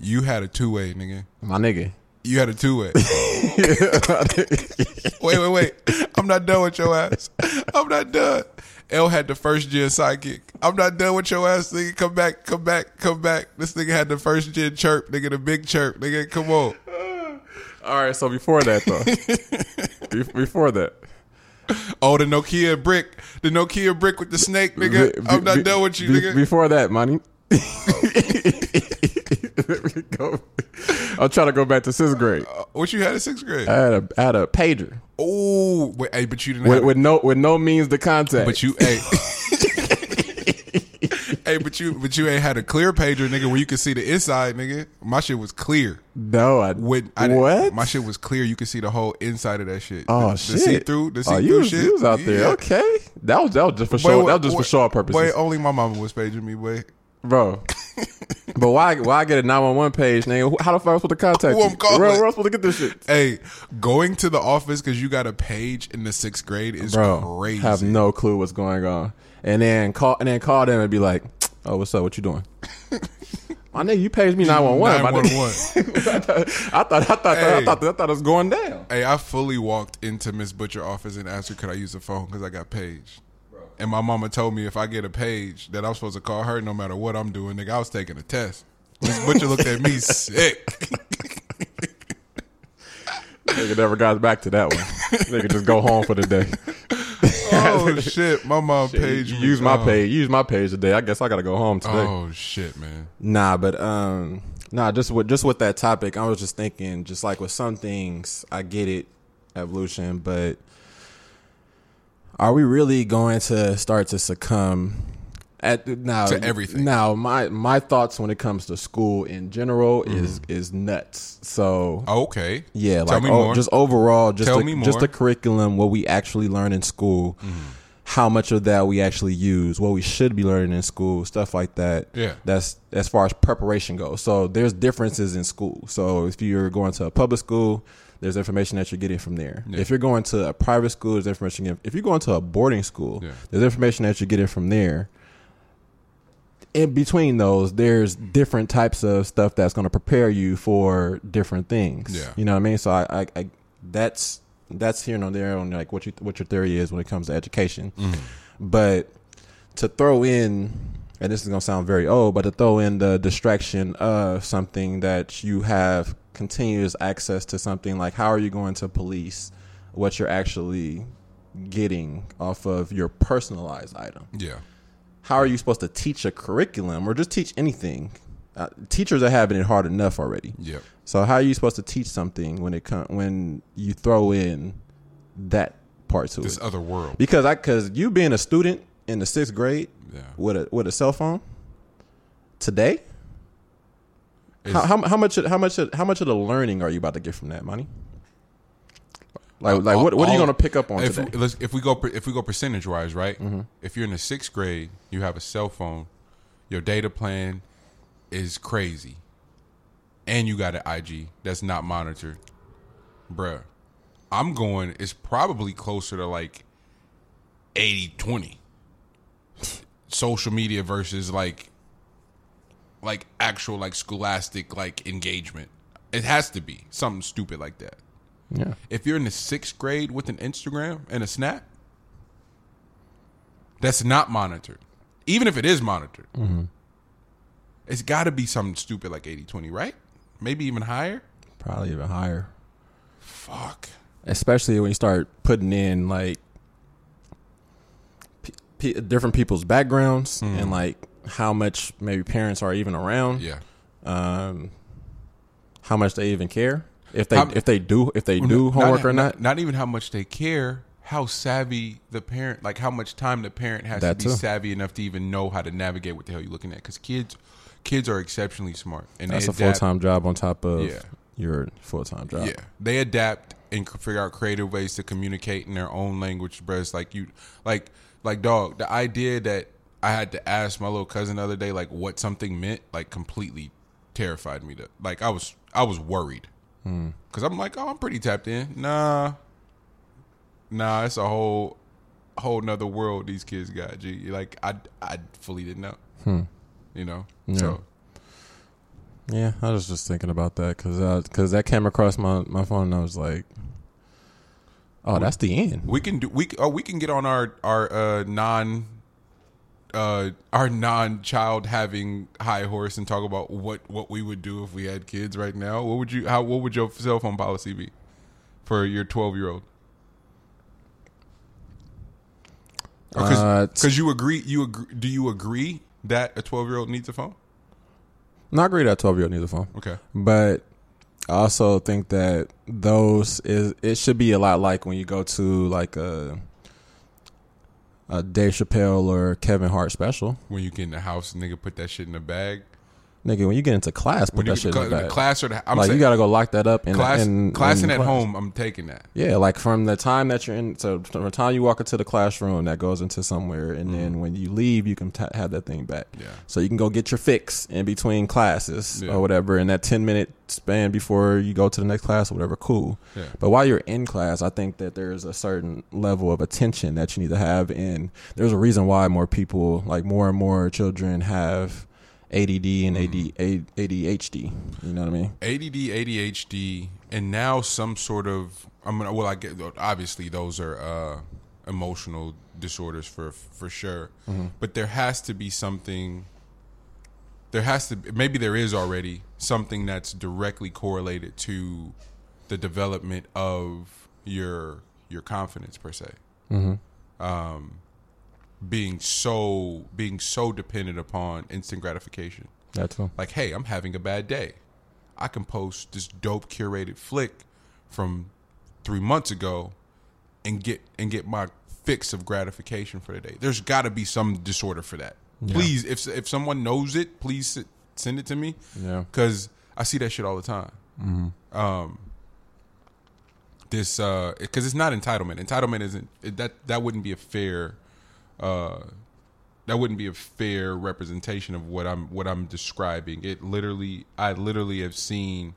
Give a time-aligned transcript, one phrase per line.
[0.00, 1.24] You had a two way, nigga.
[1.40, 1.92] my nigga.
[2.24, 2.92] You had a two way.
[5.22, 5.74] wait, wait, wait.
[6.16, 7.30] I'm not done with your ass.
[7.74, 8.42] I'm not done.
[8.90, 10.40] L had the first gen sidekick.
[10.62, 11.94] I'm not done with your ass, nigga.
[11.94, 13.48] Come back, come back, come back.
[13.58, 16.28] This nigga had the first gen chirp, nigga, the big chirp, nigga.
[16.30, 16.74] Come on.
[17.84, 20.94] All right, so before that though, before that,
[22.00, 25.14] Oh, the Nokia brick, the Nokia brick with the snake, nigga.
[25.14, 26.34] Be- I'm not be- done with you, be- nigga.
[26.34, 27.20] Before that, money.
[30.16, 30.40] Go-
[31.18, 32.44] I'm trying to go back to sixth grade.
[32.46, 33.68] Uh, uh, what you had in sixth grade?
[33.68, 36.84] I had a I had a pager Oh, wait, hey, but you didn't with, have.
[36.84, 38.46] with no with no means to contact.
[38.46, 38.96] but you, hey,
[41.44, 43.94] hey, but you, but you ain't had a clear pager, nigga, where you could see
[43.94, 44.86] the inside, nigga.
[45.02, 45.98] My shit was clear.
[46.14, 47.74] no, I When I didn't- what?
[47.74, 48.44] My shit was clear.
[48.44, 50.04] You could see the whole inside of that shit.
[50.08, 50.52] Oh the, shit!
[50.54, 51.82] The see through, the see oh, through shit.
[51.84, 52.40] you was out there.
[52.42, 52.48] Yeah.
[52.50, 54.26] Okay, that was that was just for show.
[54.26, 56.84] that was just for show purposes, Boy, only my mama was paging me, boy.
[57.22, 57.62] Bro.
[58.56, 60.60] but why why get a nine one one page, nigga?
[60.60, 61.70] How the fuck am I supposed to contact Who you?
[61.70, 62.00] I'm calling?
[62.00, 63.04] Where, where am I supposed to get this shit?
[63.06, 63.38] Hey,
[63.80, 67.38] going to the office because you got a page in the sixth grade is bro,
[67.40, 67.60] crazy.
[67.62, 69.12] have no clue what's going on,
[69.42, 71.24] and then call and then call them and be like,
[71.66, 72.02] "Oh, what's up?
[72.02, 72.44] What you doing?"
[73.74, 75.02] My nigga, you paged me nine one one.
[75.02, 75.50] Nine one one.
[75.50, 76.38] I thought
[76.72, 77.64] I thought I thought, I Hey.
[77.64, 78.86] thought I thought it was going down.
[78.90, 82.00] Hey, I fully walked into Miss Butcher office and asked her could I use the
[82.00, 83.20] phone because I got paged.
[83.80, 86.42] And my mama told me if I get a page that I'm supposed to call
[86.42, 87.56] her no matter what I'm doing.
[87.56, 88.64] Nigga, I was taking a test.
[89.00, 90.66] Miss Butcher looked at me sick.
[93.46, 94.84] Nigga never got back to that one.
[95.30, 96.46] Nigga just go home for the day.
[97.52, 99.38] oh shit, my mom paged me.
[99.40, 99.84] Use my Oh.
[99.84, 100.10] page.
[100.10, 100.92] Use my page today.
[100.92, 101.94] I guess I gotta go home today.
[102.06, 103.08] Oh shit, man.
[103.20, 107.24] Nah, but um, Nah, just with just with that topic, I was just thinking, just
[107.24, 109.06] like with some things, I get it,
[109.56, 110.58] evolution, but
[112.38, 114.94] are we really going to start to succumb
[115.60, 116.84] at now To everything.
[116.84, 121.38] Now, my my thoughts when it comes to school in general is is nuts.
[121.42, 122.64] So Okay.
[122.72, 123.06] yeah, Mm-hmm.
[123.06, 123.54] Tell like me oh, more.
[123.56, 127.58] just overall, just Tell the, just the curriculum, what we actually learn in school, Mm-hmm.
[128.04, 131.54] how much of that we actually use, what we should be learning in school, stuff
[131.54, 132.06] like that.
[132.14, 132.34] Yeah.
[132.44, 134.20] that's as far as preparation goes.
[134.20, 135.84] So there's differences in school.
[135.88, 137.84] So if you're going to a public school,
[138.20, 139.64] there's information that you're getting from there.
[139.68, 139.78] Yeah.
[139.80, 141.78] If you're going to a private school, there's information.
[141.84, 143.32] If you're going to a boarding school, Yeah.
[143.50, 145.08] there's information that you're getting from there
[146.74, 151.68] in between those, there's different types of stuff that's going to prepare you for different
[151.68, 152.16] things.
[152.16, 152.32] Yeah.
[152.36, 152.78] you know what I mean.
[152.78, 153.50] So I, I, I
[153.90, 154.40] that's
[154.70, 157.28] that's here and there on like what you what your theory is when it comes
[157.28, 157.92] to education.
[157.96, 158.20] Mm-hmm.
[158.60, 159.08] But
[159.76, 160.72] to throw in,
[161.20, 164.44] and this is going to sound very old, but to throw in the distraction of
[164.44, 169.50] something that you have continuous access to something like how are you going to police
[169.92, 171.04] what you're actually
[171.70, 174.26] getting off of your personalized item?
[174.38, 174.58] Yeah.
[175.22, 178.10] how are you supposed to teach a curriculum or just teach anything?
[178.56, 180.52] Uh, teachers are having it hard enough already.
[180.58, 180.82] Yep.
[181.04, 184.74] So how are you supposed to teach something when it come when you throw in
[185.36, 185.74] that
[186.08, 186.62] part to This it?
[186.62, 187.16] other world.
[187.18, 190.20] Because I because you being a student in the sixth grade Yeah.
[190.36, 191.40] with a with a cell phone
[192.60, 193.00] today,
[194.66, 197.20] how, how how much how much how much of the learning are you about to
[197.20, 197.88] get from that money?
[199.60, 201.36] Like like what what are you going to pick up on if, today?
[201.36, 203.36] let's- if we go if we go percentage wise, right?
[203.40, 203.62] Mm-hmm.
[203.82, 206.06] If you're in the sixth grade, you have a cell phone,
[206.68, 207.62] your data plan
[208.30, 209.16] is crazy,
[210.26, 212.36] and you got an IG that's not monitored,
[213.34, 213.62] bruh.
[214.30, 214.94] I'm going.
[215.00, 216.64] It's probably closer to like
[217.74, 218.58] 80-20.
[220.08, 221.70] Social media versus like
[223.02, 225.68] like actual like scholastic like engagement.
[226.12, 227.96] It has to be something stupid like that.
[228.50, 228.74] Yeah.
[228.88, 231.64] If you're in the sixth grade with an Instagram and a Snap,
[233.80, 234.78] that's not monitored.
[235.26, 236.64] Even if it is monitored, mm-hmm.
[237.86, 239.94] it's got to be something stupid like 80 20, right?
[240.40, 241.22] Maybe even higher?
[241.58, 242.48] Probably even higher.
[243.20, 243.88] Fuck.
[244.24, 246.38] especially when you start putting in like
[248.78, 250.96] p- different people's backgrounds and like
[251.26, 253.58] how much maybe parents are even around Yeah.
[254.04, 254.70] um
[255.82, 259.04] how much they even care if they How- if they do if they do homework
[259.04, 263.16] or not Not even how much they care, how savvy the parent, like how much
[263.16, 264.36] time the parent has That to be too.
[264.36, 266.76] savvy enough to even know how to navigate what the hell you're looking at.
[266.78, 267.36] Because kids,
[267.84, 271.00] kids are exceptionally smart, and that's a full time job on top of Yeah.
[271.38, 275.72] your full time job Yeah, they adapt and figure out creative ways to communicate in
[275.74, 276.60] their own language.
[276.66, 277.28] Bro, it's like you,
[277.64, 277.90] like,
[278.22, 278.78] like dog.
[278.78, 279.68] The idea that
[280.02, 283.10] I had to ask my little cousin the other day, like, what something meant, like,
[283.10, 283.70] completely
[284.14, 284.74] terrified me.
[284.76, 286.48] To like, I was, I was worried
[286.84, 287.10] hmm.
[287.28, 288.74] because I'm like, oh, I'm pretty tapped in.
[288.76, 289.34] Nah,
[290.70, 291.76] nah, it's a whole,
[292.36, 293.98] whole nother world these kids got.
[293.98, 295.96] G, like, I, I fully didn't know.
[296.24, 296.42] Hmm.
[296.94, 297.80] You know, so
[299.30, 302.84] yeah i was just thinking about that because because that came across my my phone
[302.84, 303.44] and i was like
[305.08, 307.92] oh that's the end We can do we oh we can get on our our
[307.92, 308.84] uh non
[309.94, 314.62] uh our non child having high horse and talk about what what we would do
[314.62, 315.82] if we had kids right now.
[315.82, 317.88] What would you how what would your cell phone policy be
[318.64, 319.62] for your 12 year old?
[323.16, 327.08] Uh, Because you agree you agree do you agree that a 12 year old needs
[327.08, 327.34] a phone?
[328.50, 329.96] not agree that 12 year old needs a phone Okay.
[330.14, 330.62] but
[331.28, 335.22] I also think that those is it should be a lot like when you go
[335.22, 336.40] to like a
[338.08, 340.38] a Dave Chappelle or Kevin Hart special.
[340.48, 342.62] When you get in the house, nigga, put that shit in a bag.
[343.26, 345.10] Nigga, when you get into class, put When you that shit cl- in the bag.
[345.10, 347.50] class or the I'm like saying you gotta go lock that up in class in,
[347.52, 348.06] class in and at class.
[348.06, 348.36] home.
[348.36, 349.06] I'm taking that.
[349.12, 351.96] Yeah, like from the time that you're in, so from the time you walk into
[351.96, 354.20] the classroom, that goes into somewhere, and then mm.
[354.20, 356.06] when you leave, you can ta have that thing back.
[356.18, 356.26] Yeah.
[356.46, 359.12] So you can go get your fix in between classes Yeah.
[359.12, 362.34] or whatever, in that ten minute span before you go to the next class or
[362.34, 362.56] whatever.
[362.56, 362.98] Cool.
[363.14, 363.24] Yeah.
[363.40, 367.16] But while you're in class, I think that there's a certain level of attention that
[367.16, 370.70] you need to have, and there's a reason why more people, like more and more
[370.70, 371.86] children, have
[372.30, 373.42] ADD and Mm-hmm.
[373.42, 374.52] AD, ADHD.
[374.82, 375.32] You know what I mean?
[375.42, 378.66] ADD, ADHD, and now some sort of.
[378.84, 381.20] I mean, well, I get obviously those are uh,
[381.66, 384.10] emotional disorders for for sure,
[384.60, 386.26] but there has to be something.
[387.50, 391.92] There has to maybe there is already something that's directly correlated to
[392.48, 396.10] the development of your your confidence per se.
[397.20, 397.78] Um,
[398.66, 403.10] being so being so dependent upon instant gratification That too.
[403.16, 404.54] Like, hey, I'm having a bad day.
[405.16, 407.32] I can post this dope curated flick
[407.88, 408.30] from
[408.84, 409.72] three months ago
[410.44, 411.48] and get and get my
[411.84, 413.36] fix of gratification for the day.
[413.40, 415.16] There's got to be some disorder for that.
[415.46, 417.64] Please, if if someone knows it, please
[417.96, 418.54] send it to me.
[418.80, 419.04] Yeah.
[419.10, 421.32] because I see that shit all the time.
[421.52, 421.98] Um,
[423.70, 425.38] this uh, because it's not entitlement.
[425.38, 427.76] Entitlement isn't it, that that wouldn't be a fair.
[428.38, 428.80] Uh,
[429.66, 433.22] that wouldn't be a fair representation of what I'm what I'm describing.
[433.22, 435.54] It literally, I literally have seen,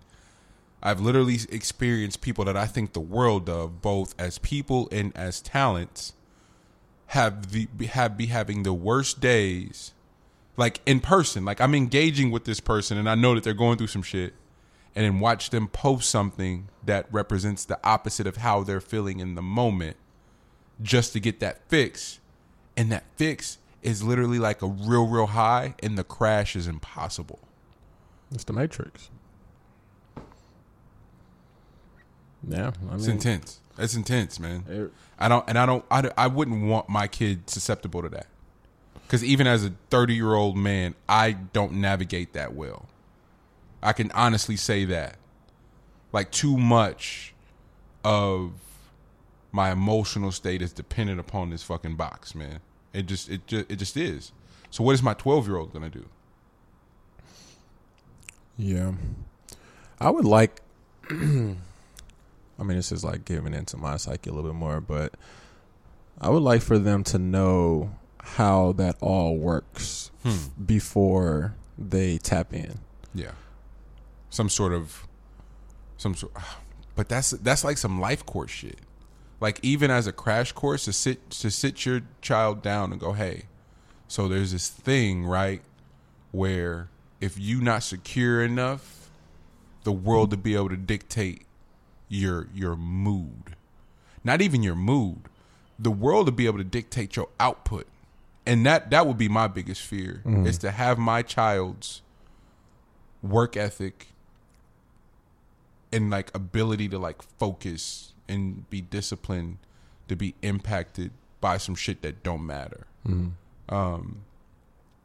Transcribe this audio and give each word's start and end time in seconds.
I've 0.83 0.99
literally 0.99 1.37
experienced 1.49 2.21
people 2.21 2.43
that 2.45 2.57
I 2.57 2.65
think 2.65 2.93
the 2.93 2.99
world 2.99 3.49
of, 3.49 3.81
both 3.81 4.13
as 4.19 4.37
people 4.37 4.89
and 4.91 5.15
as 5.15 5.41
talents, 5.41 6.13
have 7.07 7.51
the 7.51 7.67
have 7.87 8.17
be 8.17 8.27
having 8.27 8.63
the 8.63 8.73
worst 8.73 9.21
days, 9.21 9.93
like 10.57 10.81
in 10.85 10.99
person. 10.99 11.45
Like 11.45 11.61
I'm 11.61 11.75
engaging 11.75 12.31
with 12.31 12.45
this 12.45 12.59
person, 12.59 12.97
and 12.97 13.09
I 13.09 13.15
know 13.15 13.35
that 13.35 13.43
they're 13.43 13.53
going 13.53 13.77
through 13.77 13.87
some 13.87 14.03
shit, 14.03 14.33
and 14.95 15.05
then 15.05 15.19
watch 15.19 15.49
them 15.51 15.67
post 15.67 16.09
something 16.09 16.69
that 16.85 17.05
represents 17.11 17.63
the 17.63 17.79
opposite 17.83 18.27
of 18.27 18.37
how 18.37 18.63
they're 18.63 18.81
feeling 18.81 19.19
in 19.19 19.35
the 19.35 19.41
moment, 19.41 19.97
just 20.81 21.13
to 21.13 21.19
get 21.19 21.39
that 21.41 21.67
fix, 21.67 22.19
and 22.77 22.91
that 22.91 23.03
fix 23.15 23.57
is 23.81 24.03
literally 24.03 24.39
like 24.39 24.61
a 24.61 24.67
real, 24.67 25.07
real 25.07 25.27
high, 25.27 25.75
and 25.81 25.97
the 25.97 26.03
crash 26.03 26.55
is 26.55 26.67
impossible. 26.67 27.39
It's 28.33 28.43
the 28.43 28.53
Matrix. 28.53 29.09
Yeah, 32.47 32.71
I 32.89 32.95
It's 32.95 33.07
intense. 33.07 33.59
It's 33.77 33.95
intense, 33.95 34.39
man. 34.39 34.65
it- 34.69 34.91
I 35.19 35.27
don't, 35.27 35.45
and 35.47 35.57
I 35.59 35.65
don't, 35.67 35.85
I, 35.91 36.09
I 36.17 36.27
wouldn't 36.27 36.65
want 36.65 36.89
my 36.89 37.07
kid 37.07 37.47
susceptible 37.49 38.01
to 38.01 38.09
that. 38.09 38.25
Because 39.05 39.23
even 39.23 39.45
as 39.45 39.63
a 39.63 39.73
30 39.91 40.15
year 40.15 40.33
old 40.33 40.57
man, 40.57 40.95
I 41.07 41.33
don't 41.33 41.73
navigate 41.73 42.33
that 42.33 42.55
well. 42.55 42.87
I 43.83 43.93
can 43.93 44.11
honestly 44.13 44.55
say 44.55 44.85
that. 44.85 45.17
Like, 46.11 46.31
too 46.31 46.57
much 46.57 47.33
of 48.03 48.53
my 49.51 49.71
emotional 49.71 50.31
state 50.31 50.61
is 50.61 50.71
dependent 50.73 51.19
upon 51.19 51.49
this 51.49 51.63
fucking 51.63 51.95
box, 51.95 52.33
man. 52.35 52.59
It 52.93 53.05
just, 53.05 53.29
it 53.29 53.47
just, 53.47 53.71
it 53.71 53.75
just 53.77 53.97
is. 53.97 54.31
So, 54.69 54.83
what 54.83 54.93
is 54.93 55.03
my 55.03 55.13
12 55.13 55.47
year 55.47 55.57
old 55.57 55.73
gonna 55.73 55.89
do? 55.89 56.05
yeah. 58.57 58.93
I 59.99 60.09
would 60.09 60.25
like. 60.25 60.61
I 61.09 61.13
mean, 62.63 62.77
this 62.77 62.91
is 62.91 63.03
like 63.03 63.25
giving 63.25 63.53
into 63.53 63.77
my 63.77 63.97
psyche 63.97 64.29
a 64.29 64.33
little 64.33 64.49
bit 64.51 64.57
more, 64.57 64.79
but 64.79 65.15
I 66.19 66.29
would 66.29 66.43
like 66.43 66.61
for 66.61 66.77
them 66.77 67.03
to 67.05 67.17
know 67.17 67.91
how 68.19 68.71
that 68.73 68.97
all 69.01 69.35
works 69.35 70.11
hmm. 70.23 70.63
before 70.63 71.55
they 71.77 72.17
tap 72.19 72.53
in. 72.53 72.79
Yeah. 73.13 73.31
Some 74.29 74.47
sort 74.47 74.73
of 74.73 75.07
some 75.97 76.15
sort 76.15 76.33
but 76.95 77.09
that's 77.09 77.31
that's 77.31 77.63
like 77.63 77.77
some 77.77 77.99
life 77.99 78.25
course 78.25 78.51
shit. 78.51 78.79
Like 79.41 79.59
even 79.61 79.91
as 79.91 80.07
a 80.07 80.13
crash 80.13 80.53
course 80.53 80.85
to 80.85 80.93
sit 80.93 81.29
to 81.31 81.51
sit 81.51 81.85
your 81.85 82.01
child 82.21 82.61
down 82.61 82.91
and 82.91 83.01
go, 83.01 83.11
"Hey, 83.11 83.47
so 84.07 84.27
there's 84.27 84.51
this 84.51 84.69
thing, 84.69 85.25
right, 85.25 85.61
where 86.31 86.89
if 87.19 87.39
you 87.39 87.59
not 87.59 87.83
secure 87.83 88.43
enough, 88.43 89.09
the 89.83 89.91
world 89.91 90.31
to 90.31 90.37
be 90.37 90.55
able 90.55 90.69
to 90.69 90.77
dictate 90.77 91.45
your 92.07 92.47
your 92.53 92.75
mood. 92.75 93.55
Not 94.23 94.41
even 94.41 94.61
your 94.61 94.75
mood. 94.75 95.21
The 95.79 95.91
world 95.91 96.27
to 96.27 96.31
be 96.31 96.45
able 96.45 96.59
to 96.59 96.63
dictate 96.63 97.15
your 97.15 97.29
output. 97.39 97.87
And 98.45 98.65
that 98.65 98.89
that 98.91 99.07
would 99.07 99.17
be 99.17 99.29
my 99.29 99.47
biggest 99.47 99.81
fear 99.81 100.21
mm-hmm. 100.25 100.45
is 100.45 100.57
to 100.59 100.71
have 100.71 100.97
my 100.97 101.21
child's 101.21 102.01
work 103.23 103.55
ethic 103.55 104.07
and 105.91 106.09
like 106.09 106.33
ability 106.35 106.89
to 106.89 106.99
like 106.99 107.21
focus 107.21 108.10
and 108.27 108.69
be 108.69 108.81
disciplined 108.81 109.57
to 110.07 110.15
be 110.15 110.35
impacted 110.41 111.11
by 111.39 111.57
some 111.57 111.75
shit 111.75 112.01
that 112.01 112.23
don't 112.23 112.45
matter. 112.45 112.85
Um, 113.69 114.21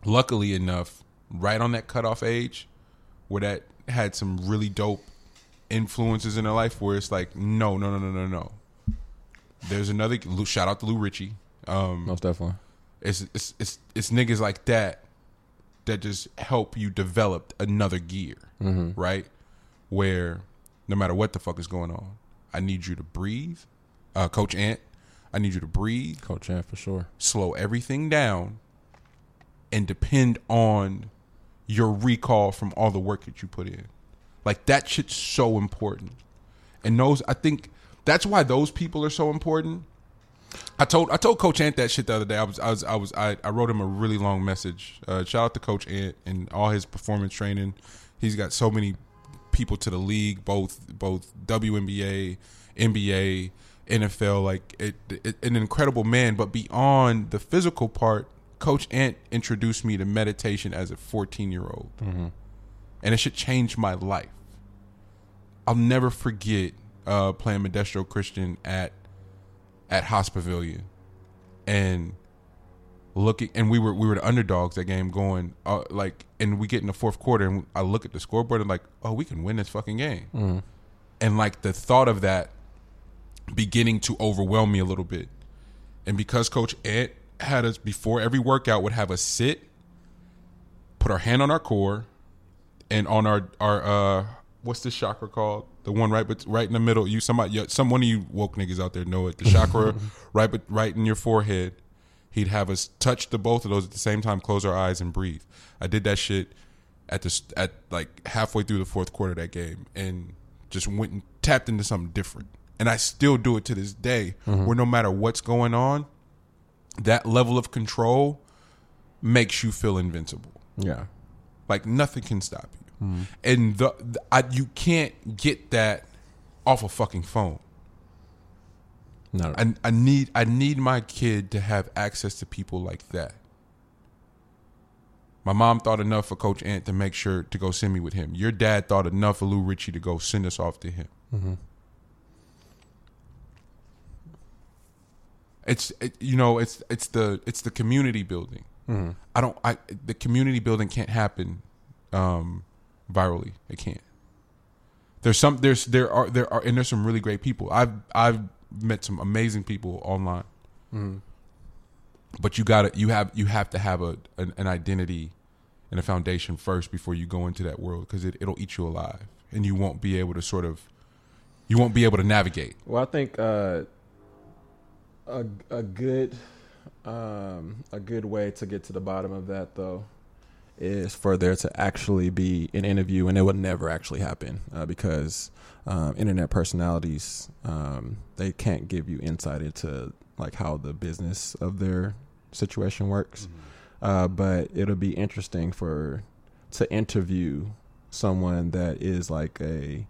luckily 0.05 0.55
enough, 0.55 1.03
right 1.31 1.61
on 1.61 1.73
that 1.73 1.87
cutoff 1.87 2.23
age, 2.23 2.69
where 3.29 3.41
that 3.41 3.63
had 3.89 4.15
some 4.15 4.39
really 4.49 4.69
dope 4.69 5.03
influences 5.71 6.37
in 6.37 6.45
her 6.45 6.51
life, 6.53 6.81
where 6.81 6.97
it's 6.97 7.11
like, 7.11 7.35
no, 7.37 7.77
no, 7.79 7.91
no, 7.91 7.99
no, 7.99 8.11
no, 8.11 8.27
no. 8.27 8.53
There's 9.69 9.89
another 9.89 10.19
shout 10.45 10.69
out 10.69 10.81
to 10.81 10.87
Lou 10.87 10.97
Ritchie. 10.97 11.33
Um, 11.67 12.07
Most 12.07 12.23
definitely. 12.23 12.55
it's 13.01 13.27
it's 13.35 13.55
it's 13.59 13.79
it's 13.95 14.11
niggas 14.11 14.39
like 14.39 14.65
that 14.67 15.01
that 15.87 15.99
just 16.01 16.29
help 16.39 16.77
you 16.77 16.91
develop 16.91 17.53
another 17.59 17.99
gear, 17.99 18.37
right? 18.61 19.27
Where 19.89 20.41
no 20.89 20.95
matter 20.97 21.15
what 21.15 21.33
the 21.33 21.39
fuck 21.41 21.59
is 21.59 21.67
going 21.67 21.91
on, 21.91 22.17
I 22.57 22.61
need 22.61 22.87
you 22.87 22.97
to 22.97 23.03
breathe. 23.03 23.61
Uh, 24.15 24.29
Coach 24.29 24.55
Ant, 24.55 24.81
I 25.33 25.39
need 25.39 25.53
you 25.53 25.61
to 25.61 25.67
breathe, 25.67 26.23
Coach 26.23 26.49
Ant 26.49 26.65
for 26.65 26.77
sure. 26.77 27.09
slow 27.19 27.53
everything 27.53 28.09
down, 28.09 28.59
and 29.71 29.87
depend 29.87 30.39
on 30.49 31.11
your 31.67 31.93
recall 31.93 32.53
from 32.53 32.73
all 32.77 32.91
the 32.91 32.99
work 32.99 33.25
that 33.27 33.43
you 33.43 33.49
put 33.49 33.67
in. 33.67 33.87
Like 34.45 34.65
that 34.67 34.89
shit's 34.89 35.15
so 35.15 35.59
important. 35.59 36.13
And 36.83 36.99
those 36.99 37.23
I 37.29 37.35
think 37.35 37.71
that's 38.05 38.25
why 38.25 38.43
those 38.43 38.71
people 38.71 39.05
are 39.05 39.11
so 39.11 39.31
important. 39.31 39.83
I 40.79 40.85
told 40.85 41.11
I 41.11 41.17
told 41.17 41.39
Coach 41.39 41.61
Ant 41.61 41.77
that 41.77 41.91
shit 41.91 42.07
the 42.07 42.15
other 42.15 42.25
day. 42.25 42.37
I 42.37 42.45
was 42.45 42.59
I 42.59 42.71
was 42.71 42.85
I 42.85 42.97
was 42.97 43.13
I, 43.15 43.37
I 43.45 43.51
wrote 43.51 43.69
him 43.69 43.81
a 43.81 43.87
really 43.87 44.17
long 44.17 44.45
message. 44.45 45.01
Uh, 45.07 45.25
shout 45.25 45.45
out 45.45 45.55
to 45.55 45.61
Coach 45.61 45.87
Ant 45.89 46.17
and 46.25 46.51
all 46.53 46.71
his 46.71 46.87
performance 46.87 47.35
training. 47.35 47.75
He's 48.19 48.37
got 48.37 48.53
so 48.53 48.71
many 48.71 48.95
people 49.57 49.77
to 49.79 49.91
the 49.91 49.97
league, 49.99 50.45
both 50.45 50.87
both 50.87 51.33
WNBA, 51.47 52.37
NBA, 52.77 53.51
NFL. 53.89 54.45
Like 54.45 54.77
it, 54.79 54.95
it, 55.09 55.37
an 55.43 55.57
incredible 55.57 56.05
man. 56.05 56.35
But 56.35 56.53
beyond 56.53 57.31
the 57.31 57.39
physical 57.39 57.89
part, 57.89 58.29
Coach 58.59 58.87
Ant 58.91 59.17
introduced 59.31 59.85
me 59.85 59.97
to 59.97 60.05
meditation 60.05 60.75
as 60.75 60.91
a 60.91 60.97
14 60.97 61.51
year 61.51 61.63
old, 61.63 61.91
and 63.03 63.15
it 63.15 63.17
should 63.17 63.35
change 63.35 63.77
my 63.79 63.95
life. 63.95 64.29
I'll 65.67 65.75
never 65.75 66.11
forget 66.11 66.75
uh, 67.07 67.33
playing 67.33 67.63
Modesto 67.63 68.07
Christian 68.09 68.59
at 68.65 68.93
at 69.91 70.05
Haas 70.05 70.29
Pavilion, 70.29 70.85
and 71.67 72.15
looking, 73.17 73.49
and 73.55 73.71
we 73.71 73.79
were 73.79 73.93
we 73.95 74.07
were 74.07 74.15
the 74.17 74.27
underdogs 74.27 74.77
that 74.77 74.85
game, 74.85 75.11
going 75.11 75.55
uh, 75.65 75.83
like, 75.91 76.25
and 76.39 76.59
we 76.59 76.67
get 76.69 76.83
in 76.83 76.87
the 76.87 76.93
fourth 76.93 77.19
quarter, 77.19 77.47
and 77.49 77.67
I 77.75 77.81
look 77.81 78.05
at 78.05 78.13
the 78.13 78.21
scoreboard 78.21 78.61
and 78.61 78.69
like, 78.71 78.83
oh, 79.03 79.13
we 79.13 79.25
can 79.25 79.43
win 79.43 79.57
this 79.57 79.69
fucking 79.69 79.97
game, 79.97 80.63
and 81.21 81.37
like 81.39 81.63
the 81.63 81.73
thought 81.73 82.09
of 82.09 82.21
that 82.21 82.51
beginning 83.55 84.01
to 84.01 84.17
overwhelm 84.21 84.71
me 84.71 84.79
a 84.79 84.85
little 84.85 85.05
bit, 85.05 85.29
and 86.07 86.17
because 86.17 86.49
Coach 86.49 86.75
Ant 86.85 87.11
had 87.41 87.65
us 87.65 87.79
before 87.79 88.21
every 88.21 88.39
workout 88.39 88.83
would 88.83 88.93
have 88.93 89.11
us 89.11 89.21
sit, 89.23 89.63
put 90.99 91.11
our 91.11 91.19
hand 91.19 91.43
on 91.43 91.51
our 91.51 91.61
core, 91.61 92.05
and 92.91 93.09
on 93.09 93.27
our 93.27 93.49
our 93.61 93.83
uh 93.83 94.27
what's 94.63 94.81
this 94.81 94.95
chakra 94.95 95.29
called? 95.29 95.65
The 95.85 95.93
one 95.93 96.11
right 96.11 96.27
but 96.27 96.45
right 96.47 96.67
in 96.67 96.73
the 96.73 96.81
middle. 96.81 97.07
You 97.07 97.21
somebody 97.21 97.65
some 97.69 97.89
one 97.89 98.03
of 98.03 98.09
you 98.09 98.27
woke 98.31 98.57
niggas 98.57 98.81
out 98.81 98.93
there 98.93 99.05
know 99.05 99.27
it. 99.29 99.39
The 99.39 99.45
chakra 99.51 99.95
right 100.33 100.51
but 100.51 100.63
right 100.69 100.95
in 100.95 101.07
your 101.07 101.15
forehead. 101.15 101.75
He'd 102.37 102.49
have 102.49 102.69
us 102.69 102.91
touch 102.99 103.31
the 103.31 103.39
both 103.39 103.65
of 103.65 103.71
those 103.71 103.87
at 103.87 103.93
the 103.93 103.99
same 103.99 104.21
time, 104.21 104.43
close 104.43 104.63
our 104.67 104.77
eyes 104.77 105.01
and 105.01 105.11
breathe. 105.11 105.41
I 105.81 105.87
did 105.87 106.05
that 106.05 106.19
shit 106.19 106.53
at 107.09 107.23
the 107.23 107.41
at 107.57 107.73
like 107.91 108.29
halfway 108.29 108.63
through 108.63 108.77
the 108.77 108.85
fourth 108.85 109.11
quarter 109.11 109.31
of 109.31 109.39
that 109.39 109.53
game 109.53 109.87
and 109.97 110.35
just 110.69 110.87
went 110.87 111.13
and 111.13 111.23
tapped 111.41 111.71
into 111.71 111.83
something 111.83 112.11
different. 112.11 112.49
And 112.79 112.91
I 112.91 112.99
still 112.99 113.39
do 113.39 113.57
it 113.57 113.65
to 113.65 113.75
this 113.75 113.95
day 113.95 114.35
mm-hmm. 114.47 114.67
where 114.67 114.77
no 114.77 114.85
matter 114.85 115.11
what's 115.11 115.41
going 115.41 115.73
on, 115.73 116.05
that 117.01 117.25
level 117.25 117.57
of 117.57 117.71
control 117.71 118.43
makes 119.23 119.65
you 119.65 119.73
feel 119.73 119.97
invincible. 119.97 120.61
Yeah. 120.77 121.07
Like 121.71 121.87
nothing 121.87 122.23
can 122.23 122.43
stop 122.43 122.69
you, 122.75 123.07
mm-hmm. 123.07 123.23
and 123.43 123.79
the, 123.79 123.95
the 123.99 124.21
I, 124.31 124.45
you 124.51 124.67
can't 124.75 125.39
get 125.39 125.71
that 125.71 126.05
off 126.67 126.83
a 126.83 126.89
fucking 126.91 127.23
phone. 127.23 127.61
No. 129.33 129.55
I, 129.57 129.75
I 129.85 129.91
need 129.91 130.31
I 130.35 130.45
need 130.45 130.79
my 130.79 131.01
kid 131.01 131.51
to 131.53 131.61
have 131.61 131.91
access 131.97 132.35
to 132.37 132.47
people 132.47 132.81
like 132.81 133.09
that. 133.11 133.35
My 135.45 135.53
mom 135.53 135.79
thought 135.79 136.01
enough 136.01 136.27
for 136.27 136.37
Coach 136.37 136.63
Ant 136.65 136.87
to 136.87 136.93
make 136.93 137.15
sure 137.15 137.45
to 137.45 137.59
go 137.59 137.71
send 137.71 137.95
me 137.95 138.01
with 138.01 138.15
him. 138.15 138.35
Your 138.35 138.51
dad 138.51 138.89
thought 138.89 139.07
enough 139.07 139.39
for 139.39 139.45
Lou 139.47 139.61
Ritchie 139.61 139.93
to 139.93 140.01
go 140.01 140.19
send 140.19 140.45
us 140.47 140.59
off 140.59 140.81
to 140.81 140.91
him. 140.91 141.09
It's 145.67 145.93
it, 146.01 146.15
you 146.21 146.37
know 146.37 146.59
it's 146.59 146.83
it's 146.89 147.09
the 147.09 147.41
it's 147.47 147.61
the 147.63 147.71
community 147.71 148.23
building. 148.23 148.65
I 149.35 149.41
don't 149.41 149.59
I 149.65 149.77
the 150.05 150.15
community 150.15 150.61
building 150.61 150.89
can't 150.89 151.11
happen 151.11 151.63
um, 152.13 152.65
virally. 153.13 153.53
It 153.69 153.79
can't. 153.79 154.01
There's 155.23 155.39
some 155.39 155.57
there's 155.59 155.87
there 155.87 156.11
are 156.11 156.31
there 156.31 156.53
are 156.53 156.63
and 156.65 156.77
there's 156.77 156.89
some 156.89 157.05
really 157.05 157.19
great 157.21 157.43
people. 157.43 157.69
I've 157.73 157.93
I've 158.15 158.41
met 158.81 159.05
some 159.05 159.19
amazing 159.19 159.65
people 159.65 160.01
online. 160.05 160.45
But 162.41 162.59
you 162.59 162.65
got 162.65 162.93
to 162.93 162.99
you 162.99 163.09
have 163.09 163.31
you 163.35 163.47
have 163.47 163.71
to 163.71 163.79
have 163.79 164.03
a 164.03 164.19
an, 164.37 164.53
an 164.57 164.67
identity 164.67 165.31
and 165.91 166.01
a 166.01 166.03
foundation 166.03 166.57
first 166.57 166.91
before 166.91 167.15
you 167.15 167.27
go 167.27 167.47
into 167.47 167.63
that 167.63 167.81
world 167.81 168.07
because 168.07 168.25
it, 168.25 168.37
it'll 168.41 168.61
eat 168.61 168.77
you 168.77 168.87
alive 168.87 169.27
and 169.53 169.65
you 169.65 169.75
won't 169.75 170.01
be 170.01 170.19
able 170.19 170.35
to 170.35 170.43
sort 170.43 170.65
of 170.65 170.81
you 171.69 171.79
won't 171.79 171.95
be 171.95 172.05
able 172.05 172.17
to 172.19 172.25
navigate. 172.25 172.77
Well, 172.85 173.03
I 173.03 173.07
think 173.07 173.39
uh, 173.39 173.83
a 175.27 175.45
a 175.71 175.83
good 175.83 176.37
um, 177.05 177.85
a 177.93 178.01
good 178.01 178.25
way 178.25 178.51
to 178.53 178.67
get 178.67 178.85
to 178.85 178.93
the 178.93 179.01
bottom 179.01 179.33
of 179.33 179.47
that 179.47 179.75
though 179.75 180.05
is 180.79 181.15
for 181.15 181.37
there 181.37 181.57
to 181.57 181.81
actually 181.81 182.31
be 182.31 182.69
an 182.75 182.85
interview, 182.85 183.29
and 183.29 183.39
it 183.39 183.43
would 183.43 183.57
never 183.57 183.89
actually 183.89 184.21
happen 184.21 184.61
uh, 184.75 184.87
because 184.87 185.51
um, 185.87 186.15
internet 186.17 186.51
personalities 186.51 187.49
um, 187.65 188.19
they 188.37 188.53
can't 188.53 188.89
give 188.89 189.09
you 189.09 189.19
insight 189.23 189.63
into 189.63 190.13
like 190.39 190.57
how 190.57 190.77
the 190.77 190.93
business 190.93 191.55
of 191.57 191.79
their 191.79 192.15
situation 192.53 193.09
works. 193.09 193.49
Uh, 194.03 194.29
but 194.29 194.69
it'll 194.75 194.95
be 194.95 195.13
interesting 195.13 195.73
for 195.73 196.23
to 196.71 196.91
interview 196.93 197.67
someone 198.11 198.71
that 198.71 199.03
is 199.03 199.31
like 199.31 199.61
a 199.61 200.07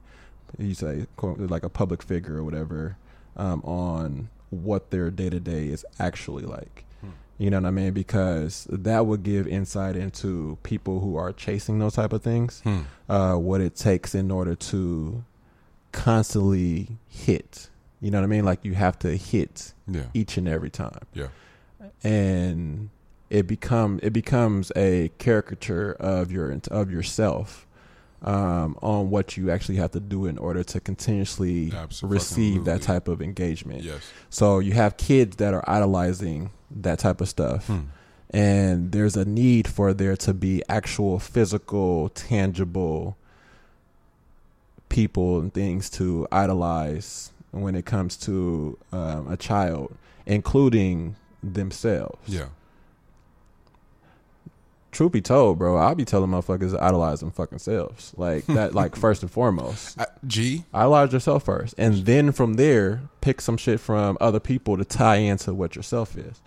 you 0.59 0.75
say 0.75 1.07
quote, 1.17 1.39
like 1.39 1.63
a 1.63 1.69
public 1.69 2.03
figure 2.03 2.37
or 2.37 2.45
whatever 2.45 2.97
um, 3.37 3.61
on 3.63 4.29
what 4.51 4.91
their 4.91 5.11
day 5.11 5.29
to 5.31 5.41
day 5.41 5.67
is 5.69 5.85
actually 5.99 6.45
like. 6.45 6.85
You 7.39 7.51
know 7.51 7.59
what 7.61 7.69
I 7.69 7.71
mean? 7.71 7.93
Because 7.93 8.67
that 8.71 9.05
would 9.07 9.23
give 9.23 9.47
insight 9.47 9.95
into 9.95 10.57
people 10.63 11.01
who 11.01 11.17
are 11.17 11.33
chasing 11.33 11.79
those 11.79 11.95
type 11.95 12.13
of 12.15 12.23
things, 12.23 12.63
uh, 13.11 13.35
what 13.35 13.61
it 13.61 13.77
takes 13.77 14.15
in 14.15 14.31
order 14.31 14.55
to 14.55 15.23
constantly 15.93 16.89
hit. 17.09 17.69
You 18.01 18.11
know 18.11 18.19
what 18.21 18.25
I 18.25 18.29
mean? 18.29 18.45
Like 18.45 18.65
you 18.65 18.75
have 18.75 18.99
to 19.01 19.17
hit 19.17 19.73
Yeah. 19.89 20.05
each 20.15 20.37
and 20.37 20.47
every 20.49 20.71
time 20.71 21.01
Yeah. 21.15 21.29
and 22.05 22.91
it 23.31 23.47
become 23.47 23.99
it 24.03 24.13
becomes 24.13 24.71
a 24.77 25.11
caricature 25.19 25.93
of 25.99 26.31
your 26.31 26.57
of 26.71 26.91
yourself 26.91 27.67
um, 28.23 28.79
on 28.83 29.11
what 29.11 29.37
you 29.37 29.51
actually 29.51 29.77
have 29.77 29.91
to 29.93 30.01
do 30.01 30.27
in 30.27 30.39
order 30.39 30.63
to 30.65 30.81
continuously 30.81 31.73
receive 32.03 32.65
that 32.65 32.83
type 32.83 33.09
of 33.09 33.21
engagement. 33.21 33.83
Yes. 33.83 34.01
So 34.31 34.59
you 34.59 34.73
have 34.73 34.97
kids 34.97 35.37
that 35.37 35.53
are 35.55 35.65
idolizing 35.69 36.51
that 36.71 36.99
type 36.99 37.21
of 37.21 37.29
stuff. 37.29 37.67
Hmm. 37.67 37.81
And 38.31 38.93
there's 38.93 39.17
a 39.17 39.25
need 39.25 39.69
for 39.69 39.95
there 39.95 40.17
to 40.17 40.35
be 40.35 40.63
actual 40.69 41.19
physical, 41.19 42.09
tangible 42.11 43.17
people 44.89 45.39
and 45.41 45.53
things 45.53 45.89
to 45.91 46.27
idolize 46.33 47.33
when 47.51 47.75
it 47.75 47.87
comes 47.87 48.17
to 48.17 48.79
um, 48.93 49.31
a 49.31 49.37
child, 49.37 49.95
including 50.27 51.17
themselves. 51.43 52.29
Yeah. 52.29 52.47
Truth 54.93 55.13
be 55.13 55.21
told, 55.21 55.59
bro, 55.59 55.77
I'll 55.77 55.95
be 55.95 56.07
telling 56.07 56.31
motherfuckers 56.31 56.71
to 56.71 56.83
idolize 56.83 57.21
them 57.21 57.31
fucking 57.31 57.59
selves. 57.59 58.15
Like 58.17 58.47
that, 58.47 58.75
like 58.75 58.97
first 58.97 59.23
and 59.23 59.31
foremost. 59.31 60.01
I, 60.01 60.07
G. 60.27 60.65
Idolize 60.73 61.13
yourself 61.13 61.45
first. 61.45 61.75
And 61.77 62.07
then 62.07 62.33
from 62.33 62.55
there, 62.55 63.03
pick 63.21 63.41
some 63.41 63.57
shit 63.57 63.79
from 63.79 64.17
other 64.21 64.41
people 64.41 64.77
to 64.79 64.85
tie 64.85 65.17
into 65.17 65.53
what 65.53 65.77
yourself 65.77 66.17
is. 66.17 66.41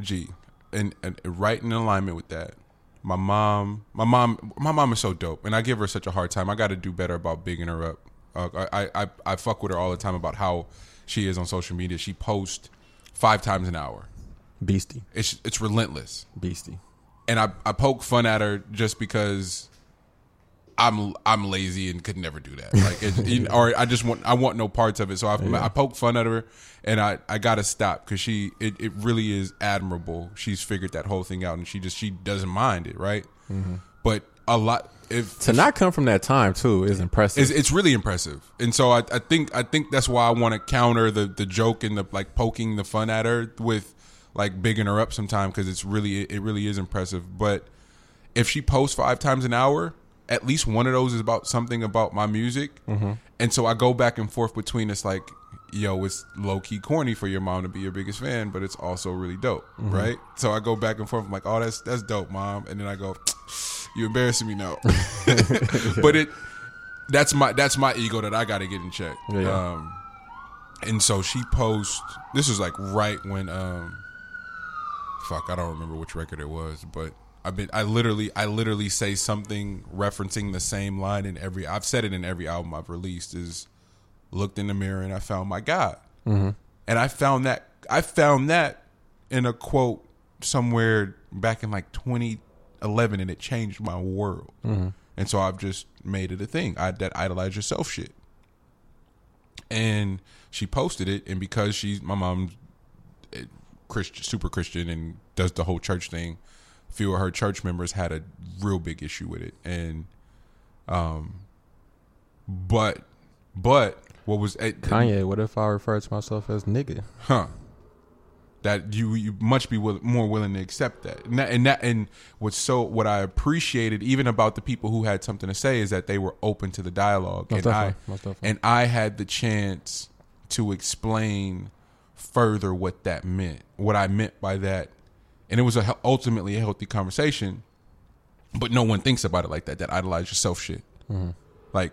G, 0.00 0.28
and, 0.72 0.94
and 1.02 1.20
right 1.24 1.62
in 1.62 1.72
alignment 1.72 2.16
with 2.16 2.28
that, 2.28 2.54
my 3.02 3.16
mom, 3.16 3.84
my 3.92 4.04
mom, 4.04 4.52
my 4.58 4.72
mom 4.72 4.92
is 4.92 4.98
so 5.00 5.14
dope, 5.14 5.44
and 5.46 5.54
I 5.56 5.62
give 5.62 5.78
her 5.78 5.86
such 5.86 6.06
a 6.06 6.10
hard 6.10 6.30
time. 6.30 6.50
I 6.50 6.54
got 6.54 6.68
to 6.68 6.76
do 6.76 6.92
better 6.92 7.14
about 7.14 7.44
bigging 7.44 7.68
her 7.68 7.82
up. 7.84 7.98
Uh, 8.34 8.66
I, 8.72 8.90
I 8.94 9.08
I 9.24 9.36
fuck 9.36 9.62
with 9.62 9.72
her 9.72 9.78
all 9.78 9.90
the 9.90 9.96
time 9.96 10.14
about 10.14 10.34
how 10.36 10.66
she 11.06 11.26
is 11.26 11.38
on 11.38 11.46
social 11.46 11.74
media. 11.76 11.96
She 11.98 12.12
posts 12.12 12.68
five 13.14 13.40
times 13.42 13.68
an 13.68 13.74
hour. 13.74 14.06
Beastie. 14.62 15.02
It's 15.14 15.40
it's 15.44 15.60
relentless, 15.62 16.26
Beastie. 16.38 16.78
and 17.26 17.40
I 17.40 17.50
I 17.64 17.72
poke 17.72 18.02
fun 18.02 18.26
at 18.26 18.40
her 18.42 18.58
just 18.70 18.98
because. 18.98 19.69
I'm 20.80 21.14
I'm 21.26 21.44
lazy 21.44 21.90
and 21.90 22.02
could 22.02 22.16
never 22.16 22.40
do 22.40 22.56
that. 22.56 22.74
Like, 22.74 23.02
it, 23.02 23.26
you 23.26 23.40
know, 23.40 23.50
or 23.54 23.78
I 23.78 23.84
just 23.84 24.04
want 24.04 24.22
I 24.24 24.34
want 24.34 24.56
no 24.56 24.66
parts 24.66 24.98
of 24.98 25.10
it. 25.10 25.18
So 25.18 25.28
I 25.28 25.34
I 25.62 25.68
poke 25.68 25.94
fun 25.94 26.16
at 26.16 26.24
her, 26.26 26.46
and 26.82 26.98
I 27.00 27.18
I 27.28 27.38
gotta 27.38 27.62
stop 27.62 28.06
because 28.06 28.18
she 28.18 28.50
it, 28.58 28.80
it 28.80 28.92
really 28.94 29.38
is 29.38 29.52
admirable. 29.60 30.30
She's 30.34 30.62
figured 30.62 30.92
that 30.92 31.06
whole 31.06 31.22
thing 31.22 31.44
out, 31.44 31.58
and 31.58 31.68
she 31.68 31.78
just 31.78 31.96
she 31.96 32.10
doesn't 32.10 32.48
mind 32.48 32.86
it, 32.86 32.98
right? 32.98 33.26
Mm-hmm. 33.50 33.76
But 34.02 34.24
a 34.48 34.56
lot 34.56 34.90
if 35.10 35.38
To 35.40 35.52
not 35.52 35.74
come 35.74 35.92
from 35.92 36.06
that 36.06 36.22
time 36.22 36.54
too 36.54 36.84
is 36.84 36.98
impressive. 36.98 37.42
it's, 37.42 37.50
it's 37.50 37.70
really 37.70 37.92
impressive, 37.92 38.40
and 38.58 38.74
so 38.74 38.90
I, 38.90 39.02
I 39.12 39.18
think 39.18 39.54
I 39.54 39.62
think 39.62 39.90
that's 39.90 40.08
why 40.08 40.26
I 40.26 40.30
want 40.30 40.54
to 40.54 40.58
counter 40.60 41.10
the 41.10 41.26
the 41.26 41.44
joke 41.44 41.84
and 41.84 41.98
the 41.98 42.06
like 42.10 42.34
poking 42.34 42.76
the 42.76 42.84
fun 42.84 43.10
at 43.10 43.26
her 43.26 43.52
with 43.58 43.94
like 44.32 44.62
bigging 44.62 44.86
her 44.86 44.98
up 44.98 45.12
sometime 45.12 45.50
because 45.50 45.68
it's 45.68 45.84
really 45.84 46.22
it 46.22 46.40
really 46.40 46.66
is 46.66 46.78
impressive. 46.78 47.36
But 47.36 47.66
if 48.34 48.48
she 48.48 48.62
posts 48.62 48.94
five 48.96 49.18
times 49.18 49.44
an 49.44 49.52
hour, 49.52 49.94
at 50.30 50.46
least 50.46 50.66
one 50.66 50.86
of 50.86 50.94
those 50.94 51.12
is 51.12 51.20
about 51.20 51.46
something 51.46 51.82
about 51.82 52.14
my 52.14 52.26
music, 52.26 52.70
and 53.38 53.52
so 53.52 53.66
I 53.66 53.74
go 53.74 53.92
back 53.92 54.16
and 54.18 54.32
forth 54.32 54.54
between 54.54 54.90
it's 54.90 55.04
like. 55.04 55.22
Yo, 55.72 56.04
it's 56.04 56.24
low 56.36 56.58
key 56.58 56.80
corny 56.80 57.14
for 57.14 57.28
your 57.28 57.40
mom 57.40 57.62
to 57.62 57.68
be 57.68 57.78
your 57.78 57.92
biggest 57.92 58.18
fan, 58.18 58.50
but 58.50 58.60
it's 58.60 58.74
also 58.74 59.12
really 59.12 59.36
dope, 59.36 59.64
right? 59.78 60.16
So 60.34 60.50
I 60.50 60.58
go 60.58 60.74
back 60.74 60.98
and 60.98 61.08
forth. 61.08 61.24
I'm 61.24 61.30
like, 61.30 61.46
oh, 61.46 61.60
that's 61.60 61.80
that's 61.82 62.02
dope, 62.02 62.28
mom, 62.28 62.66
and 62.66 62.80
then 62.80 62.88
I 62.88 62.96
go, 62.96 63.14
you 63.96 64.06
embarrassing 64.06 64.48
me 64.48 64.56
now. 64.56 64.78
but 66.02 66.16
it 66.16 66.28
that's 67.08 67.34
my 67.34 67.52
that's 67.52 67.76
my 67.78 67.94
ego 67.94 68.20
that 68.20 68.34
I 68.34 68.44
got 68.44 68.58
to 68.58 68.66
get 68.66 68.80
in 68.80 68.90
check. 68.90 69.16
Yeah, 69.28 69.40
yeah. 69.40 69.72
Um, 69.72 69.92
and 70.82 71.02
so 71.02 71.22
she 71.22 71.40
posts. 71.52 72.02
This 72.34 72.48
is 72.48 72.58
like 72.58 72.76
right 72.78 73.18
when 73.24 73.48
um, 73.48 73.96
fuck, 75.28 75.44
I 75.48 75.56
don't 75.56 75.70
remember 75.70 75.94
which 75.94 76.14
record 76.14 76.40
it 76.40 76.48
was, 76.48 76.84
but 76.92 77.12
I've 77.44 77.56
been 77.56 77.70
I 77.72 77.82
literally 77.82 78.30
I 78.36 78.44
literally 78.46 78.88
say 78.88 79.14
something 79.14 79.84
referencing 79.94 80.52
the 80.52 80.60
same 80.60 81.00
line 81.00 81.24
in 81.26 81.38
every. 81.38 81.66
I've 81.66 81.84
said 81.84 82.04
it 82.04 82.12
in 82.12 82.24
every 82.24 82.46
album 82.46 82.74
I've 82.74 82.88
released. 82.90 83.34
Is 83.34 83.66
looked 84.30 84.58
in 84.58 84.66
the 84.66 84.74
mirror 84.74 85.02
and 85.02 85.12
I 85.12 85.18
found 85.18 85.48
my 85.48 85.60
God, 85.60 85.98
Mm-hmm. 86.26 86.50
and 86.86 86.98
I 86.98 87.08
found 87.08 87.46
that 87.46 87.68
I 87.88 88.00
found 88.02 88.50
that 88.50 88.82
in 89.30 89.46
a 89.46 89.52
quote 89.52 90.04
somewhere 90.42 91.16
back 91.32 91.62
in 91.62 91.70
like 91.70 91.90
2011, 91.92 93.20
and 93.20 93.30
it 93.30 93.38
changed 93.38 93.80
my 93.80 93.98
world. 93.98 94.52
Mm-hmm. 94.64 94.88
And 95.16 95.28
so 95.28 95.38
I've 95.38 95.58
just 95.58 95.86
made 96.04 96.30
it 96.32 96.40
a 96.40 96.46
thing. 96.46 96.76
I 96.78 96.90
that 96.92 97.16
idolize 97.16 97.56
yourself 97.56 97.90
shit. 97.90 98.12
And 99.70 100.20
she 100.50 100.66
posted 100.66 101.08
it, 101.08 101.26
and 101.28 101.38
because 101.38 101.74
she's 101.74 102.02
my 102.02 102.14
mom's 102.14 102.52
eh, 103.32 103.44
Christian, 103.88 104.24
super 104.24 104.48
Christian, 104.48 104.88
and 104.88 105.16
does 105.36 105.52
the 105.52 105.64
whole 105.64 105.78
church 105.78 106.10
thing, 106.10 106.38
few 106.90 107.14
of 107.14 107.20
her 107.20 107.30
church 107.30 107.64
members 107.64 107.92
had 107.92 108.12
a 108.12 108.22
real 108.60 108.78
big 108.78 109.02
issue 109.02 109.28
with 109.28 109.42
it, 109.42 109.54
and 109.64 110.06
um, 110.88 111.40
but 112.48 113.02
but 113.54 114.02
what 114.24 114.38
was 114.38 114.56
eh, 114.60 114.72
Kanye, 114.72 115.24
what 115.24 115.38
if 115.38 115.56
I 115.56 115.66
refer 115.66 115.98
to 115.98 116.14
myself 116.14 116.50
as 116.50 116.64
nigga? 116.64 117.02
huh. 117.20 117.46
That 118.62 118.92
you 118.92 119.14
you 119.14 119.36
much 119.40 119.70
be 119.70 119.78
will, 119.78 119.98
more 120.02 120.26
willing 120.26 120.52
to 120.52 120.60
accept 120.60 121.02
that. 121.04 121.24
And 121.24 121.38
that 121.38 121.50
and 121.50 121.64
that 121.64 121.82
and 121.82 122.08
what's 122.38 122.58
so 122.58 122.82
what 122.82 123.06
I 123.06 123.20
appreciated 123.20 124.02
even 124.02 124.26
about 124.26 124.54
the 124.54 124.60
people 124.60 124.90
who 124.90 125.04
had 125.04 125.24
something 125.24 125.48
to 125.48 125.54
say 125.54 125.80
is 125.80 125.88
that 125.88 126.06
they 126.06 126.18
were 126.18 126.36
open 126.42 126.70
to 126.72 126.82
the 126.82 126.90
dialogue. 126.90 127.50
Most 127.50 127.64
and 127.64 127.74
I 127.74 127.94
and 128.42 128.58
I 128.62 128.84
had 128.84 129.16
the 129.16 129.24
chance 129.24 130.10
to 130.50 130.72
explain 130.72 131.70
further 132.14 132.74
what 132.74 133.04
that 133.04 133.24
meant 133.24 133.62
what 133.76 133.96
I 133.96 134.06
meant 134.08 134.38
by 134.42 134.58
that 134.58 134.90
and 135.50 135.58
it 135.60 135.62
was 135.64 135.76
a, 135.76 135.96
ultimately 136.04 136.56
a 136.56 136.60
healthy 136.60 136.86
conversation 136.86 137.62
but 138.58 138.70
no 138.72 138.82
one 138.82 139.00
thinks 139.00 139.24
about 139.24 139.44
it 139.44 139.50
like 139.50 139.64
that 139.66 139.78
that 139.78 139.92
idolize 139.92 140.28
yourself 140.28 140.60
shit. 140.60 140.82
Like 141.72 141.92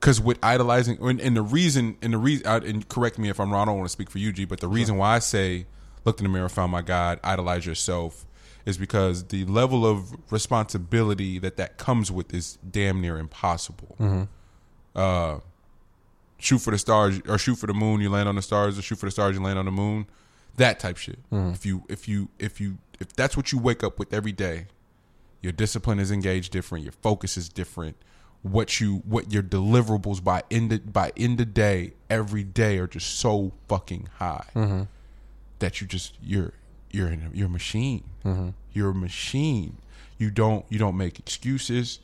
because 0.00 0.20
with 0.20 0.38
idolizing 0.42 0.98
and, 1.00 1.20
and 1.20 1.36
the 1.36 1.42
reason 1.42 1.96
and 2.02 2.12
the 2.12 2.18
reason 2.18 2.46
and 2.46 2.88
correct 2.88 3.18
me 3.18 3.28
if 3.30 3.40
i'm 3.40 3.50
wrong 3.52 3.62
i 3.62 3.64
don't 3.66 3.76
want 3.78 3.88
to 3.88 3.92
speak 3.92 4.10
for 4.10 4.18
you 4.18 4.32
g 4.32 4.44
but 4.44 4.60
the 4.60 4.68
reason 4.68 4.96
why 4.96 5.16
i 5.16 5.18
say 5.18 5.66
looked 6.04 6.20
in 6.20 6.24
the 6.24 6.28
mirror 6.30 6.48
found 6.48 6.70
my 6.72 6.82
god 6.82 7.18
idolize 7.24 7.66
yourself 7.66 8.24
is 8.66 8.76
because 8.78 9.24
the 9.24 9.44
level 9.46 9.86
of 9.86 10.14
responsibility 10.30 11.38
that 11.38 11.56
that 11.56 11.78
comes 11.78 12.12
with 12.12 12.32
is 12.34 12.58
damn 12.70 13.00
near 13.00 13.18
impossible. 13.18 13.96
Uh 14.94 15.38
shoot 16.38 16.58
for 16.58 16.70
the 16.70 16.78
stars 16.78 17.20
or 17.26 17.36
shoot 17.38 17.56
for 17.56 17.66
the 17.66 17.74
moon 17.74 18.00
you 18.00 18.08
land 18.10 18.28
on 18.28 18.36
the 18.36 18.42
stars 18.42 18.78
or 18.78 18.82
shoot 18.82 18.96
for 18.98 19.06
the 19.06 19.10
stars 19.10 19.34
you 19.36 19.42
land 19.42 19.58
on 19.58 19.64
the 19.64 19.70
moon 19.72 20.06
that 20.58 20.78
type 20.78 20.96
shit. 20.96 21.18
Mm-hmm. 21.30 21.50
If 21.50 21.66
you 21.66 21.84
if 21.88 22.08
you 22.08 22.28
if 22.38 22.60
you 22.60 22.78
if 23.00 23.12
that's 23.14 23.36
what 23.36 23.52
you 23.52 23.58
wake 23.58 23.82
up 23.82 23.98
with 23.98 24.12
every 24.12 24.32
day 24.32 24.66
your 25.40 25.52
discipline 25.52 26.00
is 26.00 26.10
engaged 26.10 26.52
different 26.52 26.82
your 26.82 26.92
focus 26.92 27.36
is 27.36 27.48
different 27.48 27.96
what 28.42 28.80
you 28.80 28.96
what 29.06 29.32
your 29.32 29.42
deliverables 29.42 30.22
by 30.22 30.42
end 30.50 30.72
of, 30.72 30.92
by 30.92 31.12
end 31.16 31.40
of 31.40 31.54
day 31.54 31.92
every 32.10 32.42
day 32.42 32.78
are 32.78 32.88
just 32.88 33.18
so 33.18 33.52
fucking 33.68 34.08
high 34.16 34.46
mm-hmm. 34.54 34.82
that 35.60 35.80
you 35.80 35.86
just 35.86 36.14
you're 36.20 36.52
you're 36.90 37.08
in 37.08 37.22
a, 37.22 37.36
you're 37.36 37.46
a 37.46 37.50
machine. 37.50 38.04
Mm-hmm. 38.24 38.50
You're 38.72 38.90
a 38.90 38.94
machine. 38.94 39.78
You 40.18 40.30
don't 40.30 40.64
you 40.68 40.78
don't 40.78 40.96
make 40.96 41.18
excuses. 41.18 42.00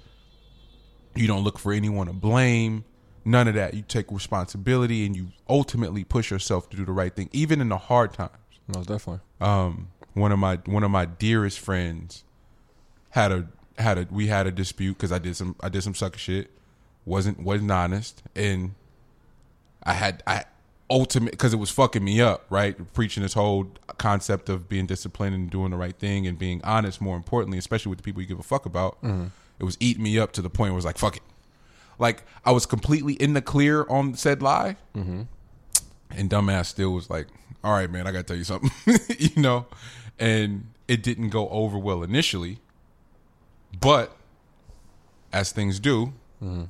You 1.14 1.26
don't 1.26 1.44
look 1.44 1.58
for 1.58 1.72
anyone 1.72 2.08
to 2.08 2.12
blame. 2.12 2.84
None 3.24 3.48
of 3.48 3.54
that. 3.54 3.74
You 3.74 3.82
take 3.82 4.10
responsibility 4.10 5.06
and 5.06 5.16
you 5.16 5.28
ultimately 5.48 6.04
push 6.04 6.30
yourself 6.30 6.68
to 6.70 6.76
do 6.76 6.84
the 6.84 6.92
right 6.92 7.14
thing, 7.14 7.30
even 7.32 7.60
in 7.60 7.68
the 7.68 7.78
hard 7.78 8.12
times. 8.12 8.32
Most 8.68 8.88
definitely. 8.88 9.20
Um, 9.40 9.88
one 10.14 10.32
of 10.32 10.38
my 10.38 10.56
one 10.66 10.84
of 10.84 10.90
my 10.90 11.04
dearest 11.04 11.60
friends 11.60 12.24
had 13.10 13.32
a 13.32 13.48
had 13.78 13.98
a 13.98 14.08
we 14.10 14.28
had 14.28 14.46
a 14.46 14.52
dispute 14.52 14.94
because 14.94 15.12
I 15.12 15.18
did 15.18 15.36
some 15.36 15.56
I 15.60 15.68
did 15.68 15.82
some 15.82 15.94
sucker 15.94 16.18
shit. 16.18 16.50
wasn't 17.04 17.40
wasn't 17.40 17.70
honest, 17.70 18.22
and 18.34 18.74
I 19.82 19.92
had 19.94 20.22
I 20.26 20.44
ultimate 20.90 21.32
because 21.32 21.52
it 21.52 21.56
was 21.58 21.70
fucking 21.70 22.04
me 22.04 22.20
up. 22.20 22.46
Right, 22.48 22.76
preaching 22.94 23.22
this 23.22 23.34
whole 23.34 23.68
concept 23.98 24.48
of 24.48 24.68
being 24.68 24.86
disciplined 24.86 25.34
and 25.34 25.50
doing 25.50 25.70
the 25.70 25.76
right 25.76 25.96
thing 25.96 26.26
and 26.26 26.38
being 26.38 26.60
honest. 26.64 27.00
More 27.00 27.16
importantly, 27.16 27.58
especially 27.58 27.90
with 27.90 27.98
the 27.98 28.04
people 28.04 28.22
you 28.22 28.28
give 28.28 28.38
a 28.38 28.44
fuck 28.44 28.64
about, 28.66 28.98
it 29.58 29.64
was 29.64 29.76
eating 29.80 30.02
me 30.02 30.18
up 30.18 30.32
to 30.32 30.42
the 30.42 30.50
point 30.50 30.70
where 30.70 30.76
it 30.76 30.76
was 30.76 30.84
like 30.84 30.98
fuck 30.98 31.16
it. 31.16 31.22
Like 31.98 32.24
I 32.44 32.52
was 32.52 32.66
completely 32.66 33.14
in 33.14 33.34
the 33.34 33.42
clear 33.42 33.84
on 33.88 34.14
said 34.14 34.42
lie, 34.42 34.76
and 36.10 36.30
dumbass 36.30 36.66
still 36.66 36.90
was 36.90 37.10
like, 37.10 37.26
"All 37.62 37.72
right, 37.72 37.90
man, 37.90 38.06
I 38.06 38.12
gotta 38.12 38.24
tell 38.24 38.36
you 38.36 38.44
something," 38.44 38.70
you 39.18 39.40
know, 39.40 39.66
and 40.18 40.68
it 40.88 41.02
didn't 41.02 41.30
go 41.30 41.48
over 41.48 41.78
well 41.78 42.02
initially, 42.02 42.58
but 43.80 44.16
as 45.32 45.50
things 45.50 45.80
do, 45.80 46.12
mm-hmm. 46.42 46.64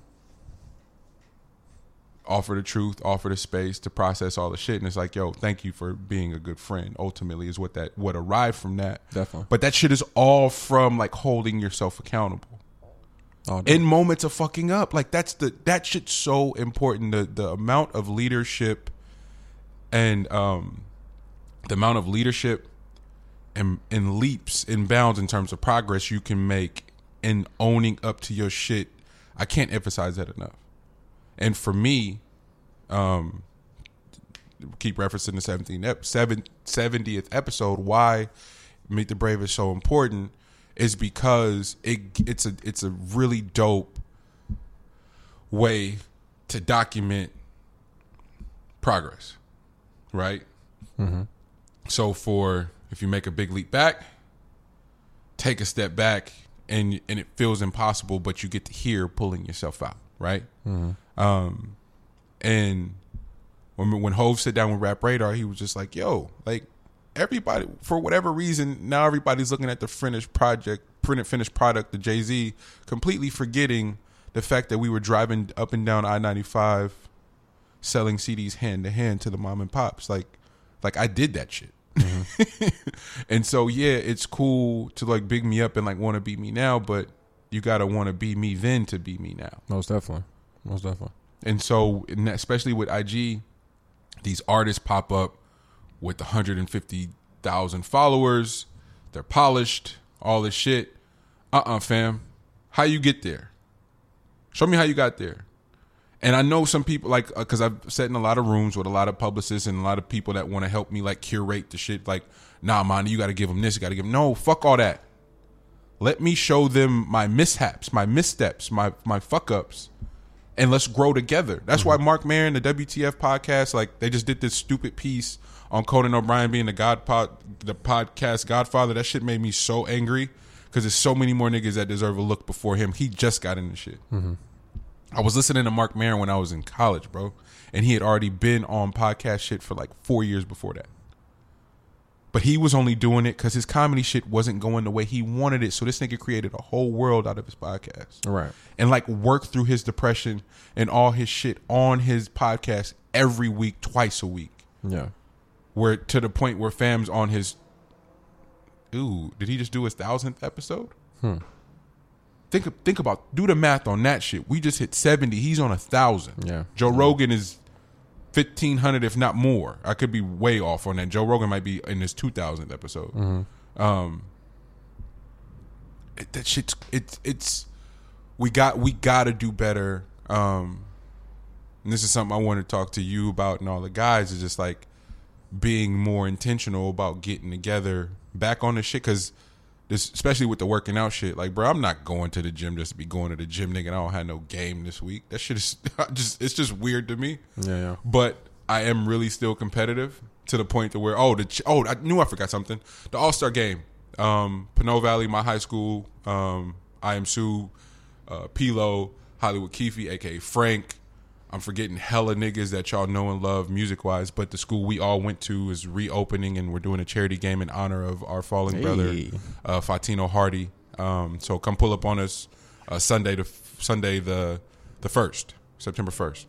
offer 2.27 2.55
the 2.55 2.62
truth, 2.62 3.01
offer 3.05 3.28
the 3.28 3.36
space 3.36 3.78
to 3.81 3.90
process 3.90 4.39
all 4.39 4.51
the 4.51 4.56
shit, 4.56 4.77
and 4.77 4.86
it's 4.86 4.97
like, 4.97 5.15
yo, 5.15 5.32
thank 5.32 5.65
you 5.65 5.73
for 5.73 5.93
being 5.93 6.32
a 6.32 6.39
good 6.39 6.59
friend. 6.59 6.97
Ultimately, 6.98 7.48
is 7.48 7.59
what 7.59 7.74
that 7.74 7.97
what 7.98 8.16
arrived 8.16 8.56
from 8.56 8.77
that. 8.77 9.02
Definitely. 9.11 9.47
but 9.51 9.61
that 9.61 9.74
shit 9.74 9.93
is 9.93 10.02
all 10.15 10.48
from 10.48 10.97
like 10.97 11.15
holding 11.15 11.59
yourself 11.59 11.98
accountable 11.98 12.61
oh, 13.48 13.62
day. 13.62 13.74
in 13.74 13.82
moments 13.82 14.24
of 14.24 14.32
fucking 14.32 14.70
up. 14.70 14.94
Like 14.94 15.11
that's 15.11 15.35
the 15.35 15.52
that 15.65 15.86
shit's 15.86 16.12
so 16.12 16.52
important. 16.55 17.12
The 17.12 17.24
the 17.24 17.48
amount 17.51 17.94
of 17.94 18.09
leadership 18.09 18.90
and 19.95 20.31
um 20.33 20.83
the 21.69 21.75
amount 21.75 21.97
of 21.97 22.07
leadership 22.07 22.66
and 23.55 23.79
and 23.91 24.16
leaps 24.16 24.65
and 24.65 24.89
bounds 24.89 25.19
in 25.19 25.27
terms 25.27 25.53
of 25.53 25.61
progress 25.61 26.11
you 26.11 26.21
can 26.21 26.47
make 26.47 26.85
in 27.23 27.47
owning 27.59 27.99
up 28.03 28.21
to 28.21 28.35
your 28.35 28.51
shit. 28.51 28.89
I 29.37 29.47
can't 29.47 29.73
emphasize 29.73 30.16
that 30.16 30.29
enough. 30.37 30.57
And 31.39 31.57
for 31.57 31.73
me, 31.73 32.19
um 32.91 33.45
keep 34.79 34.97
referencing 34.97 35.35
the 35.35 35.75
17th 35.81 36.45
70th 36.65 37.27
episode 37.33 37.79
why 37.81 38.29
meet 38.89 39.09
the 39.09 39.15
brave 39.15 39.43
is 39.43 39.51
so 39.51 39.71
important 39.73 40.31
is 40.75 40.97
because 40.97 41.77
it 41.83 42.01
it's 42.27 42.47
a 42.47 42.55
it's 42.62 42.83
a 42.83 42.91
really 42.91 43.43
dope 43.43 43.99
way 45.51 45.99
to 46.49 46.61
document 46.61 47.31
progress 48.81 49.37
right? 50.15 50.43
So 51.89 52.12
for 52.15 52.70
if 52.91 53.03
you 53.03 53.09
make 53.09 53.27
a 53.27 53.31
big 53.31 53.51
leap 53.51 53.70
back 53.70 54.05
take 55.36 55.61
a 55.61 55.65
step 55.65 55.95
back 55.97 56.32
and 56.69 57.01
and 57.09 57.19
it 57.19 57.27
feels 57.36 57.61
impossible 57.61 58.20
but 58.20 58.43
you 58.43 58.49
get 58.49 58.65
to 58.65 58.73
hear 58.73 59.09
pulling 59.09 59.45
yourself 59.45 59.82
out 59.82 59.97
right? 60.19 60.45
Um 61.19 61.77
and 62.41 62.95
when 63.77 64.01
when 64.01 64.12
Hove 64.12 64.39
sat 64.41 64.55
down 64.55 64.70
with 64.70 64.81
Rap 64.81 65.03
Radar, 65.03 65.32
he 65.35 65.45
was 65.45 65.59
just 65.59 65.74
like, 65.74 65.97
"Yo, 65.97 66.31
like 66.47 66.65
everybody 67.16 67.66
for 67.82 67.99
whatever 67.99 68.32
reason 68.32 68.89
now 68.89 69.05
everybody's 69.07 69.51
looking 69.51 69.69
at 69.69 69.81
the 69.81 69.89
finished 69.89 70.32
project, 70.32 70.85
printed 71.03 71.27
finished 71.27 71.55
product, 71.55 71.91
the 71.91 71.99
Jay 71.99 72.23
Z, 72.23 72.55
completely 72.86 73.31
forgetting 73.31 73.99
the 74.32 74.43
fact 74.43 74.69
that 74.69 74.78
we 74.78 74.89
were 74.89 75.01
driving 75.01 75.51
up 75.57 75.73
and 75.73 75.85
down 75.85 76.05
I 76.05 76.19
ninety 76.19 76.43
five, 76.43 76.93
selling 77.85 78.16
CDs 78.16 78.56
hand 78.56 78.85
to 78.85 78.90
hand 78.90 79.20
to 79.23 79.31
the 79.31 79.39
mom 79.39 79.61
and 79.61 79.70
pops. 79.70 80.09
Like, 80.09 80.39
like 80.82 80.97
I 80.97 81.06
did 81.06 81.35
that 81.35 81.52
shit." 81.52 81.73
and 83.28 83.47
so 83.47 83.69
yeah, 83.69 83.93
it's 83.93 84.27
cool 84.27 84.90
to 84.90 85.05
like 85.05 85.28
big 85.28 85.44
me 85.44 85.61
up 85.62 85.77
and 85.77 85.86
like 85.86 85.98
want 85.98 86.16
to 86.16 86.20
be 86.20 86.36
me 86.36 86.51
now, 86.51 86.78
but 86.78 87.09
you 87.51 87.61
gotta 87.61 87.86
want 87.86 88.09
to 88.09 88.12
be 88.12 88.35
me 88.35 88.55
then 88.55 88.85
to 88.86 88.98
be 88.98 89.16
me 89.19 89.35
now. 89.39 89.61
Most 89.69 89.89
definitely. 89.89 90.24
Most 90.65 90.82
definitely. 90.82 91.12
And 91.44 91.62
so, 91.62 92.05
and 92.09 92.28
especially 92.28 92.73
with 92.73 92.90
IG, 92.90 93.43
these 94.23 94.40
artists 94.48 94.78
pop 94.78 95.12
up 95.12 95.36
with 96.01 96.20
150,000 96.20 97.82
followers. 97.86 98.66
They're 99.12 99.23
polished, 99.23 99.98
all 100.20 100.43
this 100.43 100.55
shit. 100.55 100.97
Uh 101.52 101.62
uh 101.65 101.81
fam. 101.81 102.23
How 102.70 102.82
you 102.82 102.98
get 102.98 103.23
there? 103.23 103.51
Show 104.52 104.66
me 104.66 104.77
how 104.77 104.82
you 104.82 104.94
got 104.94 105.19
there. 105.19 105.44
And 106.25 106.35
I 106.35 106.43
know 106.43 106.65
some 106.65 106.83
people, 106.83 107.11
like, 107.11 107.31
uh, 107.37 107.41
because 107.41 107.61
I've 107.61 107.79
sat 107.89 108.09
in 108.09 108.17
a 108.17 108.21
lot 108.21 108.39
of 108.39 108.47
rooms 108.47 108.77
with 108.77 108.87
a 108.87 108.91
lot 108.91 109.09
of 109.09 109.19
publicists 109.19 109.69
and 109.69 109.79
a 109.79 109.83
lot 109.83 109.99
of 109.99 110.09
people 110.09 110.35
that 110.35 110.49
want 110.49 110.65
to 110.65 110.69
help 110.69 110.91
me, 110.91 111.03
like, 111.03 111.21
curate 111.21 111.71
the 111.71 111.77
shit. 111.77 112.09
Like, 112.09 112.25
nah, 112.63 112.83
man, 112.83 113.07
you 113.07 113.19
got 113.19 113.27
to 113.27 113.35
give 113.35 113.49
them 113.49 113.61
this, 113.61 113.77
you 113.77 113.81
got 113.81 113.91
to 113.91 113.95
give 113.95 114.05
them. 114.05 114.13
No, 114.13 114.35
fuck 114.35 114.65
all 114.65 114.79
that. 114.79 115.03
Let 116.01 116.21
me 116.21 116.35
show 116.35 116.67
them 116.67 117.07
my 117.09 117.29
mishaps, 117.29 117.93
my 117.93 118.05
missteps, 118.05 118.71
my 118.71 118.93
my 119.05 119.21
fuck 119.21 119.51
ups 119.51 119.91
and 120.57 120.71
let's 120.71 120.87
grow 120.87 121.13
together. 121.13 121.63
That's 121.65 121.85
why 121.85 121.97
mm-hmm. 121.97 122.05
Marc 122.05 122.25
Maron, 122.25 122.53
the 122.55 122.61
WTF 122.61 123.17
podcast, 123.17 123.75
like 123.75 123.99
they 123.99 124.11
just 124.11 124.27
did 124.27 124.41
this 124.41 124.55
stupid 124.55 124.97
piece 124.97 125.39
on 125.71 125.85
Conan 125.85 126.15
O'Brien 126.15 126.51
being 126.51 126.67
the 126.67 126.73
God 126.73 127.05
pod, 127.05 127.31
the 127.61 127.75
podcast 127.75 128.47
Godfather. 128.47 128.95
That 128.95 129.05
shit 129.05 129.23
made 129.23 129.41
me 129.41 129.51
so 129.51 129.87
angry 129.87 130.31
because 130.67 130.85
there's 130.85 130.95
so 130.95 131.15
many 131.15 131.33
more 131.33 131.49
niggas 131.49 131.75
that 131.75 131.89
deserve 131.89 132.17
a 132.17 132.23
look 132.23 132.47
before 132.47 132.77
him. 132.77 132.93
He 132.93 133.09
just 133.09 133.41
got 133.43 133.59
in 133.59 133.71
the 133.71 133.77
shit. 133.77 133.99
Mm-hmm. 134.13 134.35
I 135.16 135.20
was 135.20 135.36
listening 135.36 135.65
to 135.65 135.70
Marc 135.70 135.95
Maron 135.95 136.19
when 136.20 136.28
I 136.31 136.36
was 136.36 136.53
in 136.53 136.62
college, 136.62 137.11
bro, 137.12 137.32
and 137.73 137.85
he 137.85 137.93
had 137.95 138.03
already 138.03 138.31
been 138.31 138.65
on 138.65 138.93
podcast 138.93 139.41
shit 139.41 139.62
for 139.62 139.74
like 139.74 139.91
four 140.03 140.24
years 140.24 140.45
before 140.45 140.74
that. 140.74 140.86
But 142.32 142.43
he 142.43 142.57
was 142.57 142.74
only 142.74 142.97
doing 142.97 143.27
it 143.27 143.36
because 143.36 143.55
his 143.55 143.65
comedy 143.65 144.03
shit 144.03 144.27
wasn't 144.27 144.59
going 144.59 144.82
the 144.82 144.91
way 144.91 145.05
he 145.05 145.23
wanted 145.23 145.62
it. 145.62 145.73
So 145.73 145.85
this 145.85 146.01
nigga 146.01 146.19
created 146.19 146.53
a 146.53 146.62
whole 146.62 146.91
world 146.91 147.28
out 147.28 147.39
of 147.39 147.45
his 147.45 147.55
podcast 147.55 148.27
Right. 148.27 148.51
and 148.77 148.91
like 148.91 149.07
worked 149.07 149.47
through 149.47 149.65
his 149.65 149.85
depression 149.85 150.43
and 150.74 150.91
all 150.91 151.12
his 151.12 151.28
shit 151.28 151.59
on 151.69 152.01
his 152.01 152.28
podcast 152.28 152.95
every 153.12 153.49
week, 153.49 153.81
twice 153.81 154.20
a 154.20 154.27
week. 154.27 154.51
Yeah. 154.82 155.11
Where 155.74 155.97
to 155.97 156.20
the 156.20 156.28
point 156.28 156.59
where 156.59 156.73
fam's 156.73 157.09
on 157.09 157.28
his 157.28 157.55
Ooh, 158.95 159.32
did 159.39 159.49
he 159.49 159.57
just 159.57 159.70
do 159.73 159.85
his 159.85 159.95
thousandth 159.95 160.43
episode? 160.43 160.89
Hmm. 161.20 161.39
Think 162.55 162.85
think 162.85 163.01
about 163.01 163.35
do 163.35 163.49
the 163.49 163.57
math 163.57 163.89
on 163.89 164.05
that 164.05 164.23
shit. 164.23 164.49
We 164.49 164.61
just 164.61 164.79
hit 164.79 164.95
seventy. 164.95 165.41
He's 165.41 165.59
on 165.59 165.73
a 165.73 165.77
thousand. 165.77 166.45
Yeah. 166.47 166.63
Joe 166.77 166.89
Rogan 166.89 167.33
is 167.33 167.59
fifteen 168.31 168.77
hundred, 168.77 169.03
if 169.03 169.17
not 169.17 169.35
more. 169.35 169.81
I 169.83 169.95
could 169.95 170.13
be 170.13 170.21
way 170.21 170.61
off 170.61 170.87
on 170.87 170.95
that. 170.95 171.09
Joe 171.09 171.27
Rogan 171.27 171.49
might 171.49 171.65
be 171.65 171.81
in 171.85 172.01
his 172.01 172.15
two 172.15 172.31
thousandth 172.31 172.73
episode. 172.73 173.45
Um, 173.77 174.23
it, 176.17 176.33
that 176.33 176.47
shit's 176.47 176.77
it's 176.93 177.19
it's 177.25 177.67
we 178.39 178.51
got 178.51 178.79
we 178.79 178.93
got 178.93 179.25
to 179.25 179.33
do 179.33 179.51
better. 179.51 180.05
Um, 180.31 180.85
and 181.83 181.93
this 181.93 182.05
is 182.05 182.13
something 182.13 182.33
I 182.33 182.39
want 182.39 182.61
to 182.61 182.65
talk 182.65 182.93
to 182.93 183.03
you 183.03 183.31
about 183.31 183.59
and 183.59 183.69
all 183.69 183.81
the 183.81 183.91
guys 183.91 184.31
is 184.31 184.41
just 184.41 184.61
like 184.61 184.87
being 185.59 185.93
more 185.93 186.29
intentional 186.29 186.89
about 186.89 187.21
getting 187.21 187.51
together 187.51 188.11
back 188.33 188.63
on 188.63 188.77
the 188.77 188.83
shit 188.85 189.03
because 189.03 189.33
this 189.89 190.11
especially 190.12 190.47
with 190.47 190.59
the 190.59 190.66
working 190.66 190.97
out 190.97 191.12
shit 191.12 191.36
like 191.36 191.55
bro 191.55 191.69
i'm 191.69 191.81
not 191.81 192.05
going 192.05 192.31
to 192.31 192.40
the 192.43 192.51
gym 192.51 192.77
just 192.77 192.93
to 192.93 192.97
be 192.97 193.05
going 193.05 193.31
to 193.31 193.36
the 193.36 193.47
gym 193.47 193.73
nigga 193.73 193.89
i 193.89 193.90
don't 193.90 194.12
have 194.12 194.27
no 194.27 194.39
game 194.48 194.85
this 194.85 195.02
week 195.02 195.23
that 195.28 195.39
shit 195.39 195.56
is 195.56 195.77
just 196.12 196.40
it's 196.43 196.55
just 196.55 196.73
weird 196.73 197.06
to 197.09 197.16
me 197.16 197.39
Yeah, 197.59 197.77
yeah. 197.78 197.97
but 198.05 198.36
i 198.69 198.82
am 198.82 199.06
really 199.09 199.28
still 199.28 199.55
competitive 199.55 200.20
to 200.47 200.56
the 200.56 200.65
point 200.65 200.93
to 200.93 200.98
where 200.98 201.19
oh 201.19 201.35
the 201.35 201.62
oh 201.66 201.85
i 201.86 201.94
knew 201.94 202.20
i 202.20 202.24
forgot 202.24 202.48
something 202.51 202.81
the 203.11 203.19
all-star 203.19 203.51
game 203.51 203.82
um 204.19 204.69
Pinole 204.77 205.01
Valley, 205.01 205.27
my 205.27 205.43
high 205.43 205.59
school, 205.59 206.06
um, 206.24 206.77
Iamsu, 207.02 207.69
uh, 208.28 208.47
P-Lo, 208.55 209.11
Hollywood 209.39 209.73
Keefe, 209.73 210.09
aka 210.09 210.39
Frank. 210.39 210.94
I'm 211.55 211.61
forgetting 211.61 211.97
hella 211.99 212.35
niggas 212.35 212.73
that 212.73 212.91
y'all 212.91 213.07
know 213.07 213.31
and 213.31 213.41
love 213.41 213.71
music 213.71 214.05
wise, 214.05 214.33
but 214.33 214.51
the 214.51 214.59
school 214.59 214.85
we 214.85 214.99
all 214.99 215.21
went 215.21 215.41
to 215.43 215.71
is 215.71 215.87
reopening 215.87 216.59
and 216.59 216.73
we're 216.73 216.81
doing 216.81 216.99
a 216.99 217.05
charity 217.05 217.37
game 217.37 217.63
in 217.63 217.71
honor 217.71 218.03
of 218.03 218.25
our 218.25 218.43
fallen 218.43 218.83
brother, 218.83 219.11
uh, 219.65 219.81
Fatino 219.81 220.29
Hardy. 220.29 220.71
Um, 220.99 221.39
so 221.39 221.61
come 221.61 221.77
pull 221.77 221.93
up 221.93 222.05
on 222.05 222.19
us 222.19 222.49
uh, 222.89 222.99
Sunday 222.99 223.37
the 223.37 223.45
Sunday 223.79 224.19
the 224.19 224.61
the 225.03 225.09
first 225.09 225.55
September 225.79 226.11
first. 226.11 226.49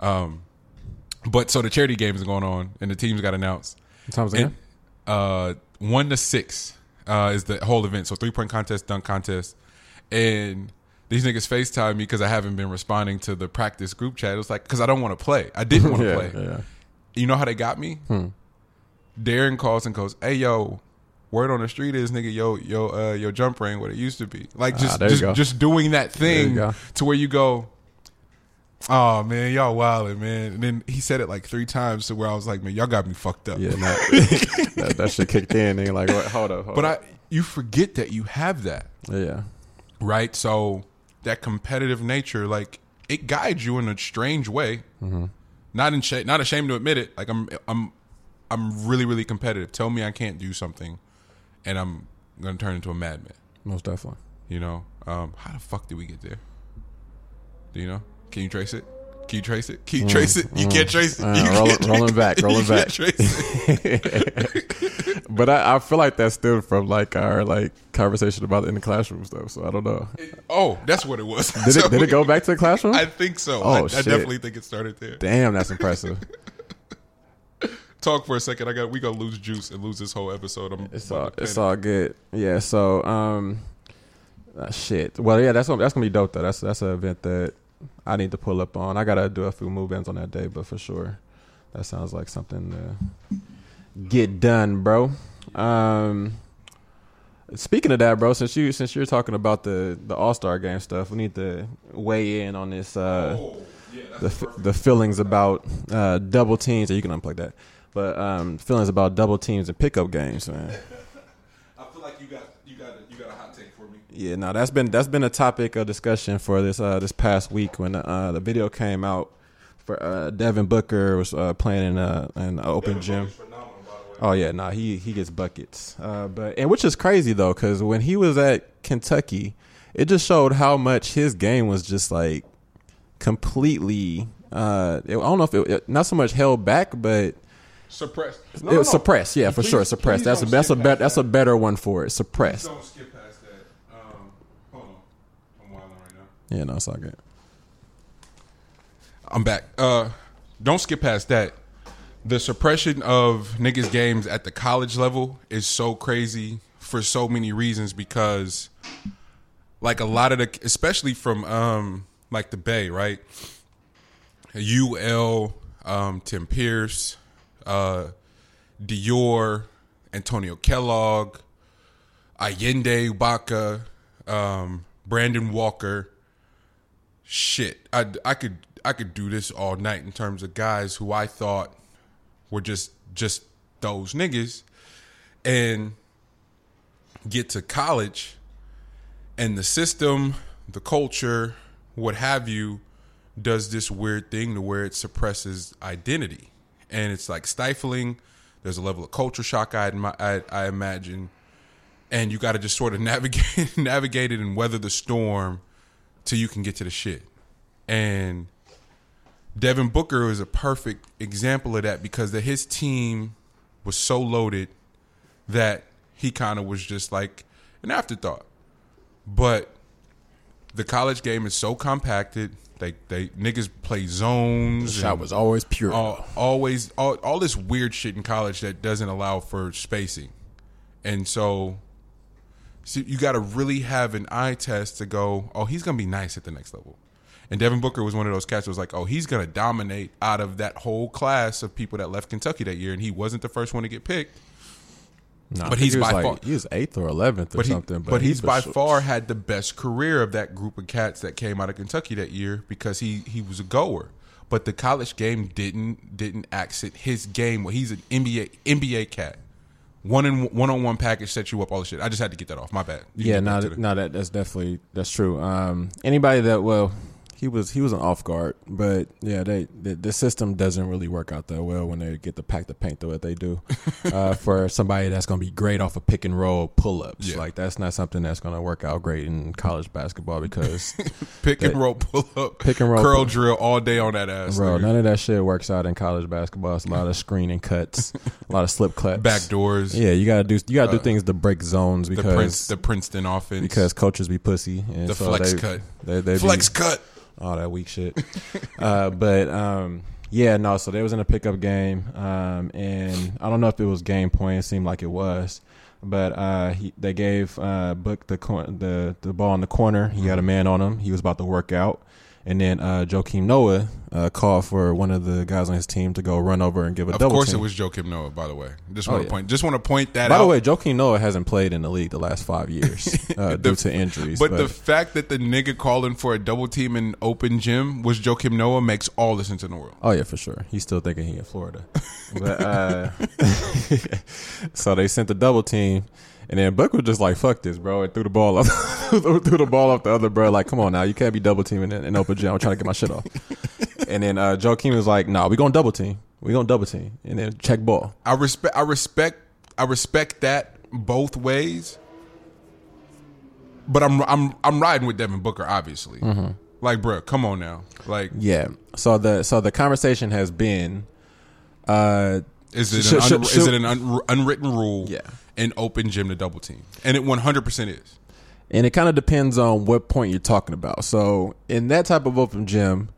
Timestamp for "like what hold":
35.92-36.50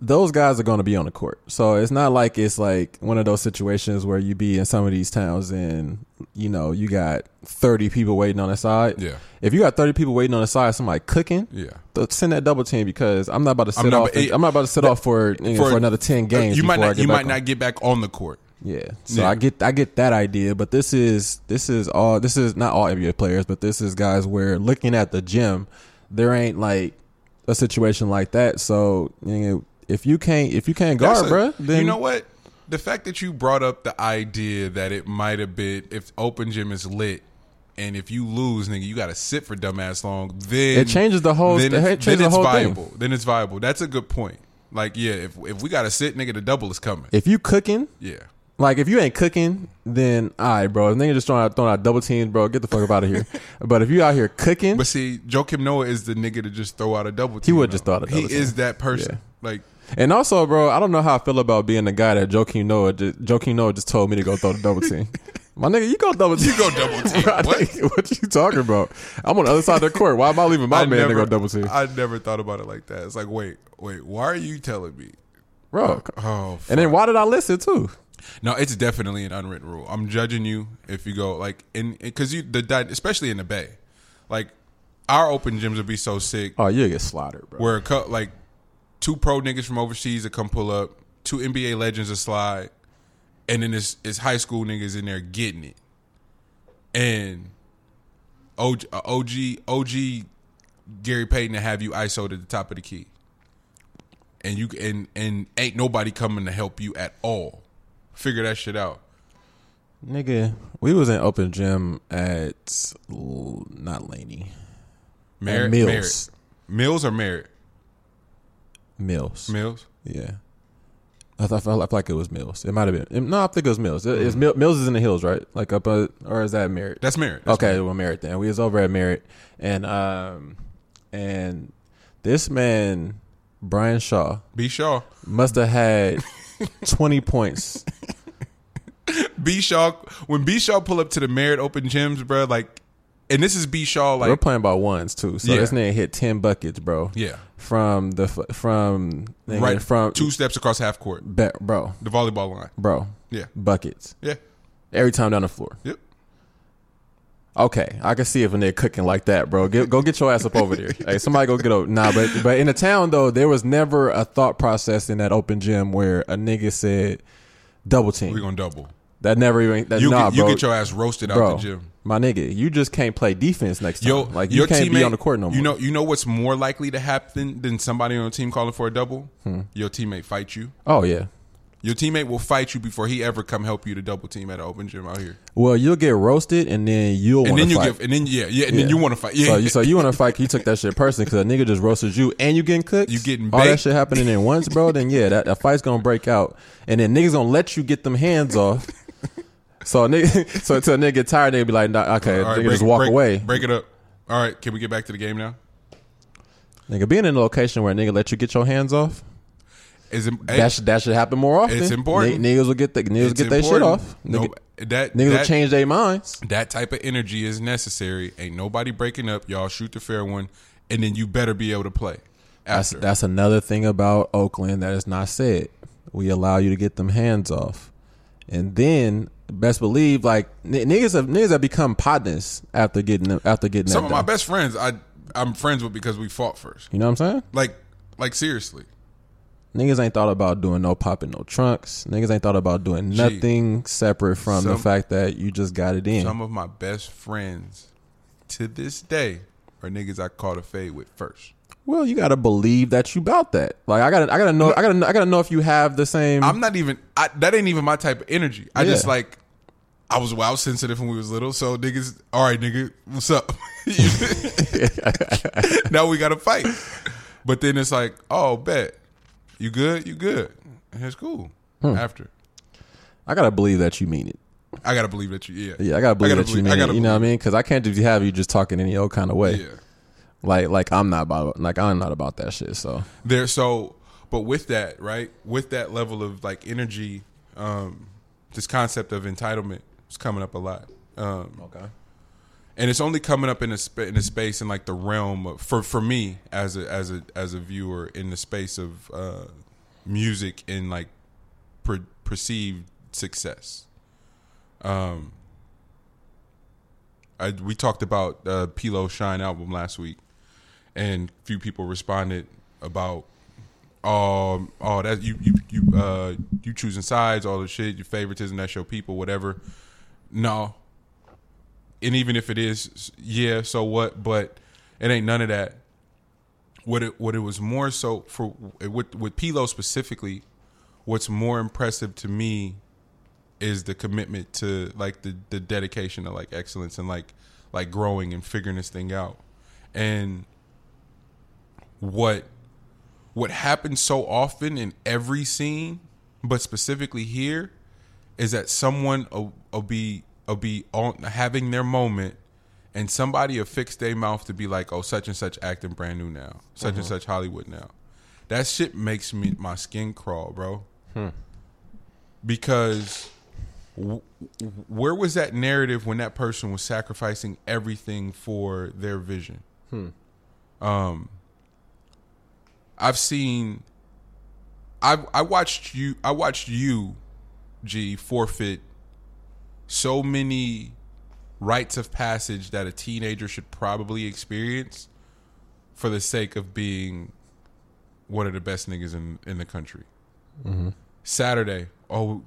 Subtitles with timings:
[0.00, 1.40] those guys are going to be on the court.
[1.46, 4.86] So it's not like it's like one of those situations where you be in some
[4.86, 6.04] of these towns and
[6.34, 8.94] you know you got 30 people waiting on the side.
[9.00, 9.16] Yeah.
[9.42, 11.46] If you got 30 people waiting on the side, somebody cooking.
[11.52, 11.70] Yeah.
[12.08, 14.16] Send that double team because I'm not about to sit not- off.
[14.16, 16.56] it- I'm not about to sit off for you know, for, another 10 uh, games.
[16.56, 16.96] You might not.
[16.96, 17.28] You might on.
[17.28, 18.40] not get back on the court.
[18.64, 18.88] Yeah.
[19.04, 19.30] So Yeah.
[19.30, 22.72] I get I get that idea, but this is this is all this is not
[22.72, 25.66] all NBA players, but this is guys where looking at the gym,
[26.10, 26.94] there ain't like
[27.48, 28.60] a situation like that.
[28.60, 32.24] So you know, if you can't if you can't guard, bruh, then you know what?
[32.68, 36.52] The fact that you brought up the idea that it might have been if open
[36.52, 37.22] gym is lit,
[37.76, 40.32] and if you lose, nigga, you got to sit for dumbass long.
[40.48, 42.74] Then It changes the whole- Then it changes then the it's whole thing.
[42.74, 42.92] viable.
[42.96, 43.58] Then it's viable.
[43.60, 44.38] That's a good point.
[44.70, 47.06] Like, yeah, if if we got to sit, nigga, the double is coming.
[47.12, 48.20] if you cooking, yeah,
[48.62, 50.90] like if you ain't cooking, then all right, bro.
[50.90, 53.04] If nigga just throwing out throwing out double teams, bro, get the fuck up out
[53.04, 53.26] of here.
[53.60, 56.78] but if you out here cooking, but see, Joakim Noah is the nigga to just
[56.78, 57.40] throw out a double.
[57.40, 57.54] Team.
[57.54, 58.36] He would just throw out a double He team.
[58.38, 59.18] is that person.
[59.42, 59.48] Yeah.
[59.50, 59.60] Like,
[59.98, 62.64] And also, bro, I don't know how I feel about being the guy that Joakim
[62.66, 65.08] Noah just, Joakim Noah just told me to go throw the double team.
[65.56, 66.52] My nigga, you go double team.
[66.52, 67.22] You go double team.
[67.22, 67.58] Bro, What?
[67.68, 68.90] think- what you talking about?
[69.24, 70.16] I'm on the other side of the court.
[70.16, 71.66] Why am I leaving my I man to go double team?
[71.70, 73.02] I never thought about it like that.
[73.04, 75.10] It's like, wait, wait, why are you telling me?
[75.72, 76.02] Bro.
[76.18, 77.90] Oh, And then why did I listen too?
[78.42, 79.86] No, it's definitely an unwritten rule.
[79.88, 83.70] I'm judging you if you go like in because you the especially in the Bay,
[84.28, 84.48] like
[85.08, 87.58] our open gyms would be so sick Oh, you get slaughtered, bro.
[87.60, 88.30] where a cut like
[89.00, 90.92] two pro niggas from overseas that come pull up,
[91.24, 92.70] two NBA legends that slide,
[93.48, 95.76] and then it's, it's high school niggas in there getting it,
[96.94, 97.50] and
[98.58, 99.30] OG uh, OG
[99.66, 99.90] OG
[101.02, 103.06] Gary Payton to have you ISO at the top of the key,
[104.42, 107.61] and you and and ain't nobody coming to help you at all.
[108.14, 109.00] Figure that shit out.
[110.06, 114.50] Nigga, we was in open gym at not Laney.
[115.40, 115.86] Merritt, Mills.
[115.88, 116.30] Merritt.
[116.68, 117.46] Mills or Merritt?
[118.98, 119.48] Mills.
[119.48, 119.86] Mills.
[120.04, 120.32] Yeah.
[121.38, 122.64] I thought I felt like it was Mills.
[122.64, 123.30] It might have been.
[123.30, 124.06] No, I think it was Mills.
[124.06, 125.42] It- It's Mil- Mills is in the hills, right?
[125.54, 127.00] Like up, uh, or is that Merritt?
[127.00, 127.44] That's Merritt.
[127.44, 128.20] That's okay, well, Merritt.
[128.20, 129.24] Then we was over at Merritt,
[129.58, 130.56] and um,
[131.12, 131.72] and
[132.22, 133.20] this man
[133.60, 135.02] Brian Shaw B Shaw.
[135.26, 136.22] must have had
[136.86, 137.84] twenty points.
[139.42, 139.92] B Shaw.
[140.26, 142.80] When B Shaw pull up to the Merritt Open Gyms, bro, like,
[143.28, 145.60] and this is B Shaw, like We're playing by ones too, so Yeah.
[145.60, 147.10] this nigga hit ten buckets, bro.
[147.14, 152.10] yeah, From the from nigga, right from two steps across half court, be- bro, the
[152.10, 152.70] volleyball line.
[152.78, 154.34] bro, Yeah, buckets yeah,
[154.92, 155.76] every time down the floor.
[155.82, 155.98] yep.
[157.54, 159.68] Okay, I can see if a nigga cooking like that, bro.
[159.68, 160.92] Get, go get your ass up over there.
[161.06, 161.86] hey, somebody go get over.
[161.86, 165.32] Nah, but but in the town though, there was never a thought process in that
[165.32, 167.22] open gym where a nigga said
[167.86, 168.32] double team.
[168.32, 168.88] We gonna double.
[169.20, 169.84] that never even.
[169.88, 170.52] That, You nah, get you bro.
[170.54, 171.90] get your ass roasted out bro, the gym.
[172.04, 174.08] my nigga, you just can't play defense next time.
[174.08, 175.56] Yo, like you can't be on the court no more.
[175.56, 178.72] You know, you know what's more likely to happen than somebody on a team calling
[178.72, 179.28] for a double?
[179.42, 179.62] Hmm.
[179.74, 180.72] Your teammate fight you.
[180.86, 181.26] Oh yeah.
[181.84, 184.60] Your teammate will fight you before he ever come help you to double team at
[184.60, 185.36] an open gym out here.
[185.56, 187.86] Well, you'll get roasted, and then you'll And then you fight.
[187.86, 189.34] give, and then yeah, yeah, and then you want to fight.
[189.34, 190.38] Yeah, So you, so you want to fight?
[190.38, 193.10] You took that shit personally because a nigga just roasted you, and you getting cooked.
[193.10, 194.92] You getting all that shit happening in once, bro.
[194.92, 196.56] Then yeah, that, that fight's gonna break out,
[196.86, 198.86] and then niggas gonna let you get them hands off.
[199.84, 202.54] So a nigga, so until a nigga get tired, they be like, nah, okay, right,
[202.54, 203.38] break just walk break- away.
[203.38, 203.86] Break it up.
[204.28, 205.56] All right, can we get back to the game now?
[206.88, 209.24] Nigga, being in a location where a nigga let you get your hands off,
[210.12, 211.78] Is it, that should that should happen more often.
[211.78, 212.40] It's important.
[212.40, 214.14] Ni- niggas will get the niggas it's get their shit off.
[214.24, 216.38] No, Nigga, that niggas will that, change their minds.
[216.48, 218.32] that type of energy is necessary.
[218.38, 219.48] Ain't nobody breaking up.
[219.48, 220.48] Y'all shoot the fair one,
[220.90, 222.18] and then you better be able to play.
[222.64, 223.00] That's After.
[223.00, 225.68] that's another thing about Oakland that is not said.
[226.12, 227.90] We allow you to get them hands off,
[228.48, 233.40] and then best believe like n- niggas have niggas have become partners after getting them
[233.44, 234.92] after getting Some of my best friends, I
[235.34, 236.92] I'm friends with because we fought first.
[236.92, 237.42] You know what I'm saying?
[237.52, 237.74] Like
[238.18, 238.84] like seriously,
[239.74, 242.04] Niggas ain't thought about doing no popping no trunks.
[242.08, 246.06] Niggas ain't thought about doing nothing separate from the fact that you just got it
[246.06, 246.24] in.
[246.24, 247.88] Some of my best friends
[248.48, 249.40] to this day
[249.82, 251.52] are niggas I caught a fade with first.
[251.86, 253.76] well, you gotta believe that you bout that.
[253.86, 256.04] Like I gotta, I gotta know, I gotta, I gotta know if you have the
[256.04, 256.44] same.
[256.44, 256.98] I'm not even.
[257.16, 258.68] I, that ain't even my type of energy.
[258.76, 259.38] I just like.
[260.10, 262.20] I was wild sensitive when we was little, so niggas.
[262.34, 263.52] All right, nigga, what's up?
[265.90, 266.66] now we got to fight.
[267.46, 268.98] But then it's like, oh, bet
[269.62, 270.52] you good, you good,
[270.92, 271.50] and it's cool.
[271.80, 271.96] Hmm.
[271.96, 272.28] After,
[273.26, 274.38] I gotta believe that you mean it.
[274.84, 275.54] I gotta believe that you.
[275.54, 276.78] Yeah, Yeah, I gotta believe that you mean I it.
[276.78, 277.38] gotta You know what I mean?
[277.38, 279.54] Because I can't just have you just talking any old kind of way.
[279.54, 279.66] Yeah.
[280.42, 282.74] Like, like I'm not about, like I'm not about that shit.
[282.76, 283.94] So there so
[284.30, 287.22] but with that right with that level of like energy
[287.56, 288.08] um
[288.54, 291.84] this concept of entitlement is coming up a lot um okay.
[292.82, 295.46] And it's only coming up in a sp- in a space in like the realm
[295.46, 299.08] of, for for me as a as a as a viewer in the space of
[299.12, 299.44] uh
[300.04, 301.06] music and like
[301.84, 303.86] per, perceived success.
[304.80, 305.30] Um
[307.38, 310.16] I, we talked about uh P-Lo Shine album last week
[310.96, 312.48] and few people responded
[312.80, 313.26] about
[314.02, 316.32] um oh that you you you uh
[316.64, 319.60] you choosing sides all the shit your favoritism that show people whatever.
[320.32, 320.74] No
[322.02, 324.58] and even if it is yeah so what but
[325.02, 325.74] it ain't none of that.
[326.84, 330.42] What it what it was more so for with with P-Lo specifically
[331.04, 332.76] what's more impressive to me
[333.58, 337.34] is the commitment to like the the dedication to like excellence and like
[337.72, 339.38] like growing and figuring this thing out.
[339.92, 340.44] And
[341.98, 342.44] what
[343.34, 345.98] what happens so often in every scene,
[346.44, 347.72] but specifically here,
[348.38, 350.22] is that someone will, will be
[350.52, 352.34] will be on having their moment,
[352.94, 356.18] and somebody will fix their mouth to be like, "Oh, such and such acting brand
[356.18, 357.08] new now, such and mm-hmm.
[357.08, 357.88] such Hollywood now."
[358.48, 360.84] That shit makes me my skin crawl, bro.
[361.14, 361.28] Hmm.
[362.44, 363.30] Because
[363.96, 364.20] w-
[364.88, 369.62] where was that narrative when that person was sacrificing everything for their vision?
[369.88, 370.08] Hmm.
[370.82, 371.28] Um,
[372.98, 373.84] I've seen.
[375.00, 376.16] I I watched you.
[376.22, 377.16] I watched you,
[377.84, 378.80] G forfeit
[379.92, 380.92] so many
[381.60, 385.06] rites of passage that a teenager should probably experience
[385.94, 387.30] for the sake of being
[388.26, 390.04] one of the best niggas in in the country.
[390.64, 390.88] Mm-hmm.
[391.24, 392.42] Saturday, oh,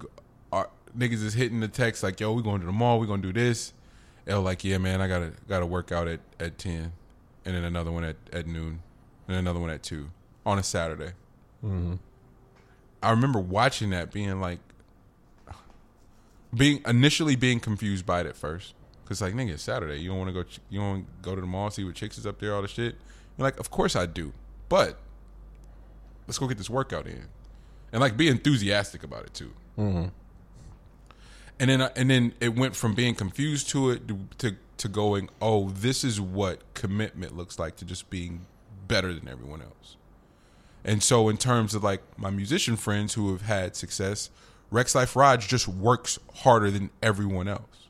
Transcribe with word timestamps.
our 0.51 0.69
niggas 0.97 1.23
is 1.23 1.35
hitting 1.35 1.59
the 1.59 1.67
text 1.67 2.01
like, 2.01 2.19
"Yo, 2.19 2.33
we 2.33 2.41
going 2.41 2.61
to 2.61 2.65
the 2.65 2.73
mall. 2.73 2.99
We 2.99 3.05
gonna 3.05 3.21
do 3.21 3.31
this." 3.31 3.73
L 4.25 4.41
like, 4.41 4.63
"Yeah, 4.63 4.79
man, 4.79 4.99
I 4.99 5.07
gotta 5.07 5.33
gotta 5.47 5.67
work 5.67 5.91
out 5.91 6.07
at 6.07 6.21
at 6.39 6.57
ten, 6.57 6.93
and 7.45 7.55
then 7.55 7.63
another 7.63 7.91
one 7.91 8.03
at 8.03 8.17
at 8.33 8.47
noon, 8.47 8.81
and 9.27 9.37
another 9.37 9.59
one 9.59 9.69
at 9.69 9.83
two 9.83 10.09
on 10.47 10.57
a 10.57 10.63
Saturday." 10.63 11.13
Mm-hmm. 11.63 11.95
I 13.03 13.11
remember 13.11 13.39
watching 13.39 13.91
that, 13.91 14.11
being 14.11 14.41
like, 14.41 14.59
being 16.53 16.81
initially 16.85 17.35
being 17.35 17.59
confused 17.59 18.05
by 18.05 18.21
it 18.21 18.27
at 18.27 18.35
first, 18.35 18.73
because 19.03 19.21
like, 19.21 19.33
nigga, 19.33 19.51
it's 19.51 19.63
Saturday. 19.63 19.97
You 19.97 20.09
don't 20.09 20.17
want 20.19 20.29
to 20.29 20.33
go. 20.33 20.43
ch- 20.43 20.59
You 20.69 20.79
don't 20.79 21.21
go 21.21 21.35
to 21.35 21.41
the 21.41 21.47
mall, 21.47 21.69
see 21.69 21.83
what 21.83 21.95
chicks 21.95 22.17
is 22.17 22.25
up 22.25 22.39
there, 22.39 22.55
all 22.55 22.61
the 22.61 22.67
shit. 22.67 22.95
You're 23.37 23.43
like, 23.43 23.59
of 23.59 23.69
course 23.69 23.95
I 23.95 24.05
do, 24.05 24.33
but 24.69 24.97
let's 26.27 26.37
go 26.37 26.47
get 26.47 26.57
this 26.57 26.69
workout 26.69 27.07
in, 27.07 27.27
and 27.91 28.01
like 28.01 28.15
be 28.17 28.27
enthusiastic 28.29 29.03
about 29.03 29.25
it 29.25 29.33
too. 29.33 29.53
Mm-hmm. 29.77 30.05
And 31.59 31.69
then 31.69 31.81
uh, 31.81 31.89
and 31.95 32.09
then 32.09 32.33
it 32.39 32.55
went 32.55 32.75
from 32.75 32.93
being 32.93 33.15
confused 33.15 33.69
to 33.69 33.91
it 33.91 34.07
to, 34.07 34.19
to 34.39 34.55
to 34.77 34.87
going, 34.87 35.29
oh, 35.41 35.69
this 35.69 36.03
is 36.03 36.19
what 36.19 36.73
commitment 36.73 37.35
looks 37.35 37.57
like 37.57 37.77
to 37.77 37.85
just 37.85 38.09
being 38.09 38.45
better 38.87 39.13
than 39.13 39.27
everyone 39.27 39.61
else. 39.61 39.95
And 40.83 41.01
so, 41.01 41.29
in 41.29 41.37
terms 41.37 41.73
of 41.73 41.83
like 41.83 42.01
my 42.17 42.29
musician 42.29 42.75
friends 42.75 43.13
who 43.13 43.31
have 43.31 43.41
had 43.41 43.75
success, 43.75 44.29
Rexx 44.71 44.95
Life 44.95 45.15
Raj 45.15 45.47
just 45.47 45.67
works 45.67 46.19
harder 46.37 46.71
than 46.71 46.89
everyone 47.01 47.47
else. 47.47 47.87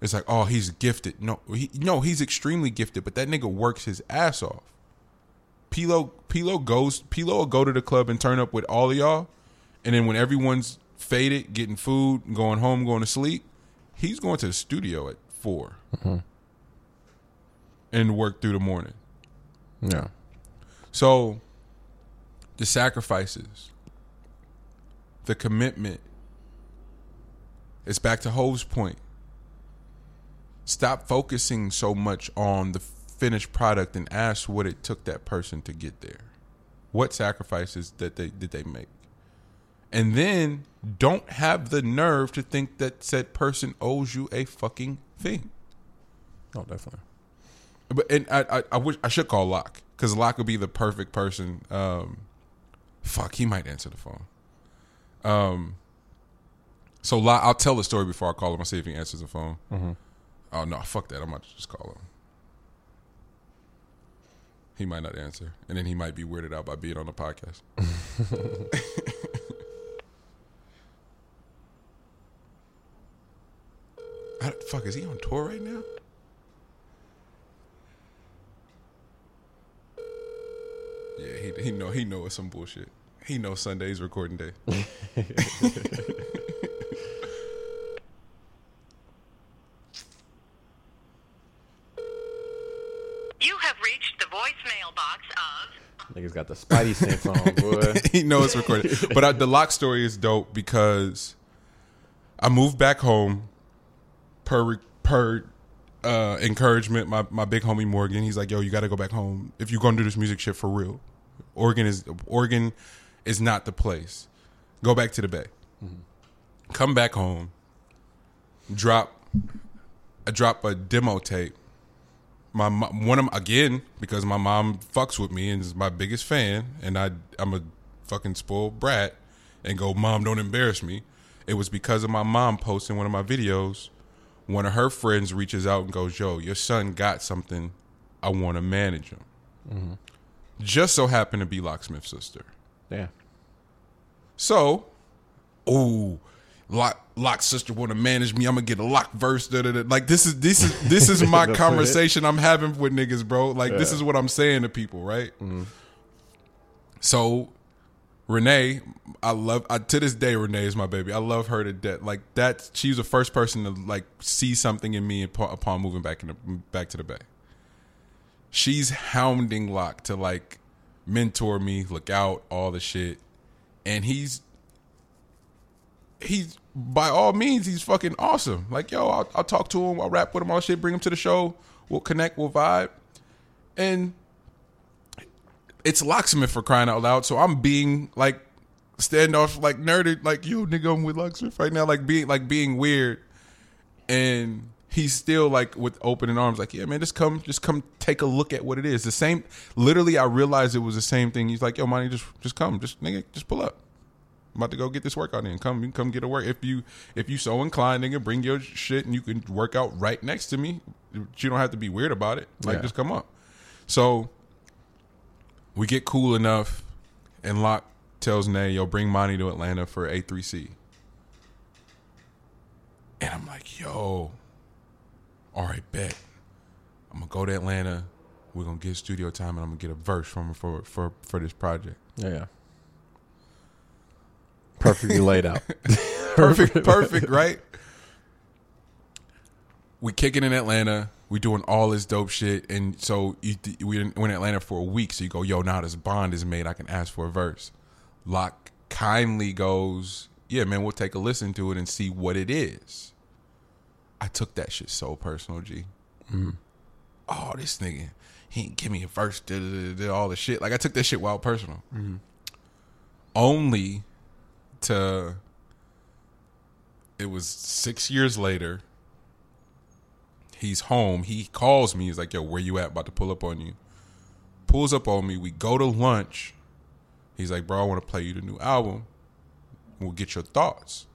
It's 0.00 0.14
like, 0.14 0.24
oh, 0.28 0.44
he's 0.44 0.70
gifted. 0.70 1.20
No, 1.20 1.40
he, 1.52 1.70
no, 1.74 2.00
he's 2.00 2.20
extremely 2.20 2.70
gifted, 2.70 3.04
but 3.04 3.14
that 3.16 3.28
nigga 3.28 3.50
works 3.50 3.84
his 3.84 4.02
ass 4.08 4.42
off. 4.42 4.62
P-Lo, 5.70 6.12
P-Lo 6.28 6.58
goes, 6.58 7.00
P-Lo 7.10 7.38
will 7.38 7.46
go 7.46 7.64
to 7.64 7.72
the 7.72 7.82
club 7.82 8.08
and 8.08 8.20
turn 8.20 8.38
up 8.38 8.52
with 8.52 8.64
all 8.64 8.90
of 8.90 8.96
y'all, 8.96 9.28
and 9.84 9.94
then 9.94 10.06
when 10.06 10.16
everyone's 10.16 10.78
faded, 10.96 11.52
getting 11.52 11.76
food, 11.76 12.22
going 12.32 12.60
home, 12.60 12.84
going 12.84 13.00
to 13.00 13.06
sleep, 13.06 13.44
he's 13.94 14.20
going 14.20 14.38
to 14.38 14.46
the 14.46 14.52
studio 14.52 15.08
at 15.08 15.16
4 15.40 15.76
mm-hmm. 15.96 16.16
and 17.92 18.16
work 18.16 18.40
through 18.40 18.52
the 18.52 18.60
morning. 18.60 18.94
Yeah. 19.80 20.08
So, 20.92 21.40
the 22.56 22.66
sacrifices, 22.66 23.70
the 25.28 25.34
commitment, 25.34 26.00
it's 27.86 27.98
back 27.98 28.20
to 28.20 28.30
Hove's 28.30 28.64
point. 28.64 28.96
Stop 30.64 31.06
focusing 31.06 31.70
so 31.70 31.94
much 31.94 32.30
on 32.36 32.72
the 32.72 32.80
finished 32.80 33.52
product 33.52 33.94
and 33.94 34.10
ask 34.12 34.48
what 34.48 34.66
it 34.66 34.82
took 34.82 35.04
that 35.04 35.24
person 35.24 35.60
to 35.62 35.72
get 35.72 36.00
there. 36.00 36.20
What 36.92 37.12
sacrifices 37.12 37.92
that 37.98 38.16
they 38.16 38.28
did 38.28 38.50
they 38.50 38.62
make? 38.62 38.88
And 39.92 40.14
then 40.14 40.64
don't 40.98 41.28
have 41.30 41.68
the 41.68 41.82
nerve 41.82 42.32
to 42.32 42.42
think 42.42 42.78
that 42.78 43.04
said 43.04 43.34
person 43.34 43.74
owes 43.80 44.14
you 44.14 44.28
a 44.32 44.46
fucking 44.46 44.98
thing. 45.18 45.50
Oh, 46.56 46.62
definitely. 46.62 47.00
But 47.88 48.10
and 48.10 48.26
I 48.30 48.46
I, 48.50 48.62
I 48.72 48.76
wish 48.78 48.96
I 49.04 49.08
should 49.08 49.28
call 49.28 49.46
Locke 49.46 49.82
because 49.96 50.16
Locke 50.16 50.38
would 50.38 50.46
be 50.46 50.56
the 50.56 50.68
perfect 50.68 51.12
person. 51.12 51.62
Um, 51.70 52.18
fuck, 53.02 53.34
he 53.34 53.44
might 53.44 53.66
answer 53.66 53.90
the 53.90 53.98
phone. 53.98 54.24
Um, 55.28 55.74
so 57.02 57.26
I'll 57.28 57.54
tell 57.54 57.74
the 57.74 57.84
story 57.84 58.04
before 58.06 58.30
I 58.30 58.32
call 58.32 58.54
him. 58.54 58.60
I'll 58.60 58.64
see 58.64 58.78
if 58.78 58.86
he 58.86 58.94
answers 58.94 59.20
the 59.20 59.26
phone. 59.26 59.56
Oh 60.52 60.64
no, 60.64 60.78
fuck 60.80 61.08
that! 61.08 61.16
I'm 61.22 61.28
about 61.28 61.42
to 61.42 61.54
just 61.54 61.68
call 61.68 61.92
him. 61.92 62.02
He 64.76 64.86
might 64.86 65.02
not 65.02 65.18
answer, 65.18 65.52
and 65.68 65.76
then 65.76 65.86
he 65.86 65.94
might 65.94 66.14
be 66.14 66.24
weirded 66.24 66.54
out 66.54 66.64
by 66.64 66.76
being 66.76 66.96
on 66.96 67.06
the 67.06 67.12
podcast. 67.12 67.60
I, 74.40 74.50
fuck, 74.70 74.86
is 74.86 74.94
he 74.94 75.04
on 75.04 75.18
tour 75.20 75.44
right 75.48 75.60
now? 75.60 75.82
Yeah, 81.18 81.36
he 81.56 81.62
he 81.64 81.70
know 81.72 81.90
he 81.90 82.04
know 82.04 82.26
it's 82.26 82.36
some 82.36 82.48
bullshit. 82.48 82.88
He 83.28 83.36
knows 83.36 83.60
Sunday's 83.60 84.00
recording 84.00 84.38
day. 84.38 84.52
You 93.40 93.56
have 93.58 93.76
reached 93.84 94.18
the 94.18 94.24
voicemail 94.24 94.92
box 94.96 95.22
of. 95.36 96.16
Niggas 96.16 96.34
got 96.34 96.48
the 96.48 96.54
Spidey 96.54 96.92
sense 96.92 97.24
on, 97.24 97.54
boy. 97.54 98.00
he 98.12 98.24
knows 98.24 98.46
it's 98.46 98.56
recorded. 98.56 99.14
But 99.14 99.22
I, 99.24 99.30
the 99.30 99.46
lock 99.46 99.70
story 99.70 100.04
is 100.04 100.16
dope 100.16 100.52
because 100.52 101.36
I 102.40 102.48
moved 102.48 102.78
back 102.78 102.98
home 102.98 103.48
per 104.44 104.80
per 105.04 105.44
uh, 106.02 106.38
encouragement. 106.40 107.08
My 107.08 107.26
my 107.30 107.44
big 107.44 107.62
homie 107.62 107.86
Morgan, 107.86 108.24
he's 108.24 108.36
like, 108.36 108.50
"Yo, 108.50 108.58
you 108.58 108.70
got 108.70 108.80
to 108.80 108.88
go 108.88 108.96
back 108.96 109.12
home 109.12 109.52
if 109.60 109.70
you're 109.70 109.80
gonna 109.80 109.96
do 109.96 110.04
this 110.04 110.16
music 110.16 110.40
shit 110.40 110.56
for 110.56 110.68
real. 110.68 110.98
Oregon 111.54 111.86
is 111.86 112.04
Oregon 112.26 112.72
is 113.28 113.40
not 113.42 113.66
the 113.66 113.72
place. 113.72 114.26
Go 114.82 114.94
back 114.94 115.12
to 115.12 115.20
the 115.20 115.28
Bay. 115.28 115.44
Mm-hmm. 115.84 116.72
Come 116.72 116.94
back 116.94 117.12
home. 117.12 117.50
Drop. 118.74 119.14
I 120.26 120.30
drop 120.30 120.64
a 120.64 120.74
demo 120.74 121.18
tape. 121.18 121.54
My 122.54 122.70
mo- 122.70 122.90
one 122.92 123.18
of 123.18 123.26
my, 123.26 123.36
again 123.36 123.82
because 124.00 124.24
my 124.24 124.38
mom 124.38 124.78
fucks 124.78 125.18
with 125.18 125.30
me 125.30 125.50
and 125.50 125.60
is 125.60 125.74
my 125.74 125.90
biggest 125.90 126.24
fan, 126.24 126.64
and 126.82 126.98
I 126.98 127.10
I'm 127.38 127.52
a 127.52 127.62
fucking 128.04 128.34
spoiled 128.36 128.80
brat, 128.80 129.14
and 129.62 129.76
go, 129.76 129.92
mom, 129.92 130.24
don't 130.24 130.38
embarrass 130.38 130.82
me. 130.82 131.02
It 131.46 131.54
was 131.54 131.68
because 131.68 132.04
of 132.04 132.10
my 132.10 132.22
mom 132.22 132.56
posting 132.56 132.96
one 132.96 133.04
of 133.04 133.12
my 133.12 133.22
videos. 133.22 133.90
One 134.46 134.64
of 134.64 134.72
her 134.72 134.88
friends 134.88 135.34
reaches 135.34 135.66
out 135.66 135.84
and 135.84 135.92
goes, 135.92 136.18
"Yo, 136.18 136.38
your 136.38 136.54
son 136.54 136.94
got 136.94 137.22
something. 137.22 137.72
I 138.22 138.30
want 138.30 138.56
to 138.56 138.62
manage 138.62 139.10
him." 139.10 139.20
Mm-hmm. 139.70 139.92
Just 140.60 140.94
so 140.94 141.06
happened 141.06 141.40
to 141.40 141.46
be 141.46 141.60
Locksmith's 141.60 142.08
sister. 142.08 142.44
Yeah. 142.90 143.08
So, 144.36 144.86
ooh, 145.68 146.18
Lock 146.68 147.04
Lock's 147.16 147.46
sister 147.46 147.72
want 147.72 147.90
to 147.90 147.94
manage 147.94 148.34
me. 148.34 148.46
I'm 148.46 148.54
gonna 148.54 148.66
get 148.66 148.78
a 148.78 148.84
Lock 148.84 149.12
verse. 149.12 149.48
Da, 149.48 149.62
da, 149.62 149.72
da. 149.72 149.82
Like 149.86 150.06
this 150.06 150.26
is 150.26 150.38
this 150.40 150.62
is 150.62 150.88
this 150.88 151.08
is 151.08 151.22
my 151.28 151.46
conversation 151.46 152.24
I'm 152.24 152.38
having 152.38 152.78
with 152.78 152.92
niggas, 152.92 153.26
bro. 153.26 153.50
Like 153.50 153.72
this 153.72 153.92
is 153.92 154.02
what 154.02 154.16
I'm 154.16 154.28
saying 154.28 154.62
to 154.62 154.68
people, 154.68 155.02
right? 155.02 155.32
Mm-hmm. 155.40 155.64
So, 157.00 157.48
Renee, 158.26 158.80
I 159.22 159.30
love 159.30 159.66
I, 159.70 159.78
to 159.78 160.00
this 160.00 160.14
day. 160.14 160.36
Renee 160.36 160.66
is 160.66 160.76
my 160.76 160.86
baby. 160.86 161.12
I 161.12 161.18
love 161.18 161.48
her 161.48 161.64
to 161.64 161.72
death. 161.72 162.02
Like 162.02 162.20
that, 162.34 162.70
she's 162.74 162.96
the 162.96 163.04
first 163.04 163.32
person 163.32 163.64
to 163.64 163.70
like 163.70 164.04
see 164.20 164.54
something 164.54 164.94
in 164.94 165.06
me 165.06 165.22
upon, 165.22 165.50
upon 165.50 165.80
moving 165.80 166.02
back 166.02 166.22
in 166.22 166.28
the, 166.28 166.34
back 166.72 166.88
to 166.90 166.96
the 166.96 167.04
Bay. 167.04 167.18
She's 168.50 168.90
hounding 168.90 169.68
Lock 169.68 170.02
to 170.04 170.16
like 170.16 170.57
mentor 171.08 171.58
me, 171.58 171.84
look 171.84 172.10
out, 172.10 172.42
all 172.50 172.70
the 172.70 172.80
shit, 172.80 173.18
and 173.84 174.04
he's 174.04 174.42
he's 176.20 176.58
by 176.74 177.08
all 177.08 177.32
means 177.32 177.66
he's 177.66 177.82
fucking 177.82 178.14
awesome. 178.18 178.66
Like 178.70 178.90
yo, 178.90 179.08
I'll, 179.08 179.28
I'll 179.34 179.44
talk 179.44 179.68
to 179.70 179.82
him, 179.82 180.00
I'll 180.00 180.10
rap 180.10 180.34
with 180.34 180.42
him, 180.42 180.50
all 180.50 180.60
shit, 180.60 180.80
bring 180.80 180.94
him 180.94 181.00
to 181.00 181.10
the 181.10 181.16
show, 181.16 181.54
we'll 181.88 182.00
connect, 182.00 182.38
we'll 182.38 182.50
vibe, 182.50 182.90
and 183.76 184.12
it's 185.84 186.02
locksmith 186.02 186.50
for 186.50 186.62
crying 186.62 186.88
out 186.88 187.02
loud. 187.02 187.24
So 187.24 187.38
I'm 187.38 187.60
being 187.60 188.10
like 188.14 188.40
standoff, 188.98 189.60
like 189.60 189.78
nerded, 189.78 190.24
like 190.24 190.46
yo 190.46 190.66
nigga, 190.66 190.94
I'm 190.94 191.02
with 191.02 191.16
locksmith 191.16 191.58
right 191.58 191.72
now, 191.72 191.86
like 191.86 192.06
being 192.06 192.26
like 192.26 192.46
being 192.46 192.76
weird, 192.76 193.22
and 194.08 194.68
he's 194.90 195.12
still 195.12 195.48
like 195.48 195.76
with 195.76 195.98
opening 196.02 196.38
arms, 196.38 196.58
like 196.58 196.72
yeah 196.74 196.84
man, 196.86 197.00
just 197.00 197.14
come, 197.14 197.40
just 197.42 197.62
come 197.62 197.82
take 197.98 198.22
a 198.22 198.26
look 198.26 198.52
at 198.52 198.64
what 198.64 198.78
it 198.78 198.86
is. 198.86 199.04
The 199.04 199.12
same, 199.12 199.44
literally, 199.76 200.16
I 200.18 200.24
realized 200.24 200.74
it 200.74 200.80
was 200.80 200.94
the 200.94 201.02
same 201.02 201.30
thing. 201.30 201.48
He's 201.48 201.62
like 201.62 201.78
yo, 201.78 201.86
money, 201.86 202.08
just 202.08 202.24
just 202.40 202.54
come, 202.56 202.80
just 202.80 203.02
nigga, 203.02 203.24
just 203.32 203.48
pull 203.48 203.62
up. 203.62 203.76
I'm 204.54 204.62
about 204.62 204.70
to 204.72 204.76
go 204.76 204.88
get 204.88 205.04
this 205.04 205.16
workout 205.16 205.44
in. 205.44 205.58
Come, 205.58 205.76
you 205.82 205.82
can 205.88 205.92
come 205.92 206.10
get 206.10 206.24
a 206.24 206.28
work. 206.28 206.44
If 206.46 206.64
you 206.64 206.82
if 207.14 207.28
you 207.30 207.38
so 207.38 207.62
inclined, 207.62 208.02
nigga, 208.02 208.22
bring 208.22 208.42
your 208.42 208.58
shit 208.60 209.04
and 209.04 209.14
you 209.14 209.20
can 209.20 209.42
work 209.48 209.76
out 209.76 209.98
right 210.00 210.20
next 210.22 210.46
to 210.46 210.58
me. 210.58 210.80
You 211.12 211.50
don't 211.50 211.58
have 211.58 211.70
to 211.70 211.76
be 211.76 211.88
weird 211.88 212.10
about 212.12 212.38
it. 212.38 212.48
Like 212.64 212.76
Yeah. 212.76 212.82
just 212.82 212.94
come 212.94 213.12
up. 213.12 213.26
So 213.86 214.30
we 215.76 215.86
get 215.86 216.04
cool 216.04 216.34
enough, 216.34 216.82
and 217.44 217.62
Locke 217.62 217.84
tells 218.20 218.48
Nay, 218.48 218.70
"Yo, 218.70 218.84
bring 218.84 219.08
Monty 219.08 219.38
to 219.38 219.48
Atlanta 219.48 219.86
for 219.86 220.08
A3C." 220.08 220.70
And 223.20 223.30
I'm 223.34 223.46
like, 223.46 223.78
"Yo, 223.80 224.30
all 225.58 225.66
right, 225.66 225.82
bet. 225.90 226.16
I'm 227.10 227.18
gonna 227.18 227.28
go 227.28 227.44
to 227.44 227.52
Atlanta. 227.52 228.04
We're 228.54 228.64
gonna 228.64 228.78
get 228.78 228.96
studio 228.96 229.28
time, 229.30 229.56
and 229.56 229.58
I'm 229.58 229.70
gonna 229.70 229.76
get 229.76 229.90
a 229.90 229.94
verse 229.94 230.28
from 230.28 230.48
her 230.48 230.54
for 230.54 230.82
for 230.84 231.12
for 231.22 231.40
this 231.40 231.52
project." 231.52 231.96
Yeah. 232.16 232.28
yeah. 232.28 232.44
Perfectly 234.78 235.18
laid 235.18 235.44
out. 235.44 235.60
perfect, 236.36 236.74
perfect, 236.84 237.28
right? 237.28 237.58
We 240.00 240.12
kicking 240.12 240.44
in 240.44 240.52
Atlanta. 240.52 241.10
We 241.28 241.40
doing 241.40 241.62
all 241.62 241.90
this 241.90 242.06
dope 242.06 242.30
shit, 242.30 242.70
and 242.70 242.98
so 243.02 243.36
you, 243.42 243.56
we 243.80 244.12
we're 244.16 244.26
in 244.26 244.30
Atlanta 244.30 244.60
for 244.60 244.78
a 244.78 244.84
week. 244.84 245.12
So 245.12 245.24
you 245.24 245.30
go, 245.30 245.42
yo, 245.42 245.62
now 245.62 245.80
this 245.80 245.96
bond 245.96 246.34
is 246.34 246.44
made. 246.44 246.68
I 246.68 246.72
can 246.72 246.88
ask 246.88 247.12
for 247.12 247.26
a 247.26 247.30
verse. 247.30 247.72
Locke 248.24 248.70
kindly 248.90 249.52
goes, 249.52 250.28
yeah, 250.48 250.62
man, 250.64 250.84
we'll 250.84 250.92
take 250.92 251.16
a 251.16 251.18
listen 251.18 251.52
to 251.54 251.72
it 251.72 251.76
and 251.76 251.88
see 251.88 252.10
what 252.10 252.36
it 252.36 252.48
is. 252.48 253.12
I 254.20 254.26
took 254.26 254.54
that 254.54 254.72
shit 254.72 254.90
so 254.90 255.16
personal, 255.16 255.60
G. 255.60 255.84
Mm. 256.32 256.56
Oh, 257.28 257.52
this 257.56 257.78
nigga, 257.78 258.10
he 258.48 258.62
ain't 258.62 258.76
give 258.76 258.90
me 258.90 259.02
a 259.02 259.06
verse, 259.06 259.40
da, 259.40 259.58
da, 259.58 259.92
da, 259.94 260.08
all 260.08 260.28
the 260.28 260.36
shit. 260.36 260.60
Like 260.60 260.72
I 260.72 260.76
took 260.76 260.94
that 260.94 261.04
shit 261.04 261.20
wild 261.20 261.42
personal. 261.42 261.82
Mm-hmm. 261.94 262.16
Only 263.34 264.02
to 264.82 265.36
it 267.18 267.26
was 267.26 267.46
six 267.46 268.10
years 268.10 268.38
later. 268.38 268.80
He's 270.56 270.80
home. 270.82 271.24
He 271.24 271.48
calls 271.52 271.94
me. 271.94 272.06
He's 272.06 272.18
like, 272.18 272.32
"Yo, 272.32 272.42
where 272.42 272.60
you 272.60 272.78
at? 272.78 272.92
About 272.92 273.06
to 273.06 273.12
pull 273.12 273.30
up 273.30 273.44
on 273.44 273.60
you." 273.60 273.74
Pulls 274.66 274.92
up 274.92 275.08
on 275.08 275.26
me. 275.26 275.36
We 275.36 275.50
go 275.50 275.78
to 275.78 275.84
lunch. 275.84 276.54
He's 277.36 277.50
like, 277.50 277.66
"Bro, 277.66 277.80
I 277.80 277.84
want 277.84 278.00
to 278.00 278.06
play 278.06 278.22
you 278.22 278.34
the 278.34 278.40
new 278.40 278.58
album. 278.58 279.06
We'll 280.00 280.12
get 280.12 280.34
your 280.34 280.44
thoughts." 280.44 281.06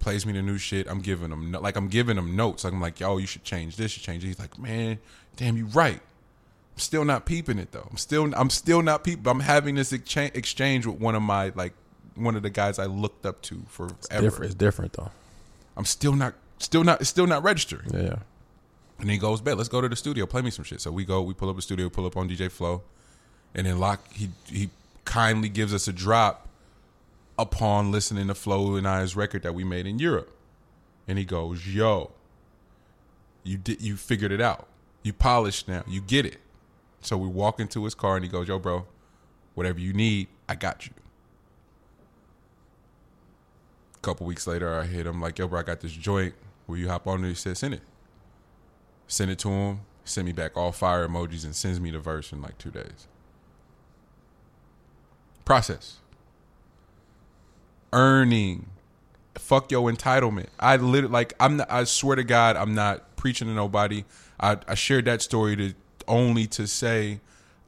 Plays 0.00 0.24
me 0.24 0.32
the 0.32 0.42
new 0.42 0.58
shit. 0.58 0.88
I'm 0.88 1.00
giving 1.00 1.30
him 1.32 1.50
no- 1.50 1.60
like 1.60 1.76
I'm 1.76 1.88
giving 1.88 2.16
him 2.16 2.36
notes. 2.36 2.64
Like 2.64 2.72
I'm 2.72 2.80
like, 2.80 3.00
"Yo, 3.00 3.16
you 3.16 3.26
should 3.26 3.44
change 3.44 3.76
this. 3.76 3.96
You 3.96 4.00
should 4.00 4.04
change." 4.04 4.24
It. 4.24 4.28
He's 4.28 4.38
like, 4.38 4.58
"Man, 4.58 4.98
damn, 5.36 5.56
you 5.56 5.66
right." 5.66 6.00
I'm 6.00 6.80
still 6.80 7.04
not 7.04 7.26
peeping 7.26 7.58
it 7.58 7.72
though. 7.72 7.88
I'm 7.90 7.96
still 7.96 8.32
I'm 8.36 8.50
still 8.50 8.82
not 8.82 9.02
peep. 9.02 9.26
I'm 9.26 9.40
having 9.40 9.74
this 9.74 9.92
exchange 9.92 10.32
exchange 10.34 10.86
with 10.86 11.00
one 11.00 11.14
of 11.16 11.22
my 11.22 11.52
like 11.54 11.72
one 12.14 12.36
of 12.36 12.42
the 12.42 12.50
guys 12.50 12.78
I 12.78 12.86
looked 12.86 13.26
up 13.26 13.42
to 13.42 13.62
forever. 13.68 13.94
different. 14.20 14.44
It's 14.44 14.54
different 14.54 14.92
though. 14.92 15.10
I'm 15.76 15.84
still 15.84 16.14
not 16.14 16.34
still 16.58 16.84
not 16.84 17.00
it's 17.00 17.10
still 17.10 17.26
not 17.26 17.42
registering. 17.42 17.90
Yeah. 17.92 18.16
And 19.00 19.10
he 19.10 19.18
goes, 19.18 19.40
"Bet, 19.40 19.56
let's 19.56 19.68
go 19.68 19.80
to 19.80 19.88
the 19.88 19.96
studio, 19.96 20.26
play 20.26 20.42
me 20.42 20.50
some 20.50 20.64
shit." 20.64 20.80
So 20.80 20.90
we 20.90 21.04
go, 21.04 21.22
we 21.22 21.34
pull 21.34 21.48
up 21.48 21.56
the 21.56 21.62
studio, 21.62 21.88
pull 21.88 22.06
up 22.06 22.16
on 22.16 22.28
DJ 22.28 22.50
Flow, 22.50 22.82
and 23.54 23.66
then 23.66 23.78
Lock 23.78 24.00
he 24.12 24.30
he 24.46 24.70
kindly 25.04 25.48
gives 25.48 25.72
us 25.72 25.88
a 25.88 25.92
drop 25.92 26.47
upon 27.38 27.92
listening 27.92 28.26
to 28.26 28.34
Flow 28.34 28.74
and 28.74 28.86
I's 28.86 29.14
record 29.14 29.42
that 29.44 29.54
we 29.54 29.64
made 29.64 29.86
in 29.86 29.98
Europe, 29.98 30.36
and 31.06 31.18
he 31.18 31.24
goes, 31.24 31.66
"Yo, 31.66 32.10
you 33.44 33.56
did 33.56 33.80
you 33.80 33.96
figured 33.96 34.32
it 34.32 34.40
out, 34.40 34.66
you 35.02 35.12
polished 35.12 35.68
now, 35.68 35.84
you 35.86 36.00
get 36.00 36.26
it." 36.26 36.40
So 37.00 37.16
we 37.16 37.28
walk 37.28 37.60
into 37.60 37.84
his 37.84 37.94
car 37.94 38.16
and 38.16 38.24
he 38.24 38.30
goes, 38.30 38.48
"Yo, 38.48 38.58
bro, 38.58 38.86
whatever 39.54 39.78
you 39.78 39.92
need, 39.92 40.28
I 40.48 40.56
got 40.56 40.86
you." 40.86 40.92
A 43.94 44.00
couple 44.00 44.26
weeks 44.26 44.46
later, 44.46 44.78
I 44.78 44.84
hit 44.84 45.06
him 45.06 45.20
like, 45.20 45.38
"Yo, 45.38 45.46
bro, 45.48 45.60
I 45.60 45.62
got 45.62 45.80
this 45.80 45.92
joint. 45.92 46.34
Will 46.66 46.76
you 46.76 46.88
hop 46.88 47.06
on 47.06 47.24
it?" 47.24 47.28
He 47.28 47.34
said, 47.34 47.56
"Send 47.56 47.74
it." 47.74 47.82
Send 49.06 49.30
it 49.30 49.38
to 49.40 49.48
him. 49.48 49.80
Send 50.04 50.26
me 50.26 50.32
back 50.32 50.56
all 50.56 50.72
fire 50.72 51.06
emojis 51.06 51.44
and 51.44 51.54
sends 51.54 51.80
me 51.80 51.90
the 51.90 51.98
verse 51.98 52.32
in 52.32 52.42
like 52.42 52.58
two 52.58 52.70
days. 52.70 53.06
Process. 55.44 55.98
Earning. 57.92 58.66
Fuck 59.36 59.70
your 59.70 59.90
entitlement. 59.90 60.48
I 60.58 60.76
literally 60.76 61.12
like 61.12 61.34
I'm 61.40 61.58
not, 61.58 61.70
I 61.70 61.84
swear 61.84 62.16
to 62.16 62.24
God 62.24 62.56
I'm 62.56 62.74
not 62.74 63.16
preaching 63.16 63.48
to 63.48 63.54
nobody. 63.54 64.04
I, 64.40 64.58
I 64.66 64.74
shared 64.74 65.04
that 65.06 65.22
story 65.22 65.56
to 65.56 65.74
only 66.06 66.46
to 66.48 66.66
say 66.66 67.20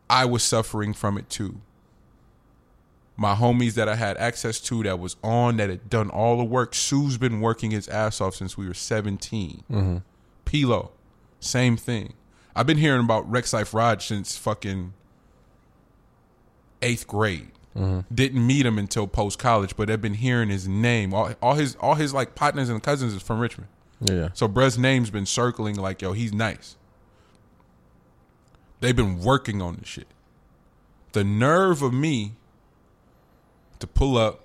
I 0.09 0.25
was 0.25 0.43
suffering 0.43 0.93
from 0.93 1.19
it 1.19 1.31
too. 1.31 1.61
My 3.17 3.35
homies 3.35 3.75
that 3.75 3.89
I 3.89 3.97
had 3.97 4.17
access 4.17 4.59
to 4.61 4.83
that 4.85 4.99
was 4.99 5.17
on 5.23 5.59
that 5.59 5.69
had 5.69 5.91
done 5.91 6.09
all 6.09 6.39
the 6.39 6.45
work. 6.45 6.75
Su's 6.75 7.19
been 7.19 7.41
working 7.41 7.71
his 7.71 7.87
ass 7.89 8.21
off 8.21 8.35
since 8.35 8.57
we 8.57 8.67
were 8.67 8.75
17. 8.75 9.65
Mm-hmm. 9.71 9.99
P-Lo, 10.47 10.91
same 11.39 11.77
thing. 11.77 12.15
I've 12.57 12.67
been 12.67 12.79
hearing 12.79 13.05
about 13.05 13.31
Rexx 13.31 13.53
Life 13.53 13.75
Raj 13.75 14.07
since 14.07 14.37
fucking 14.37 14.95
eighth 16.83 17.07
grade. 17.07 17.51
Mm-hmm. 17.77 18.13
Didn't 18.13 18.47
meet 18.47 18.67
him 18.67 18.79
until 18.79 19.07
post 19.07 19.39
college, 19.39 19.77
but 19.77 19.91
I've 19.91 20.03
been 20.03 20.15
hearing 20.15 20.49
his 20.49 20.67
name. 20.67 21.15
All, 21.15 21.33
all 21.41 21.55
his 21.55 21.77
all 21.77 21.95
his 21.95 22.13
like 22.13 22.35
partners 22.35 22.69
and 22.69 22.83
cousins 22.83 23.15
is 23.15 23.23
from 23.23 23.39
Richmond. 23.39 23.69
Yeah. 24.01 24.31
So 24.35 24.49
Brez's 24.49 24.79
name's 24.79 25.11
been 25.11 25.27
circling 25.27 25.77
like, 25.77 26.03
yo, 26.03 26.13
he's 26.13 26.33
nice. 26.33 26.77
They've 28.81 28.97
been 28.97 29.21
working 29.21 29.61
on 29.61 29.77
this 29.77 29.89
shit. 29.89 30.09
The 31.13 31.23
nerve 31.23 31.83
of 31.83 31.93
me 31.93 32.33
to 33.79 33.87
pull 33.87 34.17
up, 34.17 34.45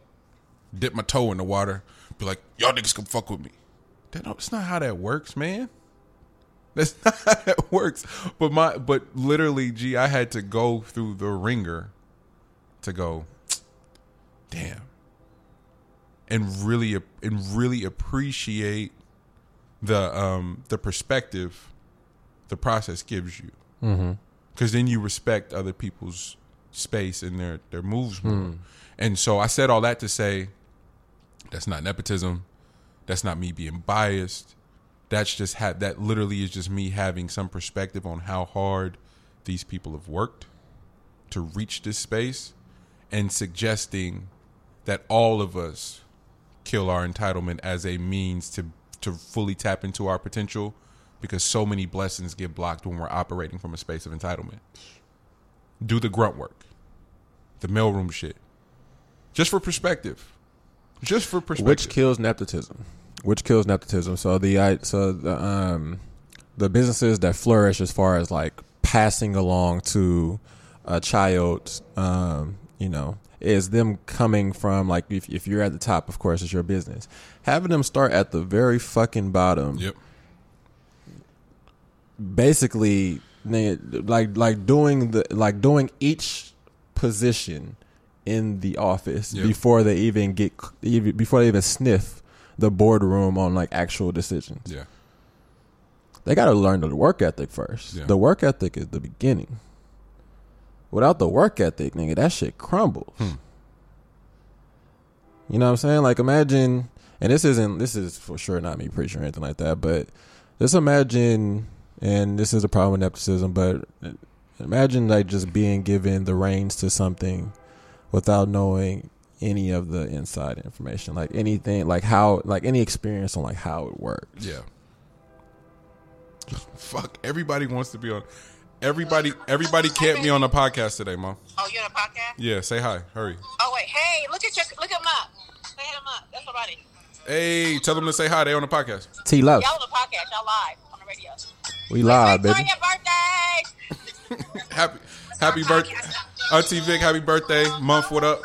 dip 0.78 0.94
my 0.94 1.04
toe 1.04 1.32
in 1.32 1.38
the 1.38 1.44
water, 1.44 1.84
be 2.18 2.26
like, 2.26 2.42
y'all 2.58 2.74
niggas 2.74 2.94
can 2.94 3.06
fuck 3.06 3.30
with 3.30 3.40
me. 3.40 3.52
That, 4.12 4.28
it's 4.28 4.52
not 4.52 4.64
how 4.64 4.80
that 4.80 4.98
works, 4.98 5.38
man. 5.38 5.70
That's 6.74 6.96
not 7.06 7.16
how 7.16 7.52
it 7.52 7.72
works. 7.72 8.06
But 8.38 8.52
my 8.52 8.78
but 8.78 9.16
literally, 9.16 9.72
G, 9.72 9.96
I 9.96 10.08
had 10.08 10.32
to 10.32 10.42
go 10.42 10.82
through 10.82 11.16
the 11.16 11.28
ringer 11.28 11.92
to 12.86 12.94
go, 12.94 13.26
damn, 14.50 14.82
and 16.28 16.64
really 16.64 16.96
and 17.22 17.56
really 17.56 17.84
appreciate 17.84 18.92
the 19.82 20.18
um 20.18 20.64
the 20.70 20.78
perspective 20.78 21.72
the 22.48 22.58
process 22.58 23.04
gives 23.04 23.40
you. 23.40 23.52
Because 24.54 24.72
then 24.72 24.88
you 24.88 25.00
respect 25.00 25.54
other 25.54 25.74
people's 25.74 26.38
space 26.72 27.22
and 27.22 27.40
their 27.40 27.60
their 27.72 27.82
moves 27.82 28.24
more. 28.24 28.34
And 28.98 29.20
so 29.20 29.40
I 29.40 29.48
said 29.48 29.70
all 29.70 29.82
that 29.82 30.00
to 30.00 30.08
say 30.08 30.50
that's 31.52 31.68
not 31.68 31.84
nepotism. 31.84 32.46
That's 33.06 33.24
not 33.24 33.38
me 33.38 33.52
being 33.52 33.84
biased. 33.86 34.56
That's 35.10 35.36
just 35.36 35.56
ha- 35.56 35.74
that 35.74 36.02
literally 36.02 36.44
is 36.44 36.50
just 36.50 36.70
me 36.70 36.90
having 36.90 37.30
some 37.30 37.50
perspective 37.50 38.06
on 38.06 38.22
how 38.22 38.46
hard 38.46 38.98
these 39.44 39.64
people 39.64 39.92
have 39.92 40.08
worked 40.08 40.48
to 41.30 41.42
reach 41.42 41.84
this 41.84 41.98
space 42.00 42.54
and 43.16 43.32
suggesting 43.32 44.28
that 44.84 45.04
all 45.08 45.42
of 45.42 45.56
us 45.56 46.02
kill 46.66 46.90
our 46.90 47.08
entitlement 47.08 47.62
as 47.64 47.86
a 47.86 47.98
means 47.98 48.50
to 48.50 48.66
to 49.00 49.14
fully 49.14 49.56
tap 49.56 49.86
into 49.86 50.08
our 50.08 50.20
potential 50.20 50.74
because 51.22 51.42
so 51.42 51.66
many 51.66 51.86
blessings 51.86 52.34
get 52.34 52.54
blocked 52.54 52.86
when 52.86 52.98
we're 52.98 53.10
operating 53.10 53.58
from 53.58 53.74
a 53.74 53.78
space 53.78 54.06
of 54.06 54.12
entitlement. 54.12 54.60
Do 55.84 55.98
the 56.00 56.10
grunt 56.10 56.36
work. 56.36 56.66
The 57.62 57.70
mailroom 57.70 58.12
shit. 58.12 58.36
Just 59.34 59.50
for 59.50 59.62
perspective. 59.62 60.34
Just 61.02 61.26
for 61.26 61.40
perspective. 61.40 61.68
Which 61.68 61.88
kills 61.88 62.20
nepotism? 62.20 62.84
Which 63.24 63.46
kills 63.46 63.66
nepotism? 63.66 64.18
So 64.18 64.38
the 64.38 64.80
so 64.82 65.14
the 65.14 65.42
um 65.42 66.02
the 66.58 66.70
businesses 66.70 67.20
that 67.20 67.38
flourish 67.38 67.80
as 67.80 67.94
far 67.94 68.18
as 68.18 68.30
like 68.30 68.54
passing 68.82 69.36
along 69.36 69.82
to 69.82 70.40
a 70.84 71.00
child, 71.00 71.82
um, 71.96 72.58
you 72.86 72.90
know, 72.90 73.18
is 73.40 73.72
them 73.72 73.98
coming 74.06 74.54
from 74.54 74.88
like 74.88 75.06
if 75.10 75.28
if 75.28 75.48
you're 75.48 75.64
at 75.64 75.72
the 75.74 75.80
top, 75.80 76.08
of 76.08 76.20
course, 76.20 76.44
it's 76.44 76.54
your 76.54 76.62
business. 76.62 77.08
Having 77.44 77.72
them 77.72 77.82
start 77.82 78.12
at 78.12 78.32
the 78.32 78.42
very 78.42 78.78
fucking 78.78 79.32
bottom, 79.32 79.78
Yep. 79.80 79.96
basically, 82.36 83.22
like 83.44 84.38
like 84.38 84.66
doing 84.68 85.12
the 85.12 85.24
like 85.32 85.62
doing 85.62 85.90
each 86.00 86.54
position 86.94 87.76
in 88.26 88.60
the 88.62 88.78
office 88.78 89.34
Yep. 89.34 89.48
before 89.48 89.84
they 89.84 89.98
even 89.98 90.34
get 90.34 90.54
even 90.82 91.16
before 91.18 91.42
they 91.42 91.48
even 91.48 91.62
sniff 91.62 92.22
the 92.58 92.72
boardroom 92.72 93.38
on 93.38 93.54
like 93.56 93.70
actual 93.72 94.12
decisions. 94.12 94.72
Yeah. 94.72 94.84
They 96.24 96.34
got 96.36 96.46
to 96.46 96.54
learn 96.54 96.82
the 96.82 96.96
work 96.96 97.22
ethic 97.22 97.52
first. 97.52 97.96
Yeah. 97.96 98.06
The 98.06 98.18
work 98.18 98.44
ethic 98.44 98.78
is 98.78 98.88
the 98.88 99.00
beginning. 99.00 99.60
Without 100.92 101.20
the 101.20 101.28
work 101.28 101.60
ethic, 101.60 101.94
nigga, 101.94 102.16
that 102.16 102.32
shit 102.32 102.58
crumbles. 102.58 103.14
Hmm. 103.18 103.32
You 105.50 105.60
know 105.60 105.66
what 105.66 105.72
I'm 105.72 105.78
saying? 105.78 106.02
Like 106.02 106.20
imagine, 106.20 106.90
and 107.22 107.32
this 107.32 107.46
isn't 107.46 107.78
this 107.78 107.96
is 107.96 108.18
for 108.18 108.38
sure 108.38 108.60
not 108.62 108.78
me 108.78 108.90
preaching 108.90 109.22
or 109.22 109.24
anything 109.24 109.44
like 109.44 109.58
that, 109.58 109.82
but 109.82 110.08
just 110.60 110.74
imagine, 110.74 111.68
and 112.02 112.40
this 112.40 112.54
is 112.54 112.64
a 112.64 112.70
problem 112.70 112.94
with 112.94 113.02
nepotism, 113.02 113.52
but 113.52 113.88
imagine 114.60 115.08
like 115.08 115.28
just 115.28 115.52
being 115.52 115.84
given 115.84 116.24
the 116.24 116.34
reins 116.34 116.76
to 116.78 116.90
something 116.90 117.52
without 118.12 118.48
knowing 118.48 119.10
any 119.42 119.70
of 119.72 119.90
the 119.90 120.08
inside 120.08 120.60
information, 120.60 121.14
like 121.14 121.30
anything, 121.34 121.88
like 121.88 122.04
how, 122.04 122.42
like 122.46 122.64
any 122.64 122.80
experience 122.80 123.36
on 123.36 123.44
like 123.44 123.58
how 123.58 123.88
it 123.88 124.00
works. 124.00 124.46
Yeah. 124.46 124.62
Fuck. 126.76 127.18
Everybody 127.24 127.66
wants 127.68 127.92
to 127.92 127.98
be 127.98 128.12
on. 128.12 128.24
Everybody. 128.86 129.34
Everybody 129.48 129.90
can't 129.90 130.22
be 130.22 130.30
on 130.30 130.42
the 130.42 130.48
podcast 130.50 130.98
today, 130.98 131.16
mom. 131.16 131.38
Oh, 131.58 131.68
you're 131.74 131.82
on 131.84 131.90
a 131.90 131.94
podcast? 131.96 132.34
Yeah. 132.38 132.62
Say 132.62 132.78
hi. 132.78 133.00
Hurry. 133.16 133.36
Oh 133.60 133.72
wait, 133.74 133.86
hey, 133.86 134.28
look 134.32 134.46
at 134.46 134.56
your 134.56 134.64
look 134.80 134.92
him 134.92 135.00
up. 135.04 135.32
Say 135.66 135.82
him 135.82 136.04
up. 136.06 136.28
That's 136.32 136.46
somebody. 136.46 136.78
Hey, 137.26 137.80
tell 137.80 137.96
them 137.96 138.06
to 138.06 138.14
say 138.14 138.28
hi. 138.28 138.44
They 138.44 138.54
on 138.54 138.62
the 138.62 138.68
podcast. 138.68 139.08
T 139.24 139.42
love, 139.42 139.64
Y'all 139.64 139.72
on 139.74 139.80
the 139.80 139.88
podcast. 139.88 140.30
Y'all 140.32 140.46
live 140.46 140.78
on 140.94 141.00
the 141.00 141.06
radio. 141.08 141.32
we 141.90 142.04
live, 142.04 142.44
Wait, 142.44 142.54
baby. 142.54 142.70
for 144.30 144.38
your 144.38 144.38
birthday. 144.38 144.70
Happy. 144.76 145.00
Happy 145.40 145.64
birthday, 145.64 145.96
Auntie 146.54 146.80
Vic. 146.82 147.02
Happy 147.02 147.20
birthday 147.20 147.66
month. 147.82 148.12
What 148.12 148.24
up? 148.24 148.44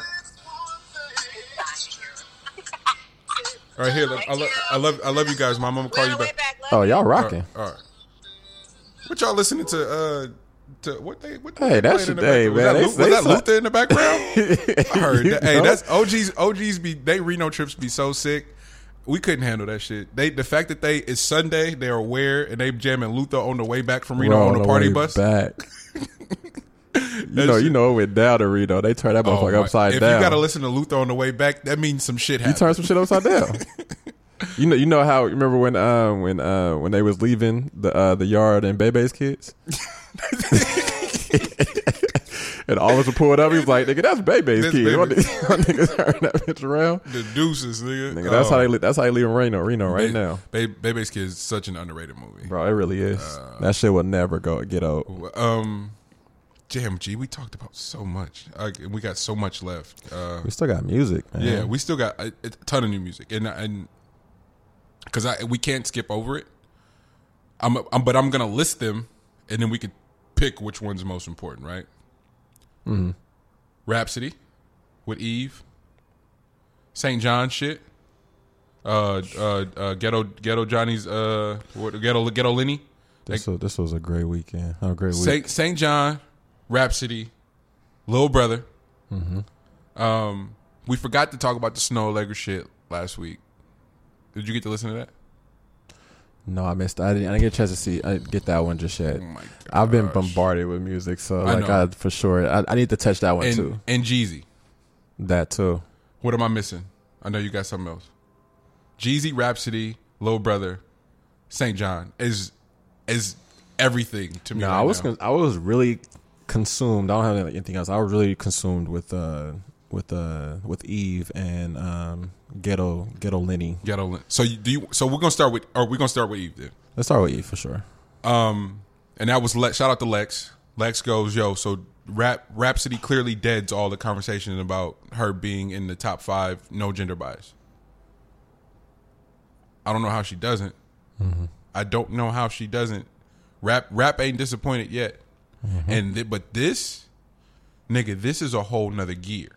All 3.79 3.85
right, 3.85 3.93
here. 3.93 4.09
I 4.09 4.33
love. 4.35 4.49
I 4.71 4.77
love. 4.79 5.01
I 5.05 5.11
love 5.11 5.29
you 5.29 5.37
guys, 5.37 5.61
My 5.61 5.69
mom. 5.69 5.85
I'm 5.85 5.91
gonna 5.91 5.95
call 5.95 6.07
you 6.07 6.12
on 6.12 6.19
the 6.19 6.25
way 6.25 6.33
back. 6.33 6.61
back. 6.62 6.73
Oh, 6.73 6.81
you. 6.81 6.89
y'all 6.89 7.05
rocking. 7.05 7.45
right. 7.55 7.62
All 7.62 7.71
right. 7.73 7.83
What 9.11 9.20
y'all 9.20 9.35
listening 9.35 9.66
to? 9.66 9.91
Uh, 9.91 10.27
to 10.82 10.93
what 11.03 11.20
they? 11.20 11.37
What 11.39 11.59
Hey, 11.59 11.81
that's 11.81 12.07
the 12.07 12.15
hey, 12.15 12.49
man, 12.49 12.55
Was 12.55 12.55
they- 12.55 12.62
that, 12.62 12.82
was 12.87 12.97
they 12.97 13.11
that 13.11 13.24
Luther 13.24 13.55
in 13.57 13.65
the 13.65 13.70
background? 13.73 14.01
I 14.95 14.99
heard 15.01 15.27
that. 15.27 15.41
Hey, 15.43 15.57
know? 15.57 15.65
that's 15.65 15.82
OGs. 15.91 16.37
OGs 16.37 16.78
be 16.78 16.95
they 16.95 17.19
Reno 17.20 17.51
trips 17.51 17.74
be 17.74 17.89
so 17.89 18.12
sick. 18.12 18.47
We 19.07 19.19
couldn't 19.19 19.43
handle 19.45 19.66
that 19.66 19.81
shit. 19.81 20.15
They 20.15 20.31
the 20.31 20.45
fact 20.45 20.69
that 20.69 20.81
they 20.81 20.99
it's 20.99 21.20
Sunday, 21.20 21.74
they're 21.74 21.97
aware 21.97 22.45
and 22.45 22.61
they 22.61 22.70
jamming 22.70 23.09
Luther 23.11 23.39
on 23.39 23.57
the 23.57 23.65
way 23.65 23.82
back 23.82 24.05
from 24.05 24.20
Reno 24.20 24.47
on 24.47 24.59
the 24.59 24.65
party 24.65 24.93
bus. 24.93 25.16
Back. 25.16 25.55
you 26.95 27.27
know, 27.47 27.57
you 27.57 27.70
know, 27.70 27.91
it 27.91 27.95
went 27.95 28.15
down 28.15 28.39
to 28.39 28.47
Reno. 28.47 28.81
They 28.81 28.95
turned 28.95 29.16
that 29.16 29.27
Oh, 29.27 29.37
motherfucker 29.39 29.53
my- 29.55 29.59
upside 29.59 29.95
if 29.95 30.01
down. 30.01 30.15
you 30.15 30.24
gotta 30.24 30.39
listen 30.39 30.62
to 30.62 30.69
Luther 30.69 30.97
on 30.97 31.09
the 31.09 31.15
way 31.15 31.32
back, 31.32 31.62
that 31.65 31.81
means 31.81 32.05
some 32.05 32.16
shit 32.16 32.41
You 32.41 32.47
happened. 32.47 32.59
turned 32.59 32.77
some 32.77 32.85
shit 32.85 32.97
upside 32.97 33.24
down. 33.24 33.57
you 34.61 34.66
know, 34.66 34.77
you 34.77 34.87
know 34.87 35.03
how. 35.05 35.24
Remember 35.24 35.57
when, 35.57 35.74
uh, 35.77 36.15
when, 36.15 36.39
uh, 36.41 36.77
when 36.77 36.93
they 36.93 37.03
was 37.03 37.20
leaving 37.23 37.70
the 37.74 37.95
uh, 37.95 38.15
the 38.15 38.27
yard 38.27 38.65
and 38.65 38.78
Bebe's 38.78 39.12
kids, 39.12 39.55
and 42.69 42.78
all 42.78 42.99
of 42.99 43.09
us 43.09 43.15
pulled 43.15 43.41
up. 43.41 43.51
He 43.53 43.59
was 43.59 43.66
like, 43.69 43.87
"Nigga, 43.87 44.03
that's 44.03 44.20
Bebe's 44.20 44.62
That's 44.62 44.74
kids." 44.74 44.97
What 44.97 45.09
Bebe's. 45.09 45.27
niggas 45.27 45.97
turn 45.97 46.19
that 46.23 46.35
bitch 46.47 46.62
around. 46.62 47.01
the 47.07 47.23
deuces, 47.35 47.82
nigga. 47.82 48.15
Nigga, 48.15 48.31
that's 48.31 48.49
Oh. 48.49 48.53
how 48.53 48.59
they. 48.59 48.66
li- 48.66 48.78
That's 48.78 48.97
how 48.97 49.03
they 49.05 49.11
leave 49.11 49.24
in 49.27 49.32
Reno, 49.32 49.61
Reno 49.61 49.89
right 49.91 50.12
Ba- 50.12 50.19
now, 50.19 50.39
Ba- 50.51 50.69
Baby's 50.69 51.11
Kids 51.11 51.32
is 51.32 51.39
such 51.39 51.69
an 51.69 51.77
underrated 51.77 52.16
movie. 52.16 52.47
bro. 52.47 52.65
It 52.66 52.70
really 52.70 53.01
is. 53.01 53.39
that 53.61 53.74
shit 53.74 53.93
will 53.93 54.03
never 54.05 54.39
go 54.39 54.62
get 54.65 54.82
old. 54.82 55.31
Um, 55.35 55.93
JMG, 56.69 57.16
we 57.16 57.27
talked 57.27 57.55
about 57.57 57.74
so 57.74 58.05
much. 58.05 58.47
Uh, 58.57 58.70
we 58.91 59.01
got 59.01 59.16
so 59.19 59.35
much 59.35 59.62
left. 59.62 60.12
Uh, 60.12 60.41
We 60.45 60.51
still 60.51 60.69
got 60.69 60.85
music, 60.85 61.32
man. 61.35 61.43
yeah, 61.43 61.65
we 61.65 61.78
still 61.78 61.97
got 61.97 62.19
a, 62.20 62.32
a 62.45 62.51
ton 62.66 62.85
of 62.85 62.91
new 62.91 63.01
music, 63.01 63.32
and 63.32 63.47
and 63.49 63.89
because 65.11 65.27
I 65.27 65.45
we 65.45 65.59
can't 65.59 65.87
skip 65.87 66.11
over 66.11 66.39
it. 66.39 66.47
I'm, 67.61 67.77
I'm 67.93 68.05
but 68.05 68.16
I'm 68.16 68.31
gonna 68.31 68.47
list 68.47 68.81
them, 68.81 69.09
and 69.49 69.61
then 69.61 69.70
we 69.70 69.78
could 69.78 69.93
pick 70.35 70.61
which 70.61 70.81
one's 70.81 71.05
most 71.05 71.27
important, 71.27 71.66
right? 71.66 71.87
Mm-hmm. 72.87 73.11
Rapsody 73.87 74.32
with 75.05 75.19
Eve, 75.19 75.62
Saint 76.95 77.23
Jhn 77.23 77.51
shit, 77.51 77.81
uh, 78.85 79.23
uh, 79.37 79.65
uh, 79.77 79.95
ghetto 79.95 80.23
ghetto 80.23 80.65
Johnny's 80.65 81.07
uh, 81.07 81.59
what, 81.74 82.01
ghetto 82.01 82.28
ghetto 82.31 82.53
Lenny. 82.53 82.81
This 83.27 83.47
was 83.47 83.59
this 83.59 83.78
was 83.78 83.93
a 83.93 84.01
great 84.01 84.24
weekend. 84.24 84.77
A 84.81 84.95
great 84.95 85.15
week. 85.15 85.24
Saint 85.24 85.49
Saint 85.49 85.78
Jhn, 85.78 86.20
Rapsody, 86.69 87.31
Little 88.07 88.28
Brother. 88.28 88.65
Um, 89.97 90.55
we 90.87 90.97
forgot 90.97 91.32
to 91.32 91.37
talk 91.37 91.57
about 91.57 91.74
the 91.74 91.81
Snoh 91.81 92.12
Aalegra 92.12 92.35
shit 92.35 92.66
last 92.89 93.19
week. 93.19 93.39
Did 94.35 94.47
you 94.47 94.55
get 94.55 94.62
to 94.65 94.69
listen 94.69 94.90
to 94.90 94.97
that? 94.97 95.09
No, 96.47 96.65
I 96.65 96.74
missed. 96.74 97.01
I 97.01 97.12
didn't. 97.12 97.28
I 97.28 97.32
didn't 97.32 97.43
get 97.43 97.52
a 97.55 97.57
chance 97.57 97.70
to 97.70 97.77
see. 97.77 98.02
I 98.02 98.15
didn't 98.15 98.31
get 98.31 98.47
that 98.47 98.61
one 98.65 98.78
just 98.78 98.98
yet. 98.98 99.20
Oh 99.20 99.36
I've 99.73 99.90
been 99.90 100.07
bombarded 100.09 100.66
with 100.66 100.81
music, 100.82 101.20
so 101.20 101.40
I 101.43 101.55
like 101.55 101.69
know. 101.69 101.82
I 101.82 101.86
for 101.89 102.11
sure. 102.11 102.48
I, 102.48 102.65
I 102.66 102.74
need 102.74 102.89
to 102.90 102.97
touch 102.97 103.20
that 103.20 103.32
one 103.32 103.47
And 103.47 103.57
too. 103.57 103.81
and 103.86 104.02
Jeezy. 104.05 104.44
That 105.19 105.51
too. 105.51 105.82
What 106.23 106.35
am 106.35 106.43
I 106.43 106.48
missing? 106.48 106.85
I 107.23 107.28
know 107.28 107.39
you 107.39 107.51
got 107.51 107.66
something 107.66 107.89
else. 107.93 108.09
Jeezy, 108.98 109.32
Rapsody, 109.35 109.97
Little 110.19 110.39
Brother, 110.39 110.81
Saint 111.51 111.78
Jhn 111.78 112.12
is 112.19 112.52
is 113.07 113.36
everything 113.78 114.40
to 114.44 114.55
me. 114.55 114.61
No, 114.62 114.69
right 114.69 114.78
I 114.78 114.82
was 114.82 115.01
con- 115.01 115.19
I 115.20 115.31
was 115.31 115.57
really 115.59 115.98
consumed. 116.47 117.11
I 117.11 117.23
don't 117.23 117.36
have 117.36 117.48
anything 117.48 117.77
else. 117.77 117.89
I 117.89 117.98
was 117.98 118.11
really 118.12 118.35
consumed 118.35 118.89
with 118.89 119.12
uh 119.12 119.52
with 119.91 120.12
uh 120.12 120.57
with 120.65 120.85
Eve 120.85 121.31
and 121.35 121.77
um 121.77 122.31
ghetto 122.62 123.09
ghetto 123.19 123.39
Lenny. 123.39 123.79
ghetto. 123.85 124.21
So 124.29 124.43
you, 124.43 124.57
do 124.57 124.71
you? 124.71 124.89
So 124.93 125.07
we're 125.07 125.19
gonna 125.19 125.31
start 125.31 125.53
with. 125.53 125.67
Or 125.75 125.87
we're 125.87 125.97
gonna 125.99 126.09
start 126.09 126.31
with 126.31 126.41
Eve 126.41 126.55
then. 126.57 126.71
Let's 126.97 127.07
start 127.09 127.23
with 127.23 127.33
Eve 127.33 127.47
for 127.47 127.57
sure. 127.57 127.85
Um, 128.25 128.83
and 129.17 129.29
that 129.31 129.43
was 129.43 129.55
Le- 129.57 129.73
shout 129.75 129.91
out 129.91 129.99
to 130.01 130.05
Lex. 130.05 130.53
Lex 130.77 131.03
goes, 131.03 131.35
yo. 131.37 131.55
So 131.55 131.85
rap 132.07 132.47
Rapsody 132.55 132.97
clearly 132.97 133.35
deads 133.35 133.73
all 133.73 133.89
the 133.91 133.97
conversation 133.97 134.59
about 134.59 134.97
her 135.12 135.33
being 135.33 135.71
in 135.71 135.87
the 135.87 135.95
top 135.95 136.21
five, 136.23 136.61
no 136.71 136.93
gender 136.93 137.15
bias. 137.15 137.55
I 139.87 139.93
don't 139.93 140.03
know 140.03 140.11
how 140.11 140.23
she 140.23 140.37
doesn't. 140.37 140.75
I 141.75 141.85
don't 141.85 142.11
know 142.12 142.31
how 142.31 142.49
she 142.49 142.67
doesn't. 142.67 143.07
Rap 143.62 143.87
rap 143.91 144.21
ain't 144.21 144.39
disappointed 144.39 144.91
yet, 144.91 145.21
and 145.87 146.15
th- 146.15 146.31
but 146.31 146.55
this 146.55 147.05
nigga, 147.91 148.19
this 148.21 148.41
is 148.41 148.55
a 148.55 148.62
whole 148.65 148.91
nother 148.91 149.15
gear. 149.15 149.51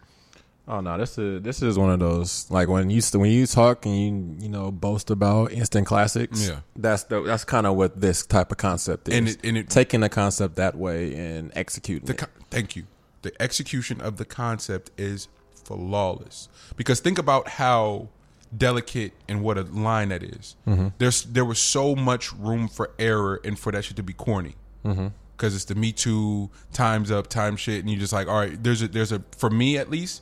Oh 0.67 0.79
no, 0.79 0.97
this 0.97 1.17
is 1.17 1.41
this 1.41 1.61
is 1.61 1.77
one 1.77 1.89
of 1.91 1.99
those 1.99 2.49
like 2.49 2.69
when 2.69 2.89
you 2.89 3.01
when 3.15 3.29
you 3.29 3.45
talk 3.45 3.85
and 3.85 3.95
you 4.41 4.43
you 4.45 4.49
know 4.49 4.71
boast 4.71 5.09
about 5.09 5.51
instant 5.51 5.85
classics. 5.85 6.47
Yeah. 6.47 6.59
that's 6.75 7.03
the, 7.03 7.21
that's 7.21 7.43
kind 7.43 7.67
of 7.67 7.75
what 7.75 7.99
this 7.99 8.25
type 8.25 8.49
of 8.51 8.57
concept 8.57 9.09
is. 9.09 9.15
And 9.15 9.27
it- 9.29 9.39
and 9.43 9.57
it- 9.57 9.69
taking 9.69 9.99
the 9.99 10.09
concept 10.09 10.55
that 10.55 10.75
way 10.77 11.13
and 11.15 11.51
executing 11.55 12.05
The 12.05 12.13
it. 12.13 12.29
thank 12.49 12.75
you. 12.77 12.85
The 13.23 13.33
execution 13.41 13.99
of 13.99 14.15
the 14.17 14.25
concept 14.25 14.91
is 14.97 15.27
flawless. 15.65 16.47
Because 16.77 16.99
think 16.99 17.17
about 17.17 17.47
how 17.49 18.07
delicate 18.55 19.13
and 19.27 19.41
what 19.43 19.57
a 19.57 19.63
line 19.63 20.09
that 20.09 20.23
is. 20.23 20.55
Mm-hmm. 20.67 20.89
There's 20.97 21.23
there 21.23 21.45
was 21.45 21.59
so 21.59 21.95
much 21.95 22.31
room 22.33 22.67
for 22.67 22.91
error 22.99 23.41
and 23.43 23.57
for 23.57 23.71
that 23.71 23.83
shit 23.85 23.97
to 23.97 24.03
be 24.03 24.13
corny. 24.13 24.55
Mm-hmm. 24.85 25.07
Because 25.35 25.55
it's 25.55 25.65
the 25.65 25.75
Me 25.75 25.91
Too 25.91 26.49
times 26.71 27.11
up 27.11 27.27
time 27.27 27.57
shit, 27.57 27.81
and 27.81 27.89
you 27.89 27.97
just 27.97 28.13
like, 28.13 28.27
all 28.27 28.37
right. 28.39 28.61
There's 28.63 28.81
a 28.81 28.87
there's 28.87 29.11
a 29.11 29.23
for 29.37 29.49
me 29.49 29.77
at 29.77 29.89
least 29.89 30.21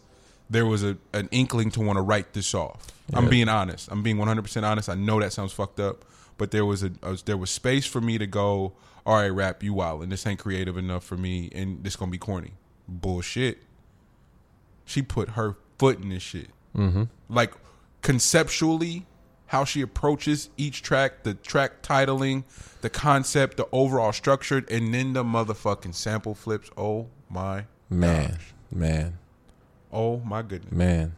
there 0.51 0.65
was 0.65 0.83
a 0.83 0.97
an 1.13 1.29
inkling 1.31 1.71
to 1.71 1.81
want 1.81 1.97
to 1.97 2.01
write 2.01 2.33
this 2.33 2.53
off. 2.53 2.87
I'm 3.13 3.29
being 3.29 3.49
honest. 3.49 3.89
I'm 3.91 4.03
being 4.03 4.17
100 4.17 4.41
percent 4.41 4.65
honest. 4.65 4.89
I 4.89 4.95
know 4.95 5.19
that 5.19 5.33
sounds 5.33 5.51
fucked 5.51 5.79
up, 5.79 6.05
but 6.37 6.51
there 6.51 6.65
was 6.65 6.83
a, 6.83 6.91
a 7.01 7.17
there 7.25 7.37
was 7.37 7.49
space 7.49 7.85
for 7.85 8.01
me 8.01 8.17
to 8.17 8.27
go. 8.27 8.73
All 9.05 9.15
right, 9.15 9.29
rap, 9.29 9.63
you 9.63 9.73
wild, 9.73 10.03
and 10.03 10.11
this 10.11 10.27
ain't 10.27 10.39
creative 10.39 10.77
enough 10.77 11.03
for 11.03 11.17
me, 11.17 11.49
and 11.55 11.83
this 11.83 11.95
gonna 11.95 12.11
be 12.11 12.17
corny. 12.17 12.53
Bullshit. 12.87 13.63
She 14.85 15.01
put 15.01 15.29
her 15.29 15.55
foot 15.79 16.01
in 16.01 16.09
this 16.09 16.21
shit. 16.21 16.49
Mm-hmm. 16.75 17.03
Like 17.29 17.53
conceptually, 18.01 19.05
how 19.47 19.65
she 19.65 19.81
approaches 19.81 20.49
each 20.57 20.81
track, 20.81 21.23
the 21.23 21.33
track 21.33 21.81
titling, 21.81 22.43
the 22.81 22.89
concept, 22.89 23.57
the 23.57 23.67
overall 23.71 24.11
structure, 24.11 24.63
and 24.69 24.93
then 24.93 25.13
the 25.13 25.23
motherfucking 25.23 25.95
sample 25.95 26.35
flips. 26.35 26.69
Oh 26.77 27.07
my, 27.29 27.65
man, 27.89 28.37
man, 28.71 29.17
oh 29.91 30.19
my 30.19 30.41
goodness. 30.41 30.71
man. 30.71 31.15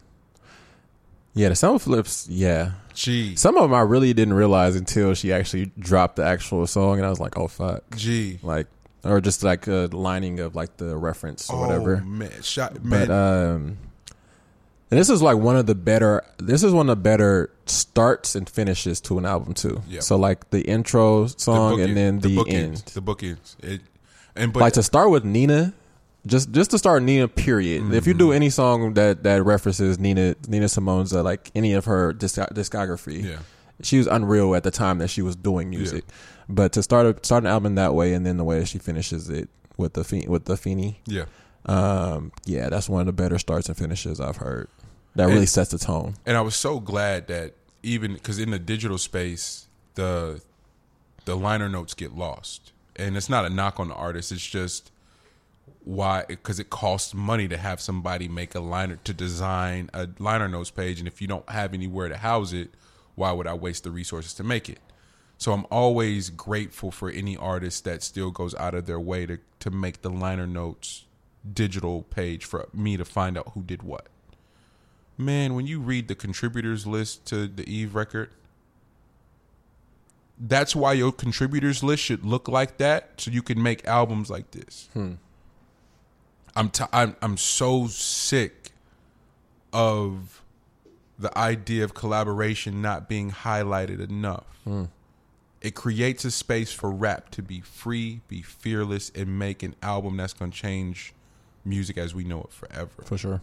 Yeah, 1.35 1.49
the 1.49 1.55
sample 1.55 1.79
flips. 1.79 2.27
Yeah, 2.29 2.73
Gee, 2.93 3.35
some 3.35 3.57
of 3.57 3.63
them 3.63 3.73
I 3.73 3.81
really 3.81 4.13
didn't 4.13 4.35
realize 4.35 4.75
until 4.75 5.15
she 5.15 5.33
actually 5.33 5.71
dropped 5.79 6.17
the 6.17 6.23
actual 6.23 6.67
song, 6.67 6.97
and 6.97 7.05
I 7.05 7.09
was 7.09 7.19
like, 7.19 7.37
oh 7.37 7.47
fuck, 7.47 7.83
gee, 7.95 8.39
like 8.43 8.67
or 9.03 9.19
just 9.19 9.43
like 9.43 9.67
a 9.67 9.89
lining 9.91 10.39
of 10.39 10.55
like 10.55 10.77
the 10.77 10.95
reference 10.95 11.49
or 11.49 11.59
whatever. 11.59 12.01
Oh, 12.03 12.05
man, 12.05 12.41
shot, 12.41 12.83
man. 12.83 13.07
But 13.07 13.11
um, 13.11 13.77
and 14.93 14.99
this 14.99 15.09
is 15.09 15.23
like 15.23 15.37
one 15.37 15.55
of 15.55 15.65
the 15.65 15.75
better. 15.75 16.23
This 16.37 16.63
is 16.63 16.71
one 16.71 16.87
of 16.87 16.97
the 16.97 17.01
better 17.01 17.49
starts 17.65 18.35
and 18.35 18.47
finishes 18.47 19.01
to 19.01 19.17
an 19.17 19.25
album 19.25 19.55
too. 19.55 19.81
Yep. 19.87 20.03
So 20.03 20.17
like 20.17 20.51
the 20.51 20.61
intro 20.61 21.25
song 21.25 21.81
and 21.81 21.97
then 21.97 22.19
the, 22.19 22.37
bookends, 22.37 22.53
end. 22.53 22.77
The 22.93 23.01
bookends. 23.01 23.63
It, 23.63 23.81
and 24.35 24.53
but 24.53 24.59
like 24.59 24.73
to 24.73 24.83
start 24.83 25.09
with 25.09 25.25
Nina, 25.25 25.73
just 26.25 26.51
just 26.51 26.71
to 26.71 26.77
start 26.77 27.03
Nina. 27.03 27.27
Period. 27.27 27.93
If 27.93 28.07
you 28.07 28.13
do 28.13 28.27
Mm-hmm. 28.27 28.33
any 28.35 28.49
song 28.49 28.93
that 28.93 29.23
that 29.23 29.43
references 29.43 29.99
Nina 29.99 30.35
Nina 30.47 30.67
Simone's 30.69 31.13
uh, 31.13 31.23
like 31.23 31.51
any 31.55 31.73
of 31.73 31.85
her 31.85 32.13
disc- 32.13 32.37
discography, 32.53 33.23
Yeah. 33.23 33.39
she 33.81 33.97
was 33.97 34.07
unreal 34.07 34.55
at 34.55 34.63
the 34.63 34.71
time 34.71 34.99
that 34.99 35.09
she 35.09 35.21
was 35.21 35.35
doing 35.35 35.69
music. 35.69 36.05
But 36.49 36.71
to 36.73 36.83
start 36.83 37.05
a, 37.05 37.25
start 37.25 37.43
an 37.43 37.47
album 37.49 37.75
that 37.75 37.93
way 37.93 38.13
and 38.13 38.25
then 38.25 38.37
the 38.37 38.43
way 38.43 38.59
that 38.59 38.67
she 38.67 38.77
finishes 38.79 39.29
it 39.29 39.49
with 39.77 39.93
the 39.93 40.03
Fe- 40.03 40.27
with 40.27 40.45
the 40.45 40.55
Afeni, 40.55 40.95
yeah. 41.05 41.25
um, 41.65 42.31
yeah, 42.45 42.69
that's 42.69 42.87
one 42.89 42.99
of 43.01 43.07
the 43.07 43.13
better 43.13 43.39
starts 43.39 43.67
and 43.69 43.77
finishes 43.77 44.19
I've 44.19 44.37
heard. 44.37 44.67
That 45.15 45.25
really 45.25 45.39
And- 45.39 45.49
sets 45.49 45.71
the 45.71 45.77
tone. 45.77 46.15
and 46.25 46.35
I 46.37 46.41
was 46.41 46.55
so 46.55 46.79
glad 46.79 47.27
that 47.27 47.53
even 47.81 48.13
because 48.13 48.39
in 48.39 48.51
the 48.51 48.59
digital 48.59 48.97
space, 48.97 49.67
the 49.95 50.41
the 51.25 51.35
liner 51.37 51.69
notes 51.69 51.93
get 51.93 52.15
lost, 52.15 52.71
and 52.95 53.15
it's 53.15 53.29
not 53.29 53.45
a 53.45 53.49
knock 53.49 53.79
on 53.79 53.87
the 53.89 53.93
artist. 53.95 54.31
It's 54.31 54.45
just 54.45 54.91
why 55.83 56.23
because 56.27 56.59
it 56.59 56.69
costs 56.69 57.13
money 57.13 57.47
to 57.47 57.57
have 57.57 57.81
somebody 57.81 58.27
make 58.27 58.55
a 58.55 58.59
liner 58.59 58.97
to 59.03 59.13
design 59.13 59.89
a 59.93 60.07
liner 60.19 60.47
notes 60.47 60.71
page, 60.71 60.99
and 60.99 61.07
if 61.07 61.21
you 61.21 61.27
don't 61.27 61.47
have 61.49 61.73
anywhere 61.73 62.09
to 62.09 62.17
house 62.17 62.53
it, 62.53 62.71
why 63.15 63.31
would 63.31 63.47
I 63.47 63.53
waste 63.53 63.83
the 63.83 63.91
resources 63.91 64.33
to 64.35 64.43
make 64.43 64.69
it? 64.69 64.79
So 65.37 65.51
I'm 65.51 65.65
always 65.69 66.29
grateful 66.29 66.89
for 66.89 67.09
any 67.09 67.35
artist 67.35 67.83
that 67.83 68.01
still 68.01 68.31
goes 68.31 68.55
out 68.55 68.73
of 68.73 68.85
their 68.85 68.99
way 68.99 69.25
to 69.25 69.39
to 69.59 69.69
make 69.69 70.01
the 70.01 70.09
liner 70.09 70.47
notes 70.47 71.05
digital 71.51 72.03
page 72.03 72.45
for 72.45 72.69
me 72.73 72.95
to 72.95 73.03
find 73.03 73.37
out 73.37 73.51
who 73.53 73.61
did 73.61 73.83
what. 73.83 74.07
Man, 75.17 75.53
when 75.53 75.67
you 75.67 75.79
read 75.79 76.07
the 76.07 76.15
contributors 76.15 76.87
list 76.87 77.25
to 77.25 77.47
the 77.47 77.69
Eve 77.69 77.93
record, 77.93 78.29
that's 80.39 80.75
why 80.75 80.93
your 80.93 81.11
contributors 81.11 81.83
list 81.83 82.03
should 82.03 82.25
look 82.25 82.47
like 82.47 82.77
that, 82.77 83.11
so 83.17 83.29
you 83.29 83.41
can 83.41 83.61
make 83.61 83.85
albums 83.85 84.29
like 84.29 84.51
this. 84.51 84.89
Hmm. 84.93 85.13
I'm 86.55 86.69
t- 86.69 86.85
I'm 86.93 87.15
I'm 87.21 87.37
so 87.37 87.87
sick 87.87 88.71
of 89.71 90.41
the 91.17 91.35
idea 91.37 91.83
of 91.83 91.93
collaboration 91.93 92.81
not 92.81 93.07
being 93.09 93.31
highlighted 93.31 93.99
enough. 94.07 94.45
Hmm. 94.63 94.85
It 95.61 95.75
creates 95.75 96.25
a 96.25 96.31
space 96.31 96.71
for 96.73 96.91
rap 96.91 97.29
to 97.31 97.41
be 97.41 97.61
free, 97.61 98.21
be 98.27 98.41
fearless, 98.41 99.11
and 99.15 99.39
make 99.39 99.63
an 99.63 99.75
album 99.81 100.17
that's 100.17 100.33
gonna 100.33 100.51
change 100.51 101.13
music 101.65 101.97
as 101.97 102.13
we 102.13 102.23
know 102.25 102.41
it 102.41 102.51
forever 102.51 103.03
For 103.05 103.17
sure. 103.17 103.41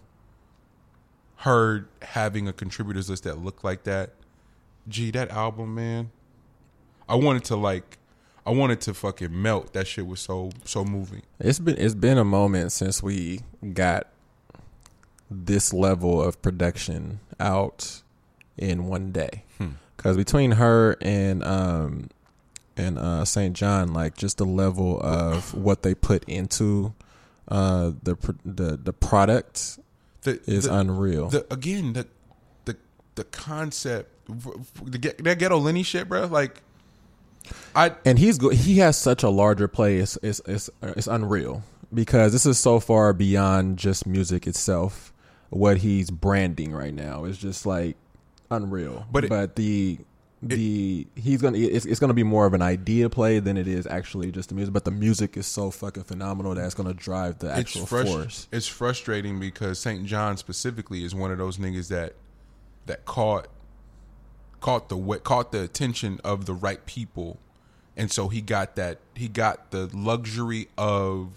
heard 1.37 1.89
having 2.03 2.47
a 2.47 2.53
contributors 2.53 3.09
list 3.09 3.25
that 3.25 3.39
looked 3.39 3.65
like 3.65 3.85
that. 3.85 4.11
Gee, 4.89 5.11
that 5.13 5.31
album, 5.31 5.75
man. 5.75 6.11
I 7.09 7.15
wanted 7.15 7.45
to 7.45 7.57
like 7.57 7.97
I 8.47 8.51
wanted 8.53 8.81
to 8.83 8.95
fucking 8.95 9.41
melt. 9.41 9.73
That 9.75 9.87
shit 9.87 10.07
was 10.07 10.21
so 10.21 10.51
so 10.65 10.85
moving. 10.85 11.23
It's 11.39 11.59
been 11.59 11.77
it's 11.79 11.95
been 11.95 12.19
a 12.19 12.25
moment 12.25 12.73
since 12.73 13.03
we 13.03 13.41
got 13.75 14.07
this 15.31 15.73
level 15.73 16.21
of 16.23 16.41
production 16.43 17.21
out 17.39 18.03
in 18.57 18.87
one 18.87 19.13
day. 19.13 19.45
Because 19.97 20.17
between 20.17 20.53
her 20.53 20.97
and 21.03 21.45
um 21.45 22.09
and 22.77 22.99
uh 22.99 23.25
Saint 23.27 23.55
Jhn, 23.57 23.93
like 23.95 24.17
just 24.17 24.39
the 24.39 24.47
level 24.47 24.99
of 25.03 25.53
what 25.55 25.83
they 25.83 25.95
put 25.95 26.25
into 26.25 26.95
uh 27.49 27.93
the 28.03 28.17
the 28.45 28.79
the 28.83 28.93
product 28.95 29.79
The, 30.23 30.41
is 30.47 30.65
the, 30.65 30.75
unreal. 30.75 31.29
the 31.29 31.47
again 31.53 31.93
the 31.93 32.07
the 32.65 32.77
the 33.17 33.25
concept 33.25 34.09
the 34.83 34.99
get- 34.99 35.23
that 35.25 35.39
ghetto 35.39 35.59
Lenny 35.59 35.83
shit, 35.83 36.09
bro. 36.09 36.25
Like 36.27 36.63
I 37.75 37.93
and 38.05 38.19
he's 38.19 38.39
go- 38.39 38.51
he 38.51 38.79
has 38.79 38.97
such 38.99 39.23
a 39.23 39.29
larger 39.29 39.69
play. 39.69 39.99
It's, 39.99 40.17
it's 40.23 40.41
it's 40.47 40.71
it's 40.83 41.07
unreal 41.07 41.63
because 41.93 42.33
this 42.33 42.47
is 42.47 42.59
so 42.59 42.81
far 42.81 43.13
beyond 43.13 43.79
just 43.79 44.07
music 44.07 44.47
itself. 44.47 45.13
What 45.51 45.79
he's 45.79 46.11
branding 46.11 46.73
right 46.73 46.95
now 46.95 47.25
is 47.25 47.37
just 47.39 47.67
like 47.67 47.97
unreal. 48.51 49.07
But 49.11 49.25
it- 49.25 49.31
but 49.31 49.57
the 49.57 49.99
the 50.43 51.07
he's 51.17 51.43
gonna 51.43 51.59
it's, 51.59 51.85
it's 51.85 52.01
gonna 52.01 52.15
be 52.15 52.23
more 52.23 52.47
of 52.47 52.55
an 52.55 52.63
idea 52.63 53.11
play 53.11 53.41
than 53.41 53.59
it 53.59 53.69
is 53.69 53.87
actually 53.87 54.33
just 54.33 54.49
the 54.49 54.55
music. 54.55 54.73
But 54.73 54.85
the 54.87 54.91
music 54.91 55.37
is 55.37 55.47
so 55.47 55.71
fucking 55.71 56.05
phenomenal 56.05 56.55
that 56.55 56.65
it's 56.65 56.75
gonna 56.75 56.95
drive 56.95 57.41
the 57.41 57.49
it's 57.51 57.59
actual 57.77 57.85
force. 57.87 58.49
it's 58.51 58.67
frustrating 58.67 59.39
because 59.39 59.79
Saint 59.79 60.07
Jhn 60.07 60.39
specifically 60.39 61.05
is 61.05 61.15
one 61.15 61.31
of 61.31 61.37
those 61.39 61.59
niggas 61.59 61.89
that 61.89 62.15
that 62.87 63.05
caught 63.05 63.49
caught 64.61 64.89
the 64.89 64.97
caught 65.25 65.53
the 65.53 65.63
attention 65.63 66.21
of 66.25 66.47
the 66.47 66.55
right 66.55 66.85
people, 66.87 67.39
and 67.97 68.11
so 68.11 68.29
he 68.29 68.41
got 68.41 68.77
that 68.77 68.99
he 69.15 69.29
got 69.29 69.71
the 69.71 69.89
luxury 69.95 70.69
of 70.79 71.29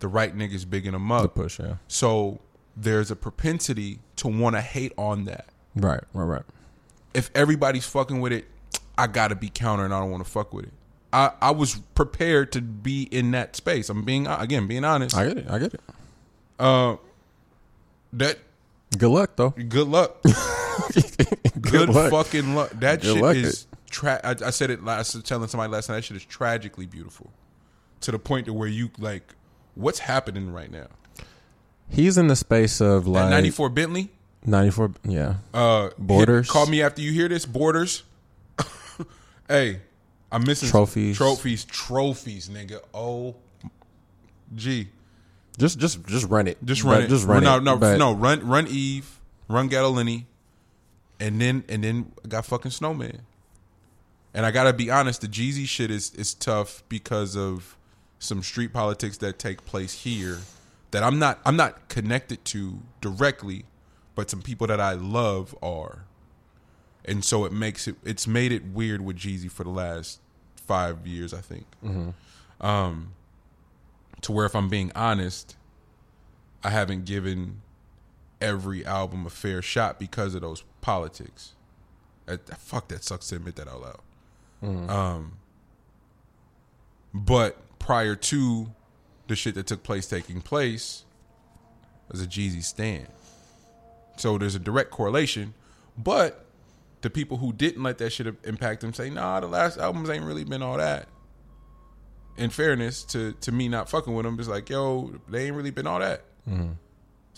the 0.00 0.08
right 0.08 0.36
niggas 0.36 0.68
bigging 0.68 0.94
him 0.94 1.08
The 1.08 1.14
up. 1.14 1.34
push, 1.34 1.58
yeah. 1.58 1.76
So 1.88 2.38
there's 2.76 3.10
a 3.10 3.16
propensity 3.16 3.98
to 4.16 4.28
want 4.28 4.54
to 4.56 4.60
hate 4.60 4.92
on 4.96 5.24
that. 5.24 5.46
Right, 5.74 6.02
right, 6.12 6.24
right. 6.24 6.42
If 7.14 7.30
everybody's 7.34 7.86
fucking 7.86 8.20
with 8.20 8.32
it, 8.32 8.46
I 8.96 9.06
gotta 9.08 9.34
be 9.34 9.48
counter, 9.48 9.84
and 9.84 9.92
I 9.94 10.00
don't 10.00 10.10
want 10.10 10.24
to 10.24 10.30
fuck 10.30 10.52
with 10.52 10.66
it. 10.66 10.72
I, 11.12 11.32
I 11.40 11.50
was 11.52 11.76
prepared 11.94 12.52
to 12.52 12.60
be 12.60 13.04
in 13.04 13.30
that 13.30 13.56
space. 13.56 13.88
I'm 13.88 14.04
being 14.04 14.26
again 14.26 14.66
being 14.66 14.84
honest. 14.84 15.16
I 15.16 15.26
get 15.28 15.38
it. 15.38 15.46
I 15.50 15.58
get 15.58 15.74
it. 15.74 15.80
Uh, 16.58 16.96
that 18.12 18.38
Good 18.96 19.08
luck 19.10 19.30
though. 19.36 19.50
good 19.50 19.88
luck. 19.88 20.16
good 21.60 21.88
luck. 21.88 22.10
fucking 22.10 22.54
luck. 22.54 22.70
That 22.80 23.00
Good 23.02 23.14
shit 23.14 23.22
luck. 23.22 23.36
is. 23.36 23.66
Tra- 23.90 24.20
I, 24.22 24.30
I 24.46 24.50
said 24.50 24.70
it 24.70 24.84
last. 24.84 25.14
I 25.14 25.18
was 25.18 25.24
telling 25.24 25.48
somebody 25.48 25.72
last 25.72 25.88
night. 25.88 25.96
That 25.96 26.04
shit 26.04 26.16
is 26.16 26.24
tragically 26.24 26.86
beautiful, 26.86 27.30
to 28.02 28.10
the 28.12 28.18
point 28.18 28.46
to 28.46 28.52
where 28.52 28.68
you 28.68 28.90
like, 28.98 29.34
what's 29.74 29.98
happening 30.00 30.52
right 30.52 30.70
now? 30.70 30.86
He's 31.88 32.18
in 32.18 32.26
the 32.26 32.36
space 32.36 32.80
of 32.82 33.04
That 33.04 33.10
like 33.10 33.30
94 33.30 33.70
Bentley. 33.70 34.10
94 34.44 34.92
yeah. 35.04 35.34
Uh, 35.54 35.88
Borders. 35.98 36.46
hit- 36.46 36.52
call 36.52 36.66
me 36.66 36.82
after 36.82 37.00
you 37.00 37.12
hear 37.12 37.28
this. 37.28 37.46
Borders. 37.46 38.02
hey, 39.48 39.80
I'm 40.30 40.44
missing 40.44 40.68
Trophies. 40.68 41.16
Trophies. 41.16 41.64
Trophies, 41.64 42.48
nigga. 42.50 42.80
Oh, 42.92 43.36
gee. 44.54 44.88
Just 45.58 45.78
just 45.78 46.06
just 46.06 46.28
run 46.28 46.46
it. 46.46 46.58
Just 46.64 46.84
But 46.84 46.90
run 46.90 47.02
it. 47.02 47.08
Just 47.08 47.26
run 47.26 47.42
no, 47.42 47.56
it. 47.56 47.62
No, 47.62 47.76
But- 47.78 47.96
no, 47.96 48.12
run, 48.12 48.46
run 48.46 48.66
Eve, 48.68 49.18
run 49.48 49.68
Ghetto 49.68 49.90
Lenny, 49.90 50.26
and 51.20 51.40
then 51.40 51.64
and 51.68 51.84
then 51.84 52.12
I 52.24 52.28
got 52.28 52.46
fucking 52.46 52.70
Snowman. 52.70 53.22
And 54.34 54.44
I 54.46 54.50
gotta 54.50 54.72
be 54.72 54.90
honest, 54.90 55.20
the 55.20 55.28
Jeezy 55.28 55.66
shit 55.66 55.90
is 55.90 56.14
is 56.14 56.34
tough 56.34 56.82
because 56.88 57.36
of 57.36 57.76
some 58.18 58.42
street 58.42 58.72
politics 58.72 59.18
that 59.18 59.38
take 59.38 59.64
place 59.64 60.02
here 60.02 60.38
that 60.90 61.02
I'm 61.02 61.18
not 61.18 61.40
I'm 61.44 61.56
not 61.56 61.88
connected 61.88 62.44
to 62.46 62.80
directly, 63.00 63.64
but 64.14 64.30
some 64.30 64.42
people 64.42 64.66
that 64.66 64.80
I 64.80 64.92
love 64.92 65.56
are. 65.62 66.04
And 67.04 67.24
so 67.24 67.44
it 67.44 67.52
makes 67.52 67.88
it 67.88 67.96
it's 68.04 68.26
made 68.26 68.52
it 68.52 68.64
weird 68.66 69.00
with 69.00 69.16
Jeezy 69.16 69.50
for 69.50 69.64
the 69.64 69.70
last 69.70 70.20
five 70.56 71.06
years, 71.06 71.32
I 71.32 71.40
think. 71.40 71.66
Um, 72.60 73.12
to 74.22 74.32
where 74.32 74.46
if 74.46 74.54
I'm 74.54 74.68
being 74.68 74.92
honest, 74.94 75.56
I 76.62 76.70
haven't 76.70 77.04
given 77.04 77.62
every 78.40 78.84
album 78.84 79.26
a 79.26 79.30
fair 79.30 79.62
shot 79.62 79.98
because 79.98 80.34
of 80.34 80.40
those 80.42 80.62
politics. 80.80 81.54
That, 82.26 82.46
fuck, 82.58 82.88
that 82.88 83.04
sucks 83.04 83.28
to 83.28 83.36
admit 83.36 83.56
that 83.56 83.68
out 83.68 83.80
loud. 83.80 84.90
Um, 84.90 85.32
but 87.14 87.78
prior 87.78 88.14
to 88.16 88.68
the 89.28 89.36
shit 89.36 89.54
that 89.54 89.66
took 89.66 89.82
place 89.82 90.06
taking 90.06 90.40
place, 90.40 91.04
was 92.10 92.22
a 92.22 92.26
Jeezy 92.26 92.62
stand. 92.62 93.06
So 94.16 94.38
there's 94.38 94.54
a 94.54 94.58
direct 94.58 94.90
correlation, 94.90 95.54
but 95.96 96.44
the 97.02 97.10
people 97.10 97.36
who 97.36 97.52
didn't 97.52 97.82
let 97.82 97.98
that 97.98 98.10
shit 98.10 98.26
impact 98.44 98.80
them 98.80 98.92
say, 98.92 99.10
nah, 99.10 99.40
the 99.40 99.46
last 99.46 99.78
albums 99.78 100.10
ain't 100.10 100.24
really 100.24 100.44
been 100.44 100.62
all 100.62 100.76
that. 100.78 101.06
In 102.36 102.50
fairness 102.50 103.04
to 103.04 103.32
to 103.40 103.52
me 103.52 103.68
not 103.68 103.88
fucking 103.90 104.14
with 104.14 104.24
them, 104.24 104.38
it's 104.38 104.48
like, 104.48 104.68
yo, 104.70 105.12
they 105.28 105.46
ain't 105.46 105.56
really 105.56 105.70
been 105.70 105.86
all 105.86 105.98
that. 106.00 106.22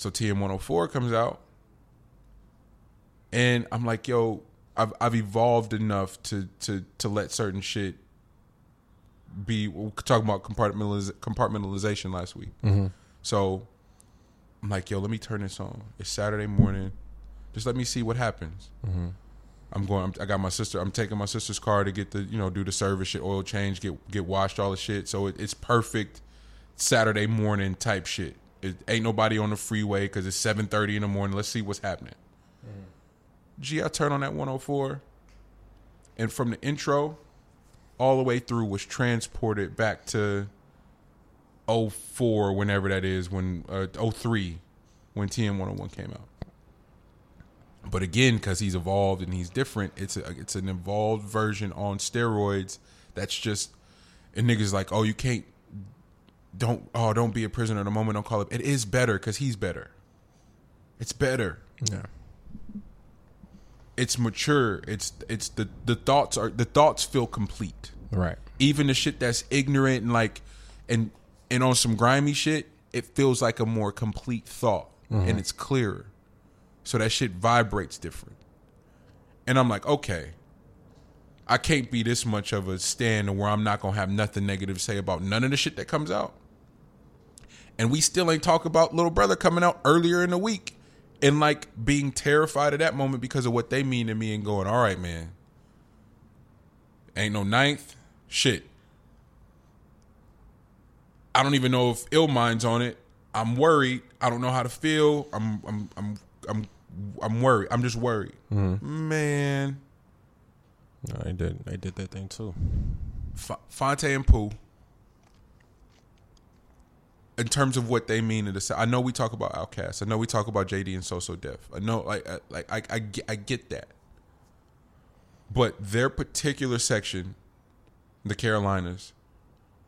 So 0.01 0.11
TM104 0.11 0.91
comes 0.91 1.13
out, 1.13 1.43
and 3.33 3.67
I'm 3.71 3.85
like, 3.85 4.09
yo, 4.09 4.43
I've 4.75 4.95
I've 4.99 5.15
evolved 5.15 5.75
enough 5.75 6.23
to 6.23 6.49
to 6.61 6.87
to 6.97 7.09
let 7.11 7.31
certain 7.33 7.61
shit 7.61 7.97
be. 9.45 9.69
We 9.69 9.85
were 9.85 9.91
talking 9.91 10.25
about 10.25 10.43
compartmentaliz- 10.43 11.13
compartmentalization 11.21 12.15
last 12.15 12.35
week. 12.35 12.49
Mm-hmm. 12.65 12.87
So 13.21 13.69
I'm 14.63 14.71
like, 14.71 14.91
yo, 14.91 15.01
let 15.01 15.11
me 15.11 15.19
turn 15.19 15.43
this 15.43 15.61
on. 15.61 15.83
It's 15.99 16.09
Saturday 16.09 16.47
morning. 16.47 16.93
Just 17.53 17.67
let 17.67 17.77
me 17.77 17.85
see 17.85 18.03
what 18.03 18.17
happens. 18.17 18.71
Mm-hmm. 18.87 19.09
I'm 19.75 19.85
going. 19.85 20.05
I'm, 20.05 20.15
I 20.19 20.25
got 20.25 20.41
my 20.41 20.49
sister. 20.49 20.81
I'm 20.81 20.93
taking 20.93 21.19
my 21.19 21.27
sister's 21.27 21.59
car 21.59 21.85
to 21.85 21.93
get 21.93 22.13
the 22.13 22.23
you 22.23 22.39
know 22.39 22.49
do 22.49 22.65
the 22.65 22.73
service 22.73 23.09
shit, 23.09 23.21
oil 23.21 23.43
change, 23.43 23.83
get 23.83 24.11
get 24.11 24.25
washed, 24.25 24.59
all 24.59 24.71
the 24.71 24.79
shit. 24.79 25.09
So 25.09 25.27
it, 25.27 25.39
it's 25.39 25.53
perfect 25.53 26.23
Saturday 26.77 27.27
morning 27.27 27.75
type 27.75 28.07
shit. 28.07 28.37
It 28.63 28.77
ain't 28.89 29.05
nobody 29.05 29.39
on 29.39 29.51
the 29.51 29.57
freeway 29.57 30.03
because 30.03 30.27
it's 30.27 30.37
7:30 30.37 30.97
in 30.97 31.03
the 31.03 31.09
morning. 31.09 31.37
Let's 31.37 31.49
see 31.49 31.63
what's 31.63 31.81
happening. 31.81 32.15
Gee, 33.59 33.83
I 33.83 33.89
turn 33.89 34.13
on 34.13 34.21
that 34.21 34.33
104, 34.33 35.03
and 36.17 36.33
from 36.33 36.51
the 36.51 36.61
intro 36.63 37.19
all 37.99 38.17
the 38.17 38.23
way 38.23 38.39
through 38.39 38.65
was 38.65 38.85
transported 38.85 39.77
back 39.77 40.07
to 40.07 40.49
04, 41.69 42.53
whenever 42.55 42.89
that 42.89 43.05
is, 43.05 43.31
when 43.31 43.65
uh, 43.69 43.87
03, 43.87 44.59
when 45.13 45.29
TM 45.29 45.59
101 45.59 45.91
came 45.91 46.11
out. 46.11 46.27
But 47.91 48.03
again, 48.03 48.37
because 48.37 48.59
he's 48.59 48.75
evolved 48.75 49.23
and 49.23 49.35
he's 49.35 49.51
different, 49.51 49.93
it's 49.97 50.17
a, 50.17 50.29
it's 50.31 50.55
an 50.55 50.69
evolved 50.69 51.25
version 51.25 51.73
on 51.73 51.99
steroids. 51.99 52.79
That's 53.15 53.39
just 53.39 53.73
and 54.35 54.49
niggas 54.49 54.73
like, 54.73 54.93
oh, 54.93 55.03
you 55.03 55.15
can't, 55.15 55.45
don't, 56.57 56.89
oh, 56.95 57.13
don't 57.13 57.33
be 57.35 57.45
a 57.45 57.49
prisoner 57.49 57.81
of 57.81 57.85
the 57.85 57.91
moment. 57.91 58.15
Don't 58.15 58.27
call 58.27 58.41
it. 58.43 58.49
It 58.51 58.61
is 58.61 58.85
better 58.85 59.15
because 59.15 59.39
he's 59.39 59.57
better. 59.57 59.91
It's 60.99 61.13
better. 61.13 61.61
Yeah. 61.91 62.03
It's 63.97 64.19
mature. 64.19 64.83
It's 64.87 65.13
it's 65.29 65.49
the 65.49 65.69
the 65.85 65.95
thoughts 65.95 66.37
are 66.37 66.49
the 66.49 66.65
thoughts 66.65 67.05
feel 67.05 67.27
complete. 67.27 67.91
Right. 68.11 68.39
Even 68.59 68.87
the 68.87 68.95
shit 68.95 69.21
that's 69.21 69.45
ignorant 69.51 70.05
and 70.05 70.13
like 70.13 70.41
and 70.89 71.11
and 71.51 71.63
on 71.63 71.75
some 71.75 71.97
grimy 71.97 72.33
shit, 72.33 72.69
it 72.93 73.05
feels 73.05 73.43
like 73.43 73.61
a 73.61 73.67
more 73.67 73.93
complete 73.93 74.47
thought 74.47 74.91
mm-hmm. 75.11 75.29
and 75.29 75.39
it's 75.39 75.53
clearer. 75.53 76.07
So 76.85 76.99
that 76.99 77.11
shit 77.11 77.33
vibrates 77.33 77.99
different. 77.99 78.37
And 79.47 79.59
I'm 79.59 79.69
like, 79.69 79.87
okay, 79.87 80.31
I 81.51 81.59
can't 81.59 81.91
be 81.91 82.05
this 82.05 82.25
much 82.25 82.53
of 82.53 82.69
a 82.69 82.79
stand 82.79 83.37
where 83.37 83.49
I'm 83.49 83.65
not 83.65 83.81
gonna 83.81 83.97
have 83.97 84.09
nothing 84.09 84.47
negative 84.47 84.79
to 84.79 84.83
say 84.83 84.99
about 84.99 85.21
none 85.21 85.43
of 85.43 85.51
the 85.51 85.57
shit 85.57 85.75
that 85.77 85.87
comes 85.87 86.09
out. 86.09 86.33
And 87.77 87.91
we 87.91 88.01
still 88.01 88.31
ain't 88.31 88.45
talk 88.45 88.67
about 88.67 88.95
little 88.95 89.11
brother 89.11 89.35
coming 89.35 89.65
out 89.65 89.81
earlier 89.85 90.23
in 90.23 90.31
the 90.31 90.39
week 90.39 90.77
and 91.21 91.41
like 91.41 91.67
being 91.85 92.13
terrified 92.13 92.73
of 92.73 92.79
that 92.79 92.95
moment 92.95 93.21
because 93.21 93.47
of 93.47 93.53
what 93.53 93.69
they 93.69 93.83
mean 93.83 94.07
to 94.07 94.15
me 94.15 94.33
and 94.33 94.45
going, 94.45 94.69
all 94.69 94.81
right, 94.81 94.99
man. 94.99 95.33
Ain't 97.17 97.35
no 97.35 97.43
ninth. 97.43 97.97
Shit. 98.29 98.63
I 101.35 101.43
don't 101.43 101.57
even 101.57 101.73
know 101.73 101.91
if 101.91 102.05
ill 102.13 102.29
minds 102.29 102.65
on 102.65 102.81
it. 102.81 102.97
I'm 103.35 103.57
worried. 103.57 104.03
I 104.21 104.31
don't 104.31 104.41
know 104.41 104.53
how 104.53 104.63
to 104.63 104.69
feel. 104.69 105.27
I'm 105.33 105.61
I'm 105.67 105.91
I'm 105.97 106.19
I'm 106.49 106.67
I'm 107.21 107.43
worried. 107.43 107.69
I'm 107.73 107.83
just 107.83 107.97
worried. 107.97 108.35
Mm-hmm. 108.53 109.09
Man. 109.09 109.81
They 111.05 111.33
did. 111.33 111.65
They 111.65 111.77
did 111.77 111.95
that 111.97 112.11
thing 112.11 112.29
too. 112.29 112.55
F- 113.35 113.59
Phonte 113.69 114.05
and 114.05 114.27
Pooh, 114.27 114.51
in 117.39 117.49
terms 117.49 117.77
of 117.77 117.89
what 117.89 118.07
they 118.07 118.21
mean 118.21 118.45
to 118.45 118.53
the, 118.53 118.75
I 118.77 118.85
know 118.85 119.01
we 119.01 119.13
talk 119.13 119.33
about 119.33 119.55
Outkast. 119.55 120.03
I 120.03 120.07
know 120.07 120.19
we 120.19 120.27
talk 120.27 120.47
about 120.47 120.69
JD 120.69 120.93
and 120.95 121.05
So 121.05 121.21
So 121.21 121.37
Def. 121.37 121.69
I 121.75 121.79
know, 121.79 122.01
like, 122.01 122.29
I, 122.29 122.39
like 122.51 122.71
I, 122.71 122.97
I, 122.97 123.03
I 123.31 123.37
get 123.37 123.71
that. 123.71 123.89
But 125.53 125.75
their 125.81 126.11
particular 126.11 126.79
section, 126.79 127.35
the 128.25 128.35
Carolinas, 128.35 129.13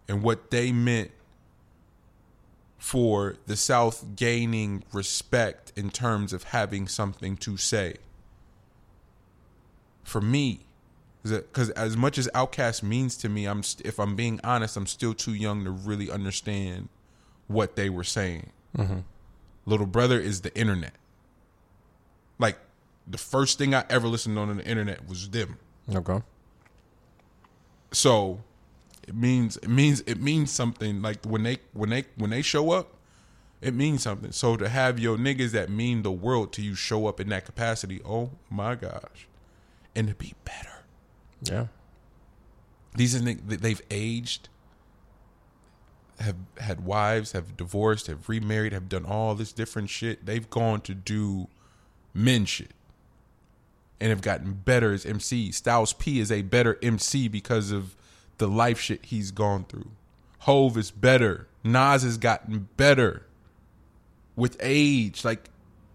and 0.08 0.22
what 0.22 0.50
they 0.50 0.72
meant 0.72 1.10
for 2.78 3.36
the 3.46 3.56
South 3.56 4.16
gaining 4.16 4.82
respect 4.92 5.72
in 5.76 5.90
terms 5.90 6.32
of 6.32 6.44
having 6.44 6.88
something 6.88 7.36
to 7.36 7.56
say. 7.56 7.96
For 10.02 10.20
me, 10.20 10.60
because 11.22 11.70
as 11.70 11.96
much 11.96 12.18
as 12.18 12.28
Outkast 12.34 12.82
means 12.82 13.16
to 13.18 13.28
me, 13.28 13.46
I'm 13.46 13.62
if 13.84 13.98
I'm 13.98 14.16
being 14.16 14.40
honest, 14.42 14.76
I'm 14.76 14.86
still 14.86 15.14
too 15.14 15.34
young 15.34 15.64
to 15.64 15.70
really 15.70 16.10
understand 16.10 16.88
what 17.46 17.76
they 17.76 17.88
were 17.90 18.04
saying. 18.04 18.50
Mm-hmm. 18.76 19.00
Little 19.66 19.86
brother 19.86 20.18
is 20.18 20.40
the 20.40 20.54
internet. 20.56 20.94
Like 22.38 22.58
the 23.06 23.18
first 23.18 23.58
thing 23.58 23.74
I 23.74 23.84
ever 23.88 24.08
listened 24.08 24.38
on 24.38 24.56
the 24.56 24.64
internet 24.64 25.08
was 25.08 25.28
them. 25.30 25.58
Okay. 25.94 26.20
So 27.92 28.40
it 29.06 29.14
means 29.14 29.56
it 29.58 29.68
means 29.68 30.00
it 30.06 30.20
means 30.20 30.50
something. 30.50 31.02
Like 31.02 31.24
when 31.24 31.44
they 31.44 31.58
when 31.72 31.90
they 31.90 32.04
when 32.16 32.30
they 32.30 32.42
show 32.42 32.72
up, 32.72 32.96
it 33.60 33.74
means 33.74 34.02
something. 34.02 34.32
So 34.32 34.56
to 34.56 34.68
have 34.68 34.98
your 34.98 35.16
niggas 35.16 35.50
that 35.50 35.70
mean 35.70 36.02
the 36.02 36.10
world 36.10 36.52
to 36.54 36.62
you 36.62 36.74
show 36.74 37.06
up 37.06 37.20
in 37.20 37.28
that 37.28 37.44
capacity, 37.44 38.00
oh 38.04 38.30
my 38.50 38.74
gosh, 38.74 39.28
and 39.94 40.08
to 40.08 40.14
be 40.14 40.34
better. 40.44 40.71
Yeah. 41.42 41.66
These 42.94 43.16
are 43.16 43.20
they've 43.20 43.82
aged, 43.90 44.48
have 46.20 46.36
had 46.58 46.84
wives, 46.84 47.32
have 47.32 47.56
divorced, 47.56 48.06
have 48.06 48.28
remarried, 48.28 48.72
have 48.72 48.88
done 48.88 49.04
all 49.04 49.34
this 49.34 49.52
different 49.52 49.90
shit. 49.90 50.26
They've 50.26 50.48
gone 50.48 50.82
to 50.82 50.94
do 50.94 51.48
men 52.14 52.44
shit. 52.44 52.72
And 54.00 54.10
have 54.10 54.20
gotten 54.20 54.54
better 54.54 54.92
as 54.92 55.06
MC. 55.06 55.52
Styles 55.52 55.92
P 55.92 56.18
is 56.18 56.32
a 56.32 56.42
better 56.42 56.76
MC 56.82 57.28
because 57.28 57.70
of 57.70 57.94
the 58.38 58.48
life 58.48 58.80
shit 58.80 59.06
he's 59.06 59.30
gone 59.30 59.64
through. 59.64 59.92
Hove 60.40 60.76
is 60.76 60.90
better. 60.90 61.46
Nas 61.62 62.02
has 62.02 62.18
gotten 62.18 62.68
better 62.76 63.26
with 64.34 64.56
age. 64.58 65.24
Like 65.24 65.50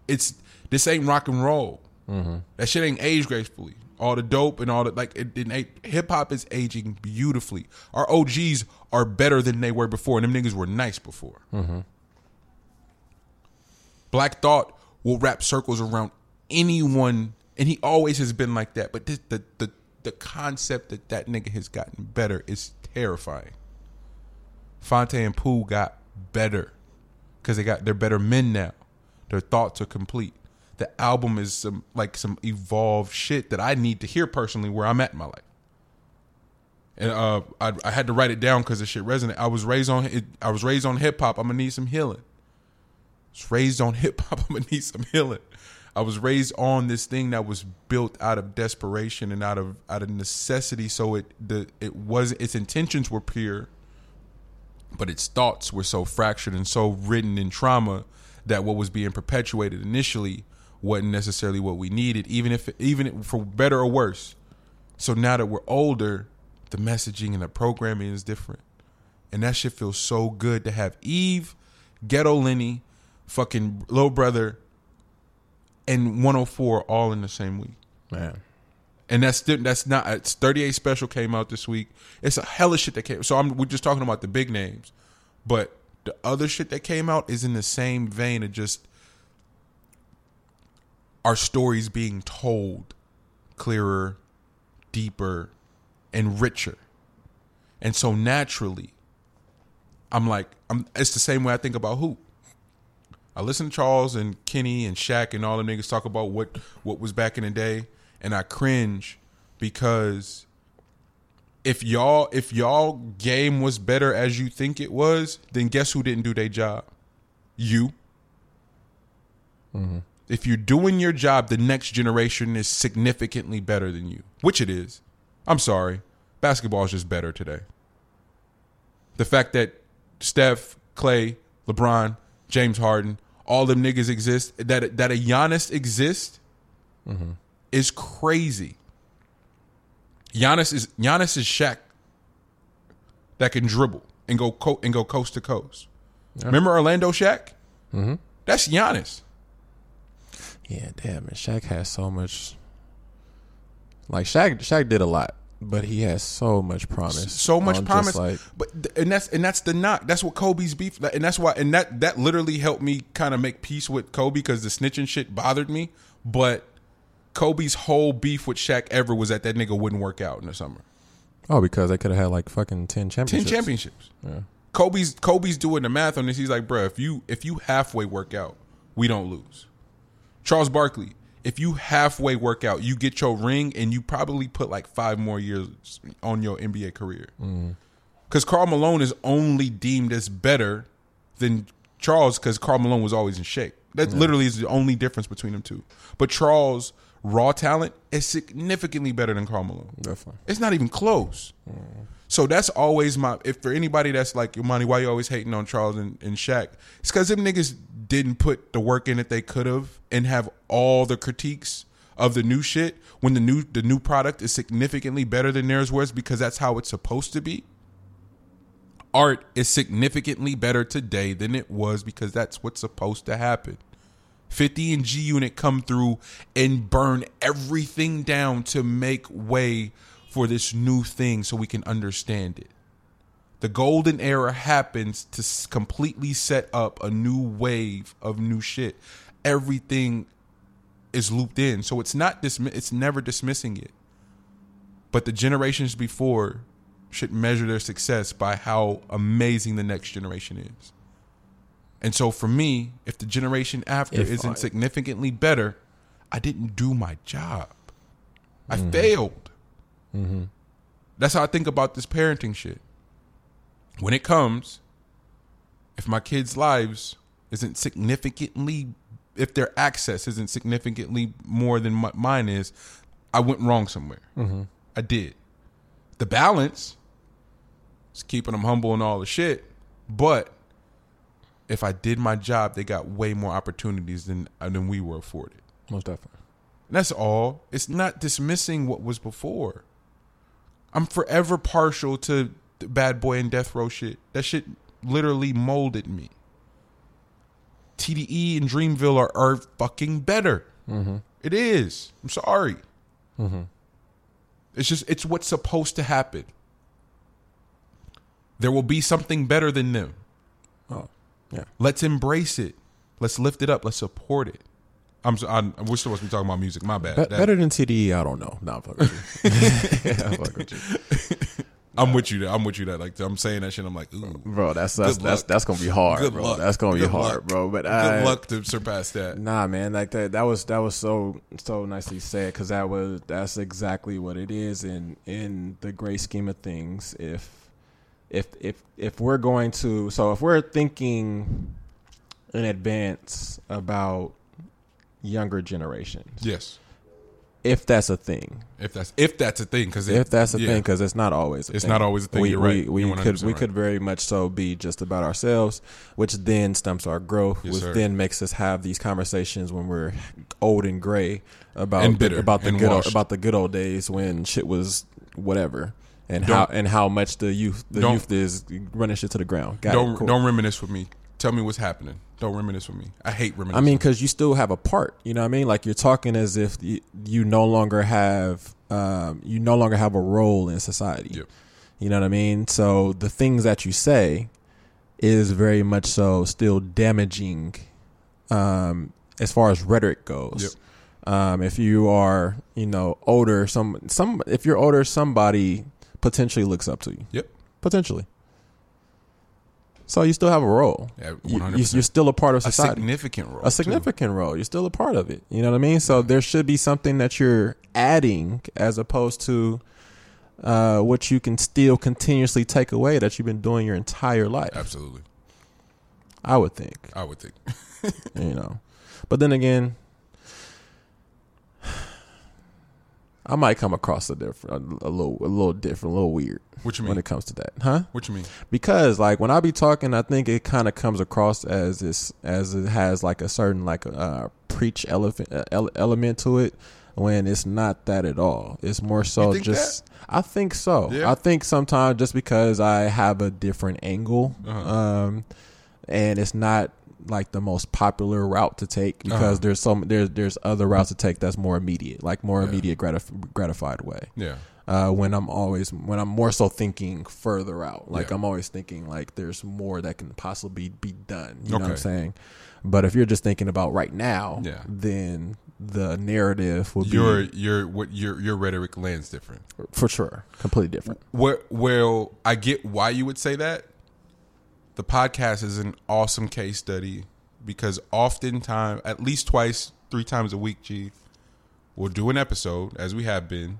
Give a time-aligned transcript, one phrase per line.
[0.08, 0.34] it's
[0.70, 1.82] this ain't rock and roll.
[2.08, 2.36] Mm-hmm.
[2.56, 3.74] That shit ain't aged gracefully.
[3.98, 5.68] All the dope and all the like it didn't.
[5.84, 7.66] Hip hop is aging beautifully.
[7.92, 11.40] Our OGs are better than they were before, and them niggas were nice before.
[11.52, 11.80] Mm-hmm.
[14.10, 16.12] Black Thought will wrap circles around
[16.50, 18.92] anyone, and he always has been like that.
[18.92, 19.70] But this, the the
[20.04, 23.52] the concept that that nigga has gotten better is terrifying.
[24.80, 25.98] Phonte and Pooh got
[26.32, 26.72] better
[27.42, 28.72] because they got they're better men now.
[29.30, 30.34] Their thoughts are complete.
[30.78, 34.86] The album is some like some evolved shit that I need to hear personally where
[34.86, 35.42] I'm at in my life.
[36.96, 39.38] And uh, I, I had to write it down because the shit resonated.
[39.38, 40.24] I was raised on it.
[40.42, 41.38] I was raised on hip hop.
[41.38, 42.18] I'm gonna need some healing.
[42.18, 44.40] I was raised on hip hop.
[44.40, 45.38] I'm gonna need some healing.
[45.94, 49.76] I was raised on this thing that was built out of desperation and out of
[49.88, 50.88] out of necessity.
[50.88, 53.68] So it the it was its intentions were pure,
[54.96, 58.04] but its thoughts were so fractured and so ridden in trauma
[58.46, 60.44] that what was being perpetuated initially
[60.82, 64.34] wasn't necessarily what we needed, even if even for better or worse.
[64.96, 66.28] So now that we're older,
[66.70, 68.60] the messaging and the programming is different,
[69.32, 71.54] and that shit feels so good to have Eve,
[72.06, 72.82] Ghetto Lenny,
[73.26, 74.58] fucking little brother,
[75.86, 77.76] and 104 all in the same week.
[78.10, 78.40] Man.
[79.10, 81.88] And that's that's not it's 38 special came out this week.
[82.20, 83.22] It's a hell of shit that came.
[83.22, 84.92] So I'm we're just talking about the big names,
[85.46, 85.74] but
[86.04, 88.87] the other shit that came out is in the same vein of just
[91.28, 92.94] our stories being told
[93.56, 94.16] clearer,
[94.92, 95.50] deeper,
[96.10, 96.78] and richer.
[97.82, 98.94] And so naturally,
[100.10, 100.86] I'm like, I'm.
[100.96, 102.16] It's the same way I think about hoop.
[103.36, 106.56] I listen to Charles and Kenny and Shaq and all the niggas talk about what
[106.82, 107.88] what was back in the day,
[108.22, 109.18] and I cringe
[109.58, 110.46] because
[111.62, 116.02] if y'all if y'all game was better as you think it was, then guess who
[116.02, 116.86] didn't do their job?
[117.54, 117.92] You.
[119.76, 119.98] Mm-hmm.
[120.28, 124.68] If you're doing your job, the next generation is significantly better than you, which it
[124.68, 125.00] is.
[125.46, 126.02] I'm sorry,
[126.40, 127.60] basketball is just better today.
[129.16, 129.74] The fact that
[130.20, 132.16] Steph, Clay, LeBron,
[132.48, 136.38] James Harden, all them niggas exist, that that a Giannis exists,
[137.72, 138.76] is crazy.
[140.34, 141.78] Giannis is Giannis is Shaq
[143.38, 145.88] that can dribble and go co- and go coast to coast.
[146.44, 147.48] Remember Orlando Shaq?
[147.94, 148.14] Mm-hmm.
[148.44, 149.22] That's Giannis.
[150.68, 151.32] Yeah, damn, man.
[151.34, 152.54] Shaq has so much.
[154.08, 157.30] Like Shaq, Shaq did a lot, but he has so much promise.
[157.32, 158.14] so much promise.
[158.14, 160.06] Like, but and that's and that's the knock.
[160.06, 161.02] That's what Kobe's beef.
[161.02, 161.52] And that's why.
[161.56, 165.06] And that that literally helped me kind of make peace with Kobe because the snitching
[165.08, 165.90] shit bothered me.
[166.24, 166.64] But
[167.34, 170.54] Kobe's whole beef with Shaq ever was that that nigga wouldn't work out in the
[170.54, 170.80] summer.
[171.50, 173.50] oh, because they could have had like fucking ten Ten championships.
[173.50, 174.10] championships.
[174.26, 174.40] Yeah.
[174.72, 176.36] Kobe's Kobe's doing the math on this.
[176.36, 178.56] He's like, bro, if you if you halfway work out,
[178.94, 179.66] we don't lose.
[180.44, 181.12] Charles Barkley,
[181.44, 185.18] if you halfway work out, you get your ring, and you probably put like five
[185.18, 187.28] more years on your NBA career.
[187.40, 187.70] Mm-hmm.
[188.28, 190.84] Because Karl Malone is only deemed as better
[191.38, 191.66] than
[191.98, 193.74] Charles because Karl Malone was always in shape.
[193.94, 195.82] That literally is the only difference between them two.
[196.18, 196.92] But Charles'
[197.24, 199.90] raw talent is significantly better than Karl Malone.
[200.00, 200.40] Definitely.
[200.46, 201.52] It's not even close.
[201.68, 202.02] Mm-hmm.
[202.28, 203.38] So that's always my.
[203.44, 206.36] If for anybody that's like, "Yo, money, why you always hating on Charles and, and
[206.36, 206.68] Shaq?
[207.00, 207.74] It's because them niggas
[208.06, 211.86] didn't put the work in that they could have and have all the critiques
[212.18, 215.90] of the new shit when the new the new product is significantly better than theirs
[215.90, 217.64] was because that's how it's supposed to be.
[219.14, 223.78] Art is significantly better today than it was because that's what's supposed to happen.
[224.50, 226.18] 50 and G Unit come through
[226.54, 229.92] and burn everything down to make way
[230.28, 232.68] for this new thing so we can understand it.
[233.60, 238.96] The golden era happens to completely set up a new wave of new shit.
[239.44, 240.26] Everything
[241.12, 241.82] is looped in.
[241.82, 243.90] So it's not dismi- it's never dismissing it.
[245.10, 246.60] But the generations before
[247.10, 250.92] should measure their success by how amazing the next generation is.
[252.00, 255.76] And so for me, if the generation after If isn't I- significantly better,
[256.30, 257.70] I didn't do my job.
[258.68, 258.90] I mm-hmm.
[258.90, 259.50] failed.
[260.14, 260.44] Mm-hmm.
[261.18, 262.80] That's how I think about this parenting shit.
[264.00, 264.80] When it comes,
[265.96, 267.16] if my kids' lives
[267.50, 268.88] isn't significantly,
[269.36, 272.72] if their access isn't significantly more than mi- mine is,
[273.34, 274.20] I went wrong somewhere.
[274.36, 274.62] Mm-hmm.
[274.96, 275.34] I did.
[276.18, 276.96] The balance
[278.14, 279.64] is keeping them humble and all the shit,
[280.08, 280.52] but
[281.68, 285.18] if I did my job, they got way more opportunities than uh, than we were
[285.18, 285.60] afforded.
[285.90, 286.40] Most definitely.
[286.88, 287.62] And that's all.
[287.70, 289.84] It's not dismissing what was before.
[290.92, 292.50] I'm forever partial to
[292.80, 294.18] bad boy and death row shit.
[294.32, 294.64] That shit
[295.02, 296.30] literally molded me.
[297.98, 300.64] TDE and Dreamville are, are fucking better.
[300.88, 301.16] Mm-hmm.
[301.42, 302.12] It is.
[302.22, 302.76] I'm sorry.
[303.38, 303.62] Mm-hmm.
[304.76, 306.44] It's just it's what's supposed to happen.
[308.58, 310.14] There will be something better than them.
[310.90, 311.08] Oh,
[311.52, 311.64] yeah.
[311.78, 312.74] Let's embrace it.
[313.20, 313.84] Let's lift it up.
[313.84, 314.62] Let's support it.
[315.24, 315.48] I'm, so-
[315.86, 316.82] we're supposed to be talking about music.
[316.84, 317.16] My bad.
[317.16, 318.58] Be- That- better than TDE, I don't know.
[318.62, 319.50] Nah, I'm with you.
[320.10, 321.64] yeah, I'm with you.
[321.96, 322.38] I'm with you.
[322.38, 322.48] There.
[322.48, 322.84] I'm with you.
[322.84, 323.84] That like I'm saying that shit.
[323.84, 324.40] I'm like, ooh.
[324.44, 326.44] Bro, that's that's Good that's that's gonna be hard, Good bro.
[326.44, 326.58] luck.
[326.58, 327.44] That's gonna be hard, luck.
[327.46, 327.68] bro.
[327.68, 329.36] But Good I, luck to surpass that.
[329.38, 330.30] Nah, man, like that.
[330.30, 334.52] That was that was so so nicely said because that was that's exactly what it
[334.52, 337.16] is in in the great scheme of things.
[337.18, 337.50] If
[338.30, 341.74] if if if we're going to so if we're thinking
[342.54, 344.34] in advance about
[345.28, 346.78] younger generations, Yes,
[347.64, 350.78] if that's a thing, if that's if that's a thing, because if that's a thing,
[350.80, 351.68] because it's not always.
[351.68, 351.90] A It's thing.
[351.90, 352.88] not always a thing, We you're right.
[352.88, 353.56] we You're could we right.
[353.58, 355.82] could very much so be just about ourselves,
[356.16, 357.94] which then stumps our growth, Yes, which sir.
[357.94, 360.12] then makes us have these conversations when we're
[360.62, 361.42] old and gray
[361.74, 364.66] about And the, bitter about the good old, about the good old days when shit
[364.66, 365.94] was whatever.
[366.30, 369.44] And Don't- how and how much the youth the youth is running shit to the
[369.46, 369.80] ground.
[369.80, 370.26] Got don't cool.
[370.26, 371.08] don't reminisce with me.
[371.38, 372.20] Tell me what's happening.
[372.40, 373.12] Don't reminisce with me.
[373.24, 373.78] I hate reminiscing.
[373.78, 375.18] I mean, because you still have a part.
[375.24, 375.66] You know what I mean?
[375.66, 380.14] Like you're talking as if you, you no longer have um, you no longer have
[380.14, 381.30] a role in society.
[381.34, 381.48] Yep.
[381.98, 382.66] You know what I mean?
[382.68, 384.48] So the things that you say
[385.18, 387.74] is very much so still damaging
[388.50, 390.76] um, as far as rhetoric goes.
[391.26, 391.32] Yep.
[391.32, 395.84] Um, if you are, you know, older, some some if you're older, somebody
[396.20, 397.26] potentially looks up to you.
[397.32, 397.48] Yep.
[397.80, 398.26] Potentially.
[400.08, 401.10] So you still have a role.
[401.20, 401.78] Yeah, You- 100%.
[401.78, 402.92] you- you're still a part of society.
[402.92, 403.60] a significant role.
[403.62, 404.56] a significant role.
[404.56, 405.42] You're still a part of it.
[405.50, 406.00] You know what I mean?
[406.00, 409.80] So there should be something that you're adding as opposed to
[410.64, 414.70] uh, what you can still continuously take away that you've been doing your entire life.
[414.74, 415.20] Absolutely.
[416.44, 417.54] I would think, I would think.
[418.34, 418.80] you know.
[419.28, 419.94] But then again,
[423.46, 426.60] I might come across a different, a, a little, a little different, a little weird
[426.82, 427.08] What you mean?
[427.10, 428.02] when it comes to that, huh?
[428.12, 428.44] What you mean?
[428.70, 432.32] because like when I be talking, I think it kind of comes across as this
[432.42, 436.74] as it has like a certain like uh, preach elephant uh, ele- element to it
[437.14, 438.78] when it's not that at all.
[438.82, 441.10] It's more so just I think so.
[441.10, 441.30] Yeah.
[441.30, 444.94] I think sometimes just because I have a different angle, Uh-huh.
[444.94, 445.44] um,
[446.08, 446.92] and it's not
[447.26, 449.58] like the most popular route to take because Uh-huh.
[449.60, 452.68] there's some there's there's other routes to take that's more immediate, like more Yeah.
[452.68, 454.54] immediate gratif- gratified way Yeah.
[454.88, 458.10] Uh, when I'm always when I'm more so thinking further out.
[458.10, 458.36] Like Yeah.
[458.36, 461.58] I'm always thinking like there's more that can possibly be done.
[461.64, 462.34] You know what I'm saying?
[462.84, 464.82] But if you're just thinking about right now, Yeah.
[464.88, 469.62] then the narrative will Your be your what your your rhetoric lands different.
[469.92, 471.20] for sure completely different.
[471.30, 473.84] Where, well, I get why you would say that.
[474.96, 477.24] The podcast is an awesome case study
[477.64, 481.12] because oftentimes, at least twice, three times a week, G,
[481.94, 483.78] we'll do an episode as we have been,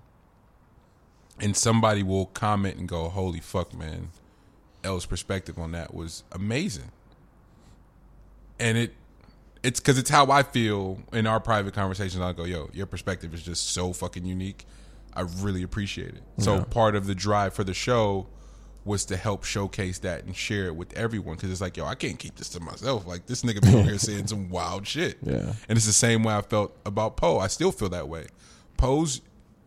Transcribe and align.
and 1.40 1.56
somebody 1.56 2.02
will 2.02 2.26
comment 2.26 2.76
and 2.76 2.88
go, 2.88 3.08
"Holy 3.08 3.40
fuck, 3.40 3.74
man!" 3.74 4.10
L's 4.84 5.06
perspective 5.06 5.58
on 5.58 5.72
that 5.72 5.94
was 5.94 6.24
amazing, 6.32 6.90
and 8.58 8.78
it 8.78 8.94
it's 9.62 9.80
because 9.80 9.98
it's 9.98 10.10
how 10.10 10.30
I 10.30 10.42
feel 10.44 11.00
in 11.12 11.26
our 11.26 11.40
private 11.40 11.74
conversations. 11.74 12.20
I'll 12.22 12.32
go, 12.32 12.44
"Yo, 12.44 12.70
your 12.72 12.86
perspective 12.86 13.34
is 13.34 13.42
just 13.42 13.70
so 13.70 13.92
fucking 13.92 14.24
unique." 14.24 14.66
I 15.14 15.22
really 15.40 15.64
appreciate 15.64 16.14
it. 16.14 16.22
So 16.38 16.62
part 16.62 16.94
of 16.94 17.06
the 17.06 17.14
drive 17.14 17.52
for 17.52 17.64
the 17.64 17.74
show 17.74 18.28
was 18.84 19.04
to 19.06 19.16
help 19.16 19.44
showcase 19.44 19.98
that 19.98 20.24
and 20.24 20.34
share 20.34 20.66
it 20.66 20.76
with 20.76 20.96
everyone 20.96 21.36
because 21.36 21.50
it's 21.50 21.60
like, 21.60 21.76
yo, 21.76 21.84
I 21.84 21.94
can't 21.94 22.18
keep 22.18 22.36
this 22.36 22.48
to 22.50 22.60
myself. 22.60 23.06
Like 23.06 23.26
this 23.26 23.42
nigga 23.42 23.60
be 23.62 23.76
over 23.76 23.82
here 23.90 23.98
saying 23.98 24.28
some 24.28 24.48
wild 24.48 24.86
shit. 24.86 25.18
Yeah. 25.22 25.52
And 25.68 25.76
it's 25.76 25.86
the 25.86 25.92
same 25.92 26.22
way 26.22 26.34
I 26.34 26.42
felt 26.42 26.76
about 26.86 27.16
Poe. 27.16 27.38
I 27.38 27.48
still 27.48 27.72
feel 27.72 27.88
that 27.88 28.08
way. 28.08 28.26
Poe's 28.76 29.20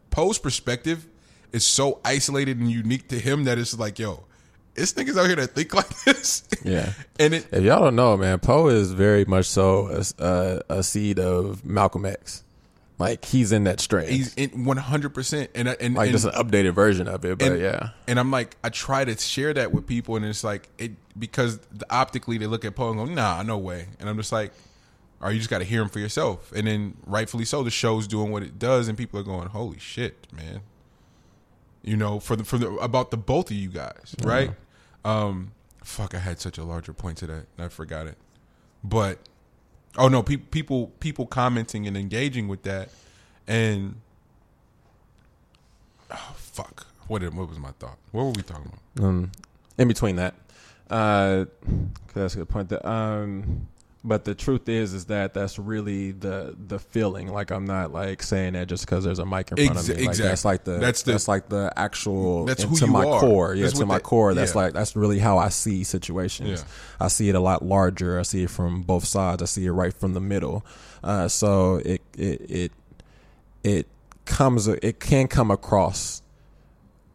Poe's 0.10 0.40
perspective 0.40 1.08
is 1.52 1.66
so 1.66 2.00
isolated 2.06 2.58
and 2.60 2.72
unique 2.72 3.08
to 3.10 3.20
him 3.20 3.44
that 3.46 3.58
it's 3.58 3.78
like, 3.78 4.00
yo, 4.00 4.24
this 4.74 4.94
nigga's 4.94 5.18
out 5.18 5.28
here 5.28 5.36
that 5.36 5.48
think 5.52 5.74
like 5.74 5.90
this. 6.04 6.48
Yeah. 6.64 6.94
and 7.20 7.34
it 7.34 7.48
If 7.52 7.64
y'all 7.64 7.84
don't 7.84 7.96
know, 7.96 8.16
man, 8.18 8.40
Poe 8.40 8.68
is 8.68 8.92
very 8.94 9.26
much 9.26 9.46
so 9.46 9.88
a, 10.20 10.24
a, 10.24 10.78
a 10.78 10.84
seed 10.84 11.20
of 11.20 11.66
Malcolm 11.66 12.06
X. 12.06 12.44
Like 12.98 13.26
he's 13.26 13.52
in 13.52 13.64
that 13.64 13.80
strain. 13.80 14.08
he's 14.10 14.36
in 14.36 14.64
one 14.64 14.78
hundred 14.78 15.16
percent. 15.16 15.50
And 15.56 15.68
I- 15.68 15.76
and 15.80 15.96
like 15.96 16.10
and, 16.10 16.20
just 16.20 16.26
an 16.26 16.34
updated 16.34 16.76
version 16.76 17.08
of 17.08 17.26
it, 17.26 17.40
but 17.40 17.54
and, 17.54 17.60
yeah. 17.60 17.90
And 18.08 18.20
I'm 18.20 18.30
like, 18.30 18.56
I 18.64 18.70
try 18.70 19.04
to 19.04 19.18
share 19.18 19.54
that 19.56 19.72
with 19.72 19.88
people, 19.88 20.18
and 20.18 20.26
it's 20.26 20.44
like 20.44 20.70
it 20.78 20.92
because 21.18 21.58
the, 21.72 21.86
optically 21.90 22.38
they 22.38 22.46
look 22.46 22.64
at 22.64 22.76
Poe 22.76 22.90
and 22.92 23.00
go, 23.00 23.06
Nah, 23.06 23.42
no 23.42 23.58
way. 23.58 23.88
And 24.00 24.08
I'm 24.08 24.18
just 24.18 24.32
like, 24.32 24.54
or 25.20 25.32
you 25.32 25.40
just 25.40 25.50
got 25.50 25.60
to 25.60 25.64
hear 25.64 25.82
him 25.82 25.90
for 25.90 25.98
yourself. 25.98 26.52
And 26.56 26.68
then 26.68 26.96
rightfully 27.08 27.44
so, 27.46 27.64
the 27.64 27.72
show's 27.72 28.08
doing 28.08 28.32
what 28.32 28.44
it 28.44 28.60
does, 28.60 28.88
and 28.88 28.96
people 28.96 29.20
are 29.20 29.24
going, 29.24 29.48
Holy 29.50 29.80
shit, 29.80 30.28
man. 30.32 30.62
You 31.84 31.98
know, 31.98 32.20
for 32.20 32.36
the 32.36 32.44
for 32.44 32.58
the 32.58 32.70
about 32.76 33.10
the 33.12 33.18
both 33.18 33.50
of 33.50 33.58
you 33.58 33.70
guys, 33.70 34.16
right? 34.24 34.52
Um, 35.04 35.52
fuck, 35.84 36.14
I 36.14 36.20
had 36.20 36.40
such 36.40 36.58
a 36.60 36.64
larger 36.64 36.94
point 36.94 37.18
to 37.20 37.28
that, 37.28 37.46
I 37.58 37.70
forgot 37.70 38.06
it. 38.08 38.18
But 38.84 39.18
oh 39.98 40.08
no, 40.08 40.22
pe- 40.22 40.38
people 40.38 40.88
people 41.00 41.26
commenting 41.26 41.88
and 41.88 41.98
engaging 41.98 42.48
with 42.48 42.62
that, 42.64 42.90
and 43.48 43.96
oh 46.12 46.34
fuck, 46.36 46.86
what 47.08 47.20
did, 47.22 47.34
what 47.36 47.50
was 47.50 47.58
my 47.60 47.72
thought? 47.80 47.98
What 48.12 48.24
were 48.26 48.32
we 48.32 48.42
talking 48.44 48.72
about? 48.96 49.06
um, 49.08 49.32
in 49.78 49.88
between 49.88 50.18
that, 50.18 50.36
uh, 50.90 51.46
'cause 52.08 52.14
that's 52.14 52.34
a 52.36 52.38
good 52.38 52.50
point. 52.50 52.70
That, 52.70 52.88
um, 52.88 53.68
but 54.04 54.26
the 54.26 54.34
truth 54.34 54.68
is, 54.68 54.94
is 54.94 55.06
that 55.06 55.34
that's 55.36 55.60
really 55.60 56.12
the 56.12 56.56
the 56.68 56.80
feeling. 56.80 57.28
Like 57.28 57.52
I'm 57.52 57.66
not 57.66 57.92
like 57.94 58.24
saying 58.24 58.54
that 58.54 58.68
just 58.68 58.86
because 58.86 59.04
there's 59.04 59.20
a 59.20 59.26
mic 59.26 59.52
in 59.52 59.58
front 59.58 59.72
Ex- 59.72 59.90
of 59.90 59.96
me. 59.98 60.02
Like 60.04 60.10
exactly. 60.10 60.28
that's 60.30 60.46
like 60.46 60.64
the 60.64 60.72
That's 60.80 61.04
the- 61.04 61.12
that's 61.12 61.28
like 61.28 61.50
the 61.50 61.72
actual 61.76 62.46
That's 62.46 62.64
who 62.64 62.70
into 62.70 62.86
you 62.88 62.92
my 62.92 63.06
are. 63.06 63.20
core. 63.20 63.54
Yeah, 63.54 63.64
That's 63.66 63.78
to 63.80 63.86
my 63.86 64.00
core. 64.00 64.34
That's 64.34 64.54
yeah. 64.56 64.62
like 64.62 64.74
that's 64.74 64.96
really 64.96 65.20
how 65.20 65.38
I 65.38 65.50
see 65.50 65.84
situations. 65.84 66.62
Yeah. 66.62 67.06
I 67.06 67.08
see 67.10 67.30
it 67.30 67.36
a 67.36 67.40
lot 67.40 67.64
larger. 67.64 68.20
I 68.20 68.24
see 68.24 68.44
it 68.44 68.50
from 68.50 68.82
both 68.82 69.06
sides. 69.06 69.44
I 69.44 69.46
see 69.46 69.66
it 69.66 69.72
right 69.72 69.94
from 69.94 70.14
the 70.14 70.22
middle. 70.22 70.66
Uh, 71.04 71.28
so 71.28 71.76
it 71.86 72.02
it 72.18 72.42
it 72.50 72.72
it 73.64 73.88
comes 74.26 74.68
it 74.68 75.00
can 75.00 75.28
come 75.28 75.52
across 75.52 76.22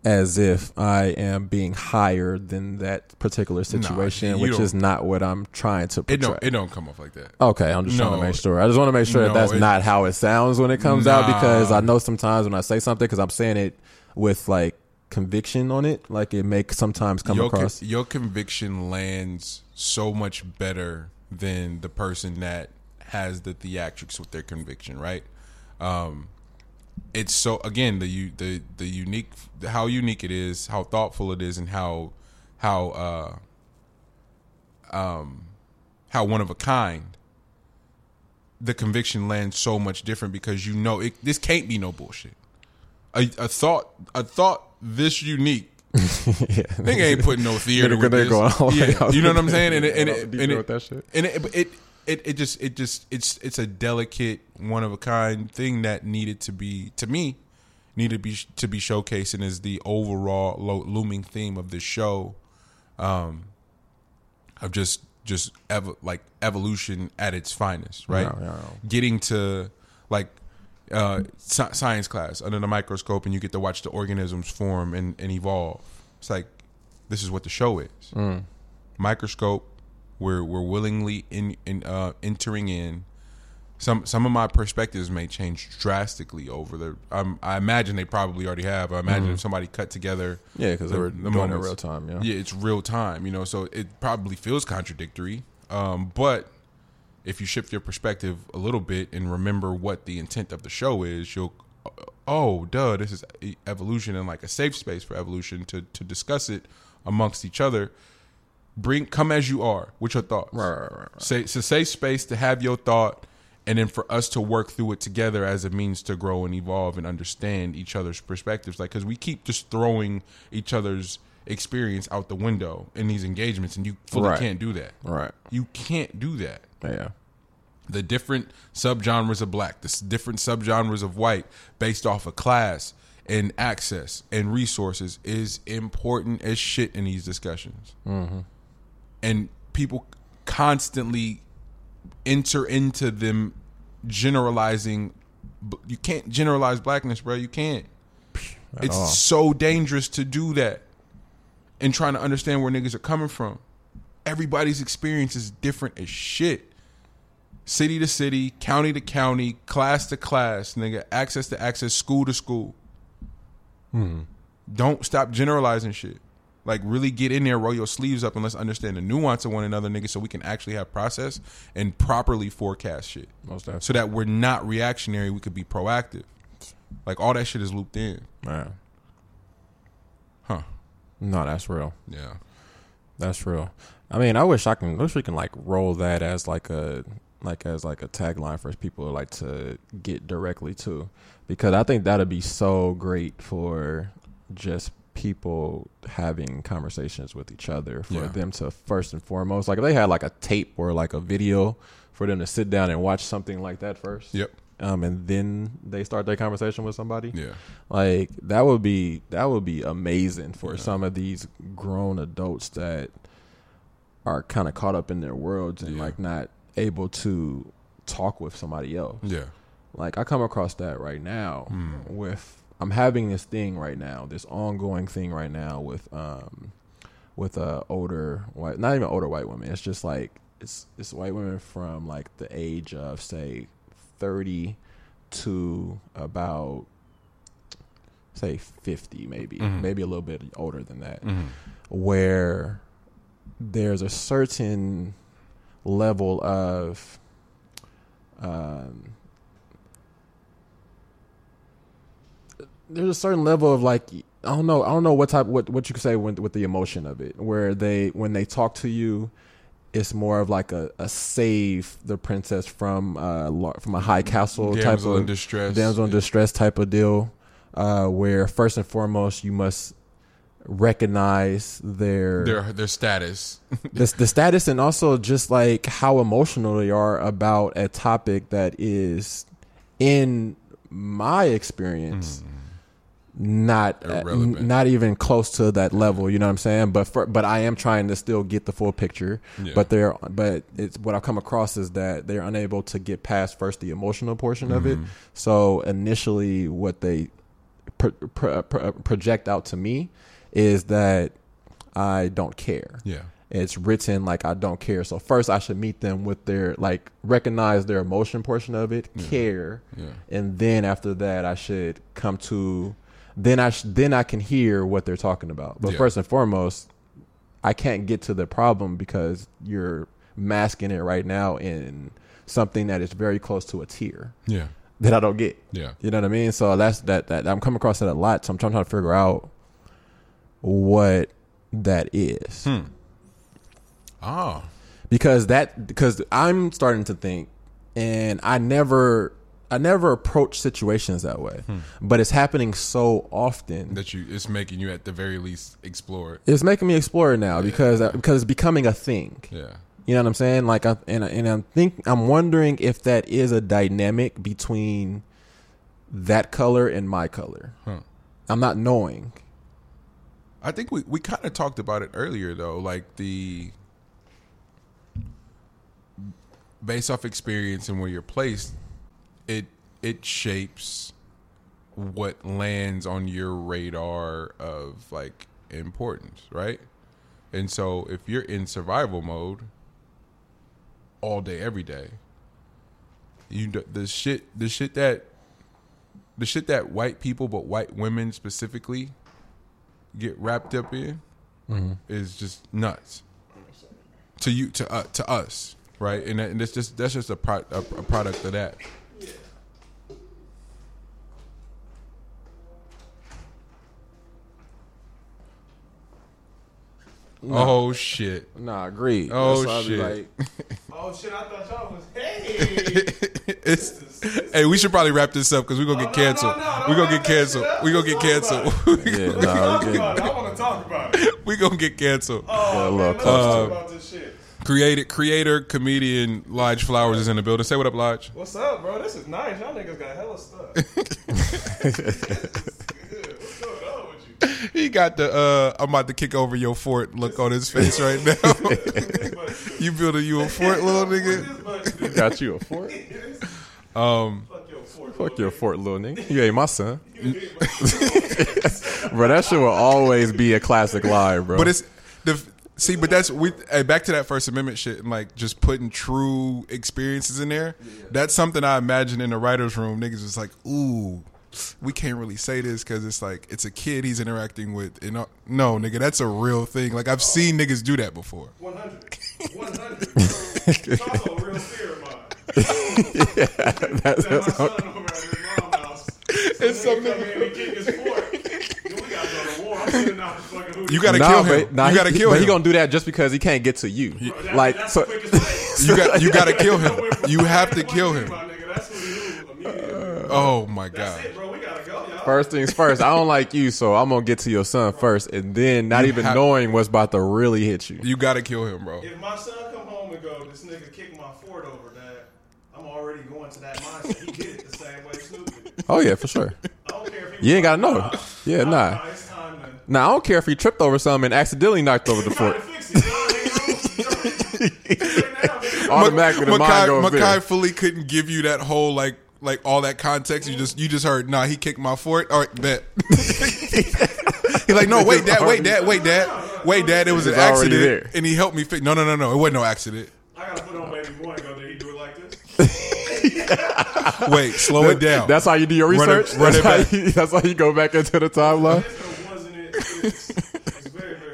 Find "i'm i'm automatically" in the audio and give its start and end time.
515.43-516.45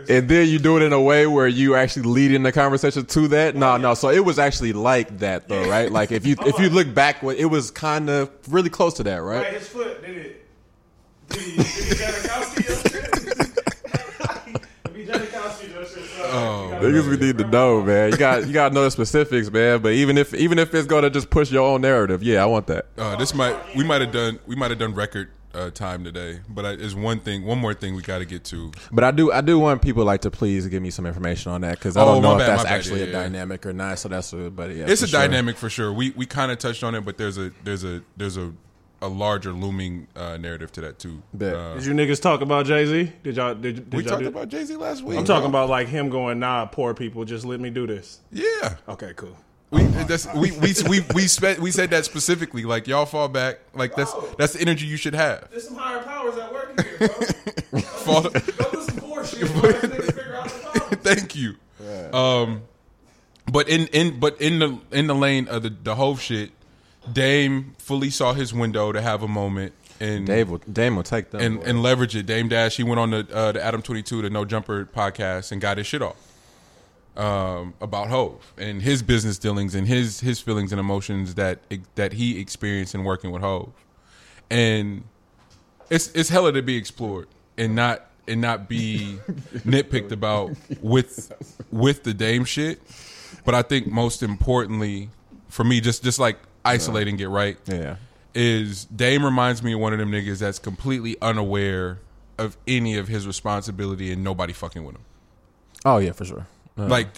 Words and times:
And 0.08 0.28
then 0.28 0.48
you 0.48 0.58
do 0.58 0.76
it 0.76 0.82
in 0.82 0.92
a 0.92 1.00
way 1.00 1.26
where 1.26 1.46
you 1.48 1.74
actually 1.74 2.02
lead 2.04 2.32
in 2.32 2.42
the 2.42 2.52
conversation 2.52 3.04
to 3.06 3.28
that. 3.28 3.54
No, 3.56 3.76
no. 3.76 3.94
So 3.94 4.10
it 4.10 4.24
was 4.24 4.38
actually 4.38 4.72
like 4.72 5.18
that, 5.18 5.48
though, 5.48 5.68
right? 5.68 5.90
Like 5.90 6.12
if 6.12 6.26
you 6.26 6.36
if 6.46 6.58
you 6.58 6.68
look 6.70 6.92
back, 6.94 7.22
it 7.22 7.46
was 7.46 7.70
kind 7.70 8.10
of 8.10 8.30
really 8.48 8.70
close 8.70 8.94
to 8.94 9.02
that, 9.04 9.16
Right, 9.22 9.42
right? 9.42 9.52
his 9.54 9.68
foot, 9.68 10.00
did 10.04 10.16
it? 10.16 10.46
Did 11.28 11.40
he, 11.40 11.56
did 11.56 11.66
he 11.66 11.94
Janikowski 11.94 12.68
your 12.68 12.76
shit? 12.76 13.04
If 14.84 14.94
he 14.96 15.04
Janikowski 15.04 15.72
your 15.72 15.84
shit, 15.86 16.02
Oh, 16.34 16.78
Niggas, 16.80 17.08
we 17.10 17.16
need 17.26 17.38
to 17.38 17.46
know, 17.46 17.82
man. 17.82 18.10
You 18.10 18.16
got 18.16 18.46
you 18.46 18.52
got 18.52 18.68
to 18.70 18.74
know 18.74 18.84
the 18.84 18.90
specifics, 18.90 19.50
man. 19.50 19.80
But 19.82 19.92
even 19.92 20.16
if 20.18 20.32
even 20.34 20.58
if 20.58 20.74
it's 20.74 20.86
gonna 20.86 21.10
just 21.10 21.30
push 21.30 21.50
your 21.52 21.66
own 21.66 21.80
narrative, 21.82 22.22
yeah, 22.22 22.42
I 22.42 22.46
want 22.46 22.66
that. 22.68 22.86
Uh, 22.96 23.16
this 23.16 23.34
might 23.34 23.56
we 23.76 23.84
might 23.84 24.00
have 24.00 24.12
done 24.12 24.38
we 24.46 24.56
might 24.56 24.70
have 24.70 24.78
done 24.78 24.94
record 24.94 25.30
uh, 25.54 25.70
time 25.70 26.02
today, 26.04 26.40
but 26.48 26.64
I, 26.64 26.76
there's 26.76 26.94
one 26.94 27.20
thing, 27.20 27.44
one 27.44 27.58
more 27.58 27.74
thing 27.74 27.94
we 27.94 28.02
got 28.02 28.18
to 28.18 28.24
get 28.24 28.44
to. 28.44 28.70
But 28.90 29.04
I 29.04 29.10
do 29.10 29.30
I 29.32 29.40
do 29.40 29.58
want 29.58 29.82
people 29.82 30.04
like 30.04 30.22
to 30.22 30.30
please 30.30 30.66
give 30.68 30.82
me 30.82 30.90
some 30.90 31.06
information 31.06 31.52
on 31.52 31.60
that 31.62 31.78
because 31.78 31.96
I 31.96 32.02
Oh, 32.02 32.06
don't 32.14 32.22
my 32.22 32.28
know 32.28 32.34
if 32.40 32.46
that's 32.46 32.62
my 32.64 32.70
bad. 32.70 32.72
actually 32.78 33.00
Yeah, 33.00 33.06
a 33.06 33.08
yeah. 33.08 33.22
dynamic 33.22 33.66
or 33.66 33.72
not. 33.72 33.98
So 33.98 34.08
that's 34.08 34.32
a 34.32 34.50
but 34.50 34.74
yeah, 34.74 34.86
It's 34.88 35.02
a 35.02 35.06
sure. 35.08 35.20
dynamic 35.20 35.56
for 35.56 35.68
sure. 35.68 35.92
We 35.92 36.10
we 36.10 36.26
kind 36.26 36.50
of 36.52 36.58
touched 36.58 36.82
on 36.84 36.94
it, 36.94 37.04
but 37.04 37.18
there's 37.18 37.38
a 37.38 37.52
there's 37.64 37.84
a 37.84 38.02
there's 38.16 38.36
a 38.36 38.52
a 39.02 39.08
larger 39.08 39.52
looming 39.52 40.06
uh, 40.14 40.36
narrative 40.36 40.70
to 40.70 40.80
that 40.82 41.00
too. 41.00 41.22
Uh, 41.34 41.74
Did 41.74 41.84
you 41.86 41.92
niggas 41.92 42.22
talk 42.22 42.40
about 42.40 42.66
Jay 42.66 42.86
Z? 42.86 43.12
Did 43.24 43.36
y'all? 43.36 43.52
Did, 43.54 43.90
did 43.90 43.94
we 43.94 44.02
y'all 44.04 44.10
talked 44.10 44.22
do- 44.22 44.28
about 44.28 44.48
Jay 44.48 44.64
Z 44.64 44.76
last 44.76 45.02
week. 45.02 45.18
I'm 45.18 45.24
talking 45.24 45.48
about 45.48 45.68
like 45.68 45.88
him 45.88 46.08
going, 46.08 46.38
nah, 46.38 46.66
poor 46.66 46.94
people, 46.94 47.24
just 47.24 47.44
let 47.44 47.58
me 47.58 47.68
do 47.68 47.84
this. 47.86 48.20
yeah. 48.30 48.76
Okay, 48.88 49.12
cool. 49.16 49.36
We 49.72 49.84
that's 49.84 50.26
we 50.34 50.50
we 50.52 50.74
we 50.88 51.00
we, 51.14 51.26
spe- 51.26 51.58
we 51.58 51.70
said 51.70 51.90
that 51.90 52.04
specifically. 52.04 52.64
Like 52.64 52.86
y'all 52.86 53.06
fall 53.06 53.28
back. 53.28 53.58
Like 53.74 53.96
that's 53.96 54.12
that's 54.36 54.52
the 54.52 54.60
energy 54.60 54.84
you 54.86 54.98
should 54.98 55.14
have. 55.14 55.48
There's 55.50 55.66
some 55.66 55.76
higher 55.76 56.02
powers 56.02 56.36
at 56.36 56.52
work 56.52 56.78
here, 56.80 57.08
bro. 57.70 57.80
Fall, 57.80 58.22
do 58.22 58.40
some 58.82 58.96
bullshit. 59.00 59.50
bro. 59.52 59.60
Let 59.70 59.82
niggas 59.82 60.04
figure 60.14 60.34
out 60.36 60.44
the 60.44 60.70
problem. 60.78 60.98
thank 61.00 61.34
you. 61.34 61.56
Um, 62.12 62.62
but 63.50 63.68
in 63.68 63.86
in 63.88 64.20
but 64.20 64.38
in 64.42 64.58
the 64.58 64.78
in 64.90 65.06
the 65.06 65.14
lane 65.14 65.48
of 65.48 65.62
the 65.62 65.70
the 65.70 65.94
whole 65.94 66.16
shit, 66.16 66.50
Dame 67.10 67.74
fully 67.78 68.10
saw 68.10 68.34
his 68.34 68.52
window 68.52 68.92
to 68.92 69.00
have 69.00 69.22
a 69.22 69.28
moment 69.28 69.72
and 70.00 70.26
Dave 70.26 70.50
will 70.50 70.58
Dame 70.70 70.96
will 70.96 71.02
take 71.02 71.30
them. 71.30 71.40
and 71.40 71.62
and 71.62 71.82
leverage 71.82 72.14
it. 72.14 72.26
Dame 72.26 72.48
Dash 72.48 72.76
he 72.76 72.82
went 72.82 73.00
on 73.00 73.10
the 73.10 73.26
uh, 73.32 73.52
the 73.52 73.64
Adam 73.64 73.80
Twenty 73.80 74.02
Two 74.02 74.20
the 74.20 74.28
No 74.28 74.44
Jumper 74.44 74.84
podcast 74.84 75.50
and 75.50 75.62
got 75.62 75.78
his 75.78 75.86
shit 75.86 76.02
off 76.02 76.16
um, 77.16 77.74
about 77.80 78.08
Hove 78.08 78.52
and 78.56 78.80
his 78.82 79.02
business 79.02 79.38
dealings 79.38 79.74
and 79.74 79.86
his 79.86 80.20
his 80.20 80.40
feelings 80.40 80.72
and 80.72 80.80
emotions 80.80 81.34
that 81.34 81.60
that 81.94 82.14
he 82.14 82.40
experienced 82.40 82.94
in 82.94 83.04
working 83.04 83.30
with 83.30 83.42
Hove, 83.42 83.72
and 84.50 85.04
it's 85.90 86.08
it's 86.12 86.28
hella 86.28 86.52
to 86.52 86.62
be 86.62 86.76
explored 86.76 87.28
and 87.58 87.74
not 87.74 88.06
and 88.26 88.40
not 88.40 88.68
be 88.68 89.18
nitpicked 89.58 90.12
about 90.12 90.52
with 90.80 91.32
with 91.70 92.02
the 92.04 92.14
Dame 92.14 92.44
shit. 92.44 92.80
But 93.44 93.54
I 93.54 93.62
think 93.62 93.86
most 93.88 94.22
importantly 94.22 95.10
for 95.48 95.64
me, 95.64 95.80
just 95.80 96.02
just 96.02 96.18
like 96.18 96.38
isolating 96.64 97.20
it 97.20 97.26
right 97.26 97.58
yeah. 97.66 97.96
is 98.34 98.86
Dame 98.86 99.24
reminds 99.24 99.62
me 99.62 99.74
of 99.74 99.80
one 99.80 99.92
of 99.92 99.98
them 99.98 100.10
niggas 100.10 100.38
that's 100.38 100.58
completely 100.58 101.16
unaware 101.20 102.00
of 102.38 102.56
any 102.66 102.96
of 102.96 103.08
his 103.08 103.26
responsibility 103.26 104.12
and 104.12 104.24
nobody 104.24 104.52
fucking 104.52 104.84
with 104.84 104.96
him. 104.96 105.02
Oh 105.84 105.98
yeah, 105.98 106.12
for 106.12 106.24
sure. 106.24 106.46
Uh, 106.78 106.86
Like, 106.86 107.08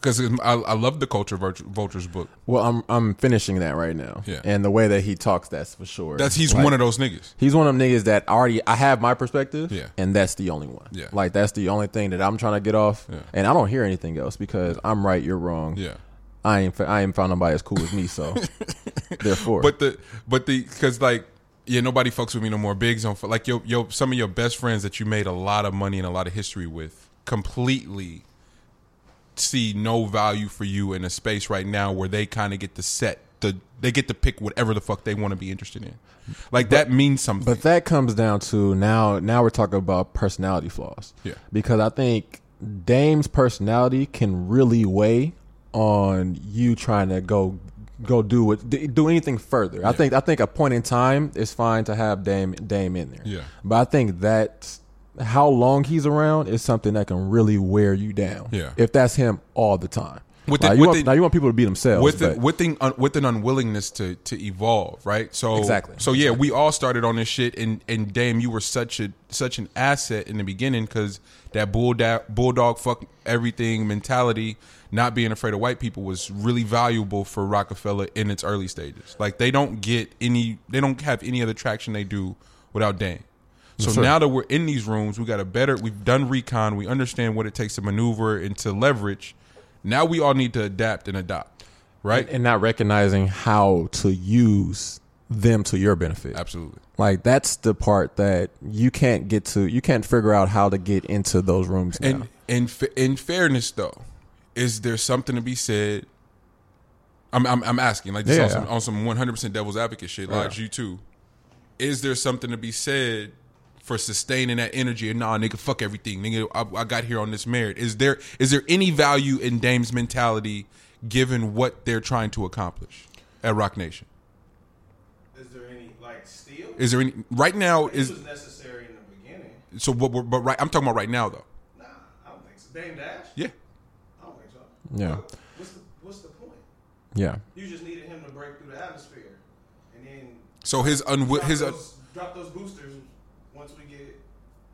because 0.00 0.20
I, 0.20 0.52
I 0.52 0.74
love 0.74 1.00
the 1.00 1.08
Culture 1.08 1.36
Vultures 1.36 2.06
book. 2.06 2.28
well, 2.46 2.64
I'm 2.64 2.84
I'm 2.88 3.14
finishing 3.14 3.58
that 3.58 3.74
right 3.74 3.96
now. 3.96 4.22
Yeah. 4.26 4.40
And 4.44 4.64
the 4.64 4.70
way 4.70 4.86
that 4.86 5.00
he 5.02 5.16
talks, 5.16 5.48
that's 5.48 5.74
for 5.74 5.86
sure. 5.86 6.16
That's 6.16 6.36
he's 6.36 6.54
Like, 6.54 6.62
one 6.62 6.72
of 6.72 6.78
those 6.78 6.98
niggas. 6.98 7.34
He's 7.36 7.52
one 7.52 7.66
of 7.66 7.76
them 7.76 7.84
niggas 7.84 8.04
that 8.04 8.28
already 8.28 8.60
I 8.64 8.76
have 8.76 9.00
my 9.00 9.14
perspective, 9.14 9.72
Yeah. 9.72 9.88
and 9.96 10.14
that's 10.14 10.36
the 10.36 10.50
only 10.50 10.68
one. 10.68 10.86
Yeah. 10.92 11.08
like 11.12 11.32
that's 11.32 11.50
the 11.52 11.68
only 11.70 11.88
thing 11.88 12.10
that 12.10 12.22
I'm 12.22 12.36
trying 12.36 12.52
to 12.54 12.60
get 12.60 12.76
off, 12.76 13.06
Yeah. 13.10 13.18
and 13.32 13.46
I 13.48 13.52
don't 13.52 13.66
hear 13.66 13.82
anything 13.82 14.18
else 14.18 14.36
because 14.36 14.78
I'm 14.84 15.04
right, 15.04 15.20
you're 15.20 15.36
wrong. 15.38 15.76
Yeah, 15.76 15.94
I 16.44 16.60
ain't 16.60 16.80
I 16.80 17.02
ain't 17.02 17.16
found 17.16 17.30
nobody 17.30 17.54
as 17.56 17.62
cool 17.62 17.80
as 17.82 17.92
me. 17.92 18.06
So 18.06 18.34
therefore, 19.20 19.62
But 19.62 19.80
the 19.80 19.98
but 20.28 20.46
the 20.46 20.62
because 20.62 21.00
like 21.00 21.26
yeah, 21.66 21.80
nobody 21.80 22.10
fucks 22.10 22.34
with 22.34 22.44
me 22.44 22.50
no 22.50 22.56
more. 22.58 22.76
Bigs 22.76 23.04
on 23.04 23.16
like 23.24 23.48
your 23.48 23.62
your 23.66 23.90
some 23.90 24.12
of 24.12 24.16
your 24.18 24.28
best 24.28 24.58
friends 24.58 24.84
that 24.84 25.00
you 25.00 25.06
made 25.06 25.26
a 25.26 25.32
lot 25.32 25.64
of 25.66 25.74
money 25.74 25.98
and 25.98 26.06
a 26.06 26.10
lot 26.10 26.28
of 26.28 26.34
history 26.34 26.68
with 26.68 27.10
completely 27.24 28.22
see 29.40 29.72
no 29.74 30.04
value 30.04 30.48
for 30.48 30.64
you 30.64 30.92
in 30.92 31.04
a 31.04 31.10
space 31.10 31.48
right 31.50 31.66
now 31.66 31.92
where 31.92 32.08
they 32.08 32.26
kind 32.26 32.52
of 32.52 32.58
get 32.58 32.74
to 32.76 32.82
set 32.82 33.20
the 33.40 33.56
they 33.80 33.92
get 33.92 34.08
to 34.08 34.14
pick 34.14 34.40
whatever 34.40 34.74
the 34.74 34.80
fuck 34.80 35.04
they 35.04 35.14
want 35.14 35.32
to 35.32 35.36
be 35.36 35.50
interested 35.50 35.84
in. 35.84 35.94
Like 36.50 36.70
that 36.70 36.90
means 36.90 37.20
something. 37.20 37.44
But 37.44 37.62
that 37.62 37.84
comes 37.84 38.14
down 38.14 38.40
to 38.40 38.74
now. 38.74 39.18
Now 39.18 39.42
we're 39.42 39.50
talking 39.50 39.78
about 39.78 40.14
personality 40.14 40.68
flaws. 40.68 41.14
Yeah. 41.24 41.34
Because 41.52 41.80
I 41.80 41.88
think 41.88 42.40
Dame's 42.84 43.26
personality 43.26 44.06
can 44.06 44.48
really 44.48 44.84
weigh 44.84 45.32
on 45.72 46.38
you 46.42 46.74
trying 46.74 47.08
to 47.10 47.20
go 47.20 47.58
go 48.02 48.22
do 48.22 48.52
it 48.52 48.94
do 48.94 49.08
anything 49.08 49.38
further. 49.38 49.84
I 49.84 49.92
think 49.92 50.12
I 50.12 50.20
think 50.20 50.40
a 50.40 50.46
point 50.46 50.74
in 50.74 50.82
time 50.82 51.32
is 51.34 51.52
fine 51.52 51.84
to 51.84 51.94
have 51.94 52.24
Dame 52.24 52.52
Dame 52.52 52.96
in 52.96 53.10
there. 53.10 53.22
Yeah. 53.24 53.40
But 53.64 53.76
I 53.76 53.84
think 53.84 54.20
that 54.20 54.78
how 55.20 55.48
long 55.48 55.84
he's 55.84 56.06
around 56.06 56.48
is 56.48 56.62
something 56.62 56.94
that 56.94 57.06
can 57.08 57.28
really 57.30 57.58
wear 57.58 57.92
you 57.94 58.12
down. 58.12 58.48
Yeah. 58.52 58.70
If 58.76 58.92
that's 58.92 59.14
him 59.16 59.40
all 59.54 59.78
the 59.78 59.88
time. 59.88 60.20
With 60.46 60.62
Like, 60.62 60.70
the- 60.72 60.76
you 60.76 60.80
with 60.80 60.86
want, 60.88 60.98
the- 61.00 61.04
now 61.04 61.12
you 61.12 61.20
want 61.20 61.34
people 61.34 61.50
to 61.50 61.52
be 61.52 61.66
themselves. 61.66 62.02
with 62.02 62.20
the, 62.20 62.40
with 62.40 62.56
the, 62.56 62.74
un, 62.80 62.94
with 62.96 63.16
an 63.16 63.26
unwillingness 63.26 63.90
to 63.90 64.14
to 64.14 64.42
evolve, 64.42 65.04
right? 65.04 65.34
So 65.34 65.58
Exactly. 65.58 65.96
So 65.98 66.14
yeah, 66.14 66.30
we 66.30 66.50
all 66.50 66.72
started 66.72 67.04
on 67.04 67.16
this 67.16 67.28
shit, 67.28 67.58
and 67.58 67.84
and 67.86 68.10
damn, 68.14 68.40
you 68.40 68.48
were 68.50 68.60
such 68.62 68.98
a 68.98 69.12
such 69.28 69.58
an 69.58 69.68
asset 69.76 70.26
in 70.26 70.38
the 70.38 70.44
beginning 70.44 70.86
because 70.86 71.20
that 71.52 71.70
bulldog 71.70 72.22
bulldog 72.30 72.78
fuck 72.78 73.04
everything 73.26 73.86
mentality, 73.86 74.56
not 74.90 75.14
being 75.14 75.32
afraid 75.32 75.52
of 75.52 75.60
white 75.60 75.80
people, 75.80 76.02
was 76.02 76.30
really 76.30 76.62
valuable 76.62 77.26
for 77.26 77.44
Roc-A-Fella 77.44 78.08
in 78.14 78.30
its 78.30 78.42
early 78.42 78.68
stages. 78.68 79.16
Like 79.18 79.36
they 79.36 79.50
don't 79.50 79.82
get 79.82 80.14
any, 80.18 80.58
they 80.70 80.80
don't 80.80 80.98
have 81.02 81.22
any 81.22 81.42
other 81.42 81.52
traction 81.52 81.92
they 81.92 82.04
do 82.04 82.36
without 82.72 82.98
Dame. 82.98 83.22
So 83.78 83.90
sir. 83.92 84.02
now 84.02 84.18
that 84.18 84.28
we're 84.28 84.42
in 84.42 84.66
these 84.66 84.86
rooms, 84.86 85.20
we 85.20 85.24
got 85.24 85.38
a 85.38 85.44
better. 85.44 85.76
We've 85.76 86.04
done 86.04 86.28
recon. 86.28 86.76
We 86.76 86.88
understand 86.88 87.36
what 87.36 87.46
it 87.46 87.54
takes 87.54 87.76
to 87.76 87.82
maneuver 87.82 88.36
and 88.36 88.58
to 88.58 88.72
leverage. 88.72 89.36
Now 89.84 90.04
we 90.04 90.20
all 90.20 90.34
need 90.34 90.52
to 90.54 90.64
adapt 90.64 91.06
and 91.06 91.16
adopt, 91.16 91.64
right? 92.02 92.28
and 92.28 92.42
not 92.42 92.60
recognizing 92.60 93.28
how 93.28 93.88
to 93.92 94.12
use 94.12 95.00
them 95.30 95.62
to 95.64 95.78
your 95.78 95.94
benefit. 95.94 96.34
Absolutely. 96.34 96.80
Like 96.96 97.22
that's 97.22 97.56
the 97.56 97.74
part 97.74 98.16
that 98.16 98.50
you 98.60 98.90
can't 98.90 99.28
get 99.28 99.44
to. 99.46 99.66
You 99.66 99.80
can't 99.80 100.04
figure 100.04 100.34
out 100.34 100.48
how 100.48 100.68
to 100.68 100.78
get 100.78 101.04
into 101.04 101.40
those 101.40 101.68
rooms 101.68 102.00
now. 102.00 102.08
And 102.08 102.28
in 102.48 102.68
in 102.96 103.16
fairness, 103.16 103.70
though, 103.70 104.02
is 104.56 104.80
there 104.80 104.96
something 104.96 105.36
to 105.36 105.42
be 105.42 105.54
said? 105.54 106.06
I'm 107.32 107.46
I'm, 107.46 107.62
I'm 107.62 107.78
asking 107.78 108.14
like 108.14 108.24
this 108.24 108.38
Yeah, 108.38 108.44
on, 108.44 108.50
some, 108.50 108.66
on 108.66 108.80
some 108.80 109.04
100 109.04 109.32
percent 109.32 109.54
devil's 109.54 109.76
advocate 109.76 110.10
shit, 110.10 110.28
like 110.28 110.58
you 110.58 110.66
too. 110.66 110.98
Is 111.78 112.02
there 112.02 112.16
something 112.16 112.50
to 112.50 112.56
be 112.56 112.72
said 112.72 113.32
for 113.88 113.98
sustaining 113.98 114.58
that 114.58 114.70
energy? 114.72 115.10
And 115.10 115.18
nah, 115.18 115.36
nigga, 115.38 115.58
fuck 115.58 115.82
everything, 115.82 116.22
nigga. 116.22 116.46
I, 116.54 116.80
I 116.80 116.84
got 116.84 117.04
here 117.04 117.18
on 117.18 117.32
this 117.32 117.46
merit. 117.46 117.76
Is 117.78 117.96
there 117.96 118.18
is 118.38 118.50
there 118.52 118.62
any 118.68 118.90
value 118.92 119.38
in 119.38 119.58
Dame's 119.58 119.92
mentality 119.92 120.66
given 121.08 121.54
what 121.54 121.84
they're 121.84 122.00
trying 122.00 122.30
to 122.32 122.44
accomplish 122.44 123.06
at 123.42 123.54
Roc 123.56 123.76
Nation? 123.76 124.06
Is 125.40 125.48
there 125.48 125.62
any 125.68 125.90
like 126.00 126.26
steel 126.26 126.68
Is 126.76 126.92
there 126.92 127.00
any 127.00 127.14
right 127.30 127.54
now? 127.56 127.86
It 127.88 127.94
Is 127.94 128.10
was 128.10 128.24
necessary 128.24 128.84
in 128.86 128.94
the 128.94 129.16
beginning. 129.22 129.50
so? 129.78 129.92
But, 129.94 130.08
but, 130.10 130.22
but 130.22 130.40
right, 130.40 130.56
I'm 130.60 130.68
talking 130.68 130.86
about 130.86 130.96
right 130.96 131.08
now 131.10 131.28
though. 131.30 131.44
Nah, 131.78 131.84
I 132.26 132.30
don't 132.30 132.44
think 132.46 132.58
so. 132.58 132.68
Dame 132.78 132.96
Dash? 132.96 133.26
Yeah. 133.34 133.46
I 134.22 134.26
don't 134.26 134.38
think 134.38 134.50
so. 134.52 134.58
Yeah. 134.96 135.16
What's 135.56 135.70
the 135.72 135.80
What's 136.02 136.18
the 136.20 136.28
point? 136.28 136.52
yeah, 137.14 137.36
You 137.54 137.66
just 137.68 137.82
needed 137.84 138.04
him 138.04 138.22
to 138.24 138.30
break 138.30 138.58
through 138.58 138.72
the 138.72 138.82
atmosphere, 138.84 139.36
and 139.96 140.06
then 140.06 140.28
So 140.64 140.82
his 140.82 141.00
unwi- 141.02 141.38
drop 141.38 141.42
his 141.44 141.62
uh, 141.62 141.72
drop 142.14 142.34
those 142.34 142.50
boosters 142.50 142.56
once 142.56 142.76
we 142.76 142.86
get. 142.86 142.87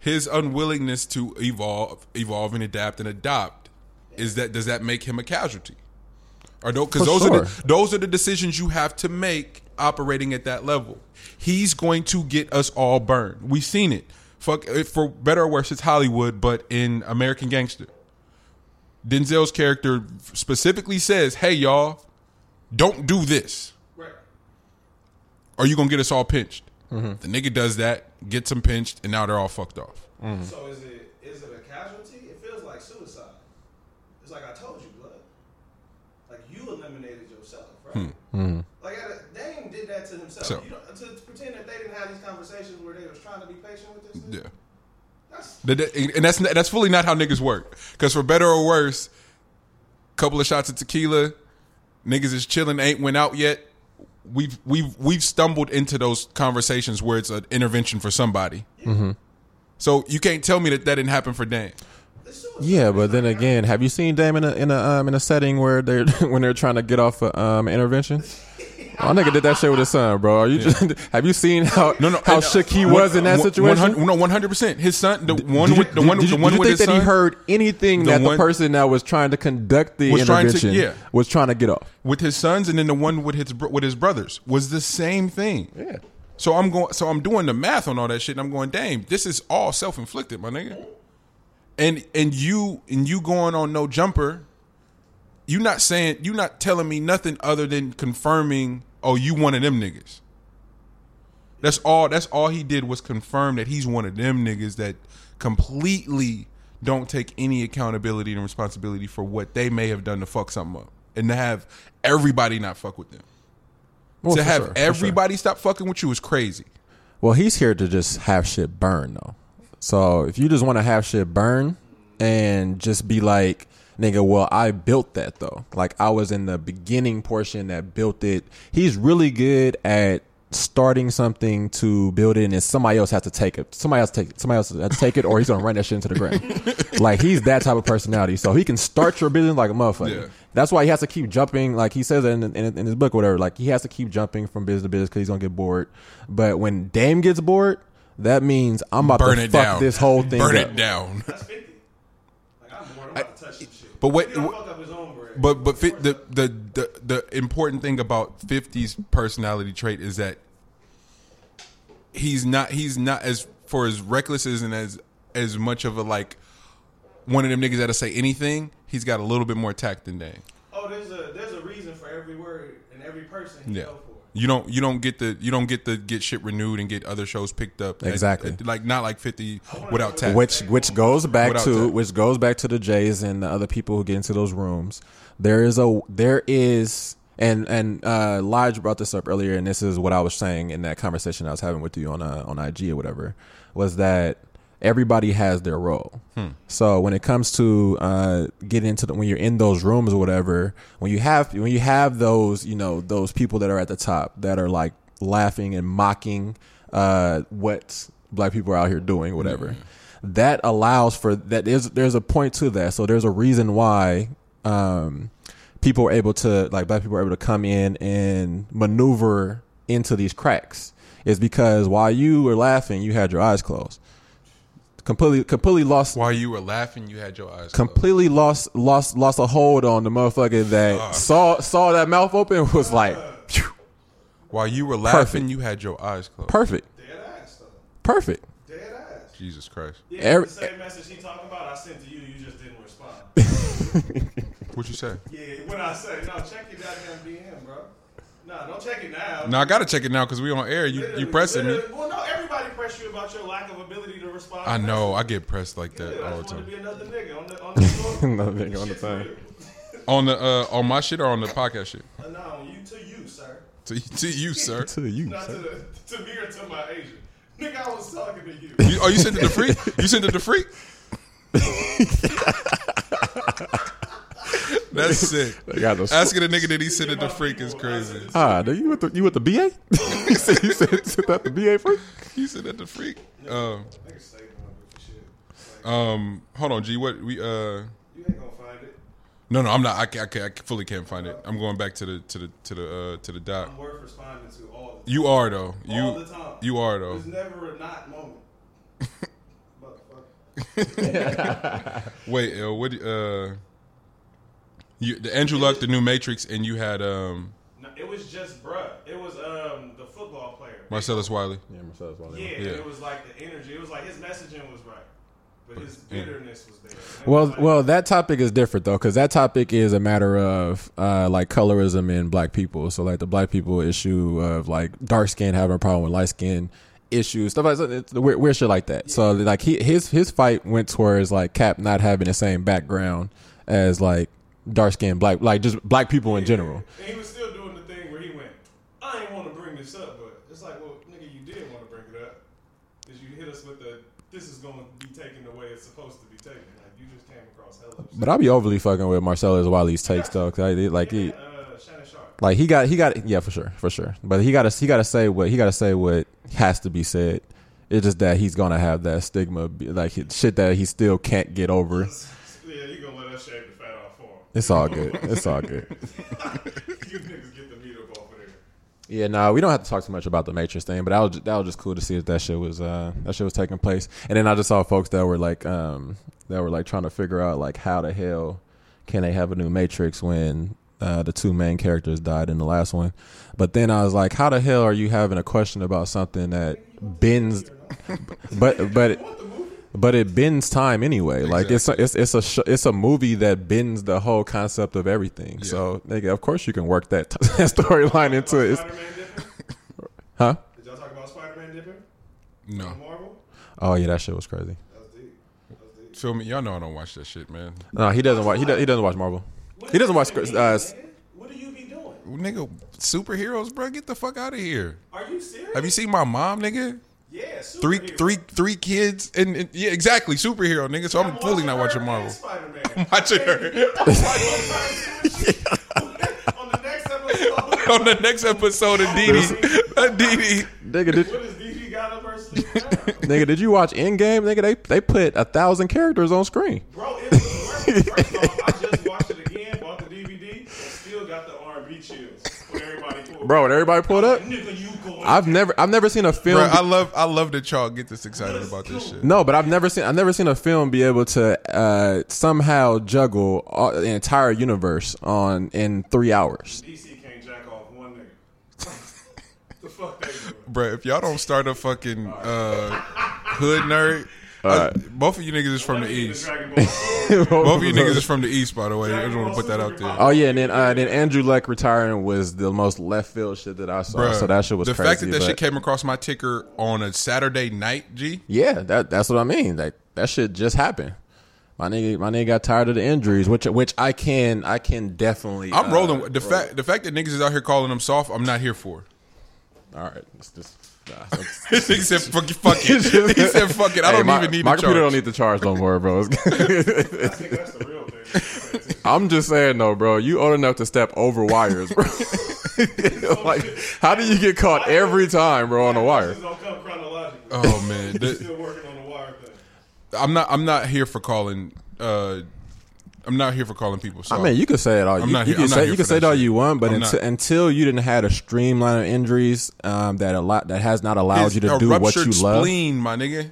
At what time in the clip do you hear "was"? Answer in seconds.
43.07-43.19, 72.95-73.17, 78.89-79.03, 80.13-80.25, 81.13-81.29, 84.47-84.71, 102.85-103.01, 126.11-126.33, 190.21-190.35, 191.53-191.61, 193.73-193.97, 232.73-232.93, 267.95-268.13, 308.09-308.31, 309.19-309.35, 312.85-313.01, 313.81-313.91, 314.73-314.81, 316.69-316.79, 317.43-317.51, 337.17-337.29, 371.19-371.31, 371.57-371.67, 372.59-372.81, 373.45-373.53, 384.05-384.15, 404.35-404.47, 405.01-405.11, 405.81-405.91, 437.33-437.43, 472.25-472.57, 474.79-474.89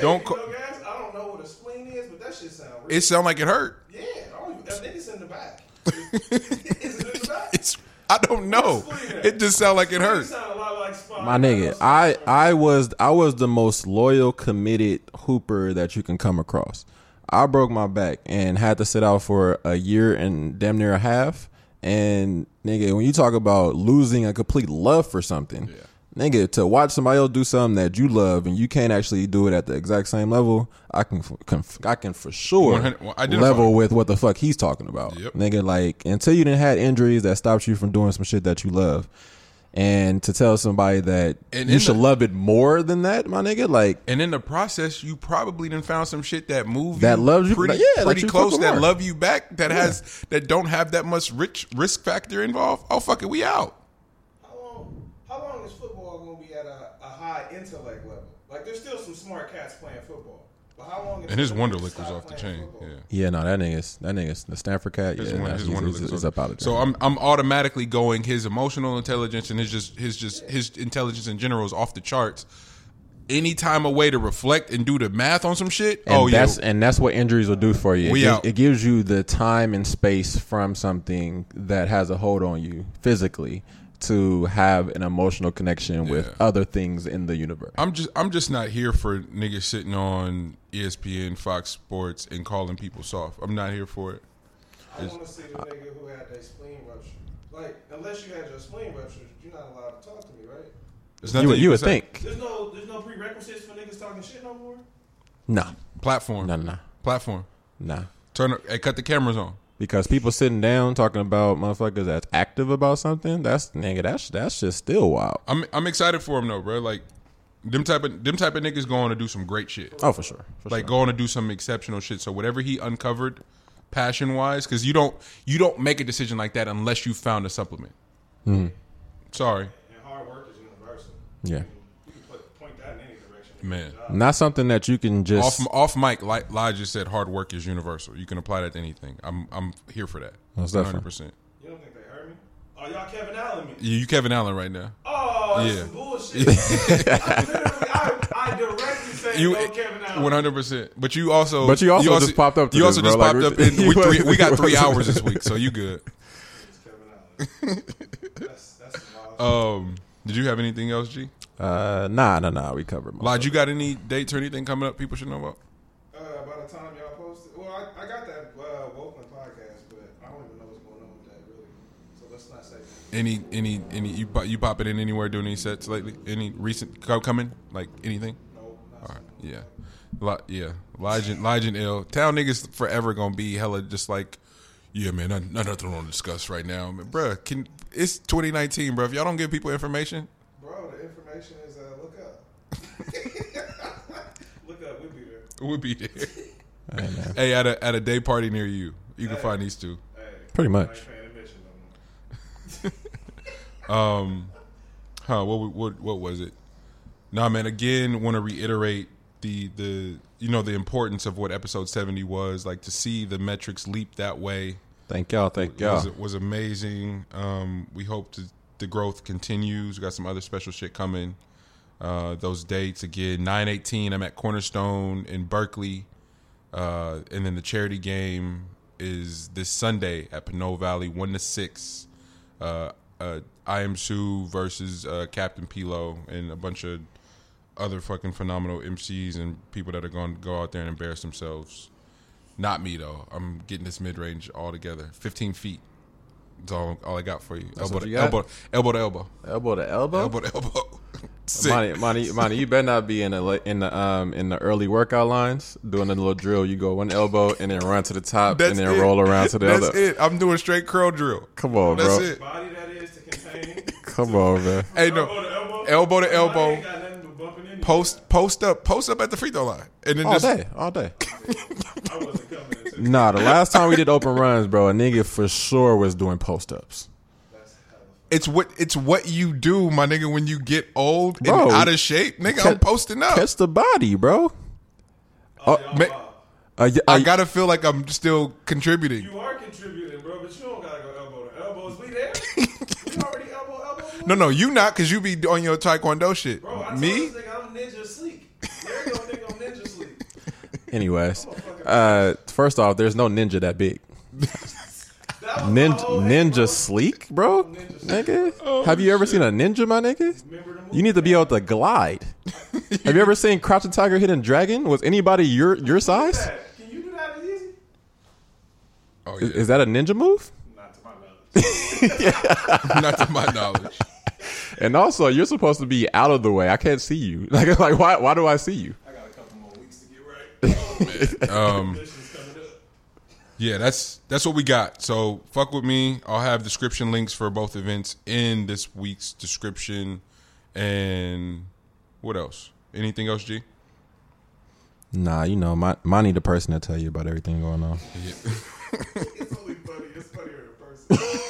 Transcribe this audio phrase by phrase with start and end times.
[0.00, 0.20] Don't.
[0.20, 2.70] You Ca- know, guys, I don't know what a spleen is, but that shit sound
[2.86, 2.96] real.
[2.96, 3.82] it sound like it hurt.
[3.92, 4.00] yeah,
[4.36, 5.62] I don't, that nigga's in the back.
[5.86, 7.48] Is it in the back?
[7.52, 7.76] It's.
[8.10, 8.84] I don't know.
[9.22, 10.24] It just sound like it It hurt.
[10.26, 11.24] sound a lot like spine.
[11.24, 16.16] My nigga, I I was I was the most loyal, committed hooper that you can
[16.16, 16.84] come across.
[17.30, 20.94] I broke my back and had to sit out for a year and damn near
[20.94, 21.48] a half.
[21.82, 25.72] And nigga, when you talk about losing a complete love for something,
[26.16, 29.46] nigga, to watch somebody else do something that you love and you can't actually do
[29.46, 33.40] it at the exact same level, I can, can I can for sure 100 well,
[33.40, 35.18] level with what the fuck he's talking about.
[35.18, 35.34] Yep.
[35.34, 38.64] Nigga, like until you didn't had injuries that stopped you from doing some shit that
[38.64, 39.08] you love.
[39.78, 43.42] And to tell somebody that And you should the- love it more than that, my
[43.42, 47.18] nigga, like And in the process, you probably done found some shit that move That
[47.18, 48.80] you loves you- pretty, yeah, that pretty you close fuck that more.
[48.80, 52.86] love you back that has that don't have that much rich risk factor involved.
[52.90, 53.76] Oh fuck it, we out.
[54.42, 55.10] How long?
[55.28, 58.24] How long is football going to be at a, a high intellect level?
[58.50, 60.37] Like, there's still some smart cats playing football, but how long?
[61.28, 62.60] And his until Wonderlic was off the chain.
[62.60, 62.88] football?
[62.88, 62.96] Yeah.
[63.24, 65.18] yeah, no, that nigga's that nigga's the Stanford cat.
[65.18, 66.76] His, yeah, one- nah, his he's, Wonderlic he's, was he's up out of So.
[66.76, 71.38] I'm I'm automatically going his emotional intelligence and his just his just his intelligence in
[71.38, 72.46] general is off the charts.
[73.30, 76.02] Anytime a way to reflect and do the math on some shit.
[76.06, 78.08] And oh yeah, that's and that's what injuries will do for you.
[78.08, 78.44] It, We gives, out.
[78.46, 82.86] it gives you the time and space from something that has a hold on you
[83.02, 83.62] physically
[84.00, 87.72] to have an emotional connection with other things in the universe.
[87.76, 92.76] I'm just I'm just not here for niggas sitting on ESPN, Fox Sports, and calling
[92.76, 93.38] people soft.
[93.42, 94.22] I'm not here for it.
[94.98, 97.10] I want to see the nigga who had their spleen rupture.
[97.52, 100.64] Like, unless you had your spleen rupture, you're not allowed to talk to me, right?
[101.20, 101.86] There's You, nothing would- you can would say.
[102.00, 104.76] think, There's no, there's no prerequisites for niggas talking shit no more.
[105.48, 105.64] no,
[106.00, 107.44] platform, no, no, platform.
[107.80, 108.06] no.
[108.34, 109.54] Turn hey, cut the cameras on.
[109.78, 114.58] Because people sitting down talking about motherfuckers that's active about something, that's nigga, that's that's
[114.60, 115.38] just still wild.
[115.46, 116.80] I'm I'm excited for him though, bro.
[116.80, 117.02] Like
[117.64, 119.94] them type of them type of niggas going to do some great shit.
[120.02, 120.88] Oh, for sure, for like sure.
[120.88, 122.20] going to do some exceptional shit.
[122.20, 123.40] So whatever he uncovered,
[123.92, 127.46] passion wise, because you don't you don't make a decision like that unless you found
[127.46, 127.92] a supplement.
[128.46, 128.74] Mm-hmm.
[129.32, 131.10] Sorry, And hard work is universal.
[131.44, 131.62] Yeah.
[133.62, 133.92] Man.
[134.10, 135.60] Not something that you can just.
[135.60, 138.16] Off off mic, like Lai just said, hard work is universal.
[138.16, 139.16] You can apply that to anything.
[139.22, 140.34] I'm I'm here for that.
[140.56, 140.84] Most One definitely.
[140.84, 141.34] hundred percent.
[141.62, 142.34] You don't think they heard me?
[142.80, 143.72] Oh, y'all Kevin Allen me.
[143.80, 144.92] You Kevin Allen right now.
[145.04, 145.82] Oh, that's Yeah.
[145.82, 146.48] some bullshit.
[146.48, 150.22] I literally, I, I directly said You no Kevin Allen.
[150.22, 150.92] one hundred percent.
[150.96, 153.10] But you also But you also just popped up to you this, also bro.
[153.10, 153.58] just Like, popped up.
[153.58, 156.00] we- In, we, three, we got three hours this week, so you good.
[156.68, 157.82] It's Kevin Allen.
[158.36, 159.02] that's, that's
[159.38, 159.94] some Um,
[160.26, 161.28] did you have anything else, G?
[161.58, 162.72] Uh, nah, nah, nah.
[162.72, 163.14] We covered.
[163.14, 165.58] most Lodge, of you got any dates or anything coming up people should know about?
[166.14, 168.62] Uh, by the time y'all posted, well, I, I got that uh,
[168.96, 171.66] Wokeland podcast, but I don't even know what's going on with that really.
[172.18, 172.76] So let's not say.
[173.10, 173.16] that.
[173.16, 174.10] Any, any, any?
[174.10, 176.14] You pop- you popping in anywhere doing any sets lately?
[176.26, 177.52] Any recent co- coming?
[177.72, 178.36] Like anything?
[178.54, 179.60] No, not All right, saying yeah,
[180.20, 180.72] Lo- yeah.
[180.98, 182.04] Legend, and ill.
[182.04, 184.38] Town niggas forever gonna be hella just like,
[184.92, 185.28] yeah, man.
[185.30, 187.06] Not, not nothing to discuss right now, man.
[187.06, 189.04] Bruh, Can it's 2019, bro.
[189.04, 190.37] If y'all don't give people information, Bro, the
[191.34, 192.44] information is uh, look up.
[194.68, 195.42] look up, we'll be there.
[195.60, 196.08] we'll be there.
[196.90, 199.98] Hey, hey, at a at a day party near you, you can find these two.
[200.16, 200.22] Hey,
[200.54, 200.88] Pretty much.
[200.88, 201.60] ain't paying admission
[202.82, 202.90] no
[203.88, 204.18] more.
[204.24, 204.48] Um,
[205.24, 205.44] huh?
[205.44, 206.54] What what what was it?
[207.30, 207.66] Nah, man.
[207.66, 209.10] Again, want to reiterate
[209.42, 212.64] the the you know the importance of what episode seventy was.
[212.64, 215.48] Like to see the metrics leap that way Thank y'all.
[215.48, 215.94] Thank y'all.
[215.94, 217.24] was was amazing.
[217.32, 218.42] Um, we hope to,
[218.78, 219.98] the growth continues.
[219.98, 221.36] We got some other special shit coming.
[222.00, 224.12] Uh, those dates again, nine eighteen.
[224.12, 226.06] I'm at Cornerstone in Berkeley,
[226.72, 228.66] uh, and then the charity game
[228.98, 232.06] is this Sunday at Pinole Valley, one to six.
[232.60, 237.00] Uh, uh, Iamsu versus uh, Captain P-Lo and a bunch of
[237.76, 241.22] other fucking phenomenal MCs and people that are going to go out there and embarrass
[241.22, 241.90] themselves.
[242.56, 243.28] Not me though.
[243.30, 245.10] I'm getting this mid range all together.
[245.12, 245.80] 15 feet.
[246.60, 247.66] That's all, all I got for you.
[247.78, 250.18] elbow, what to, you elbow, elbow to elbow, Elbow to elbow.
[250.20, 251.00] elbow to elbow.
[251.46, 251.70] Sick.
[251.72, 252.56] Money, money, money.
[252.56, 256.10] You better not be in the in the um in the early workout lines doing
[256.10, 256.66] a little drill.
[256.66, 259.00] You go one elbow and then run to the top That's and then it.
[259.00, 259.86] roll around to the That's other.
[259.86, 260.16] That's it.
[260.20, 261.48] I'm doing straight curl drill.
[261.56, 262.26] Come on, That's bro.
[262.26, 262.38] it.
[262.40, 263.82] Body that is to contain.
[264.02, 264.84] Come on, man.
[264.94, 265.42] Hey, elbow no.
[265.42, 265.84] to elbow.
[265.84, 266.82] Elbow to elbow.
[267.40, 267.82] Ain't got nothing but bumping into you.
[267.84, 270.66] Post, post up, post up at the free throw line, and then All just day,
[270.76, 271.12] all day.
[272.12, 275.46] I wasn't coming Nah, the last time we did open runs, bro, a nigga for
[275.48, 277.08] sure was doing post ups.
[278.30, 280.32] it's what it's what you do, my nigga.
[280.32, 281.62] When you get old Bro.
[281.62, 283.36] and out of shape, nigga, I'm posting up.
[283.36, 284.50] Catch the body, bro.
[285.66, 286.04] Oh, Ma-
[286.76, 289.24] uh, y- I uh, gotta feel like I'm still contributing.
[289.24, 291.98] You are contributing, bro, but you don't gotta go elbow to elbows.
[292.00, 292.32] We there?
[292.56, 294.04] we already elbow elbow.
[294.28, 296.60] No, no, you not because you be on your taekwondo shit.
[296.60, 297.28] Bro, I told Me?
[297.28, 298.60] this nigga I'm ninja sleek.
[298.60, 300.08] There go, nigga, I'm ninja sleek.
[300.92, 301.46] anyways,
[301.86, 304.00] uh, first off, there's no ninja that big.
[304.34, 306.28] That was my Ninja, whole hate, bro.
[306.28, 307.64] ninja sleek, bro.
[307.64, 310.44] Nigga, have you ever seen a ninja, my nigga?
[310.50, 310.96] Remember the movie?
[310.98, 312.22] You need to be able to glide.
[313.06, 314.84] have you ever seen Crouching Tiger, Hidden Dragon?
[314.84, 316.44] Was anybody your your size?
[316.44, 316.76] That.
[316.76, 317.66] Can you do that as easy?
[319.26, 320.52] Oh Is, yeah, is that a ninja move?
[320.76, 323.02] Not to my knowledge.
[323.02, 323.98] not to my knowledge.
[324.80, 326.68] And also, you're supposed to be out of the way.
[326.68, 327.48] I can't see you.
[327.50, 328.16] Like, like why?
[328.16, 328.94] Why do I see you?
[329.06, 331.50] I got a couple more weeks to get right.
[331.50, 332.48] Um, Conditions coming
[333.58, 335.02] yeah, that's that's what we got.
[335.02, 336.20] So fuck with me.
[336.26, 340.20] I'll have description links for both events in this week's description.
[340.76, 341.66] And
[342.20, 342.70] what else?
[342.94, 343.62] Anything else, G?
[345.12, 347.98] Nah, you know, my, Monty the person to tell you about everything going on.
[348.24, 348.46] It's
[349.58, 350.06] only funny.
[350.14, 351.40] It's funnier in person.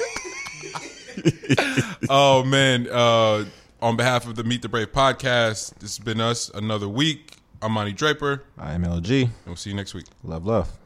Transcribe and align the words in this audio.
Oh 2.09 2.43
man! 2.43 2.87
Uh, 2.89 3.45
on 3.81 3.95
behalf 3.95 4.25
of 4.27 4.35
the 4.35 4.43
Meet 4.43 4.61
the 4.61 4.69
Brave 4.69 4.91
podcast, 4.91 5.73
this 5.79 5.97
has 5.97 5.99
been 5.99 6.19
us 6.21 6.49
another 6.49 6.87
week. 6.87 7.37
I'm 7.61 7.73
Monty 7.73 7.91
Draper, 7.93 8.43
I 8.57 8.73
am 8.73 8.83
LG. 8.83 9.23
and 9.23 9.31
we'll 9.45 9.55
see 9.57 9.69
you 9.69 9.75
next 9.75 9.93
week. 9.93 10.05
Love, 10.23 10.45
love. 10.45 10.78